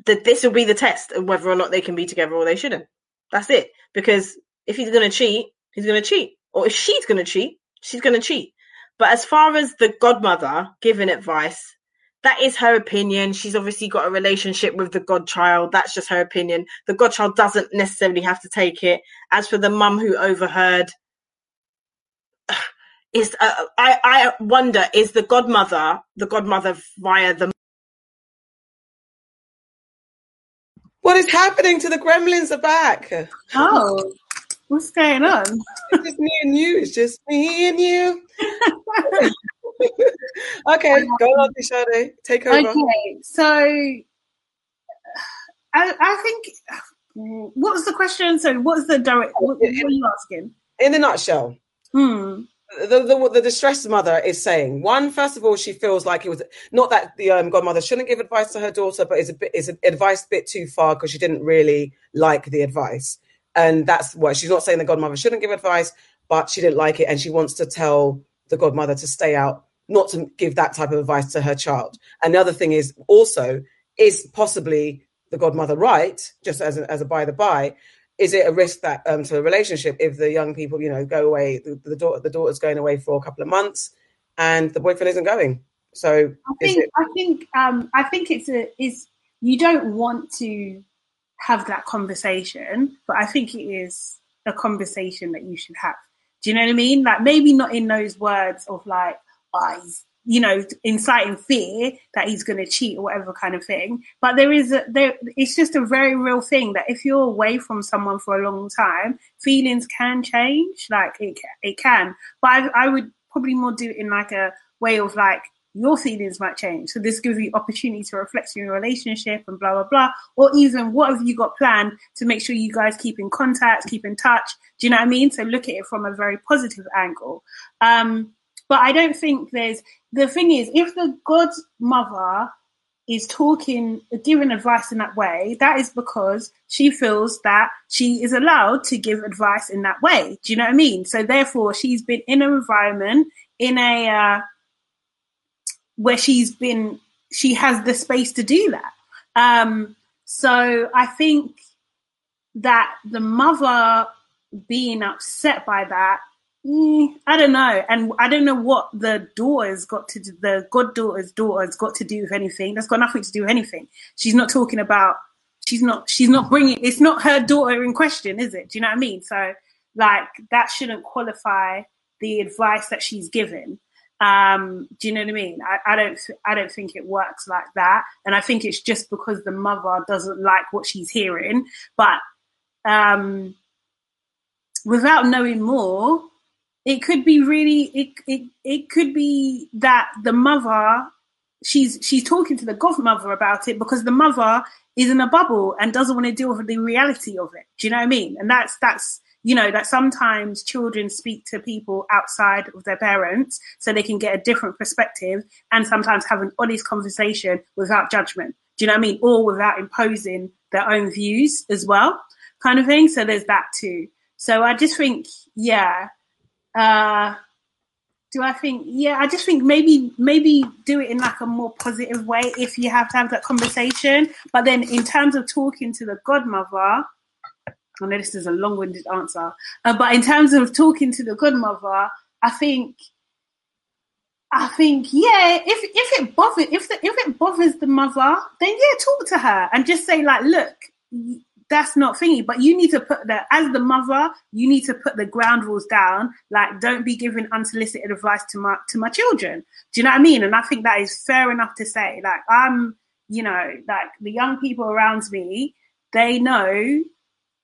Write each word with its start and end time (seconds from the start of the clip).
That 0.06 0.24
this 0.24 0.44
will 0.44 0.52
be 0.52 0.66
the 0.66 0.74
test 0.74 1.12
of 1.12 1.26
whether 1.26 1.50
or 1.50 1.56
not 1.56 1.72
they 1.72 1.82
can 1.82 1.96
be 1.96 2.06
together 2.06 2.34
or 2.34 2.46
they 2.46 2.56
shouldn't. 2.56 2.86
That's 3.32 3.50
it. 3.50 3.72
Because 3.94 4.38
if 4.68 4.76
he's 4.76 4.92
going 4.92 5.10
to 5.10 5.16
cheat, 5.16 5.48
he's 5.72 5.86
going 5.86 6.02
to 6.02 6.08
cheat. 6.08 6.34
Or 6.54 6.68
if 6.68 6.74
she's 6.74 7.06
going 7.06 7.18
to 7.18 7.24
cheat, 7.24 7.58
she's 7.82 8.02
going 8.02 8.16
to 8.16 8.22
cheat. 8.22 8.54
But 9.00 9.10
as 9.10 9.26
far 9.26 9.56
as 9.56 9.74
the 9.80 9.94
godmother 10.00 10.70
giving 10.82 11.10
advice, 11.10 11.76
that 12.24 12.42
is 12.42 12.56
her 12.58 12.76
opinion. 12.76 13.34
She's 13.34 13.56
obviously 13.56 13.90
got 13.90 14.08
a 14.08 14.12
relationship 14.12 14.76
with 14.76 14.92
the 14.92 15.02
godchild. 15.02 15.72
That's 15.72 15.94
just 15.94 16.10
her 16.10 16.22
opinion. 16.22 16.66
The 16.88 16.94
godchild 16.94 17.36
doesn't 17.36 17.74
necessarily 17.74 18.22
have 18.22 18.42
to 18.42 18.50
take 18.50 18.84
it. 18.84 19.02
As 19.32 19.48
for 19.48 19.58
the 19.58 19.70
mum 19.70 20.00
who 20.00 20.16
overheard, 20.16 20.90
is 23.14 23.36
uh, 23.40 23.66
I 23.78 24.00
I 24.04 24.34
wonder 24.40 24.86
is 24.94 25.12
the 25.12 25.22
godmother 25.22 26.02
the 26.16 26.26
godmother 26.26 26.76
via 26.98 27.34
the 27.36 27.52
what 31.02 31.18
is 31.18 31.30
happening 31.30 31.80
to 31.82 31.90
the 31.90 31.98
gremlins 31.98 32.52
are 32.52 32.62
back 32.62 33.30
oh 33.54 34.14
what's 34.74 34.90
going 34.92 35.24
on? 35.24 35.46
It's 35.92 36.04
just 36.04 36.20
me 36.20 36.32
and 36.42 36.58
you. 36.58 36.80
It's 36.80 36.92
just 36.92 37.22
me 37.28 37.70
and 37.70 37.80
you. 37.80 38.22
Okay 40.70 41.04
go 41.20 41.26
on 41.26 41.50
Sade. 41.60 42.14
take 42.24 42.46
over. 42.46 42.70
Okay 42.70 43.18
so 43.22 43.44
I, 43.44 44.04
I 45.74 46.16
think 46.24 46.46
what 47.56 47.74
was 47.74 47.86
the 47.86 47.94
question? 47.94 48.40
So 48.40 48.60
what's 48.62 48.88
the 48.88 49.00
direct 49.00 49.34
what, 49.40 49.60
what 49.60 49.70
are 49.70 49.72
you 49.72 50.10
asking? 50.14 50.52
in 50.80 50.96
a 50.96 51.00
nutshell 51.00 51.56
hmm. 51.92 52.42
the, 52.80 53.04
the, 53.04 53.30
the 53.34 53.42
distressed 53.42 53.88
mother 53.88 54.20
is 54.20 54.42
saying. 54.42 54.82
One 54.82 55.12
first 55.12 55.38
of 55.38 55.44
all 55.44 55.56
she 55.56 55.74
feels 55.74 56.06
like 56.06 56.26
it 56.26 56.30
was 56.30 56.42
not 56.72 56.90
that 56.92 57.18
the 57.18 57.32
um, 57.32 57.50
godmother 57.50 57.82
shouldn't 57.82 58.08
give 58.08 58.20
advice 58.20 58.54
to 58.54 58.60
her 58.60 58.72
daughter 58.72 59.06
but 59.06 59.18
it's 59.18 59.30
a 59.30 59.34
bit 59.34 59.52
it's 59.54 59.68
an 59.68 59.78
advice 59.84 60.24
a 60.24 60.30
bit 60.30 60.48
too 60.48 60.68
far 60.68 60.96
because 60.96 61.12
she 61.12 61.18
didn't 61.18 61.44
really 61.44 61.92
like 62.14 62.46
the 62.46 62.62
advice 62.62 63.20
and 63.56 63.86
that's 63.86 64.16
what 64.16 64.36
she's 64.38 64.50
not 64.50 64.64
saying 64.64 64.78
the 64.80 64.86
godmother 64.86 65.16
shouldn't 65.16 65.42
give 65.42 65.52
advice 65.52 65.92
but 66.30 66.50
she 66.50 66.62
didn't 66.62 66.78
like 66.78 67.00
it 67.00 67.06
and 67.06 67.20
she 67.20 67.30
wants 67.30 67.54
to 67.54 67.66
tell 67.66 68.22
the 68.50 68.58
godmother 68.58 68.96
to 68.96 69.08
stay 69.08 69.36
out 69.36 69.66
not 69.90 70.10
to 70.10 70.30
give 70.38 70.56
that 70.56 70.74
type 70.74 70.92
of 70.92 71.00
advice 71.00 71.32
to 71.34 71.42
her 71.42 71.56
child 71.56 71.98
Another 72.24 72.54
thing 72.54 72.72
is 72.72 72.94
also 73.08 73.62
is 73.98 74.28
possibly 74.34 75.04
the 75.32 75.38
godmother 75.38 75.76
right 75.76 76.34
just 76.44 76.62
as 76.62 76.78
a, 76.78 76.90
as 76.92 77.02
a 77.02 77.06
by 77.06 77.26
the 77.26 77.34
by 77.34 77.76
is 78.18 78.34
it 78.34 78.48
a 78.48 78.52
risk 78.52 78.82
that 78.82 79.02
um, 79.08 79.24
to 79.24 79.38
a 79.38 79.42
relationship 79.42 79.98
if 80.00 80.18
the 80.18 80.32
young 80.32 80.54
people, 80.54 80.82
you 80.82 80.90
know, 80.90 81.04
go 81.06 81.26
away, 81.28 81.58
the, 81.64 81.80
the 81.84 81.96
daughter, 81.96 82.20
the 82.20 82.30
daughter's 82.30 82.60
going 82.60 82.78
away 82.78 82.98
for 82.98 83.18
a 83.18 83.22
couple 83.22 83.42
of 83.42 83.48
months, 83.50 83.92
and 84.38 84.72
the 84.74 84.80
boyfriend 84.80 85.10
isn't 85.10 85.24
going? 85.24 85.62
So 85.96 86.34
I 86.48 86.54
think 86.62 86.78
it- 86.78 86.90
I 86.96 87.06
think 87.16 87.48
um, 87.56 87.90
I 87.94 88.04
think 88.04 88.30
it's 88.32 88.50
a 88.50 88.70
is 88.82 89.08
you 89.42 89.58
don't 89.58 89.96
want 89.96 90.32
to 90.34 90.84
have 91.46 91.68
that 91.68 91.84
conversation, 91.86 92.98
but 93.06 93.18
I 93.18 93.26
think 93.26 93.54
it 93.54 93.64
is 93.64 94.18
a 94.46 94.54
conversation 94.54 95.34
that 95.34 95.44
you 95.44 95.58
should 95.58 95.76
have. 95.82 95.96
Do 96.42 96.50
you 96.50 96.56
know 96.56 96.62
what 96.62 96.70
I 96.70 96.74
mean? 96.74 97.04
Like 97.04 97.22
maybe 97.22 97.52
not 97.52 97.76
in 97.76 97.88
those 97.88 98.18
words 98.18 98.66
of 98.68 98.86
like, 98.86 99.18
oh, 99.54 99.82
you 100.26 100.40
know, 100.40 100.64
inciting 100.86 101.36
fear 101.36 101.92
that 102.14 102.30
he's 102.30 102.46
going 102.46 102.64
to 102.64 102.72
cheat 102.72 102.98
or 102.98 103.04
whatever 103.04 103.34
kind 103.34 103.56
of 103.56 103.66
thing. 103.66 104.04
But 104.22 104.38
there 104.38 104.54
is 104.54 104.72
a, 104.72 104.86
there, 104.88 105.16
it's 105.36 105.56
just 105.56 105.76
a 105.76 105.86
very 105.86 106.16
real 106.16 106.40
thing 106.40 106.74
that 106.74 106.86
if 106.88 107.04
you're 107.04 107.20
away 107.24 107.58
from 107.58 107.84
someone 107.84 108.20
for 108.20 108.42
a 108.42 108.50
long 108.50 108.70
time, 108.70 109.20
feelings 109.42 109.86
can 109.88 110.24
change. 110.24 110.88
Like 110.90 111.16
it, 111.20 111.38
it 111.62 111.78
can. 111.78 112.16
But 112.42 112.52
I, 112.52 112.86
I 112.86 112.88
would 112.88 113.12
probably 113.32 113.54
more 113.54 113.74
do 113.74 113.90
it 113.90 113.98
in 113.98 114.10
like 114.10 114.32
a 114.32 114.54
way 114.80 114.98
of 114.98 115.14
like, 115.16 115.44
your 115.74 115.98
feelings 115.98 116.40
might 116.40 116.58
change. 116.58 116.90
So 116.90 117.00
this 117.00 117.20
gives 117.20 117.40
you 117.40 117.50
opportunity 117.54 118.04
to 118.04 118.18
reflect 118.18 118.52
on 118.56 118.64
your 118.64 118.74
relationship 118.74 119.44
and 119.48 119.60
blah 119.60 119.74
blah 119.74 119.88
blah. 119.90 120.10
Or 120.36 120.52
even 120.56 120.94
what 120.94 121.12
have 121.12 121.28
you 121.28 121.36
got 121.36 121.58
planned 121.58 121.94
to 122.16 122.26
make 122.26 122.42
sure 122.42 122.56
you 122.56 122.72
guys 122.72 122.98
keep 122.98 123.20
in 123.20 123.30
contact, 123.30 123.90
keep 123.90 124.06
in 124.06 124.16
touch. 124.16 124.50
Do 124.80 124.88
you 124.88 124.92
know 124.92 124.98
what 124.98 125.08
I 125.08 125.10
mean? 125.10 125.32
So 125.32 125.44
look 125.44 125.68
at 125.70 125.76
it 125.76 125.86
from 125.86 126.06
a 126.06 126.16
very 126.16 126.38
positive 126.38 126.86
angle. 126.96 127.44
Um, 127.82 128.34
but 128.70 128.80
I 128.80 128.92
don't 128.92 129.16
think 129.16 129.52
there's 129.52 129.82
the 130.12 130.28
thing 130.28 130.52
is, 130.52 130.70
if 130.74 130.94
the 130.96 131.18
godmother 131.26 132.50
is 133.08 133.28
talking, 133.28 134.02
giving 134.24 134.52
advice 134.52 134.92
in 134.92 134.98
that 135.00 135.16
way, 135.16 135.58
that 135.60 135.78
is 135.78 135.90
because 135.90 136.52
she 136.68 136.90
feels 136.90 137.42
that 137.42 137.70
she 137.90 138.24
is 138.24 138.32
allowed 138.32 138.84
to 138.86 138.98
give 138.98 139.20
advice 139.20 139.70
in 139.70 139.82
that 139.82 140.02
way. 140.02 140.38
Do 140.44 140.54
you 140.54 140.58
know 140.58 140.64
what 140.64 140.74
I 140.74 140.76
mean? 140.76 141.04
So 141.06 141.24
therefore, 141.24 141.74
she's 141.74 142.02
been 142.02 142.22
in 142.28 142.42
an 142.42 142.54
environment 142.54 143.28
in 143.60 143.78
a 143.78 144.08
uh, 144.08 144.42
where 145.96 146.18
she's 146.18 146.54
been, 146.56 147.00
she 147.32 147.54
has 147.54 147.84
the 147.84 147.94
space 147.94 148.32
to 148.34 148.44
do 148.44 148.72
that. 148.72 148.94
Um, 149.36 149.96
so 150.26 150.90
I 150.94 151.06
think 151.06 151.60
that 152.56 152.94
the 153.10 153.20
mother 153.20 154.08
being 154.68 155.02
upset 155.02 155.66
by 155.66 155.86
that 155.86 156.20
Mm, 156.66 157.16
I 157.28 157.36
don't 157.36 157.52
know, 157.52 157.84
and 157.90 158.14
I 158.20 158.30
don't 158.30 158.46
know 158.46 158.56
what 158.56 158.90
the 158.94 159.28
daughter's 159.36 159.84
got 159.84 160.08
to 160.10 160.20
do, 160.20 160.32
the 160.42 160.66
goddaughter's 160.72 161.32
daughter's 161.34 161.76
got 161.76 161.94
to 161.96 162.06
do 162.06 162.22
with 162.22 162.32
anything. 162.32 162.74
That's 162.74 162.88
got 162.88 163.02
nothing 163.02 163.22
to 163.22 163.32
do 163.32 163.42
with 163.42 163.50
anything. 163.50 163.90
She's 164.16 164.34
not 164.34 164.50
talking 164.50 164.80
about. 164.80 165.18
She's 165.66 165.82
not. 165.82 166.10
She's 166.10 166.30
not 166.30 166.50
bringing. 166.50 166.80
It's 166.82 167.02
not 167.02 167.22
her 167.24 167.42
daughter 167.42 167.84
in 167.84 167.94
question, 167.94 168.40
is 168.40 168.54
it? 168.54 168.70
Do 168.70 168.78
you 168.78 168.82
know 168.82 168.88
what 168.88 168.98
I 168.98 169.00
mean? 169.00 169.22
So, 169.22 169.54
like, 169.96 170.28
that 170.52 170.70
shouldn't 170.70 171.04
qualify 171.04 171.82
the 172.22 172.40
advice 172.40 172.88
that 172.88 173.04
she's 173.04 173.28
given. 173.28 173.80
Um, 174.24 174.88
do 175.00 175.08
you 175.08 175.14
know 175.14 175.22
what 175.22 175.30
I 175.30 175.34
mean? 175.34 175.60
I, 175.62 175.94
I 175.94 175.96
don't. 175.96 176.20
I 176.46 176.56
don't 176.56 176.72
think 176.72 176.96
it 176.96 177.06
works 177.06 177.48
like 177.48 177.66
that, 177.76 178.04
and 178.26 178.34
I 178.34 178.42
think 178.42 178.64
it's 178.64 178.82
just 178.82 179.10
because 179.10 179.44
the 179.44 179.52
mother 179.52 180.04
doesn't 180.08 180.42
like 180.42 180.72
what 180.72 180.86
she's 180.86 181.10
hearing. 181.10 181.66
But 181.98 182.20
um, 182.86 183.56
without 184.86 185.26
knowing 185.26 185.62
more, 185.62 186.24
it 186.86 187.02
could 187.02 187.26
be 187.26 187.44
really 187.44 187.92
it 187.94 188.10
it 188.28 188.50
it 188.64 188.90
could 188.90 189.14
be 189.14 189.68
that 189.74 190.10
the 190.24 190.34
mother 190.34 191.06
she's 191.66 192.00
she's 192.02 192.24
talking 192.24 192.58
to 192.58 192.66
the 192.66 192.74
godmother 192.74 193.32
about 193.32 193.68
it 193.68 193.80
because 193.80 194.04
the 194.04 194.12
mother 194.12 194.64
is 194.96 195.10
in 195.10 195.20
a 195.20 195.28
bubble 195.28 195.76
and 195.80 195.92
doesn't 195.92 196.16
want 196.16 196.28
to 196.28 196.32
deal 196.32 196.56
with 196.56 196.68
the 196.68 196.78
reality 196.78 197.38
of 197.38 197.50
it. 197.56 197.66
Do 197.80 197.88
you 197.88 197.92
know 197.92 197.98
what 197.98 198.04
I 198.04 198.08
mean? 198.08 198.38
And 198.40 198.50
that's 198.50 198.78
that's 198.82 199.20
you 199.44 199.54
know 199.54 199.72
that 199.72 199.86
sometimes 199.86 200.64
children 200.64 201.10
speak 201.10 201.46
to 201.46 201.60
people 201.60 202.06
outside 202.12 202.70
of 202.76 202.84
their 202.86 202.98
parents 202.98 203.60
so 203.80 203.92
they 203.94 204.04
can 204.04 204.18
get 204.18 204.36
a 204.36 204.42
different 204.42 204.78
perspective 204.78 205.44
and 205.72 205.86
sometimes 205.86 206.26
have 206.26 206.42
an 206.42 206.52
honest 206.60 206.86
conversation 206.88 207.62
without 207.76 208.10
judgment. 208.10 208.56
Do 208.78 208.86
you 208.86 208.88
know 208.88 208.94
what 208.94 209.00
I 209.00 209.02
mean? 209.02 209.20
Or 209.22 209.46
without 209.46 209.80
imposing 209.80 210.52
their 210.72 210.90
own 210.90 211.12
views 211.12 211.66
as 211.70 211.86
well, 211.86 212.20
kind 212.62 212.80
of 212.80 212.86
thing. 212.86 213.08
So 213.08 213.24
there's 213.24 213.46
that 213.46 213.66
too. 213.80 214.08
So 214.38 214.64
I 214.64 214.74
just 214.76 214.98
think, 214.98 215.28
yeah. 215.56 216.10
Uh, 216.76 217.36
do 218.34 218.42
I 218.42 218.52
think? 218.52 218.84
Yeah, 218.88 219.18
I 219.20 219.28
just 219.28 219.46
think 219.46 219.64
maybe 219.64 220.12
maybe 220.18 220.66
do 220.86 221.00
it 221.00 221.12
in 221.12 221.20
like 221.20 221.40
a 221.40 221.46
more 221.46 221.72
positive 221.80 222.26
way 222.26 222.42
if 222.58 222.80
you 222.80 222.90
have 222.90 223.08
to 223.10 223.18
have 223.18 223.30
that 223.30 223.44
conversation. 223.44 224.30
But 224.52 224.66
then 224.66 224.82
in 224.84 225.04
terms 225.04 225.36
of 225.36 225.48
talking 225.48 225.94
to 225.94 226.06
the 226.06 226.18
godmother, 226.26 227.06
I 228.02 228.06
know 228.08 228.18
this 228.18 228.36
is 228.36 228.48
a 228.48 228.52
long-winded 228.52 229.06
answer, 229.14 229.54
uh, 229.86 229.98
but 229.98 230.14
in 230.16 230.22
terms 230.22 230.54
of 230.54 230.74
talking 230.74 231.12
to 231.14 231.24
the 231.24 231.36
godmother, 231.36 232.10
I 232.42 232.50
think, 232.50 232.96
I 234.52 234.68
think, 234.68 235.08
yeah, 235.12 235.60
if 235.66 235.80
if 235.84 236.20
it 236.22 236.36
bothers 236.36 236.68
if 236.72 236.88
the, 236.88 236.96
if 237.02 237.28
it 237.28 237.38
bothers 237.40 237.76
the 237.76 237.88
mother, 237.88 238.38
then 238.60 238.70
yeah, 238.70 239.04
talk 239.04 239.28
to 239.28 239.38
her 239.38 239.70
and 239.74 239.86
just 239.86 240.06
say 240.06 240.24
like, 240.24 240.44
look, 240.44 240.76
that's 241.70 241.98
not 241.98 242.18
thingy. 242.18 242.46
But 242.46 242.62
you 242.62 242.78
need 242.78 242.92
to 242.92 243.00
put 243.00 243.26
the 243.26 243.42
as 243.52 243.72
the 243.72 243.80
mother, 243.80 244.32
you 244.52 244.70
need 244.70 244.82
to 244.82 244.94
put 244.94 245.16
the 245.16 245.26
ground 245.26 245.64
rules 245.64 245.86
down. 245.88 246.32
Like, 246.52 246.80
don't 246.82 247.04
be 247.04 247.16
giving 247.16 247.48
unsolicited 247.52 248.12
advice 248.12 248.44
to 248.52 248.60
my 248.60 248.76
to 248.90 248.98
my 248.98 249.10
children. 249.10 249.64
Do 249.92 250.02
you 250.02 250.04
know 250.04 250.12
what 250.12 250.20
I 250.20 250.24
mean? 250.24 250.44
And 250.44 250.56
I 250.56 250.62
think 250.62 250.84
that 250.84 251.00
is 251.00 251.24
fair 251.26 251.52
enough 251.52 251.76
to 251.76 251.86
say. 251.86 252.22
Like, 252.24 252.42
I'm, 252.50 252.96
you 253.30 253.44
know, 253.44 253.72
like 253.88 254.10
the 254.22 254.32
young 254.32 254.60
people 254.60 254.86
around 254.86 255.24
me, 255.32 255.74
they 256.12 256.40
know 256.40 257.04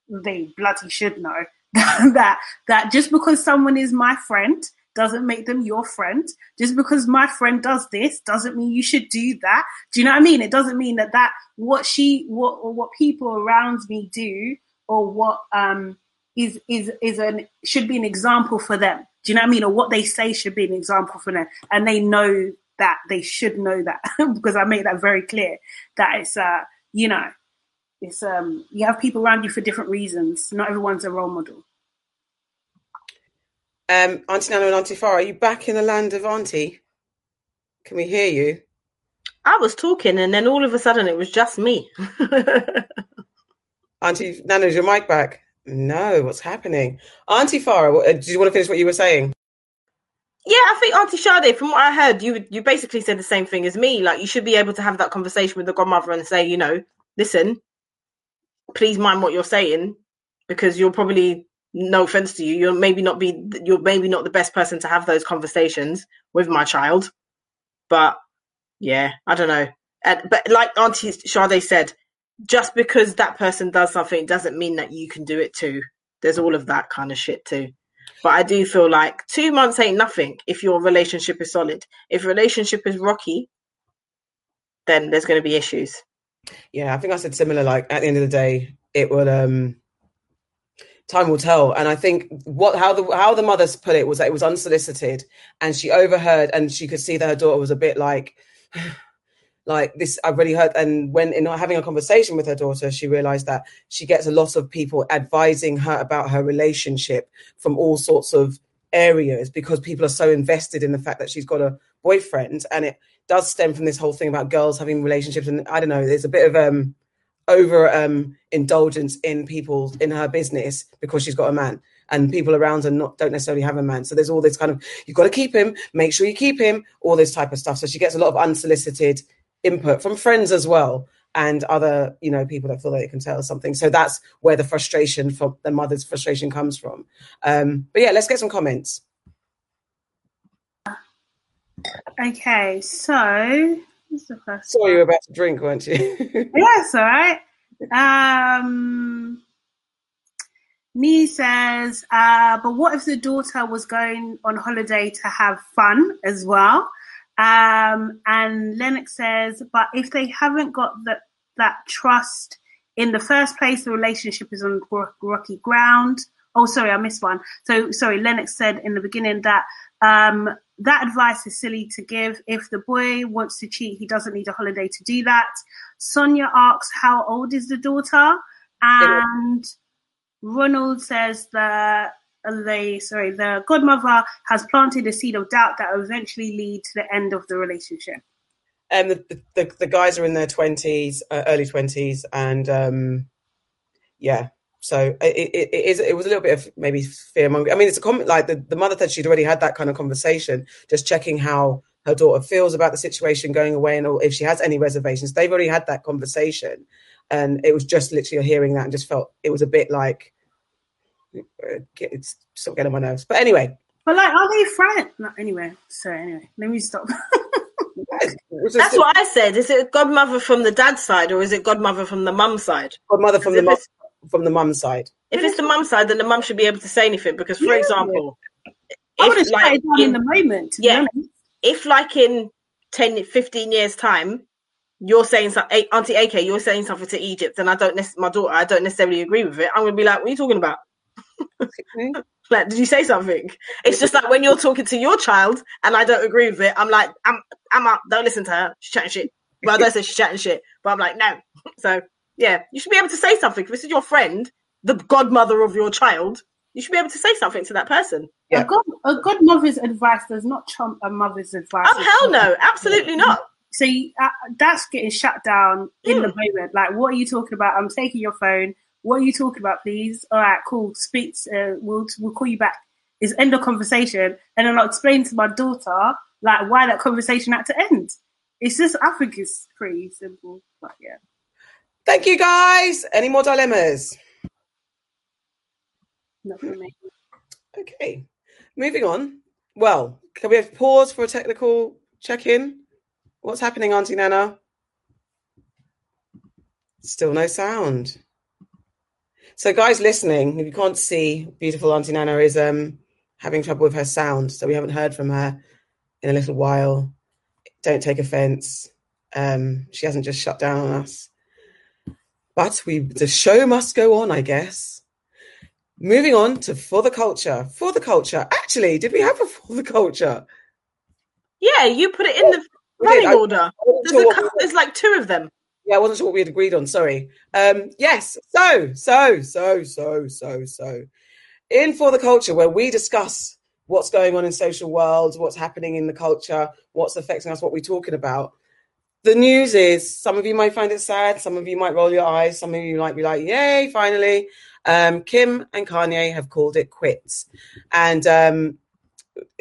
they 0.10 0.50
bloody 0.58 0.90
should 0.90 1.22
know 1.22 1.46
that 1.74 2.40
that 2.68 2.92
just 2.92 3.12
because 3.12 3.44
someone 3.44 3.78
is 3.78 3.94
my 3.94 4.16
friend 4.28 4.64
doesn't 4.96 5.26
make 5.26 5.46
them 5.46 5.62
your 5.62 5.86
friend. 5.86 6.28
Just 6.58 6.76
because 6.76 7.08
my 7.08 7.26
friend 7.26 7.64
does 7.64 7.88
this 7.90 8.20
doesn't 8.22 8.58
mean 8.58 8.72
you 8.72 8.84
should 8.84 9.08
do 9.10 9.38
that. 9.42 9.64
Do 9.94 10.02
you 10.02 10.04
know 10.04 10.12
what 10.12 10.22
I 10.22 10.24
mean? 10.24 10.42
It 10.42 10.52
doesn't 10.52 10.78
mean 10.78 10.98
that 10.98 11.14
that 11.14 11.32
what 11.56 11.86
she 11.86 12.26
what 12.28 12.60
or 12.62 12.74
what 12.74 12.90
people 12.98 13.30
around 13.30 13.80
me 13.88 14.10
do 14.12 14.58
or 14.88 15.10
what 15.10 15.40
um 15.54 15.98
is 16.36 16.60
is 16.68 16.92
is 17.02 17.20
an 17.20 17.48
should 17.64 17.88
be 17.88 17.98
an 17.98 18.04
example 18.04 18.60
for 18.60 18.78
them. 18.78 19.06
Do 19.24 19.32
you 19.32 19.36
know 19.36 19.42
what 19.42 19.48
I 19.48 19.52
mean? 19.52 19.64
Or 19.64 19.72
what 19.72 19.90
they 19.90 20.04
say 20.04 20.34
should 20.34 20.56
be 20.56 20.66
an 20.66 20.74
example 20.74 21.20
for 21.20 21.32
them, 21.32 21.48
and 21.72 21.88
they 21.88 22.02
know 22.02 22.52
that 22.78 22.98
they 23.10 23.22
should 23.22 23.58
know 23.58 23.84
that 23.84 24.02
because 24.34 24.56
I 24.56 24.64
make 24.64 24.84
that 24.84 25.02
very 25.02 25.22
clear 25.22 25.58
that 25.98 26.20
it's 26.20 26.36
uh 26.36 26.62
you 26.94 27.08
know 27.08 27.30
it's 28.02 28.24
um 28.24 28.66
you 28.72 28.86
have 28.86 29.00
people 29.00 29.22
around 29.22 29.44
you 29.44 29.50
for 29.50 29.62
different 29.62 29.90
reasons. 29.90 30.54
Not 30.54 30.70
everyone's 30.70 31.06
a 31.06 31.12
role 31.12 31.30
model. 31.30 31.64
Um, 33.90 34.24
Auntie 34.30 34.52
Nana 34.52 34.68
and 34.68 34.76
Auntie 34.76 34.96
Farah, 34.96 35.14
are 35.14 35.22
you 35.22 35.34
back 35.34 35.68
in 35.68 35.76
the 35.76 35.82
land 35.82 36.14
of 36.14 36.24
Auntie? 36.24 36.80
Can 37.86 37.98
we 37.98 38.06
hear 38.06 38.28
you? 38.28 38.62
I 39.46 39.58
was 39.58 39.74
talking, 39.74 40.20
and 40.20 40.32
then 40.32 40.48
all 40.48 40.64
of 40.64 40.76
a 40.76 40.80
sudden 40.80 41.08
it 41.08 41.18
was 41.18 41.32
just 41.32 41.58
me. 41.58 41.90
Auntie 44.02 44.42
Nana, 44.46 44.68
is 44.68 44.76
your 44.76 44.84
mic 44.84 45.08
back? 45.08 45.42
No, 45.66 46.22
what's 46.22 46.40
happening? 46.40 47.00
Auntie 47.28 47.60
Farah, 47.60 48.08
uh, 48.08 48.14
did 48.14 48.28
you 48.28 48.38
want 48.38 48.50
to 48.50 48.54
finish 48.54 48.70
what 48.70 48.78
you 48.78 48.86
were 48.86 48.94
saying? 48.94 49.34
Yeah, 50.46 50.56
I 50.56 50.78
think 50.80 50.96
Auntie 50.96 51.18
Sade, 51.18 51.58
from 51.58 51.72
what 51.72 51.82
I 51.82 51.94
heard, 51.94 52.22
you 52.22 52.46
you 52.50 52.62
basically 52.62 53.02
said 53.02 53.20
the 53.20 53.24
same 53.24 53.46
thing 53.46 53.66
as 53.66 53.76
me. 53.76 54.02
Like 54.02 54.22
you 54.22 54.28
should 54.28 54.46
be 54.46 54.56
able 54.56 54.74
to 54.74 54.82
have 54.82 54.98
that 55.00 55.12
conversation 55.12 55.56
with 55.58 55.66
the 55.66 55.74
godmother 55.74 56.12
and 56.12 56.26
say, 56.26 56.48
you 56.48 56.58
know, 56.58 56.82
listen, 57.18 57.60
please 58.76 58.98
mind 58.98 59.22
what 59.22 59.34
you're 59.34 59.44
saying 59.44 59.96
because 60.48 60.80
you're 60.80 60.92
probably 60.92 61.48
no 61.74 62.04
offense 62.04 62.36
to 62.36 62.44
you 62.44 62.56
you're 62.56 62.74
maybe 62.74 63.02
not 63.02 63.20
be 63.20 63.44
you're 63.64 63.82
maybe 63.82 64.10
not 64.10 64.24
the 64.24 64.30
best 64.32 64.54
person 64.54 64.80
to 64.80 64.88
have 64.88 65.06
those 65.06 65.24
conversations 65.24 66.06
with 66.34 66.48
my 66.48 66.64
child. 66.64 67.12
But 67.90 68.18
yeah 68.80 69.12
i 69.28 69.36
don't 69.36 69.48
know. 69.50 69.68
And, 70.06 70.22
but 70.30 70.48
like 70.50 70.78
auntie 70.78 71.12
Sade 71.12 71.64
said 71.64 71.94
just 72.50 72.76
because 72.76 73.16
that 73.16 73.38
person 73.38 73.72
does 73.72 73.92
something 73.94 74.26
doesn't 74.26 74.58
mean 74.58 74.78
that 74.78 74.92
you 74.94 75.10
can 75.10 75.26
do 75.26 75.40
it 75.40 75.54
too. 75.54 75.82
There's 76.22 76.40
all 76.40 76.56
of 76.56 76.68
that 76.68 76.90
kind 76.90 77.12
of 77.12 77.18
shit 77.18 77.46
too. 77.46 77.70
But 78.24 78.32
i 78.34 78.44
do 78.44 78.66
feel 78.66 78.90
like 78.90 79.26
two 79.28 79.52
months 79.52 79.80
ain't 79.80 79.98
nothing 79.98 80.38
if 80.48 80.64
your 80.64 80.82
relationship 80.82 81.42
is 81.42 81.52
solid. 81.52 81.86
If 82.10 82.26
relationship 82.26 82.82
is 82.88 82.98
rocky 82.98 83.50
then 84.88 85.10
there's 85.12 85.26
going 85.26 85.40
to 85.40 85.44
be 85.50 85.56
issues 85.56 85.96
yeah, 86.72 86.94
I 86.94 86.98
think 86.98 87.14
I 87.14 87.18
said 87.18 87.36
similar. 87.36 87.64
Like 87.64 87.92
at 87.92 88.02
the 88.02 88.08
end 88.08 88.18
of 88.18 88.22
the 88.22 88.28
day, 88.28 88.76
it 88.94 89.10
will. 89.10 89.30
um 89.30 89.76
time 91.10 91.30
will 91.30 91.38
tell. 91.38 91.74
And 91.74 91.88
I 91.88 91.96
think 91.96 92.32
what 92.46 92.78
how 92.78 92.94
the 92.94 93.04
how 93.16 93.34
the 93.34 93.44
mothers 93.44 93.76
put 93.76 93.96
it 93.96 94.08
was 94.08 94.20
that 94.20 94.28
it 94.28 94.34
was 94.34 94.44
unsolicited, 94.44 95.26
and 95.60 95.76
she 95.76 95.92
overheard, 95.92 96.52
and 96.54 96.72
she 96.72 96.88
could 96.88 97.02
see 97.02 97.18
that 97.18 97.28
her 97.28 97.36
daughter 97.36 97.60
was 97.60 97.72
a 97.72 97.76
bit 97.76 97.98
like. 97.98 98.36
like 99.66 99.94
this 99.96 100.18
i've 100.24 100.38
really 100.38 100.54
heard 100.54 100.72
and 100.76 101.14
when 101.14 101.32
in 101.32 101.46
having 101.46 101.78
a 101.78 101.82
conversation 101.82 102.36
with 102.36 102.48
her 102.48 102.56
daughter 102.56 102.90
she 102.90 103.08
realized 103.08 103.46
that 103.46 103.64
she 103.90 104.04
gets 104.04 104.26
a 104.26 104.32
lot 104.32 104.56
of 104.56 104.68
people 104.68 105.06
advising 105.12 105.78
her 105.78 105.98
about 106.00 106.32
her 106.32 106.44
relationship 106.44 107.30
from 107.58 107.78
all 107.78 107.96
sorts 107.96 108.34
of 108.34 108.58
areas 108.94 109.48
because 109.50 109.80
people 109.80 110.04
are 110.04 110.10
so 110.10 110.32
invested 110.32 110.82
in 110.82 110.92
the 110.92 110.98
fact 110.98 111.20
that 111.20 111.30
she's 111.30 111.46
got 111.46 111.62
a 111.62 111.78
boyfriend 112.02 112.66
and 112.72 112.86
it 112.86 113.00
does 113.30 113.50
stem 113.50 113.74
from 113.74 113.86
this 113.86 113.98
whole 113.98 114.14
thing 114.14 114.28
about 114.28 114.50
girls 114.50 114.78
having 114.78 115.04
relationships 115.04 115.48
and 115.48 115.66
i 115.70 115.80
don't 115.80 115.90
know 115.90 116.06
there's 116.06 116.26
a 116.26 116.30
bit 116.30 116.48
of 116.48 116.56
um 116.56 116.94
over 117.48 117.94
um 117.94 118.36
indulgence 118.52 119.18
in 119.24 119.46
people 119.46 119.96
in 120.02 120.12
her 120.12 120.28
business 120.28 120.86
because 121.00 121.24
she's 121.24 121.36
got 121.36 121.50
a 121.50 121.54
man 121.54 121.82
and 122.10 122.32
people 122.32 122.56
around 122.56 122.84
her 122.84 122.92
not 122.92 123.18
don't 123.18 123.32
necessarily 123.32 123.62
have 123.62 123.78
a 123.78 123.84
man. 123.84 124.06
So 124.06 124.16
there's 124.16 124.30
all 124.30 124.42
this 124.42 124.58
kind 124.58 124.72
of 124.72 124.84
you've 125.06 125.16
got 125.16 125.24
to 125.24 125.30
keep 125.30 125.54
him 125.54 125.76
make 125.94 126.14
sure 126.14 126.28
you 126.28 126.36
keep 126.36 126.60
him 126.60 126.84
all 127.02 127.16
this 127.16 127.34
type 127.34 127.52
of 127.52 127.60
stuff. 127.60 127.78
So 127.78 127.88
she 127.88 128.00
gets 128.00 128.16
a 128.16 128.20
lot 128.20 128.30
of 128.30 128.38
unsolicited 128.38 129.22
input 129.64 130.02
from 130.02 130.16
friends 130.16 130.52
as 130.52 130.68
well 130.68 131.08
and 131.36 131.64
other 131.66 132.18
you 132.22 132.32
know 132.32 132.46
people 132.46 132.70
that 132.70 132.82
feel 132.82 132.92
that 132.92 133.00
they 133.00 133.08
can 133.08 133.20
tell 133.20 133.42
something. 133.44 133.74
So 133.74 133.90
that's 133.90 134.22
where 134.42 134.56
the 134.56 134.64
frustration 134.64 135.32
from 135.32 135.58
the 135.64 135.72
mother's 135.72 136.04
frustration 136.04 136.50
comes 136.50 136.78
from. 136.78 137.06
Um 137.44 137.88
but 137.94 138.02
yeah 138.02 138.12
let's 138.12 138.28
get 138.28 138.40
some 138.40 138.50
comments 138.50 139.02
Okay, 142.20 142.82
so 142.82 143.80
what's 144.10 144.26
the 144.26 144.40
first? 144.46 144.72
Saw 144.72 144.88
you 144.88 144.96
were 144.96 145.02
about 145.02 145.22
to 145.24 145.34
drink, 145.34 145.62
weren't 145.62 145.88
you? 145.88 145.96
yes, 146.56 146.96
all 146.96 147.02
right. 147.02 147.40
Um, 147.94 149.42
Nee 150.96 151.28
says, 151.28 152.06
uh, 152.12 152.60
but 152.62 152.72
what 152.72 152.94
if 152.96 153.06
the 153.06 153.16
daughter 153.16 153.66
was 153.66 153.86
going 153.86 154.38
on 154.44 154.58
holiday 154.58 155.10
to 155.10 155.28
have 155.28 155.60
fun 155.76 156.18
as 156.24 156.46
well? 156.46 156.90
Um, 157.38 158.20
and 158.26 158.78
Lennox 158.78 159.16
says, 159.16 159.64
but 159.72 159.88
if 159.94 160.12
they 160.12 160.28
haven't 160.28 160.72
got 160.72 160.94
that 161.06 161.22
that 161.56 161.78
trust 161.88 162.58
in 162.98 163.12
the 163.12 163.20
first 163.20 163.58
place, 163.58 163.86
the 163.86 163.92
relationship 163.92 164.50
is 164.52 164.64
on 164.64 164.82
rocky 165.22 165.58
ground. 165.58 166.20
Oh, 166.56 166.66
sorry, 166.66 166.92
I 166.92 166.98
missed 166.98 167.24
one. 167.24 167.40
So, 167.64 167.92
sorry, 167.92 168.20
Lennox 168.20 168.58
said 168.58 168.82
in 168.84 168.96
the 168.96 169.02
beginning 169.02 169.44
that 169.44 169.66
um, 170.02 170.50
that 170.80 171.08
advice 171.08 171.46
is 171.46 171.60
silly 171.60 171.88
to 171.96 172.02
give. 172.02 172.42
If 172.48 172.70
the 172.70 172.80
boy 172.80 173.26
wants 173.26 173.60
to 173.60 173.68
cheat, 173.68 173.98
he 174.00 174.08
doesn't 174.08 174.34
need 174.34 174.48
a 174.48 174.54
holiday 174.54 174.88
to 174.88 175.04
do 175.04 175.24
that. 175.24 175.50
Sonia 175.98 176.50
asks, 176.56 176.90
How 176.94 177.26
old 177.26 177.54
is 177.54 177.68
the 177.68 177.78
daughter? 177.78 178.36
And 178.82 179.66
Ronald 180.42 181.02
says 181.02 181.48
that 181.52 182.14
the 182.44 183.00
sorry, 183.02 183.32
the 183.32 183.64
godmother 183.68 184.24
has 184.48 184.66
planted 184.72 185.06
a 185.08 185.12
seed 185.12 185.36
of 185.36 185.50
doubt 185.50 185.76
that 185.78 185.94
will 185.94 186.04
eventually 186.04 186.56
lead 186.56 186.84
to 186.86 186.92
the 186.96 187.14
end 187.14 187.34
of 187.34 187.46
the 187.48 187.58
relationship. 187.58 188.22
And 188.90 189.12
um, 189.12 189.18
the, 189.30 189.42
the, 189.56 189.72
the 189.80 189.88
guys 189.88 190.18
are 190.18 190.26
in 190.26 190.34
their 190.34 190.48
twenties, 190.48 191.22
uh, 191.30 191.44
early 191.46 191.66
twenties, 191.66 192.26
and 192.32 192.70
um, 192.70 193.28
yeah, 194.18 194.50
so 194.82 195.16
it, 195.22 195.36
it, 195.36 195.70
it 195.74 195.86
is. 195.86 196.00
It 196.00 196.16
was 196.16 196.26
a 196.26 196.30
little 196.30 196.42
bit 196.42 196.58
of 196.58 196.72
maybe 196.78 197.04
fear 197.04 197.50
mongering. 197.50 197.74
I 197.74 197.78
mean, 197.78 197.88
it's 197.88 197.98
a 197.98 198.02
comment 198.02 198.28
like 198.28 198.48
the, 198.48 198.56
the 198.56 198.76
mother 198.76 198.98
said 198.98 199.12
she'd 199.12 199.28
already 199.28 199.44
had 199.44 199.60
that 199.62 199.76
kind 199.76 199.90
of 199.90 199.96
conversation, 199.96 200.66
just 200.90 201.06
checking 201.06 201.38
how 201.38 201.84
her 202.06 202.16
daughter 202.16 202.42
feels 202.42 202.74
about 202.74 202.92
the 202.92 202.98
situation 202.98 203.52
going 203.52 203.76
away 203.76 203.98
and 203.98 204.08
if 204.22 204.34
she 204.34 204.46
has 204.46 204.62
any 204.62 204.80
reservations. 204.80 205.34
They've 205.34 205.50
already 205.50 205.68
had 205.68 205.86
that 205.88 206.04
conversation, 206.04 206.86
and 207.30 207.60
it 207.66 207.74
was 207.74 207.84
just 207.84 208.12
literally 208.14 208.46
hearing 208.46 208.74
that 208.74 208.84
and 208.84 208.92
just 208.92 209.10
felt 209.10 209.32
it 209.44 209.50
was 209.50 209.62
a 209.62 209.68
bit 209.68 209.92
like 209.92 210.34
uh, 211.38 211.80
it's 212.00 212.38
sort 212.56 212.74
of 212.74 212.78
getting 212.78 212.94
on 212.94 213.02
my 213.02 213.08
nerves. 213.08 213.26
But 213.26 213.38
anyway, 213.38 213.78
but 214.06 214.16
like, 214.16 214.34
are 214.34 214.50
they 214.50 214.70
friends? 214.72 215.10
No, 215.20 215.30
anyway, 215.38 215.74
so 215.90 216.12
anyway, 216.12 216.50
let 216.58 216.70
me 216.70 216.80
stop. 216.80 217.06
That's 218.74 218.98
what 218.98 219.18
I 219.18 219.26
said. 219.26 219.58
Is 219.58 219.70
it 219.70 219.92
godmother 219.92 220.40
from 220.40 220.64
the 220.64 220.72
dad's 220.72 221.04
side 221.04 221.32
or 221.32 221.42
is 221.42 221.52
it 221.52 221.64
godmother 221.64 222.06
from 222.06 222.24
the 222.24 222.32
mum 222.32 222.58
side? 222.58 222.96
Godmother 223.10 223.40
from 223.40 223.56
the 223.56 223.62
mum 223.62 223.78
from 224.30 224.44
the 224.44 224.50
mum 224.50 224.74
side. 224.74 225.10
If 225.32 225.42
it's 225.42 225.58
the 225.58 225.64
mum 225.64 225.84
side, 225.84 226.08
then 226.08 226.18
the 226.18 226.24
mum 226.24 226.42
should 226.42 226.58
be 226.58 226.66
able 226.66 226.80
to 226.80 226.90
say 226.90 227.06
anything. 227.06 227.38
Because, 227.38 227.60
for 227.60 227.66
yeah. 227.66 227.76
example, 227.76 228.38
I 229.20 229.28
would 229.28 229.38
have 229.38 229.48
like, 229.48 229.82
in, 229.98 230.06
in 230.06 230.14
the 230.14 230.22
moment. 230.22 230.76
yeah. 230.80 231.06
If 231.62 231.86
like 231.86 232.16
in 232.16 232.50
10, 232.94 233.24
15 233.24 233.72
years 233.72 233.96
time, 233.96 234.44
you're 235.00 235.26
saying 235.26 235.52
something, 235.52 235.84
Auntie 235.92 236.16
AK, 236.16 236.34
you're 236.46 236.60
saying 236.60 236.86
something 236.86 237.08
to 237.08 237.20
Egypt, 237.20 237.60
and 237.60 237.70
I 237.70 237.76
don't, 237.76 238.00
my 238.18 238.30
daughter, 238.30 238.54
I 238.54 238.66
don't 238.66 238.84
necessarily 238.84 239.22
agree 239.22 239.44
with 239.44 239.60
it. 239.60 239.70
I'm 239.76 239.84
gonna 239.84 239.96
be 239.96 240.04
like, 240.04 240.20
what 240.20 240.28
are 240.28 240.32
you 240.32 240.38
talking 240.38 240.58
about? 240.58 240.78
like, 242.50 242.70
did 242.70 242.80
you 242.80 242.86
say 242.86 243.04
something? 243.04 243.50
It's 243.86 244.00
just 244.00 244.14
like 244.14 244.30
when 244.30 244.44
you're 244.44 244.58
talking 244.58 244.86
to 244.86 244.98
your 244.98 245.18
child 245.18 245.62
and 245.84 245.96
I 245.96 246.04
don't 246.06 246.26
agree 246.26 246.50
with 246.50 246.62
it, 246.62 246.74
I'm 246.76 246.90
like, 246.90 247.12
I'm, 247.26 247.42
I'm 247.72 247.88
out. 247.88 248.00
Don't 248.10 248.26
listen 248.26 248.44
to 248.46 248.52
her. 248.52 248.76
She's 248.80 248.92
chatting 248.92 249.10
shit. 249.10 249.32
Well, 249.64 249.76
I 249.76 249.78
don't 249.78 249.92
say 249.92 250.02
she's 250.02 250.16
chatting 250.16 250.38
shit. 250.38 250.62
But 250.84 250.92
I'm 250.92 251.00
like, 251.00 251.18
no. 251.18 251.38
So 251.80 252.02
yeah, 252.40 252.64
you 252.74 252.80
should 252.80 252.90
be 252.90 252.98
able 252.98 253.10
to 253.10 253.18
say 253.18 253.38
something. 253.38 253.64
If 253.66 253.70
this 253.70 253.84
is 253.84 253.90
your 253.90 254.02
friend, 254.02 254.50
the 254.84 254.96
godmother 254.96 255.62
of 255.62 255.76
your 255.76 255.92
child, 255.92 256.42
you 256.74 256.82
should 256.82 256.92
be 256.94 256.98
able 256.98 257.10
to 257.10 257.18
say 257.18 257.34
something 257.36 257.66
to 257.66 257.74
that 257.74 257.88
person. 257.88 258.30
A 258.52 258.64
good 258.64 258.82
a 259.06 259.16
good 259.16 259.38
mother's 259.42 259.78
advice 259.78 260.22
does 260.30 260.46
not 260.46 260.68
trump 260.68 260.98
a 261.04 261.10
mother's 261.10 261.54
advice. 261.54 261.88
Oh 261.90 262.04
hell 262.22 262.32
no, 262.32 262.56
absolutely 262.60 263.16
not. 263.16 263.42
So 263.72 263.86
you, 263.86 264.12
uh, 264.20 264.30
that's 264.58 264.88
getting 264.90 265.12
shut 265.12 265.44
down 265.44 265.90
in 266.04 266.18
Hmm. 266.18 266.22
the 266.24 266.28
moment. 266.30 266.74
Like, 266.74 266.96
what 266.96 267.14
are 267.14 267.18
you 267.18 267.26
talking 267.28 267.54
about? 267.54 267.78
I'm 267.78 267.90
taking 267.90 268.22
your 268.22 268.34
phone. 268.34 268.74
What 269.04 269.18
are 269.22 269.24
you 269.24 269.34
talking 269.34 269.62
about, 269.62 269.84
please? 269.84 270.26
All 270.32 270.40
right, 270.40 270.60
cool. 270.68 270.94
Speak. 270.96 271.36
Uh, 271.54 271.74
we'll 271.80 272.08
we'll 272.20 272.34
call 272.34 272.48
you 272.48 272.58
back. 272.58 272.76
Is 273.22 273.36
end 273.38 273.52
the 273.54 273.60
conversation, 273.60 274.38
and 274.56 274.66
then 274.66 274.78
I'll 274.80 274.86
explain 274.86 275.24
to 275.26 275.36
my 275.36 275.48
daughter 275.48 276.14
like 276.42 276.70
why 276.70 276.88
that 276.88 277.00
conversation 277.00 277.54
had 277.54 277.66
to 277.68 277.80
end. 277.92 278.10
It's 278.62 278.78
just 278.78 278.96
I 279.02 279.12
think 279.20 279.38
it's 279.38 279.68
pretty 279.78 280.10
simple. 280.12 280.62
But 280.82 280.92
yeah, 281.02 281.18
Thank 282.10 282.26
you, 282.26 282.40
guys. 282.40 283.06
Any 283.14 283.30
more 283.30 283.44
dilemmas? 283.44 284.18
not 286.44 286.60
for 286.60 286.76
me. 286.76 286.96
Okay, 287.78 288.26
moving 288.76 289.04
on. 289.04 289.42
Well, 289.76 290.20
can 290.34 290.50
we 290.50 290.56
have 290.56 290.74
pause 290.74 291.12
for 291.12 291.24
a 291.24 291.28
technical 291.28 291.98
check 292.20 292.48
in? 292.48 292.80
What's 293.42 293.62
happening, 293.62 293.94
Auntie 293.94 294.16
Nana? 294.16 294.58
Still 297.04 297.32
no 297.32 297.46
sound. 297.46 298.18
So, 299.56 299.72
guys 299.72 300.02
listening, 300.02 300.60
if 300.60 300.66
you 300.66 300.74
can't 300.74 300.98
see, 300.98 301.48
beautiful 301.60 301.94
Auntie 301.94 302.14
Nana 302.14 302.40
is 302.40 302.58
um 302.58 302.98
having 303.38 303.62
trouble 303.62 303.84
with 303.84 303.94
her 303.94 304.04
sound, 304.04 304.52
so 304.52 304.66
we 304.66 304.74
haven't 304.74 304.98
heard 304.98 305.14
from 305.14 305.30
her 305.30 305.62
in 306.24 306.32
a 306.32 306.34
little 306.34 306.56
while. 306.56 307.14
Don't 307.84 308.02
take 308.02 308.18
offense. 308.18 308.90
Um, 309.36 309.86
she 309.92 310.08
hasn't 310.08 310.26
just 310.26 310.42
shut 310.42 310.58
down 310.58 310.88
on 310.88 311.02
us, 311.04 311.29
but 312.60 312.84
we 312.86 313.00
the 313.00 313.26
show 313.26 313.66
must 313.66 313.96
go 313.96 314.22
on, 314.22 314.32
I 314.32 314.42
guess. 314.42 315.02
Moving 315.98 316.36
on 316.36 316.60
to 316.62 316.76
for 316.76 317.02
the 317.02 317.10
culture. 317.10 317.70
For 317.74 317.94
the 317.94 318.02
culture. 318.02 318.46
Actually, 318.52 318.98
did 318.98 319.14
we 319.14 319.22
have 319.22 319.40
a 319.40 319.46
for 319.56 319.76
the 319.76 319.84
culture? 319.84 320.46
Yeah, 321.62 321.86
you 321.86 322.10
put 322.10 322.26
it 322.26 322.36
in 322.36 322.52
the 322.52 322.62
running. 323.00 323.28
I- 323.28 323.34
order. 323.34 323.72
There's, 324.04 324.12
sure 324.12 324.46
a 324.46 324.50
there's 324.58 324.74
like 324.74 324.94
two 324.94 325.16
of 325.18 325.28
them. 325.28 325.48
Yeah, 325.86 325.96
I 325.96 326.00
wasn't 326.00 326.18
sure 326.18 326.28
what 326.28 326.34
we 326.34 326.42
had 326.42 326.50
agreed 326.50 326.74
on. 326.74 326.86
Sorry. 326.86 327.30
Um, 327.54 327.92
yes. 327.98 328.38
So, 328.50 328.94
so, 328.94 329.42
so, 329.42 329.84
so, 329.84 330.28
so, 330.28 330.66
so. 330.66 331.04
In 331.70 331.94
for 331.94 332.12
the 332.12 332.20
culture, 332.20 332.54
where 332.54 332.70
we 332.70 332.92
discuss 332.92 333.58
what's 333.86 334.10
going 334.10 334.36
on 334.36 334.44
in 334.44 334.52
social 334.52 334.92
worlds, 334.92 335.38
what's 335.38 335.56
happening 335.56 335.96
in 335.96 336.08
the 336.08 336.14
culture, 336.14 336.70
what's 336.92 337.16
affecting 337.16 337.54
us, 337.54 337.62
what 337.62 337.72
we're 337.72 337.80
talking 337.80 338.14
about. 338.14 338.52
The 339.24 339.36
news 339.36 339.76
is 339.76 340.18
some 340.18 340.38
of 340.38 340.46
you 340.46 340.56
might 340.56 340.74
find 340.74 340.92
it 340.92 341.02
sad, 341.02 341.42
some 341.42 341.58
of 341.58 341.68
you 341.68 341.76
might 341.78 341.94
roll 341.94 342.12
your 342.12 342.26
eyes, 342.26 342.60
some 342.60 342.74
of 342.74 342.82
you 342.82 342.98
might 342.98 343.16
be 343.16 343.24
like, 343.24 343.46
"Yay, 343.46 343.90
finally!" 343.92 344.48
Um, 344.86 345.24
Kim 345.24 345.66
and 345.74 345.86
Kanye 345.86 346.34
have 346.34 346.50
called 346.50 346.78
it 346.78 346.90
quits, 346.90 347.48
and 347.92 348.26
um, 348.28 348.78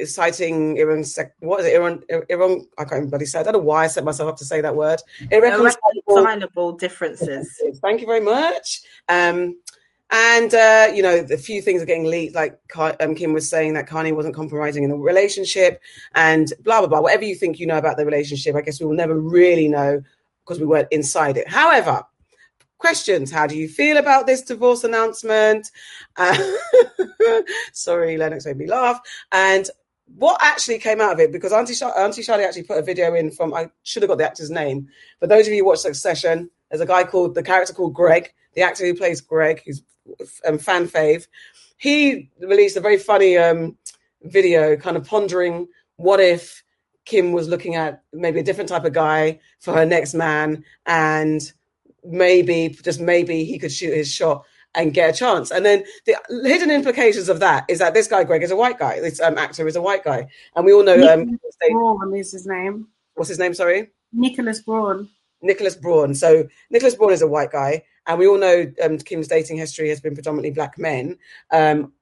citing 0.04 0.76
Iran, 0.76 1.04
what 1.40 1.60
is 1.60 1.66
it? 1.66 1.74
Iran, 1.74 2.02
Iran. 2.28 2.66
I 2.78 2.84
can't 2.84 3.10
what 3.10 3.20
he 3.20 3.26
said. 3.26 3.40
I 3.40 3.52
don't 3.52 3.54
know 3.54 3.66
why 3.66 3.84
I 3.84 3.86
set 3.88 4.04
myself 4.04 4.28
up 4.28 4.36
to 4.38 4.44
say 4.44 4.60
that 4.60 4.76
word. 4.76 5.00
Irreconcilable 5.30 6.02
Irreconcilable 6.08 6.72
differences. 6.72 7.60
Thank 7.82 8.00
you 8.00 8.06
very 8.06 8.20
much. 8.20 8.82
Um, 9.08 9.56
and 10.10 10.54
uh, 10.54 10.90
you 10.94 11.02
know, 11.02 11.26
a 11.30 11.36
few 11.36 11.60
things 11.60 11.82
are 11.82 11.86
getting 11.86 12.04
leaked. 12.04 12.34
Like 12.34 12.58
um, 13.00 13.14
Kim 13.14 13.32
was 13.32 13.48
saying 13.48 13.74
that 13.74 13.88
Kanye 13.88 14.14
wasn't 14.14 14.34
compromising 14.34 14.84
in 14.84 14.90
the 14.90 14.96
relationship, 14.96 15.80
and 16.14 16.52
blah 16.62 16.80
blah 16.80 16.88
blah. 16.88 17.00
Whatever 17.00 17.24
you 17.24 17.34
think 17.34 17.58
you 17.58 17.66
know 17.66 17.78
about 17.78 17.96
the 17.96 18.06
relationship, 18.06 18.56
I 18.56 18.62
guess 18.62 18.80
we 18.80 18.86
will 18.86 18.94
never 18.94 19.18
really 19.18 19.68
know 19.68 20.02
because 20.44 20.60
we 20.60 20.66
weren't 20.66 20.88
inside 20.90 21.36
it. 21.36 21.46
However, 21.48 22.02
questions: 22.78 23.30
How 23.30 23.46
do 23.46 23.56
you 23.56 23.68
feel 23.68 23.98
about 23.98 24.26
this 24.26 24.42
divorce 24.42 24.82
announcement? 24.84 25.70
Uh, 26.16 26.36
sorry, 27.72 28.16
Lennox 28.16 28.46
made 28.46 28.56
me 28.56 28.66
laugh. 28.66 29.00
And 29.32 29.68
what 30.16 30.40
actually 30.42 30.78
came 30.78 31.02
out 31.02 31.12
of 31.12 31.20
it? 31.20 31.32
Because 31.32 31.52
Auntie, 31.52 31.74
Auntie 31.84 32.22
Charlie 32.22 32.44
actually 32.44 32.62
put 32.62 32.78
a 32.78 32.82
video 32.82 33.14
in 33.14 33.30
from. 33.30 33.52
I 33.52 33.70
should 33.82 34.02
have 34.02 34.08
got 34.08 34.16
the 34.16 34.26
actor's 34.26 34.50
name. 34.50 34.88
For 35.20 35.26
those 35.26 35.46
of 35.46 35.52
you 35.52 35.60
who 35.60 35.66
watch 35.66 35.80
Succession, 35.80 36.48
there's 36.70 36.80
a 36.80 36.86
guy 36.86 37.04
called 37.04 37.34
the 37.34 37.42
character 37.42 37.74
called 37.74 37.92
Greg, 37.92 38.32
the 38.54 38.62
actor 38.62 38.86
who 38.86 38.94
plays 38.94 39.20
Greg, 39.20 39.62
who's 39.66 39.82
um, 40.46 40.58
fan 40.58 40.88
fave. 40.88 41.26
He 41.76 42.30
released 42.40 42.76
a 42.76 42.80
very 42.80 42.98
funny 42.98 43.36
um, 43.36 43.76
video, 44.22 44.76
kind 44.76 44.96
of 44.96 45.06
pondering 45.06 45.68
what 45.96 46.20
if 46.20 46.62
Kim 47.04 47.32
was 47.32 47.48
looking 47.48 47.74
at 47.76 48.02
maybe 48.12 48.40
a 48.40 48.42
different 48.42 48.68
type 48.68 48.84
of 48.84 48.92
guy 48.92 49.40
for 49.60 49.72
her 49.72 49.86
next 49.86 50.14
man, 50.14 50.64
and 50.86 51.52
maybe 52.04 52.76
just 52.82 53.00
maybe 53.00 53.44
he 53.44 53.58
could 53.58 53.72
shoot 53.72 53.94
his 53.94 54.12
shot 54.12 54.44
and 54.74 54.94
get 54.94 55.10
a 55.10 55.12
chance. 55.16 55.50
And 55.50 55.64
then 55.64 55.84
the 56.06 56.16
hidden 56.44 56.70
implications 56.70 57.28
of 57.28 57.40
that 57.40 57.64
is 57.68 57.78
that 57.78 57.94
this 57.94 58.06
guy 58.06 58.24
Greg 58.24 58.42
is 58.42 58.50
a 58.50 58.56
white 58.56 58.78
guy. 58.78 59.00
This 59.00 59.20
um, 59.20 59.38
actor 59.38 59.66
is 59.66 59.76
a 59.76 59.82
white 59.82 60.04
guy, 60.04 60.28
and 60.54 60.64
we 60.64 60.72
all 60.72 60.84
know 60.84 60.96
um, 61.12 61.38
Braun 61.70 62.14
is 62.16 62.32
his 62.32 62.46
name. 62.46 62.88
what's 63.14 63.28
his 63.28 63.38
name? 63.38 63.54
Sorry. 63.54 63.90
Nicholas 64.12 64.60
Braun. 64.60 65.08
Nicholas 65.42 65.76
Braun. 65.76 66.14
So 66.14 66.48
Nicholas 66.70 66.94
Braun 66.94 67.12
is 67.12 67.22
a 67.22 67.28
white 67.28 67.52
guy, 67.52 67.84
and 68.08 68.18
we 68.18 68.26
all 68.26 68.38
know 68.38 68.72
um, 68.82 68.98
Kim's 68.98 69.28
dating 69.28 69.58
history 69.58 69.90
has 69.90 70.00
been 70.00 70.14
predominantly 70.14 70.50
black 70.50 70.78
men. 70.78 71.18
Um, 71.52 71.92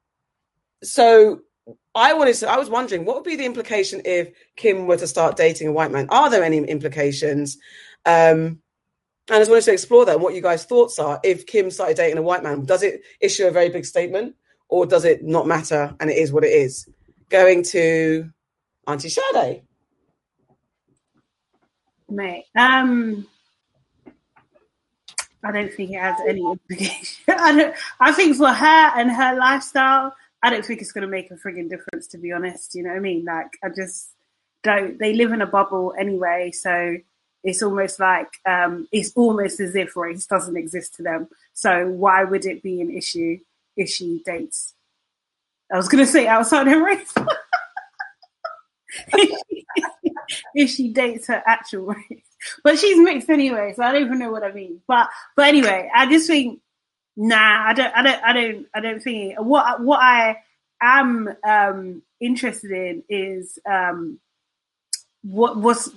so 0.83 1.41
I 1.95 2.15
wanted 2.15 2.35
to. 2.37 2.49
I 2.49 2.57
was 2.57 2.71
wondering 2.71 3.05
what 3.05 3.17
would 3.17 3.25
be 3.25 3.35
the 3.37 3.45
implication 3.45 4.01
if 4.05 4.31
Kim 4.55 4.87
were 4.87 4.97
to 4.97 5.07
start 5.07 5.37
dating 5.37 5.67
a 5.67 5.73
white 5.73 5.91
man. 5.91 6.07
Are 6.11 6.31
there 6.31 6.45
any 6.45 6.59
implications? 6.59 7.59
Um, 8.07 8.61
and 9.29 9.35
I 9.35 9.39
just 9.39 9.51
wanted 9.51 9.65
to 9.65 9.73
explore 9.73 10.05
that. 10.05 10.15
And 10.15 10.23
what 10.23 10.35
you 10.35 10.41
guys' 10.41 10.65
thoughts 10.65 11.01
are 11.01 11.19
if 11.25 11.45
Kim 11.47 11.73
started 11.73 11.97
dating 11.97 12.19
a 12.19 12.23
white 12.23 12.45
man. 12.45 12.65
Does 12.65 12.85
it 12.85 13.03
issue 13.21 13.47
a 13.49 13.51
very 13.51 13.69
big 13.69 13.85
statement, 13.85 14.37
or 14.69 14.87
does 14.87 15.05
it 15.05 15.25
not 15.25 15.49
matter 15.49 15.95
and 15.99 16.09
it 16.09 16.17
is 16.17 16.33
what 16.33 16.45
it 16.45 16.53
is? 16.53 16.89
Going 17.29 17.65
to 17.65 18.31
Auntie 18.87 19.09
Sade. 19.09 19.63
Mate, 22.09 22.45
um, 22.55 23.27
I 25.45 25.53
don't 25.53 25.73
think 25.73 25.91
it 25.91 26.01
has 26.01 26.19
any 26.27 26.43
implication. 26.43 27.25
I 27.29 27.57
don't. 27.57 27.75
I 28.01 28.13
think 28.13 28.37
for 28.37 28.53
her 28.53 28.93
and 28.97 29.11
her 29.11 29.37
lifestyle, 29.37 30.15
I 30.43 30.51
don't 30.51 30.65
think 30.65 30.81
it's 30.81 30.93
going 30.93 31.03
to 31.03 31.09
make 31.09 31.31
a 31.31 31.35
frigging 31.35 31.71
difference. 31.71 32.07
To 32.09 32.19
be 32.19 32.33
honest, 32.33 32.75
you 32.75 32.83
know 32.83 32.91
what 32.91 32.97
I 32.97 33.01
mean? 33.01 33.25
Like, 33.25 33.59
I 33.63 33.69
just 33.69 34.09
don't. 34.63 34.99
They 34.99 35.15
live 35.15 35.33
in 35.33 35.43
a 35.43 35.47
bubble 35.47 35.95
anyway, 35.99 36.51
so 36.53 36.97
it's 37.45 37.63
almost 37.63 38.01
like 38.01 38.29
um, 38.45 38.89
it's 38.91 39.13
almost 39.15 39.61
as 39.61 39.77
if 39.77 39.97
race 39.97 40.27
doesn't 40.27 40.57
exist 40.57 40.95
to 40.95 41.03
them. 41.03 41.29
So 41.55 41.87
why 41.89 42.25
would 42.25 42.45
it 42.45 42.63
be 42.63 42.81
an 42.81 42.91
issue 42.91 43.39
if 43.77 43.89
she 43.89 44.23
dates? 44.25 44.75
I 45.73 45.77
was 45.77 45.89
going 45.89 46.05
to 46.05 46.11
say 46.11 46.27
outside 46.27 46.67
her 46.67 46.83
race. 46.83 47.13
if 50.55 50.71
she 50.71 50.89
dates 50.89 51.29
her 51.29 51.43
actual 51.47 51.87
race. 51.87 52.26
But 52.63 52.79
she's 52.79 52.99
mixed 52.99 53.31
anyway, 53.31 53.75
so 53.77 53.83
I 53.83 53.93
don't 53.93 54.05
even 54.05 54.19
know 54.19 54.31
what 54.31 54.45
I 54.45 54.53
mean. 54.53 54.81
But 54.87 55.09
but 55.37 55.47
anyway, 55.47 55.91
I 55.95 56.07
just 56.07 56.27
think 56.27 56.61
nah, 57.17 57.67
I 57.67 57.73
don't 57.73 57.93
I 57.95 58.03
don't 58.03 58.25
I 58.25 58.33
don't 58.33 58.67
I 58.75 58.81
don't 58.81 59.03
think 59.03 59.39
what 59.39 59.81
what 59.83 60.01
I 60.01 60.39
am 60.81 61.29
um 61.47 62.03
interested 62.21 62.71
in 62.71 63.03
is 63.09 63.59
um 63.69 64.19
what 65.23 65.57
what's 65.57 65.91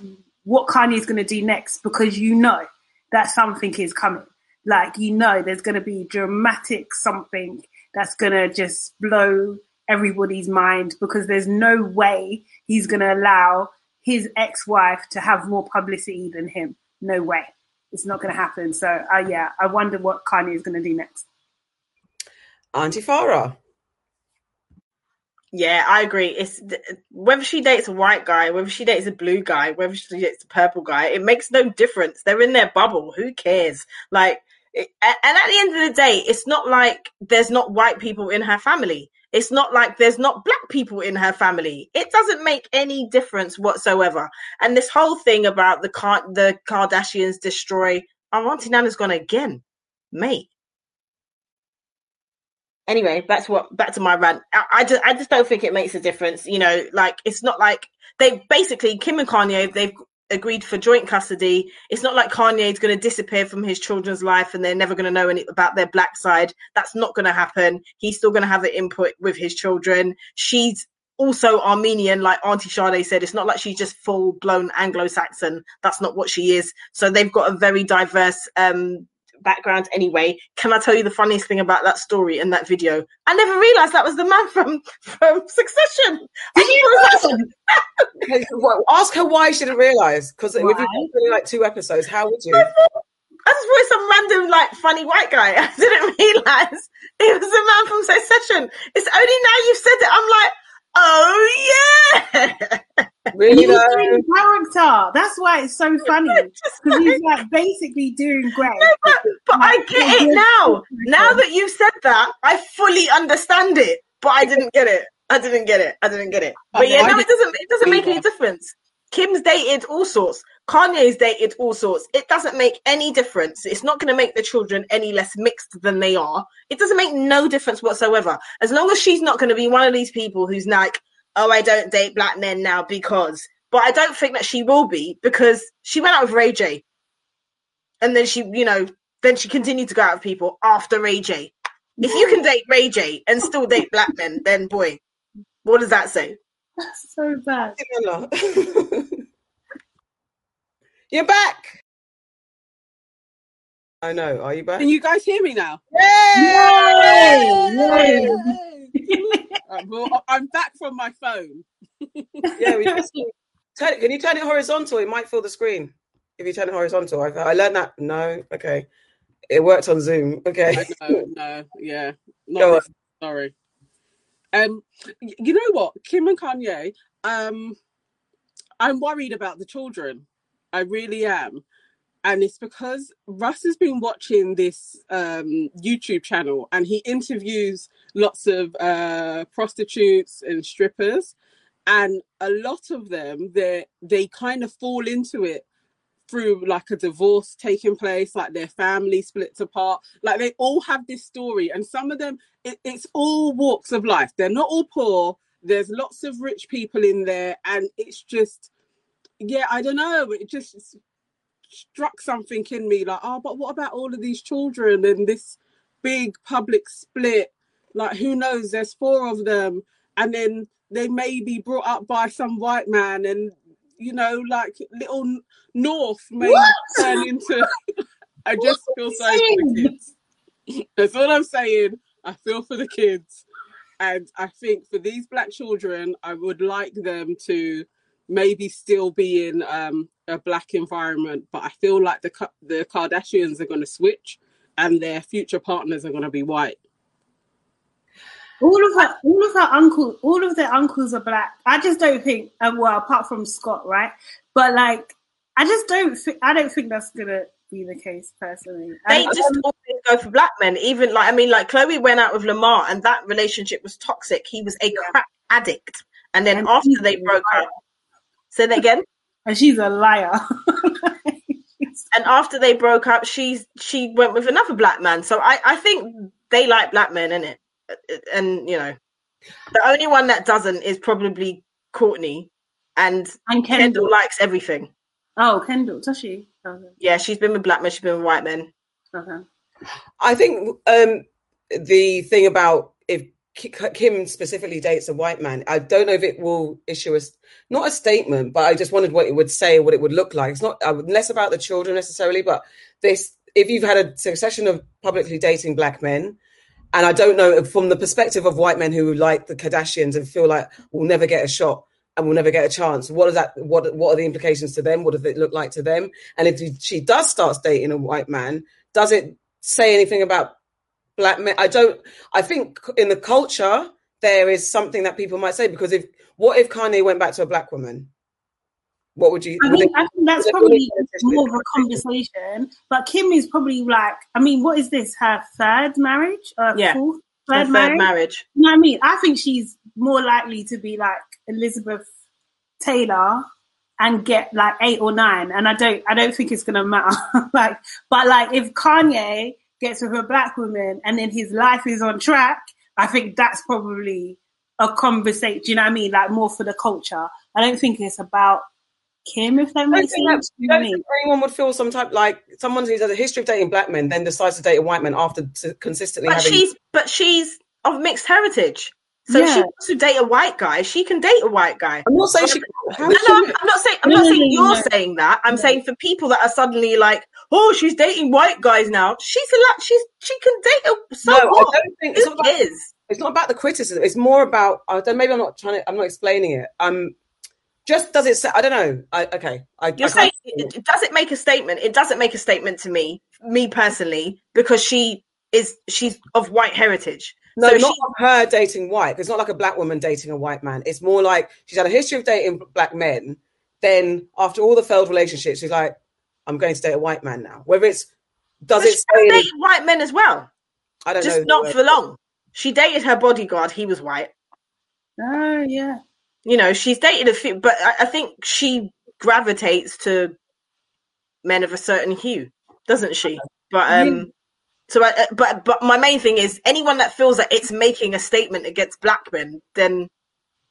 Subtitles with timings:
[0.44, 2.66] what Kanye's gonna do next because you know
[3.12, 4.26] that something is coming.
[4.66, 7.62] Like you know there's gonna be dramatic something
[7.94, 9.56] that's gonna just blow
[9.88, 13.68] everybody's mind because there's no way he's gonna allow
[14.02, 16.76] his ex-wife to have more publicity than him.
[17.00, 17.44] No way.
[17.92, 18.72] It's not going to happen.
[18.72, 21.26] So, uh, yeah, I wonder what Kanye is going to do next.
[22.72, 23.56] Auntie Farah.
[25.52, 26.28] Yeah, I agree.
[26.28, 26.62] It's
[27.10, 30.44] whether she dates a white guy, whether she dates a blue guy, whether she dates
[30.44, 32.22] a purple guy, it makes no difference.
[32.22, 33.12] They're in their bubble.
[33.16, 33.84] Who cares?
[34.12, 34.40] Like,
[34.72, 38.28] it, and at the end of the day, it's not like there's not white people
[38.28, 39.10] in her family.
[39.32, 41.90] It's not like there's not black people in her family.
[41.94, 44.28] It doesn't make any difference whatsoever.
[44.60, 48.02] And this whole thing about the Car- the Kardashians destroy
[48.32, 49.62] our auntie Nana's gone again,
[50.12, 50.48] mate.
[52.88, 54.42] Anyway, that's what back to my rant.
[54.52, 56.46] I, I just I just don't think it makes a difference.
[56.46, 57.86] You know, like it's not like
[58.18, 59.92] they basically Kim and Kanye they've
[60.30, 61.72] agreed for joint custody.
[61.90, 64.94] It's not like Kanye is going to disappear from his children's life and they're never
[64.94, 66.52] going to know any about their black side.
[66.74, 67.80] That's not going to happen.
[67.98, 70.14] He's still going to have the input with his children.
[70.34, 70.86] She's
[71.18, 73.22] also Armenian, like Auntie Sade said.
[73.22, 75.62] It's not like she's just full blown Anglo Saxon.
[75.82, 76.72] That's not what she is.
[76.92, 79.06] So they've got a very diverse um,
[79.42, 80.38] background anyway.
[80.56, 83.04] Can I tell you the funniest thing about that story and that video?
[83.26, 86.26] I never realized that was the man from from Succession.
[86.56, 87.02] Did you
[88.28, 92.06] know well, ask her why she didn't realize because if you've only like two episodes,
[92.06, 92.54] how would you?
[93.46, 95.54] I just thought some random like funny white guy.
[95.56, 96.80] I didn't realize
[97.20, 98.70] it was a man from Succession.
[98.94, 100.08] It's only now you've said it.
[100.10, 100.52] I'm like,
[100.94, 101.72] oh
[102.24, 102.80] yeah.
[103.34, 103.66] Really?
[103.66, 105.10] He's doing character.
[105.14, 108.70] That's why it's so funny because he's like basically doing great.
[108.80, 110.82] No, but, but I get it now.
[110.90, 114.00] Now that you've said that, I fully understand it.
[114.22, 115.04] But I didn't get it.
[115.30, 115.96] I didn't get it.
[116.02, 116.54] I didn't get it.
[116.72, 117.56] But yeah, no, it doesn't.
[117.58, 118.74] It doesn't make any difference.
[119.10, 120.42] Kim's dated all sorts.
[120.70, 122.06] Kanye's dated all sorts.
[122.14, 123.66] It doesn't make any difference.
[123.66, 126.46] It's not going to make the children any less mixed than they are.
[126.68, 128.38] It doesn't make no difference whatsoever.
[128.60, 131.00] As long as she's not going to be one of these people who's like,
[131.34, 133.44] oh, I don't date black men now because.
[133.72, 136.84] But I don't think that she will be because she went out with Ray J.
[138.00, 138.86] And then she, you know,
[139.22, 141.52] then she continued to go out with people after Ray J.
[141.98, 145.00] If you can date Ray J and still date black men, then boy,
[145.64, 146.36] what does that say?
[146.76, 147.74] That's so bad.
[151.10, 151.82] You're back.
[154.00, 154.40] I know.
[154.40, 154.78] Are you back?
[154.78, 155.80] Can you guys hear me now?
[155.92, 157.70] Yay!
[157.74, 158.28] Yay!
[159.70, 161.64] Uh, well, I'm back from my phone.
[162.58, 163.12] yeah, we just,
[163.78, 164.98] turn, can you turn it horizontal?
[164.98, 165.92] It might fill the screen
[166.38, 167.22] if you turn it horizontal.
[167.22, 167.92] I, I learned that.
[167.98, 168.86] No, okay.
[169.48, 170.42] It worked on Zoom.
[170.46, 170.76] Okay.
[171.00, 172.12] No, no, yeah.
[172.48, 172.90] Not this,
[173.22, 173.54] sorry.
[174.52, 174.82] Um,
[175.20, 176.92] you know what, Kim and Kanye.
[177.22, 177.74] Um,
[178.80, 180.26] I'm worried about the children.
[180.72, 181.64] I really am,
[182.24, 188.46] and it's because Russ has been watching this um YouTube channel, and he interviews lots
[188.46, 191.34] of uh prostitutes and strippers,
[191.86, 195.66] and a lot of them they they kind of fall into it
[196.30, 200.00] through like a divorce taking place like their family splits apart.
[200.22, 204.04] Like they all have this story and some of them it, it's all walks of
[204.04, 204.30] life.
[204.36, 205.38] They're not all poor.
[205.62, 208.70] There's lots of rich people in there and it's just
[209.40, 210.96] yeah i don't know it just
[211.68, 215.58] struck something in me like oh but what about all of these children and this
[216.02, 217.52] big public split?
[217.94, 218.70] Like who knows?
[218.70, 219.82] There's four of them.
[220.16, 223.52] And then they may be brought up by some white man and
[223.98, 225.40] you know like little
[225.74, 226.74] north may What?
[226.98, 227.66] turn into
[228.46, 230.86] i just feel sorry for the kids.
[230.96, 231.98] That's all i'm saying.
[232.24, 233.44] I feel for the kids.
[234.00, 237.84] And i think for these black children i would like them to
[238.30, 242.30] maybe still be in um, a black environment but i feel like the
[242.62, 244.38] the kardashians are going to switch
[244.78, 246.78] and their future partners are going to be white
[248.62, 251.54] All of her, all of her uncles, all of their uncles are black.
[251.64, 254.12] I just don't think, um, well, apart from Scott, right?
[254.54, 255.14] But like,
[255.56, 258.98] I just don't think, I don't think that's gonna be the case personally.
[259.08, 260.76] They And- just always go for black men.
[260.76, 264.46] Even like I mean, like Khloé went out with Lamar, and that relationship was toxic.
[264.46, 266.04] He was a crack addict,
[266.34, 267.68] and then And after they broke up,
[268.50, 269.02] say that again.
[269.46, 270.32] and she's a liar.
[272.14, 275.22] And after they broke up, she's she went with another black man.
[275.22, 277.58] So I I think they like black men, in it.
[278.34, 278.94] And you know,
[279.72, 281.62] the only one that doesn't is probably
[281.94, 282.48] Kourtney,
[282.96, 284.10] and and Kendall Kendall.
[284.10, 284.92] likes everything.
[285.36, 286.48] Oh, Kendall, does she?
[286.66, 286.88] Okay.
[286.98, 287.90] Yeah, she's been with black men.
[287.92, 288.72] She's been with white men.
[289.14, 289.44] okay.
[290.20, 291.24] I think um,
[291.70, 292.99] the thing about if Ki-
[293.94, 297.32] Kim specifically dates a white man, I don't know if it will issue us
[297.68, 300.34] not a statement, but I just wondered what it would say, what it would look
[300.34, 300.52] like.
[300.52, 302.62] It's not less about the children necessarily, but
[303.02, 306.38] this if you've had a succession of publicly dating black men,
[306.92, 310.28] and I don't know from the perspective of white men who like the Kardashians and
[310.28, 311.84] feel like we'll never get a shot
[312.16, 313.10] and we'll never get a chance.
[313.10, 313.52] What is that?
[313.56, 315.04] What what are the implications to them?
[315.04, 316.10] What does it look like to them?
[316.36, 320.52] And if she does start dating a white man, does it say anything about
[321.16, 321.54] black men?
[321.58, 322.00] I don't.
[322.34, 323.88] I think in the culture
[324.22, 326.04] there is something that people might say because if
[326.36, 328.08] what if Kanye went back to a black woman?
[329.14, 329.58] What would you?
[329.64, 330.88] I mean, think, it- I think that's probably
[331.22, 332.70] more of a conversation.
[332.88, 335.14] But Kim is probably like, I mean, what is this?
[335.18, 336.54] Her third marriage?
[336.56, 336.94] Uh, Yeah.
[336.94, 337.98] fourth, Her third third marriage?
[337.98, 338.44] marriage.
[338.54, 338.98] You know what I mean?
[339.02, 341.18] I think she's more likely to be like
[341.48, 342.06] Elizabeth
[342.80, 343.42] Taylor
[343.98, 345.50] and get like eight or nine.
[345.52, 347.14] And I don't, I don't think it's gonna matter.
[347.52, 347.78] like,
[348.08, 352.18] but like if Kanye gets with a black woman and then his life is on
[352.20, 352.60] track,
[352.96, 354.38] I think that's probably
[354.78, 355.62] a conversation.
[355.64, 356.10] Do you know what I mean?
[356.10, 357.28] Like more for the culture.
[357.54, 358.60] I don't think it's about
[359.34, 360.50] Kim, if that I don't makes think, sense.
[360.66, 363.68] don't think anyone would feel some type like someone who has a history of dating
[363.70, 366.52] black men then decides to date a white man after t- consistently But having.
[366.52, 368.90] she's but she's of mixed heritage.
[369.28, 372.02] So if she wants to date a white guy, she can date a white guy.
[372.04, 372.60] I'm not saying she.
[372.98, 374.82] No, no, I'm, I'm not saying I'm No, not saying no, you're no.
[374.90, 375.40] saying that.
[375.44, 379.16] I'm saying for people that are suddenly like, oh, she's dating white guys now.
[379.20, 379.82] She's a lot.
[379.82, 382.94] She's she can date a so No, I don't think it's not, about, is?
[383.08, 384.02] it's not about the criticism.
[384.02, 384.80] It's more about.
[384.88, 385.88] I don't, maybe I'm not trying to.
[385.88, 386.66] I'm not explaining it.
[386.78, 387.14] Um,
[387.86, 388.36] just does it?
[388.36, 389.02] Say, I don't know.
[389.12, 389.64] I okay.
[389.78, 391.80] I, You're I saying it, it doesn't make a statement.
[391.80, 396.72] It doesn't make a statement to me, me personally, because she is she's of white
[396.72, 397.34] heritage.
[397.56, 399.18] No, so not she, of her dating white.
[399.18, 400.82] It's not like a black woman dating a white man.
[400.86, 403.36] It's more like she's had a history of dating black men.
[403.82, 405.96] Then after all the failed relationships, she's like,
[406.50, 407.62] I'm going to date a white man now.
[407.66, 408.06] Whether it's
[408.64, 409.04] does but it she say?
[409.14, 410.50] can date white men as well,
[411.06, 411.40] I don't just know.
[411.40, 412.16] Just not for long.
[412.52, 413.72] She dated her bodyguard.
[413.72, 414.30] He was white.
[415.20, 415.98] Oh yeah.
[416.44, 418.90] you know she's dated a few but I, I think she
[419.20, 420.36] gravitates to
[421.44, 422.50] men of a certain hue
[422.88, 423.40] doesn't she
[423.72, 424.32] but um
[424.90, 428.14] so I, uh, but but my main thing is anyone that feels that it's making
[428.14, 430.08] a statement against black men then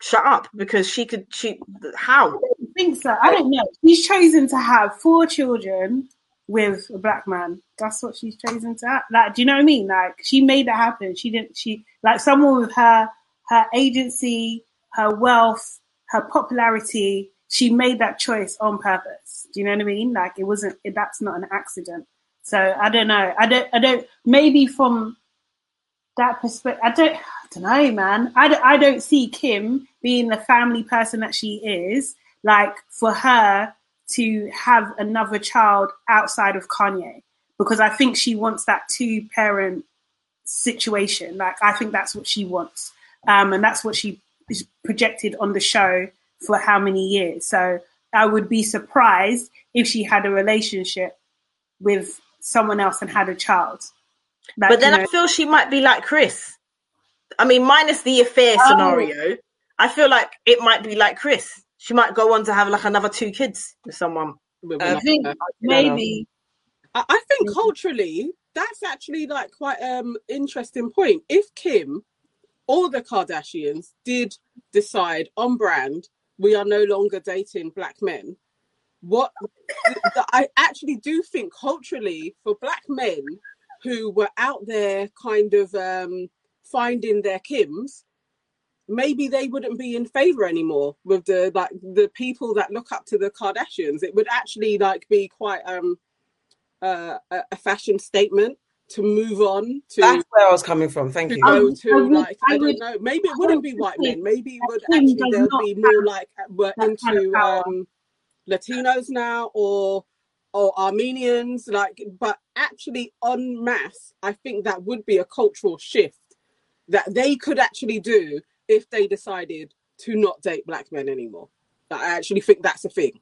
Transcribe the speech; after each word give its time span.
shut 0.01 0.26
up 0.26 0.47
because 0.56 0.89
she 0.89 1.06
could 1.06 1.27
she 1.34 1.60
how 1.95 2.39
I 2.39 2.59
think 2.80 3.01
so. 3.01 3.15
I 3.22 3.31
don't 3.31 3.49
know. 3.49 3.68
She's 3.85 4.07
chosen 4.07 4.47
to 4.49 4.57
have 4.57 4.95
four 5.01 5.26
children 5.26 6.07
with 6.47 6.89
a 6.93 6.97
black 6.97 7.27
man. 7.27 7.61
That's 7.77 8.01
what 8.01 8.15
she's 8.15 8.38
chosen 8.38 8.76
to 8.77 8.88
have. 8.88 9.03
Like, 9.11 9.35
do 9.35 9.41
you 9.41 9.45
know 9.45 9.53
what 9.53 9.61
I 9.61 9.65
mean? 9.65 9.88
Like, 9.88 10.15
she 10.23 10.41
made 10.41 10.68
that 10.68 10.77
happen. 10.77 11.15
She 11.15 11.30
didn't. 11.30 11.57
She 11.57 11.85
like 12.03 12.19
someone 12.19 12.61
with 12.61 12.73
her 12.73 13.10
her 13.49 13.65
agency, 13.76 14.64
her 14.93 15.14
wealth, 15.14 15.80
her 16.10 16.22
popularity. 16.22 17.31
She 17.49 17.69
made 17.69 17.99
that 17.99 18.19
choice 18.19 18.57
on 18.61 18.77
purpose. 18.77 19.47
Do 19.53 19.60
you 19.60 19.65
know 19.65 19.72
what 19.72 19.81
I 19.81 19.85
mean? 19.85 20.14
Like, 20.14 20.34
it 20.38 20.43
wasn't. 20.43 20.77
It, 20.84 20.95
that's 20.95 21.22
not 21.22 21.38
an 21.38 21.47
accident. 21.51 22.07
So 22.43 22.76
I 22.80 22.89
don't 22.89 23.07
know. 23.07 23.34
I 23.38 23.45
don't. 23.45 23.68
I 23.73 23.80
don't. 23.80 24.07
Maybe 24.26 24.68
from 24.68 25.18
that 26.18 26.39
perspective, 26.41 26.81
I 26.84 26.91
don't. 26.91 27.15
I 27.15 27.47
don't 27.51 27.64
know, 27.64 27.91
man. 27.91 28.31
I 28.35 28.47
don't, 28.47 28.64
I 28.64 28.77
don't 28.77 29.03
see 29.03 29.27
Kim 29.27 29.88
being 30.01 30.30
the 30.30 30.38
family 30.38 30.84
person 30.84 31.19
that 31.22 31.34
she 31.35 31.56
is. 31.57 32.15
Like 32.43 32.75
for 32.89 33.13
her 33.13 33.73
to 34.11 34.49
have 34.53 34.93
another 34.97 35.39
child 35.39 35.91
outside 36.07 36.55
of 36.55 36.67
Kanye, 36.67 37.21
because 37.57 37.79
I 37.79 37.89
think 37.89 38.15
she 38.17 38.35
wants 38.35 38.65
that 38.65 38.83
two 38.89 39.27
parent 39.35 39.85
situation. 40.45 41.37
Like 41.37 41.55
I 41.61 41.73
think 41.73 41.91
that's 41.91 42.15
what 42.15 42.27
she 42.27 42.45
wants, 42.45 42.91
um, 43.27 43.53
and 43.53 43.63
that's 43.63 43.83
what 43.83 43.95
she 43.95 44.19
is 44.49 44.65
projected 44.83 45.35
on 45.39 45.53
the 45.53 45.59
show 45.59 46.07
for 46.45 46.57
how 46.57 46.79
many 46.79 47.07
years. 47.07 47.45
So 47.45 47.79
I 48.13 48.25
would 48.25 48.49
be 48.49 48.63
surprised 48.63 49.51
if 49.73 49.85
she 49.87 50.03
had 50.03 50.25
a 50.25 50.29
relationship 50.31 51.17
with 51.79 52.19
someone 52.39 52.79
else 52.79 53.01
and 53.01 53.09
had 53.11 53.29
a 53.29 53.35
child. 53.35 53.81
Like, 54.57 54.69
but 54.71 54.79
then 54.79 54.95
you 54.97 55.03
i 55.03 55.05
feel 55.05 55.27
she 55.27 55.45
might 55.45 55.69
be 55.69 55.79
like 55.79 56.03
chris 56.03 56.57
i 57.37 57.45
mean 57.45 57.63
minus 57.63 58.01
the 58.01 58.19
affair 58.21 58.55
Oh. 58.59 58.67
scenario 58.67 59.37
i 59.77 59.87
feel 59.87 60.09
like 60.09 60.31
it 60.43 60.59
might 60.59 60.81
be 60.83 60.95
like 60.95 61.19
chris 61.19 61.61
she 61.80 61.93
might 61.93 62.14
go 62.14 62.34
on 62.34 62.43
to 62.43 62.53
have 62.53 62.68
like 62.68 62.84
another 62.84 63.10
two 63.10 63.31
kids 63.31 63.76
with 63.85 63.95
someone 63.95 64.35
With 64.61 64.81
I 64.81 64.99
think 64.99 65.26
person. 65.26 65.38
maybe 65.61 66.27
I, 66.93 67.06
I 67.07 67.22
think 67.27 67.53
culturally, 67.53 68.31
that's 68.53 68.84
actually 68.84 69.27
like 69.27 69.51
quite 69.51 69.81
um 69.81 70.18
interesting 70.27 70.91
point. 70.91 71.23
If 71.30 71.45
Kim 71.56 72.03
or 72.68 72.89
the 72.89 73.01
Kardashians 73.01 73.93
did 74.03 74.35
decide 74.73 75.30
on 75.38 75.56
brand, 75.56 76.10
we 76.38 76.53
are 76.53 76.65
no 76.65 76.84
longer 76.84 77.22
dating 77.22 77.72
black 77.72 77.95
men. 78.01 78.35
What 79.01 79.31
I 80.34 80.49
actually 80.57 80.97
do 80.97 81.23
think 81.23 81.53
culturally 81.56 82.35
for 82.43 82.56
black 82.61 82.84
men 82.89 83.23
who 83.84 84.11
were 84.11 84.30
out 84.38 84.65
there 84.68 85.10
kind 85.22 85.53
of 85.53 85.73
um 85.73 86.27
finding 86.64 87.22
their 87.22 87.39
Kims, 87.39 88.03
maybe 88.89 89.27
they 89.27 89.47
wouldn't 89.47 89.77
be 89.79 89.95
in 89.95 90.05
favor 90.05 90.45
anymore 90.45 90.95
with 91.05 91.23
the 91.25 91.51
like 91.55 91.69
the 91.81 92.09
people 92.13 92.53
that 92.55 92.71
look 92.71 92.91
up 92.91 93.05
to 93.05 93.17
the 93.17 93.29
Kardashians. 93.31 94.03
It 94.03 94.13
would 94.15 94.27
actually 94.29 94.77
like 94.77 95.07
be 95.09 95.27
quite 95.27 95.61
um 95.65 95.97
uh, 96.81 97.17
a, 97.31 97.43
a 97.51 97.55
fashion 97.55 97.99
statement 97.99 98.57
to 98.89 99.03
move 99.03 99.39
on 99.41 99.83
to 99.89 100.01
That's 100.01 100.23
where 100.31 100.47
I 100.47 100.51
was 100.51 100.63
coming 100.63 100.89
from. 100.89 101.11
Thank 101.11 101.29
to 101.31 101.35
you. 101.37 101.43
go 101.43 101.67
Um, 101.67 101.75
to 101.75 101.91
I 101.91 101.95
would- 102.01 102.11
like 102.11 102.37
I, 102.49 102.53
I 102.53 102.57
don't 102.57 102.65
would- 102.67 102.79
know 102.79 102.97
maybe 102.99 103.27
it 103.29 103.37
wouldn't 103.37 103.57
would 103.57 103.63
be 103.63 103.73
white 103.73 103.99
men 103.99 104.23
maybe 104.23 104.55
it 104.55 104.61
would 104.67 104.81
actually 104.93 105.15
there'll 105.31 105.59
be 105.63 105.75
more 105.75 106.03
like 106.05 106.27
we're 106.49 106.73
that 106.77 106.97
kind 107.03 107.17
of 107.17 107.23
into 107.25 107.35
um 107.37 107.87
Latinos 108.49 109.09
now 109.09 109.51
or 109.53 110.05
or 110.53 110.73
Armenians 110.79 111.67
like 111.67 112.01
but 112.19 112.39
actually 112.55 113.13
en 113.23 113.63
masse 113.63 114.13
I 114.23 114.31
think 114.33 114.63
that 114.65 114.81
would 114.83 115.05
be 115.05 115.17
a 115.17 115.25
cultural 115.25 115.77
shift 115.77 116.17
that 116.87 117.13
they 117.13 117.35
could 117.35 117.59
actually 117.59 117.99
do 117.99 118.41
if 118.69 118.89
they 118.89 119.07
decided 119.07 119.73
to 119.97 120.15
not 120.15 120.41
date 120.41 120.65
black 120.65 120.91
men 120.91 121.09
anymore 121.09 121.49
I 121.91 122.15
actually 122.15 122.41
think 122.41 122.63
that's 122.63 122.85
a 122.85 122.89
thing 122.89 123.19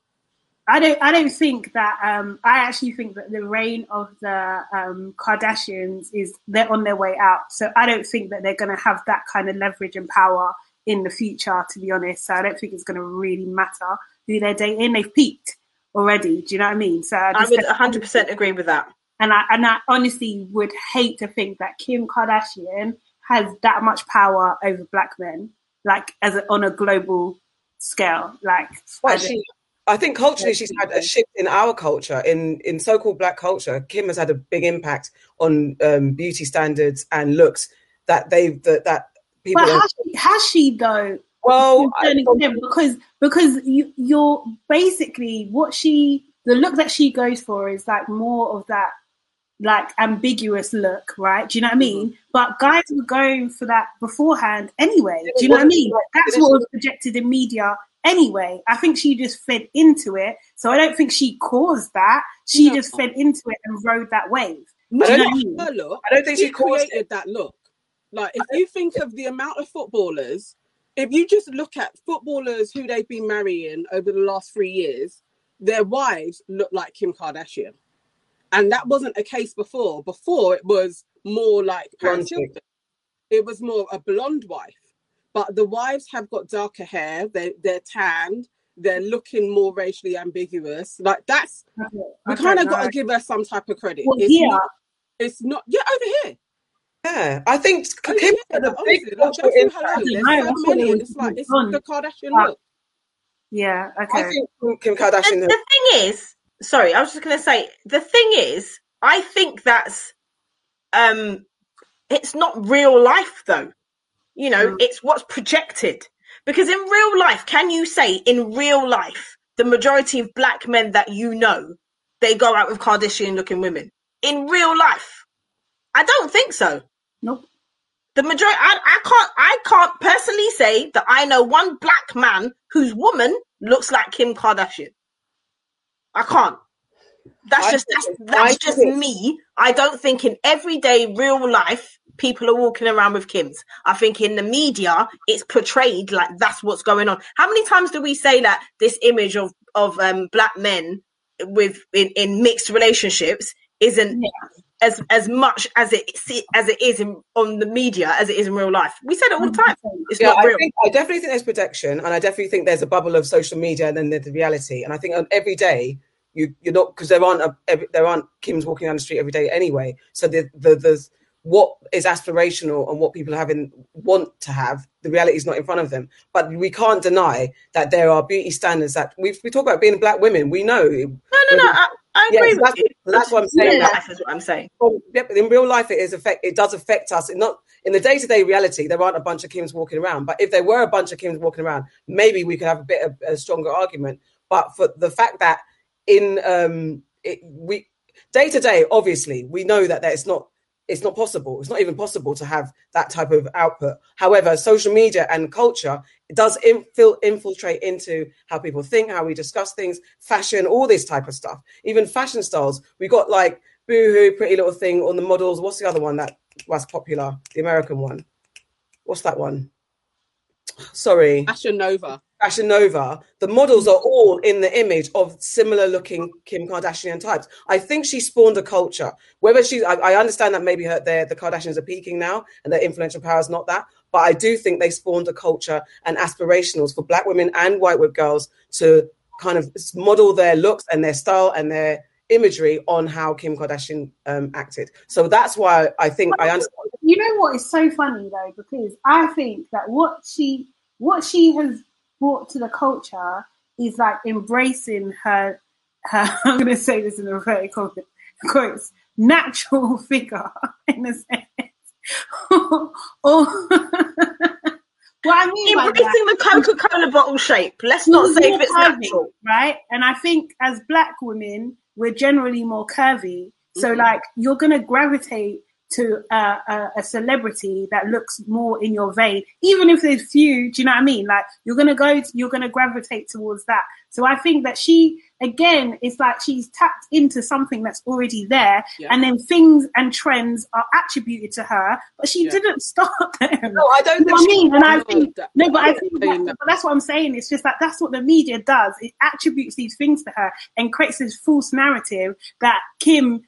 I 0.70 0.80
don't. 0.82 1.02
I 1.02 1.12
don't 1.12 1.30
think 1.30 1.72
that. 1.74 1.98
Um, 2.04 2.40
I 2.44 2.60
actually 2.60 2.92
think 2.92 3.16
that 3.16 3.32
the 3.32 3.46
reign 3.46 3.88
of 3.90 4.10
the 4.22 4.62
um, 4.74 5.14
Kardashians 5.18 6.10
is 6.14 6.34
they're 6.48 6.72
on 6.72 6.84
their 6.84 6.96
way 6.96 7.16
out. 7.20 7.52
So 7.52 7.72
I 7.76 7.86
don't 7.86 8.06
think 8.06 8.32
that 8.32 8.44
they're 8.44 8.56
going 8.56 8.76
to 8.76 8.84
have 8.84 9.02
that 9.08 9.22
kind 9.32 9.50
of 9.50 9.56
leverage 9.56 9.96
and 9.96 10.10
power 10.10 10.52
in 10.86 11.04
the 11.04 11.10
future. 11.10 11.66
To 11.70 11.80
be 11.80 11.92
honest, 11.92 12.26
so 12.26 12.34
I 12.34 12.42
don't 12.42 12.60
think 12.60 12.74
it's 12.74 12.84
going 12.84 12.98
to 12.98 13.04
really 13.04 13.46
matter 13.46 13.98
who 14.28 14.42
they're 14.42 14.54
dating. 14.54 14.92
They've 14.92 15.14
peaked 15.14 15.56
already. 15.96 16.42
Do 16.42 16.56
you 16.56 16.60
know 16.60 16.66
what 16.66 16.76
I 16.76 16.78
mean? 16.78 17.02
So 17.02 17.16
I, 17.16 17.32
i 17.34 17.46
would 17.50 17.60
100% 17.60 18.30
agree 18.30 18.52
with 18.52 18.66
that 18.66 18.92
And 19.22 19.32
I 19.32 19.44
and 19.50 19.66
I 19.66 19.78
honestly 19.88 20.48
would 20.52 20.74
hate 20.94 21.20
to 21.20 21.28
think 21.28 21.60
that 21.60 21.78
Kim 21.78 22.08
Kardashian 22.08 22.98
has 23.28 23.46
that 23.64 23.84
much 23.84 24.06
power 24.08 24.58
over 24.64 24.88
black 24.92 25.12
men, 25.20 25.50
like 25.86 26.14
as 26.22 26.36
a, 26.36 26.46
on 26.50 26.64
a 26.64 26.70
global 26.72 27.40
scale. 27.80 28.34
Like 28.44 28.70
Well, 29.04 29.14
I 29.14 29.18
she, 29.18 29.44
I 29.88 29.98
think 29.98 30.18
culturally 30.18 30.54
she's 30.54 30.72
had 30.80 30.92
a 30.92 31.02
shift 31.02 31.30
in 31.36 31.48
our 31.48 31.74
culture, 31.74 32.22
in 32.26 32.60
in 32.62 32.80
so-called 32.80 33.20
black 33.20 33.38
culture. 33.38 33.80
Kim 33.82 34.08
has 34.08 34.18
had 34.18 34.30
a 34.30 34.36
big 34.36 34.64
impact 34.64 35.12
on 35.40 35.78
um, 35.84 36.12
beauty 36.12 36.46
standards 36.46 37.06
and 37.12 37.38
looks 37.38 37.70
that 38.08 38.30
they 38.30 38.50
that 38.50 38.84
that 38.86 39.10
people. 39.44 39.62
But 39.64 39.70
has 39.70 39.94
she, 40.04 40.16
has 40.16 40.46
she 40.46 40.78
though? 40.78 41.20
well, 41.44 41.90
I- 41.96 42.14
because 42.60 42.98
because 43.22 43.66
you, 43.66 43.94
you're 43.96 44.44
basically 44.68 45.48
what 45.52 45.74
she 45.74 46.26
the 46.46 46.56
look 46.56 46.76
that 46.76 46.92
she 46.92 47.12
goes 47.12 47.42
for 47.42 47.70
is 47.70 47.88
like 47.88 48.08
more 48.10 48.58
of 48.58 48.66
that 48.68 48.92
like 49.60 49.90
ambiguous 49.98 50.72
look, 50.74 51.14
right? 51.18 51.50
Do 51.50 51.58
you 51.58 51.62
know 51.62 51.70
what 51.70 51.76
I 51.76 51.78
mean? 51.80 52.08
Mm-hmm. 52.10 52.16
But 52.32 52.60
guys 52.60 52.84
were 52.92 53.04
going 53.04 53.50
for 53.50 53.66
that 53.66 53.88
beforehand 54.00 54.72
anyway. 54.78 55.22
Do 55.38 55.44
you 55.44 55.50
know 55.50 55.56
what 55.56 55.64
I 55.64 55.68
mean? 55.68 55.92
That's 56.14 56.38
what 56.38 56.52
was 56.52 56.66
projected 56.72 57.16
in 57.16 57.28
media 57.28 57.76
anyway. 58.06 58.62
I 58.68 58.78
think 58.78 58.98
she 58.98 59.16
just 59.18 59.44
fed 59.46 59.68
into 59.74 60.16
it. 60.16 60.38
So 60.56 60.70
I 60.72 60.78
don't 60.78 60.96
think 60.96 61.12
she 61.12 61.38
caused 61.38 61.92
that. 61.94 62.24
She 62.46 62.70
No. 62.70 62.76
just 62.76 62.96
fed 62.96 63.14
into 63.16 63.42
it 63.48 63.58
and 63.66 63.84
rode 63.84 64.10
that 64.12 64.30
wave. 64.30 64.66
No, 64.92 65.06
Do 65.08 65.12
you 65.14 65.18
know 65.18 65.24
not 65.24 65.34
what 65.34 65.36
I 65.36 65.44
mean? 65.44 65.60
her 65.60 65.72
look. 65.72 66.02
I 66.10 66.16
don't 66.16 66.24
think 66.26 66.38
she 66.38 66.46
She 66.46 66.52
caused 66.52 66.88
created 66.90 67.10
that 67.10 67.28
look. 67.28 67.56
Like, 68.14 68.32
if 68.36 68.46
you 68.54 68.68
think 68.68 68.96
of 68.98 69.12
the 69.16 69.26
amount 69.26 69.58
of 69.58 69.68
footballers, 69.68 70.56
if 70.96 71.12
you 71.12 71.28
just 71.28 71.50
look 71.50 71.76
at 71.78 71.98
footballers 72.06 72.72
who 72.72 72.88
they've 72.88 73.08
been 73.08 73.28
marrying 73.28 73.86
over 73.92 74.12
the 74.12 74.20
last 74.20 74.54
three 74.54 74.72
years, 74.72 75.22
their 75.60 75.84
wives 75.84 76.42
look 76.48 76.70
like 76.72 76.94
Kim 76.94 77.12
Kardashian. 77.12 77.74
And 78.52 78.72
that 78.72 78.88
wasn't 78.88 79.18
a 79.18 79.24
case 79.24 79.54
before. 79.54 80.04
Before, 80.04 80.56
it 80.56 80.66
was 80.66 81.04
more 81.26 81.64
like 81.64 81.88
Paris 82.00 82.30
Blonde 82.30 82.60
It 83.30 83.46
was 83.46 83.62
more 83.62 83.88
a 83.92 84.00
blonde 84.00 84.46
wife. 84.48 84.74
But 85.34 85.56
the 85.56 85.66
wives 85.66 86.08
have 86.14 86.30
got 86.30 86.48
darker 86.48 86.86
hair, 86.86 87.28
they, 87.28 87.54
they're 87.64 87.82
tanned, 87.86 88.48
they're 88.76 89.02
looking 89.02 89.54
more 89.54 89.74
racially 89.74 90.18
ambiguous. 90.18 91.00
Like, 91.00 91.24
that's, 91.28 91.66
I 91.80 91.84
we 91.94 92.36
don't 92.36 92.38
kind 92.44 92.60
of 92.60 92.70
got 92.70 92.84
to 92.86 92.90
give 92.90 93.10
her 93.10 93.20
some 93.20 93.44
type 93.44 93.70
of 93.70 93.78
credit. 93.78 94.06
Well, 94.08 94.18
it's, 94.20 94.34
here, 94.34 94.48
not, 94.48 94.62
it's 95.20 95.44
not, 95.44 95.64
yeah, 95.68 95.82
over 95.94 96.06
here. 96.24 96.38
Yeah, 97.06 97.44
I 97.46 97.58
think 97.58 97.88
Oh, 98.08 98.14
Kim 98.18 98.34
yeah, 98.34 98.56
had 98.56 98.66
a 98.66 98.76
big 98.86 99.02
like, 99.06 99.18
cultural 99.18 99.50
go 99.50 99.52
through 99.52 99.62
impact. 99.62 99.84
her 99.86 100.00
own. 100.00 100.06
There's 100.06 100.48
so 100.48 100.70
many, 100.70 100.82
it 100.82 100.92
and 100.92 101.02
was 101.02 101.10
it's 101.10 101.18
like 101.18 101.38
it's 101.38 101.50
the 101.50 101.82
Kardashian 101.88 102.32
But- 102.32 102.50
look. 102.50 102.60
Yeah. 103.52 103.92
Okay. 104.02 104.20
I 104.20 104.30
think 104.30 104.82
Kim 104.82 104.96
Kardashian. 104.96 105.40
The, 105.40 105.48
the 105.48 105.66
thing 105.70 106.10
is, 106.10 106.36
sorry, 106.62 106.94
I 106.94 107.02
was 107.02 107.14
just 107.14 107.24
going 107.24 107.38
to 107.38 107.44
say 107.44 107.70
the 107.86 108.00
thing 108.02 108.32
is, 108.36 108.80
I 109.02 109.22
think 109.22 109.64
that's 109.64 110.14
um, 110.94 111.46
it's 112.10 112.36
not 112.36 112.68
real 112.70 113.02
life 113.04 113.44
though. 113.46 113.72
You 114.36 114.50
know, 114.50 114.68
Mm. 114.72 114.78
it's 114.80 115.04
what's 115.04 115.24
projected. 115.28 116.08
Because 116.46 116.70
in 116.70 116.78
real 116.80 117.20
life, 117.20 117.46
can 117.46 117.70
you 117.70 117.86
say 117.86 118.16
in 118.16 118.54
real 118.54 118.88
life 118.88 119.38
the 119.58 119.66
majority 119.66 120.20
of 120.20 120.34
black 120.34 120.68
men 120.68 120.92
that 120.92 121.10
you 121.10 121.36
know 121.36 121.76
they 122.22 122.36
go 122.36 122.56
out 122.56 122.70
with 122.70 122.80
Kardashian 122.80 123.36
looking 123.36 123.62
women 123.62 123.92
in 124.22 124.48
real 124.48 124.78
life? 124.78 125.26
I 125.94 126.04
don't 126.04 126.32
think 126.32 126.54
so. 126.54 126.82
Nope. 127.22 127.44
The 128.16 128.24
majority, 128.24 128.58
I, 128.60 128.80
I 128.86 129.00
can't, 129.04 129.32
I 129.38 129.58
can't 129.66 130.00
personally 130.02 130.50
say 130.52 130.92
that 130.94 131.06
I 131.08 131.26
know 131.26 131.44
one 131.44 131.78
black 131.78 132.16
man 132.16 132.54
whose 132.72 132.94
woman 132.96 133.38
looks 133.62 133.92
like 133.92 134.12
Kim 134.12 134.34
Kardashian. 134.34 134.90
I 136.18 136.24
can't. 136.24 136.58
That's 137.50 137.68
I 137.68 137.72
just 137.72 137.86
that's, 137.90 138.10
that's 138.20 138.58
just 138.58 138.78
think- 138.78 138.98
me. 138.98 139.40
I 139.56 139.72
don't 139.72 140.00
think 140.00 140.26
in 140.26 140.38
everyday 140.44 141.14
real 141.14 141.50
life 141.50 142.00
people 142.18 142.50
are 142.50 142.56
walking 142.56 142.88
around 142.88 143.14
with 143.14 143.28
Kims. 143.28 143.58
I 143.86 143.94
think 143.94 144.20
in 144.22 144.36
the 144.36 144.44
media 144.44 145.08
it's 145.28 145.44
portrayed 145.44 146.12
like 146.12 146.30
that's 146.40 146.64
what's 146.64 146.82
going 146.84 147.08
on. 147.08 147.22
How 147.36 147.48
many 147.48 147.64
times 147.66 147.92
do 147.92 148.02
we 148.02 148.16
say 148.16 148.42
that 148.42 148.64
this 148.80 148.98
image 149.02 149.36
of 149.38 149.54
of 149.76 150.00
um, 150.00 150.28
black 150.32 150.58
men 150.58 151.02
with 151.42 151.80
in, 151.94 152.08
in 152.16 152.42
mixed 152.42 152.70
relationships 152.70 153.54
isn't 153.80 154.24
as 154.82 155.02
as 155.10 155.28
much 155.28 155.68
as 155.76 155.94
it 155.94 156.12
as 156.54 156.68
it 156.68 156.82
is 156.82 157.00
in 157.00 157.22
on 157.36 157.60
the 157.60 157.66
media 157.66 158.16
as 158.20 158.30
it 158.30 158.38
is 158.38 158.48
in 158.48 158.54
real 158.54 158.72
life? 158.72 158.94
We 159.04 159.16
said 159.16 159.28
it 159.28 159.34
all 159.34 159.40
the 159.40 159.48
mm-hmm. 159.48 159.62
time. 159.62 159.76
It's 160.10 160.22
yeah, 160.22 160.28
not 160.30 160.44
I, 160.44 160.48
real. 160.48 160.58
think, 160.58 160.74
I 160.84 160.90
definitely 160.90 161.20
think 161.20 161.32
there's 161.32 161.44
protection, 161.44 162.00
and 162.00 162.08
I 162.08 162.20
definitely 162.20 162.50
think 162.50 162.66
there's 162.66 162.82
a 162.82 162.88
bubble 162.88 163.16
of 163.16 163.26
social 163.26 163.58
media, 163.58 163.88
and 163.88 163.98
then 163.98 164.10
there's 164.10 164.26
the 164.26 164.32
reality. 164.32 164.84
And 164.84 164.94
I 164.94 164.98
think 164.98 165.16
um, 165.16 165.28
every 165.32 165.56
day 165.56 165.98
you 166.34 166.54
you're 166.62 166.74
not 166.74 166.96
because 166.96 167.10
there 167.10 167.24
aren't 167.24 167.42
a, 167.42 167.56
every, 167.68 167.88
there 167.94 168.06
aren't 168.06 168.26
Kims 168.42 168.66
walking 168.66 168.88
down 168.88 168.96
the 168.96 169.02
street 169.02 169.20
every 169.20 169.32
day 169.32 169.50
anyway. 169.50 169.96
So 170.14 170.28
the 170.28 170.50
the 170.54 170.76
there's 170.76 171.10
what 171.44 171.78
is 171.94 172.06
aspirational 172.06 172.90
and 172.90 173.00
what 173.00 173.14
people 173.14 173.34
having 173.34 173.72
want 173.94 174.30
to 174.42 174.52
have. 174.52 174.86
The 175.02 175.10
reality 175.10 175.38
is 175.38 175.46
not 175.46 175.58
in 175.58 175.64
front 175.64 175.80
of 175.80 175.90
them, 175.90 176.10
but 176.34 176.52
we 176.52 176.70
can't 176.70 177.02
deny 177.02 177.54
that 177.74 177.90
there 177.90 178.10
are 178.10 178.22
beauty 178.22 178.52
standards 178.52 178.94
that 178.94 179.16
we 179.18 179.36
we 179.44 179.50
talk 179.50 179.64
about 179.64 179.82
being 179.82 180.00
black 180.00 180.20
women. 180.20 180.50
We 180.50 180.64
know. 180.64 180.84
No, 180.84 181.40
no, 181.52 181.58
no. 181.58 181.72
I, 181.72 181.88
I 182.18 182.30
Yeah, 182.34 182.40
agree 182.40 182.52
so 182.52 182.58
with 182.58 182.64
that's, 182.66 182.78
you. 182.78 182.86
that's 183.06 183.32
what 183.32 183.44
I'm 183.44 183.50
saying. 183.50 183.70
Real 183.72 183.80
that- 183.82 183.94
life 183.94 184.10
is 184.10 184.20
what 184.20 184.30
I'm 184.32 184.40
saying. 184.42 184.70
well, 184.80 185.00
in 185.36 185.50
real 185.50 185.68
life, 185.68 185.92
it 185.92 186.00
is 186.00 186.14
affect. 186.14 186.44
It 186.44 186.56
does 186.56 186.74
affect 186.74 187.12
us. 187.12 187.30
It 187.30 187.38
not 187.38 187.60
in 187.86 187.94
the 187.94 188.00
day 188.00 188.18
to 188.20 188.28
day 188.28 188.44
reality. 188.44 188.88
There 188.88 189.02
aren't 189.02 189.18
a 189.18 189.22
bunch 189.22 189.44
of 189.44 189.50
Kims 189.50 189.74
walking 189.74 190.00
around. 190.00 190.26
But 190.26 190.42
if 190.42 190.52
there 190.52 190.64
were 190.64 190.82
a 190.82 190.88
bunch 190.88 191.12
of 191.12 191.20
Kims 191.20 191.40
walking 191.40 191.64
around, 191.66 191.86
maybe 192.08 192.44
we 192.44 192.58
could 192.58 192.68
have 192.68 192.80
a 192.80 192.84
bit 192.84 193.04
of 193.06 193.16
a 193.28 193.38
stronger 193.38 193.72
argument. 193.72 194.20
But 194.50 194.76
for 194.76 194.94
the 194.98 195.12
fact 195.12 195.40
that 195.40 195.60
in 196.08 196.40
um, 196.46 197.04
it, 197.24 197.40
we 197.44 197.88
day 198.32 198.50
to 198.50 198.60
day, 198.60 198.86
obviously, 198.92 199.44
we 199.46 199.64
know 199.64 199.86
that 199.88 200.02
that 200.02 200.14
it's 200.14 200.26
not. 200.26 200.48
It's 200.88 201.04
not 201.04 201.18
possible. 201.18 201.60
It's 201.60 201.70
not 201.70 201.82
even 201.82 201.96
possible 201.96 202.34
to 202.36 202.46
have 202.46 202.72
that 202.94 203.10
type 203.10 203.32
of 203.32 203.46
output. 203.56 203.98
However, 204.16 204.56
social 204.56 204.94
media 204.94 205.28
and 205.30 205.52
culture 205.52 206.02
it 206.17 206.17
does 206.36 206.58
infil- 206.66 207.18
infiltrate 207.24 207.82
into 207.82 208.30
how 208.48 208.60
people 208.60 208.84
think, 208.84 209.10
how 209.12 209.24
we 209.24 209.34
discuss 209.34 209.74
things, 209.74 210.00
fashion, 210.20 210.66
all 210.66 210.88
this 210.88 211.06
type 211.06 211.28
of 211.28 211.34
stuff. 211.34 211.60
Even 211.84 212.06
fashion 212.06 212.44
styles. 212.44 212.82
We 213.00 213.08
got 213.08 213.30
like 213.30 213.62
Boohoo, 213.88 214.34
Pretty 214.34 214.56
Little 214.56 214.74
Thing 214.74 215.02
on 215.02 215.16
the 215.16 215.22
models. 215.22 215.62
What's 215.62 215.80
the 215.80 215.88
other 215.88 216.02
one 216.02 216.18
that 216.18 216.38
was 216.68 216.86
popular? 216.86 217.38
The 217.54 217.62
American 217.62 218.00
one. 218.00 218.26
What's 219.06 219.22
that 219.22 219.40
one? 219.40 219.72
Sorry, 220.94 221.46
Fashion 221.46 221.78
Nova. 221.78 222.22
Fashion 222.40 222.68
Nova. 222.68 223.20
The 223.40 223.48
models 223.48 223.88
are 223.88 223.96
all 223.96 224.38
in 224.40 224.62
the 224.62 224.80
image 224.80 225.10
of 225.16 225.36
similar 225.42 225.88
looking 225.88 226.32
Kim 226.46 226.68
Kardashian 226.68 227.20
types. 227.20 227.48
I 227.68 227.80
think 227.80 228.06
she 228.06 228.20
spawned 228.20 228.58
a 228.58 228.62
culture. 228.62 229.12
Whether 229.40 229.64
she's, 229.64 229.82
I, 229.82 229.94
I 229.94 230.16
understand 230.16 230.54
that 230.54 230.64
maybe 230.64 230.84
her, 230.84 231.00
the 231.00 231.36
Kardashians 231.36 231.78
are 231.78 231.84
peaking 231.84 232.20
now 232.20 232.46
and 232.64 232.72
their 232.72 232.84
influential 232.84 233.22
power 233.22 233.40
is 233.40 233.50
not 233.50 233.66
that. 233.68 233.86
But 234.12 234.20
I 234.20 234.34
do 234.34 234.58
think 234.58 234.80
they 234.80 234.90
spawned 234.90 235.28
a 235.28 235.34
culture 235.34 235.82
and 236.06 236.18
aspirationals 236.18 236.96
for 236.96 237.04
black 237.04 237.26
women 237.26 237.52
and 237.56 237.80
white 237.82 238.00
girls 238.14 238.50
to 238.74 239.10
kind 239.40 239.58
of 239.58 239.72
model 239.94 240.34
their 240.34 240.56
looks 240.56 240.86
and 240.92 241.04
their 241.04 241.14
style 241.14 241.54
and 241.56 241.72
their 241.72 242.04
imagery 242.30 242.80
on 242.88 243.08
how 243.08 243.34
Kim 243.34 243.56
Kardashian 243.56 244.10
um, 244.26 244.52
acted. 244.54 244.92
So 245.08 245.28
that's 245.28 245.58
why 245.58 245.90
I 246.00 246.10
think 246.10 246.34
I 246.40 246.50
understand. 246.50 246.74
You 247.02 247.18
know 247.18 247.40
what 247.40 247.56
is 247.56 247.70
so 247.70 247.90
funny 247.92 248.30
though, 248.30 248.54
because 248.56 248.94
I 249.06 249.28
think 249.28 249.68
that 249.72 249.90
what 249.90 250.20
she 250.26 250.68
what 250.98 251.24
she 251.24 251.56
has 251.56 251.82
brought 252.20 252.50
to 252.50 252.60
the 252.60 252.70
culture 252.70 253.46
is 253.80 253.98
like 253.98 254.18
embracing 254.26 255.14
her 255.24 255.62
her 256.06 256.40
I'm 256.46 256.58
gonna 256.58 256.76
say 256.76 257.02
this 257.02 257.20
in 257.20 257.28
a 257.28 257.40
very 257.40 257.68
quote- 257.74 257.98
quotes 258.50 258.92
natural 259.18 259.98
figure 259.98 260.52
in 260.88 261.06
a 261.06 261.14
sense. 261.14 261.72
or 262.52 262.90
what 265.24 265.48
I 265.48 265.52
mean 265.52 265.78
Embracing 265.80 266.26
the 266.26 266.38
Coca 266.40 266.76
Cola 266.76 267.12
bottle 267.12 267.38
shape. 267.38 267.76
Let's 267.84 268.08
not 268.08 268.34
say 268.34 268.54
if 268.54 268.62
it's 268.62 268.72
curvy, 268.72 269.00
natural. 269.02 269.30
right? 269.46 269.78
And 269.92 270.04
I 270.06 270.14
think 270.16 270.52
as 270.62 270.80
black 270.88 271.16
women, 271.22 271.78
we're 271.96 272.14
generally 272.14 272.64
more 272.64 272.86
curvy. 272.88 273.52
So, 273.76 273.90
Mm-hmm. 273.90 274.00
like, 274.00 274.22
you're 274.36 274.56
to 274.72 274.80
gravitate 274.80 275.60
to 275.94 276.22
a, 276.32 276.36
a, 276.68 276.92
a 276.98 277.04
celebrity 277.04 277.88
that 277.92 278.08
looks 278.08 278.42
more 278.48 278.84
in 278.84 278.94
your 278.94 279.14
vein, 279.14 279.44
even 279.62 279.90
if 279.90 280.02
there's 280.02 280.30
few. 280.32 280.72
Do 280.72 280.82
you 280.82 280.86
know 280.86 280.92
what 280.92 280.98
I 281.02 281.04
mean? 281.04 281.26
Like, 281.28 281.46
you're 281.66 281.76
to 281.88 281.96
go, 281.96 282.22
you're 282.34 282.50
going 282.50 282.62
to 282.62 282.70
gravitate 282.70 283.30
towards 283.30 283.66
that. 283.66 283.84
So, 284.10 284.26
I 284.26 284.36
think 284.38 284.64
that 284.66 284.78
she, 284.78 285.22
again, 285.42 285.98
it's 286.02 286.20
like 286.20 286.42
she's 286.42 286.70
tapped 286.70 287.06
into 287.12 287.42
something 287.42 287.84
that's 287.84 288.02
already 288.08 288.46
there, 288.46 288.84
Yeah. 289.00 289.10
and 289.12 289.24
then 289.24 289.38
things 289.38 289.88
and 289.96 290.12
trends 290.14 290.68
are 290.74 290.86
attributed 291.06 291.52
to 291.54 291.64
her, 291.64 292.00
but 292.18 292.28
she 292.30 292.46
Yeah. 292.46 292.52
didn't 292.52 292.82
start 292.82 293.10
them. 293.40 293.74
No, 293.74 293.86
I 293.88 294.02
don't 294.04 294.20
You 294.20 294.26
know 294.26 294.34
what 294.34 294.42
I 294.42 294.46
mean? 294.46 294.76
And 294.76 294.84
I 294.84 294.98
No, 294.98 295.04
think 295.04 295.36
that- 295.36 295.50
no, 295.56 295.70
but 295.70 295.84
I 295.84 295.94
think 295.94 296.20
that, 296.20 296.56
that's 296.68 296.84
what 296.84 296.92
I'm 296.92 297.00
saying. 297.00 297.36
It's 297.36 297.50
just 297.50 297.64
that 297.64 297.76
that's 297.80 298.02
what 298.02 298.12
the 298.12 298.22
media 298.22 298.60
does. 298.60 298.94
It 299.02 299.14
attributes 299.22 299.76
these 299.76 299.96
things 299.96 300.24
to 300.24 300.32
her 300.36 300.52
and 300.78 300.92
creates 300.94 301.18
this 301.20 301.38
false 301.38 301.72
narrative 301.74 302.36
that 302.62 302.80
Kim 303.00 303.42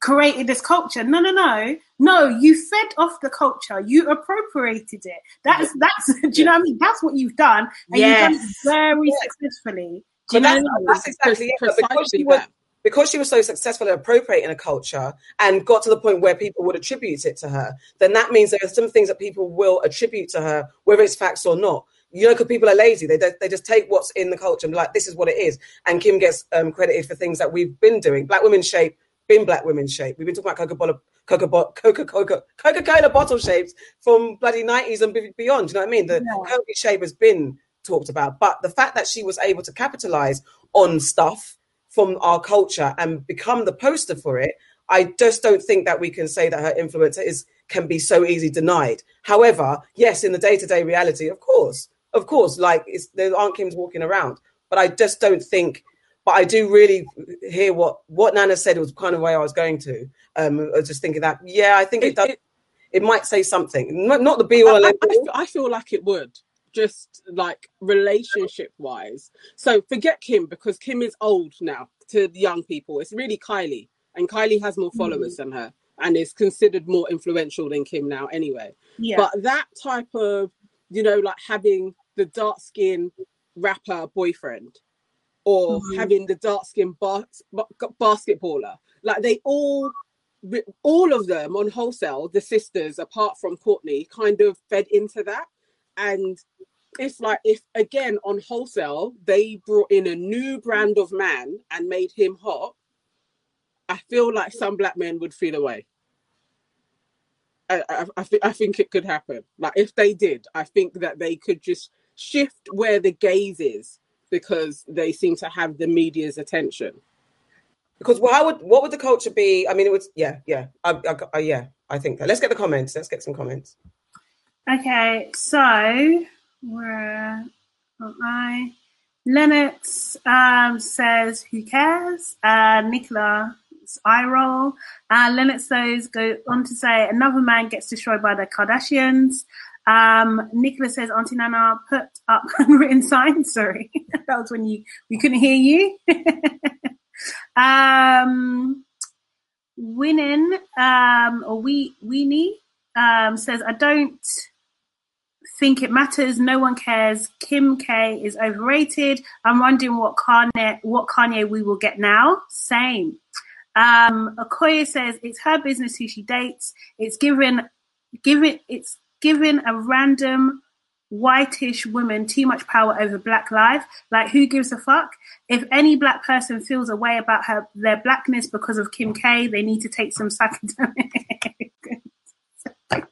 created 0.00 0.46
this 0.46 0.60
culture. 0.60 1.02
No, 1.02 1.18
no, 1.20 1.30
no, 1.32 1.74
no. 1.98 2.28
You 2.28 2.54
fed 2.68 2.88
off 2.98 3.20
the 3.22 3.30
culture. 3.30 3.80
You 3.80 4.08
appropriated 4.10 5.00
it. 5.04 5.20
That's 5.44 5.72
that's. 5.78 6.20
Do 6.22 6.30
you 6.34 6.44
know 6.44 6.52
what 6.52 6.60
I 6.60 6.62
mean? 6.62 6.78
That's 6.78 7.02
what 7.02 7.16
you've 7.16 7.36
done, 7.36 7.68
and 7.90 8.00
you've 8.00 8.18
done 8.18 8.34
it 8.34 8.40
very 8.64 9.08
Yes. 9.08 9.18
successfully. 9.22 10.04
You 10.32 10.40
know 10.40 10.48
that's, 10.48 10.62
what 10.62 10.72
I 10.72 10.78
mean? 10.78 10.86
that's 10.86 11.06
exactly 11.08 11.46
it. 11.46 11.76
Because 11.76 12.10
she 12.14 12.24
was 12.24 12.40
because 12.84 13.10
she 13.10 13.18
was 13.18 13.28
so 13.28 13.42
successful 13.42 13.88
at 13.88 13.94
appropriating 13.94 14.50
a 14.50 14.54
culture 14.54 15.12
and 15.40 15.66
got 15.66 15.82
to 15.82 15.90
the 15.90 16.00
point 16.00 16.20
where 16.20 16.34
people 16.34 16.64
would 16.64 16.76
attribute 16.76 17.24
it 17.24 17.36
to 17.38 17.48
her, 17.48 17.74
then 17.98 18.12
that 18.12 18.30
means 18.30 18.50
there 18.50 18.60
are 18.62 18.68
some 18.68 18.88
things 18.88 19.08
that 19.08 19.18
people 19.18 19.50
will 19.50 19.80
attribute 19.82 20.28
to 20.30 20.40
her, 20.40 20.68
whether 20.84 21.02
it's 21.02 21.16
facts 21.16 21.44
or 21.44 21.56
not. 21.56 21.84
You 22.10 22.26
know, 22.26 22.32
because 22.32 22.46
people 22.46 22.68
are 22.70 22.74
lazy. 22.74 23.06
They, 23.06 23.18
they 23.40 23.48
just 23.48 23.66
take 23.66 23.90
what's 23.90 24.10
in 24.12 24.30
the 24.30 24.38
culture 24.38 24.66
and 24.66 24.72
be 24.72 24.76
like, 24.78 24.94
this 24.94 25.06
is 25.06 25.14
what 25.14 25.28
it 25.28 25.36
is. 25.36 25.58
And 25.86 26.00
Kim 26.00 26.18
gets 26.18 26.46
um, 26.52 26.72
credited 26.72 27.04
for 27.04 27.14
things 27.14 27.38
that 27.38 27.52
we've 27.52 27.78
been 27.80 28.00
doing. 28.00 28.24
Black 28.24 28.42
women 28.42 28.62
shape, 28.62 28.96
been 29.28 29.44
black 29.44 29.66
women 29.66 29.86
shape. 29.86 30.16
We've 30.16 30.24
been 30.24 30.34
talking 30.34 30.50
about 30.50 30.56
Coca-Cola, 30.56 30.94
Coca-Cola, 31.26 31.72
Coca-Cola, 31.72 32.42
Coca-Cola 32.56 33.10
bottle 33.10 33.36
shapes 33.36 33.74
from 34.00 34.36
bloody 34.36 34.64
90s 34.64 35.02
and 35.02 35.12
beyond. 35.36 35.68
Do 35.68 35.72
you 35.72 35.74
know 35.74 35.80
what 35.80 35.88
I 35.88 35.90
mean? 35.90 36.06
The 36.06 36.24
Yeah. 36.24 36.56
Shape 36.74 37.02
has 37.02 37.12
been 37.12 37.58
talked 37.88 38.08
about. 38.08 38.38
But 38.38 38.54
the 38.62 38.70
fact 38.70 38.94
that 38.94 39.06
she 39.08 39.22
was 39.24 39.38
able 39.38 39.62
to 39.62 39.72
capitalize 39.72 40.42
on 40.72 41.00
stuff 41.00 41.56
from 41.88 42.16
our 42.20 42.40
culture 42.40 42.94
and 42.98 43.26
become 43.26 43.64
the 43.64 43.72
poster 43.72 44.14
for 44.14 44.38
it, 44.38 44.52
I 44.88 45.12
just 45.18 45.42
don't 45.42 45.62
think 45.62 45.86
that 45.86 46.00
we 46.00 46.10
can 46.10 46.28
say 46.28 46.48
that 46.50 46.60
her 46.60 46.74
influence 46.78 47.18
is 47.18 47.44
can 47.68 47.86
be 47.86 47.98
so 47.98 48.24
easily 48.24 48.50
denied. 48.50 49.02
However, 49.22 49.78
yes, 49.96 50.24
in 50.24 50.32
the 50.32 50.38
day 50.38 50.56
to 50.58 50.66
day 50.66 50.82
reality, 50.84 51.28
of 51.28 51.40
course, 51.40 51.88
of 52.14 52.26
course, 52.26 52.58
like 52.58 52.84
it's, 52.86 53.08
there 53.08 53.36
aren't 53.36 53.56
Kims 53.56 53.76
walking 53.76 54.02
around, 54.02 54.38
but 54.70 54.78
I 54.78 54.88
just 54.88 55.20
don't 55.20 55.42
think. 55.42 55.82
But 56.24 56.34
I 56.36 56.44
do 56.44 56.70
really 56.72 57.06
hear 57.42 57.72
what 57.72 58.00
what 58.06 58.34
Nana 58.34 58.56
said 58.56 58.76
was 58.78 58.92
kind 58.92 59.14
of 59.14 59.20
where 59.22 59.38
I 59.38 59.42
was 59.42 59.52
going 59.52 59.78
to. 59.80 59.94
Um, 60.36 60.60
I 60.74 60.78
was 60.78 60.88
just 60.88 61.02
thinking 61.02 61.22
that 61.22 61.38
yeah, 61.44 61.74
I 61.82 61.84
think 61.86 62.04
it, 62.04 62.08
It- 62.08 62.16
does. 62.16 62.28
it- 62.30 62.40
It, 62.90 63.02
might 63.02 63.26
say 63.26 63.42
something, 63.42 63.84
not, 64.08 64.20
not 64.22 64.38
the 64.38 64.44
be 64.44 64.62
all 64.64 64.82
I, 64.84 64.92
I. 65.02 65.42
I 65.42 65.46
feel 65.46 65.68
like 65.70 65.92
it 65.92 66.02
would 66.04 66.32
just 66.72 67.22
like 67.32 67.68
relationship 67.80 68.72
wise. 68.78 69.30
So 69.56 69.82
forget 69.88 70.20
Kim 70.20 70.46
because 70.46 70.78
Kim 70.78 71.02
is 71.02 71.14
old 71.20 71.54
now 71.60 71.88
to 72.08 72.28
the 72.28 72.40
young 72.40 72.62
people. 72.62 73.00
It's 73.00 73.12
really 73.12 73.38
Kylie, 73.38 73.88
and 74.14 74.28
Kylie 74.28 74.60
has 74.62 74.76
more 74.76 74.92
followers 74.96 75.36
than 75.36 75.52
her 75.52 75.72
and 76.00 76.16
is 76.16 76.32
considered 76.32 76.88
more 76.88 77.08
influential 77.10 77.68
than 77.68 77.84
Kim 77.84 78.08
now 78.08 78.26
anyway. 78.26 78.74
Yeah. 78.98 79.16
But 79.16 79.42
that 79.42 79.66
type 79.82 80.08
of, 80.14 80.50
you 80.90 81.02
know, 81.02 81.18
like 81.18 81.36
having 81.44 81.94
the 82.16 82.26
dark 82.26 82.60
skin 82.60 83.10
rapper 83.56 84.06
boyfriend 84.08 84.78
or 85.44 85.80
Mhm. 85.80 85.96
having 85.96 86.26
the 86.26 86.36
dark 86.36 86.66
skin 86.66 86.92
bas- 87.00 87.42
ba- 87.52 87.66
basketballer, 88.00 88.76
like 89.02 89.22
they 89.22 89.40
all 89.44 89.90
all 90.84 91.12
of 91.12 91.26
them 91.26 91.56
on 91.56 91.68
wholesale, 91.68 92.28
the 92.28 92.40
sisters, 92.40 93.00
apart 93.00 93.36
from 93.40 93.56
Kourtney, 93.56 94.08
kind 94.08 94.40
of 94.40 94.56
fed 94.70 94.86
into 94.92 95.24
that. 95.24 95.46
And 95.98 96.38
it's 96.98 97.20
like 97.20 97.40
if 97.44 97.60
again 97.74 98.18
on 98.24 98.40
wholesale 98.48 99.12
they 99.24 99.60
brought 99.66 99.90
in 99.90 100.06
a 100.06 100.14
new 100.14 100.60
brand 100.60 100.96
of 100.98 101.12
man 101.12 101.58
and 101.70 101.88
made 101.88 102.12
him 102.16 102.36
hot, 102.40 102.74
I 103.88 103.98
feel 104.08 104.32
like 104.32 104.52
some 104.52 104.76
black 104.76 104.96
men 104.96 105.18
would 105.18 105.34
feel 105.34 105.54
away. 105.54 105.86
I, 107.70 107.82
I, 107.88 108.06
I, 108.16 108.22
th- 108.22 108.42
I 108.42 108.52
think 108.52 108.80
it 108.80 108.90
could 108.90 109.04
happen. 109.04 109.44
Like 109.58 109.74
if 109.76 109.94
they 109.94 110.14
did, 110.14 110.46
I 110.54 110.64
think 110.64 110.94
that 111.00 111.18
they 111.18 111.36
could 111.36 111.60
just 111.60 111.90
shift 112.14 112.68
where 112.72 112.98
the 112.98 113.12
gaze 113.12 113.60
is 113.60 113.98
because 114.30 114.84
they 114.88 115.12
seem 115.12 115.36
to 115.36 115.48
have 115.48 115.78
the 115.78 115.86
media's 115.86 116.38
attention. 116.38 116.92
Because 117.98 118.20
how 118.30 118.46
would 118.46 118.62
what 118.62 118.82
would 118.82 118.92
the 118.92 118.98
culture 118.98 119.30
be? 119.30 119.66
I 119.68 119.74
mean, 119.74 119.86
it 119.86 119.92
would 119.92 120.04
yeah 120.14 120.38
yeah 120.46 120.66
I, 120.84 121.00
I, 121.06 121.16
I, 121.34 121.38
yeah 121.40 121.66
I 121.90 121.98
think 121.98 122.18
that. 122.18 122.28
Let's 122.28 122.40
get 122.40 122.50
the 122.50 122.56
comments. 122.56 122.94
Let's 122.94 123.08
get 123.08 123.22
some 123.22 123.34
comments. 123.34 123.76
Okay, 124.70 125.30
so 125.34 126.26
where 126.62 127.42
am 128.02 128.16
I? 128.22 128.72
Lennox 129.24 130.14
um, 130.26 130.78
says, 130.78 131.42
"Who 131.50 131.62
cares?" 131.62 132.36
Uh, 132.42 132.82
Nicola 132.82 133.56
eye 134.04 134.24
roll. 134.26 134.74
Uh, 135.08 135.30
Lennox 135.32 135.68
those 135.68 136.08
go 136.08 136.36
on 136.48 136.64
to 136.64 136.74
say, 136.74 137.08
"Another 137.08 137.40
man 137.40 137.70
gets 137.70 137.88
destroyed 137.88 138.20
by 138.20 138.34
the 138.34 138.46
Kardashians." 138.46 139.44
Um, 139.86 140.50
Nicola 140.52 140.90
says, 140.90 141.08
Auntie 141.10 141.36
Nana 141.36 141.80
put 141.88 142.08
up 142.28 142.42
unwritten 142.58 143.02
signs. 143.02 143.54
Sorry, 143.54 143.90
that 144.26 144.38
was 144.38 144.50
when 144.50 144.66
you 144.66 144.84
we 145.08 145.18
couldn't 145.18 145.38
hear 145.38 145.56
you. 145.56 145.98
um, 147.56 148.84
winning 149.78 150.58
um, 150.78 151.42
or 151.46 151.62
we 151.62 151.94
Weenie 152.04 152.50
um, 152.98 153.36
says, 153.38 153.62
I 153.66 153.72
don't 153.72 154.20
think 155.58 155.82
it 155.82 155.90
matters. 155.90 156.38
No 156.38 156.58
one 156.58 156.74
cares. 156.74 157.28
Kim 157.40 157.76
K 157.76 158.20
is 158.22 158.36
overrated. 158.36 159.22
I'm 159.44 159.58
wondering 159.58 159.98
what 159.98 160.16
Kanye 160.16 160.78
what 160.82 161.08
Kanye 161.08 161.48
we 161.48 161.62
will 161.62 161.76
get 161.76 161.98
now. 161.98 162.42
Same. 162.48 163.18
Um, 163.76 164.36
Okoye 164.38 164.86
says 164.86 165.18
it's 165.22 165.40
her 165.40 165.62
business 165.62 165.96
who 165.96 166.08
she 166.08 166.22
dates. 166.22 166.72
It's 166.98 167.16
given, 167.16 167.68
given 168.22 168.60
it's 168.68 168.98
given 169.20 169.62
a 169.66 169.74
random 169.74 170.62
whitish 171.10 171.86
woman 171.86 172.26
too 172.26 172.46
much 172.46 172.66
power 172.66 173.00
over 173.00 173.18
black 173.18 173.50
life. 173.50 173.84
Like 174.10 174.30
who 174.30 174.46
gives 174.46 174.72
a 174.72 174.78
fuck? 174.78 175.12
If 175.48 175.64
any 175.70 175.96
black 175.96 176.24
person 176.24 176.60
feels 176.60 176.90
a 176.90 176.96
way 176.96 177.18
about 177.18 177.44
her 177.46 177.68
their 177.74 178.00
blackness 178.02 178.46
because 178.46 178.78
of 178.78 178.92
Kim 178.92 179.14
K, 179.14 179.46
they 179.46 179.62
need 179.62 179.80
to 179.80 179.88
take 179.88 180.12
some 180.12 180.28
psychedelic. 180.28 181.10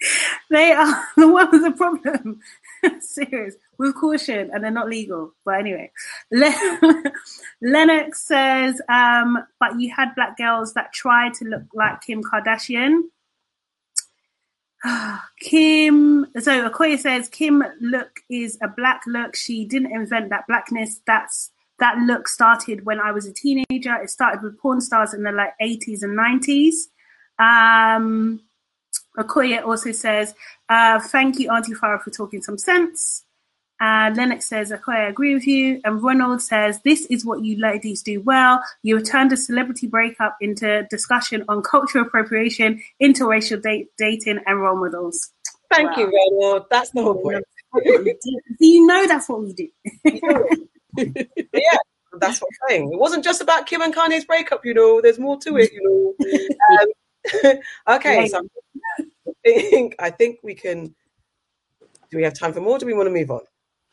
they 0.50 0.72
are 0.72 1.04
the 1.16 1.28
one 1.28 1.50
with 1.50 1.62
the 1.62 1.72
problem. 1.72 2.40
Serious. 3.00 3.56
With 3.78 3.94
caution, 3.94 4.50
and 4.52 4.64
they're 4.64 4.70
not 4.70 4.88
legal. 4.88 5.34
But 5.44 5.60
anyway, 5.60 5.90
Lennox 7.62 8.22
says, 8.22 8.80
um, 8.88 9.38
but 9.60 9.78
you 9.78 9.92
had 9.94 10.14
black 10.14 10.38
girls 10.38 10.72
that 10.74 10.92
tried 10.92 11.34
to 11.34 11.44
look 11.44 11.64
like 11.74 12.00
Kim 12.00 12.22
Kardashian. 12.22 13.02
Kim, 15.40 16.26
so 16.38 16.70
Okoye 16.70 16.98
says 16.98 17.28
Kim 17.28 17.62
look 17.80 18.20
is 18.30 18.58
a 18.62 18.68
black 18.68 19.02
look. 19.06 19.36
She 19.36 19.64
didn't 19.64 19.92
invent 19.92 20.30
that 20.30 20.46
blackness. 20.46 21.00
That's 21.06 21.50
that 21.78 21.98
look 21.98 22.28
started 22.28 22.86
when 22.86 23.00
I 23.00 23.12
was 23.12 23.26
a 23.26 23.32
teenager. 23.32 23.94
It 23.96 24.10
started 24.10 24.42
with 24.42 24.58
porn 24.58 24.80
stars 24.80 25.12
in 25.12 25.22
the 25.22 25.32
like 25.32 25.52
80s 25.60 26.02
and 26.02 26.18
90s. 26.18 26.86
Um, 27.38 28.40
Okoye 29.18 29.64
also 29.64 29.92
says, 29.92 30.34
uh, 30.68 31.00
thank 31.00 31.38
you, 31.38 31.50
Auntie 31.50 31.74
Farah, 31.74 32.02
for 32.02 32.10
talking 32.10 32.42
some 32.42 32.58
sense. 32.58 33.24
Uh, 33.78 34.10
Lennox 34.16 34.46
says, 34.46 34.72
okay, 34.72 34.92
I 34.92 35.08
agree 35.08 35.34
with 35.34 35.46
you. 35.46 35.80
And 35.84 36.02
Ronald 36.02 36.40
says, 36.40 36.80
this 36.82 37.04
is 37.06 37.26
what 37.26 37.44
you 37.44 37.58
ladies 37.58 38.02
do 38.02 38.20
well. 38.22 38.62
You 38.82 38.96
have 38.96 39.06
turned 39.06 39.32
a 39.32 39.36
celebrity 39.36 39.86
breakup 39.86 40.36
into 40.40 40.86
discussion 40.90 41.44
on 41.48 41.62
cultural 41.62 42.06
appropriation, 42.06 42.82
interracial 43.02 43.60
date, 43.62 43.88
dating, 43.98 44.40
and 44.46 44.60
role 44.60 44.76
models. 44.76 45.30
Thank 45.70 45.90
wow. 45.90 45.96
you, 45.98 46.38
Ronald. 46.40 46.66
That's 46.70 46.90
the 46.90 47.02
whole 47.02 47.20
point. 47.20 47.44
do 47.84 48.66
you 48.66 48.86
know 48.86 49.06
that's 49.06 49.28
what 49.28 49.42
we 49.42 49.52
do? 49.52 49.68
yeah, 50.04 51.76
that's 52.18 52.40
what 52.40 52.48
I'm 52.48 52.68
saying. 52.68 52.92
It 52.92 52.98
wasn't 52.98 53.24
just 53.24 53.42
about 53.42 53.66
Kim 53.66 53.82
and 53.82 53.94
Kanye's 53.94 54.24
breakup, 54.24 54.64
you 54.64 54.72
know. 54.72 55.02
There's 55.02 55.18
more 55.18 55.38
to 55.40 55.56
it, 55.58 55.72
you 55.72 55.82
know. 55.82 56.14
Um, 57.44 57.58
okay, 57.88 58.28
so 58.28 58.38
I 58.38 58.40
think, 59.46 59.96
I 59.98 60.10
think 60.10 60.40
we 60.42 60.54
can. 60.54 60.94
Do 62.10 62.16
we 62.16 62.22
have 62.22 62.34
time 62.34 62.52
for 62.52 62.60
more? 62.60 62.78
do 62.78 62.86
we 62.86 62.94
want 62.94 63.08
to 63.08 63.12
move 63.12 63.30
on? 63.30 63.40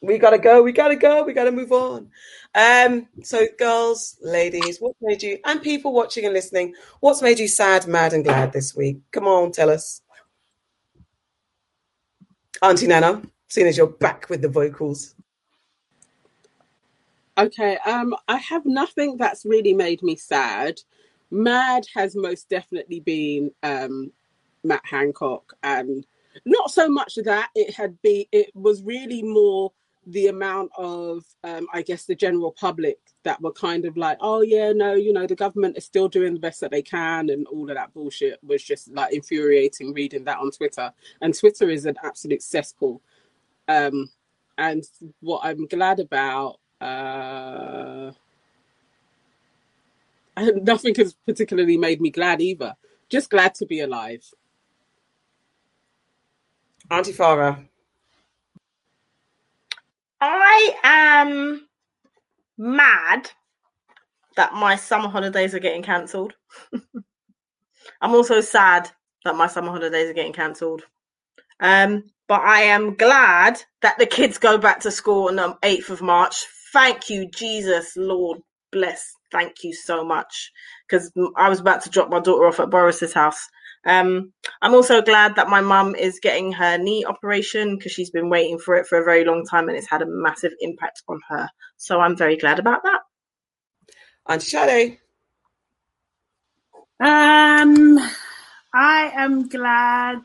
we 0.04 0.18
gotta 0.18 0.38
go, 0.38 0.62
we 0.62 0.74
gotta 0.74 0.98
go, 0.98 1.24
we 1.24 1.32
gotta 1.34 1.52
move 1.52 1.72
on. 1.72 2.10
Um, 2.54 3.08
so 3.24 3.48
girls, 3.58 4.18
ladies, 4.22 4.80
what 4.80 4.96
made 5.02 5.24
you 5.24 5.40
and 5.46 5.62
people 5.62 5.94
watching 5.94 6.26
and 6.26 6.34
listening, 6.34 6.76
what's 7.00 7.22
made 7.22 7.40
you 7.40 7.48
sad, 7.48 7.88
mad, 7.88 8.12
and 8.12 8.24
glad 8.24 8.52
this 8.52 8.76
week? 8.76 8.98
Come 9.12 9.28
on, 9.28 9.54
tell 9.54 9.70
us. 9.70 10.02
Auntie 12.62 12.88
Nana, 12.88 13.22
seeing 13.48 13.68
as 13.68 13.78
you're 13.78 13.88
back 13.88 14.30
with 14.30 14.42
the 14.42 14.50
vocals. 14.50 15.16
Okay, 17.38 17.78
um, 17.86 18.14
I 18.28 18.38
have 18.38 18.66
nothing 18.66 19.16
that's 19.16 19.46
really 19.46 19.74
made 19.74 20.04
me 20.04 20.18
sad. 20.18 20.82
Mad 21.32 21.86
has 21.96 22.14
most 22.14 22.50
definitely 22.50 23.00
been 23.00 23.52
um 23.64 24.12
Matt 24.64 24.86
Hancock 24.86 25.54
and 25.64 26.06
not 26.46 26.72
so 26.72 26.90
much 26.90 27.16
that 27.24 27.50
it 27.56 27.74
had 27.74 28.02
been 28.02 28.26
it 28.32 28.50
was 28.56 28.82
really 28.82 29.22
more 29.22 29.72
the 30.08 30.28
amount 30.28 30.70
of 30.78 31.24
um, 31.44 31.68
i 31.74 31.82
guess 31.82 32.06
the 32.06 32.16
general 32.16 32.52
public 32.52 32.98
that 33.24 33.42
were 33.42 33.54
kind 33.54 33.86
of 33.86 33.96
like 33.96 34.18
oh 34.20 34.42
yeah 34.42 34.74
no 34.74 34.94
you 34.94 35.14
know 35.14 35.26
the 35.26 35.36
government 35.36 35.78
is 35.78 35.86
still 35.86 36.10
doing 36.10 36.34
the 36.34 36.40
best 36.40 36.60
that 36.60 36.72
they 36.72 36.82
can 36.82 37.30
and 37.30 37.48
all 37.48 37.70
of 37.70 37.76
that 37.76 37.94
bullshit 37.94 38.38
was 38.44 38.62
just 38.62 38.92
like 38.92 39.14
infuriating 39.14 39.94
reading 39.94 40.24
that 40.26 40.40
on 40.40 40.52
twitter. 40.52 40.92
And 41.22 41.38
twitter 41.38 41.70
is 41.70 41.86
an 41.86 41.96
absolute 42.04 42.42
cesspool. 42.44 43.02
Um, 43.68 44.10
and 44.58 44.84
what 45.22 45.42
i'm 45.44 45.68
glad 45.68 46.00
about 46.00 46.60
uh, 46.82 48.12
nothing 50.56 50.96
has 50.96 51.14
particularly 51.26 51.78
made 51.78 52.02
me 52.02 52.10
glad 52.10 52.42
either. 52.42 52.76
Just 53.08 53.30
glad 53.30 53.56
to 53.56 53.66
be 53.66 53.80
alive 53.80 54.24
auntie 56.92 57.14
farah 57.14 57.66
I 60.26 60.76
am 60.84 61.68
mad 62.58 63.30
that 64.38 64.54
my 64.54 64.78
summer 64.78 65.10
holidays 65.10 65.54
are 65.54 65.60
getting 65.60 65.84
cancelled. 65.84 66.34
I'm 68.02 68.16
also 68.16 68.40
sad 68.40 68.90
that 69.26 69.36
my 69.36 69.48
summer 69.48 69.72
holidays 69.72 70.10
are 70.10 70.14
getting 70.14 70.32
cancelled. 70.32 70.84
Um, 71.60 72.06
but 72.30 72.42
I 72.42 72.62
am 72.62 72.96
glad 72.96 73.62
that 73.82 74.00
the 74.00 74.06
kids 74.06 74.38
go 74.38 74.58
back 74.58 74.80
to 74.82 74.92
school 74.92 75.28
on 75.28 75.36
the 75.36 75.58
8th 75.62 75.90
of 75.90 76.02
March. 76.02 76.46
Thank 76.72 77.10
you, 77.10 77.30
Jesus, 77.30 77.98
Lord 77.98 78.40
bless. 78.72 79.14
Thank 79.32 79.64
you 79.64 79.74
so 79.74 80.04
much. 80.04 80.52
Because 80.88 81.12
I 81.38 81.50
was 81.50 81.60
about 81.60 81.84
to 81.84 81.90
drop 81.90 82.10
my 82.10 82.20
daughter 82.20 82.48
off 82.48 82.60
at 82.60 82.70
Boris's 82.70 83.14
house 83.14 83.50
um, 83.86 84.32
I'm 84.62 84.74
also 84.74 85.02
glad 85.02 85.36
that 85.36 85.50
my 85.50 85.62
mum 85.62 85.96
is 85.96 86.20
getting 86.20 86.54
her 86.54 86.78
knee 86.78 87.06
operation 87.06 87.78
because 87.78 87.92
she's 87.92 88.10
been 88.10 88.30
waiting 88.30 88.58
for 88.58 88.76
it 88.76 88.88
for 88.88 88.98
a 88.98 89.04
very 89.04 89.26
long 89.26 89.46
time 89.46 89.68
and 89.68 89.78
it's 89.78 89.90
had 89.90 90.02
a 90.02 90.08
massive 90.08 90.54
impact 90.62 91.04
on 91.08 91.20
her. 91.30 91.50
So 91.78 92.00
I'm 92.00 92.16
very 92.16 92.38
glad 92.38 92.60
about 92.60 92.84
that. 92.84 93.02
And 94.28 94.42
Sade. 94.42 95.00
Um, 97.00 98.00
I 98.74 99.12
am 99.16 99.50
glad. 99.50 100.22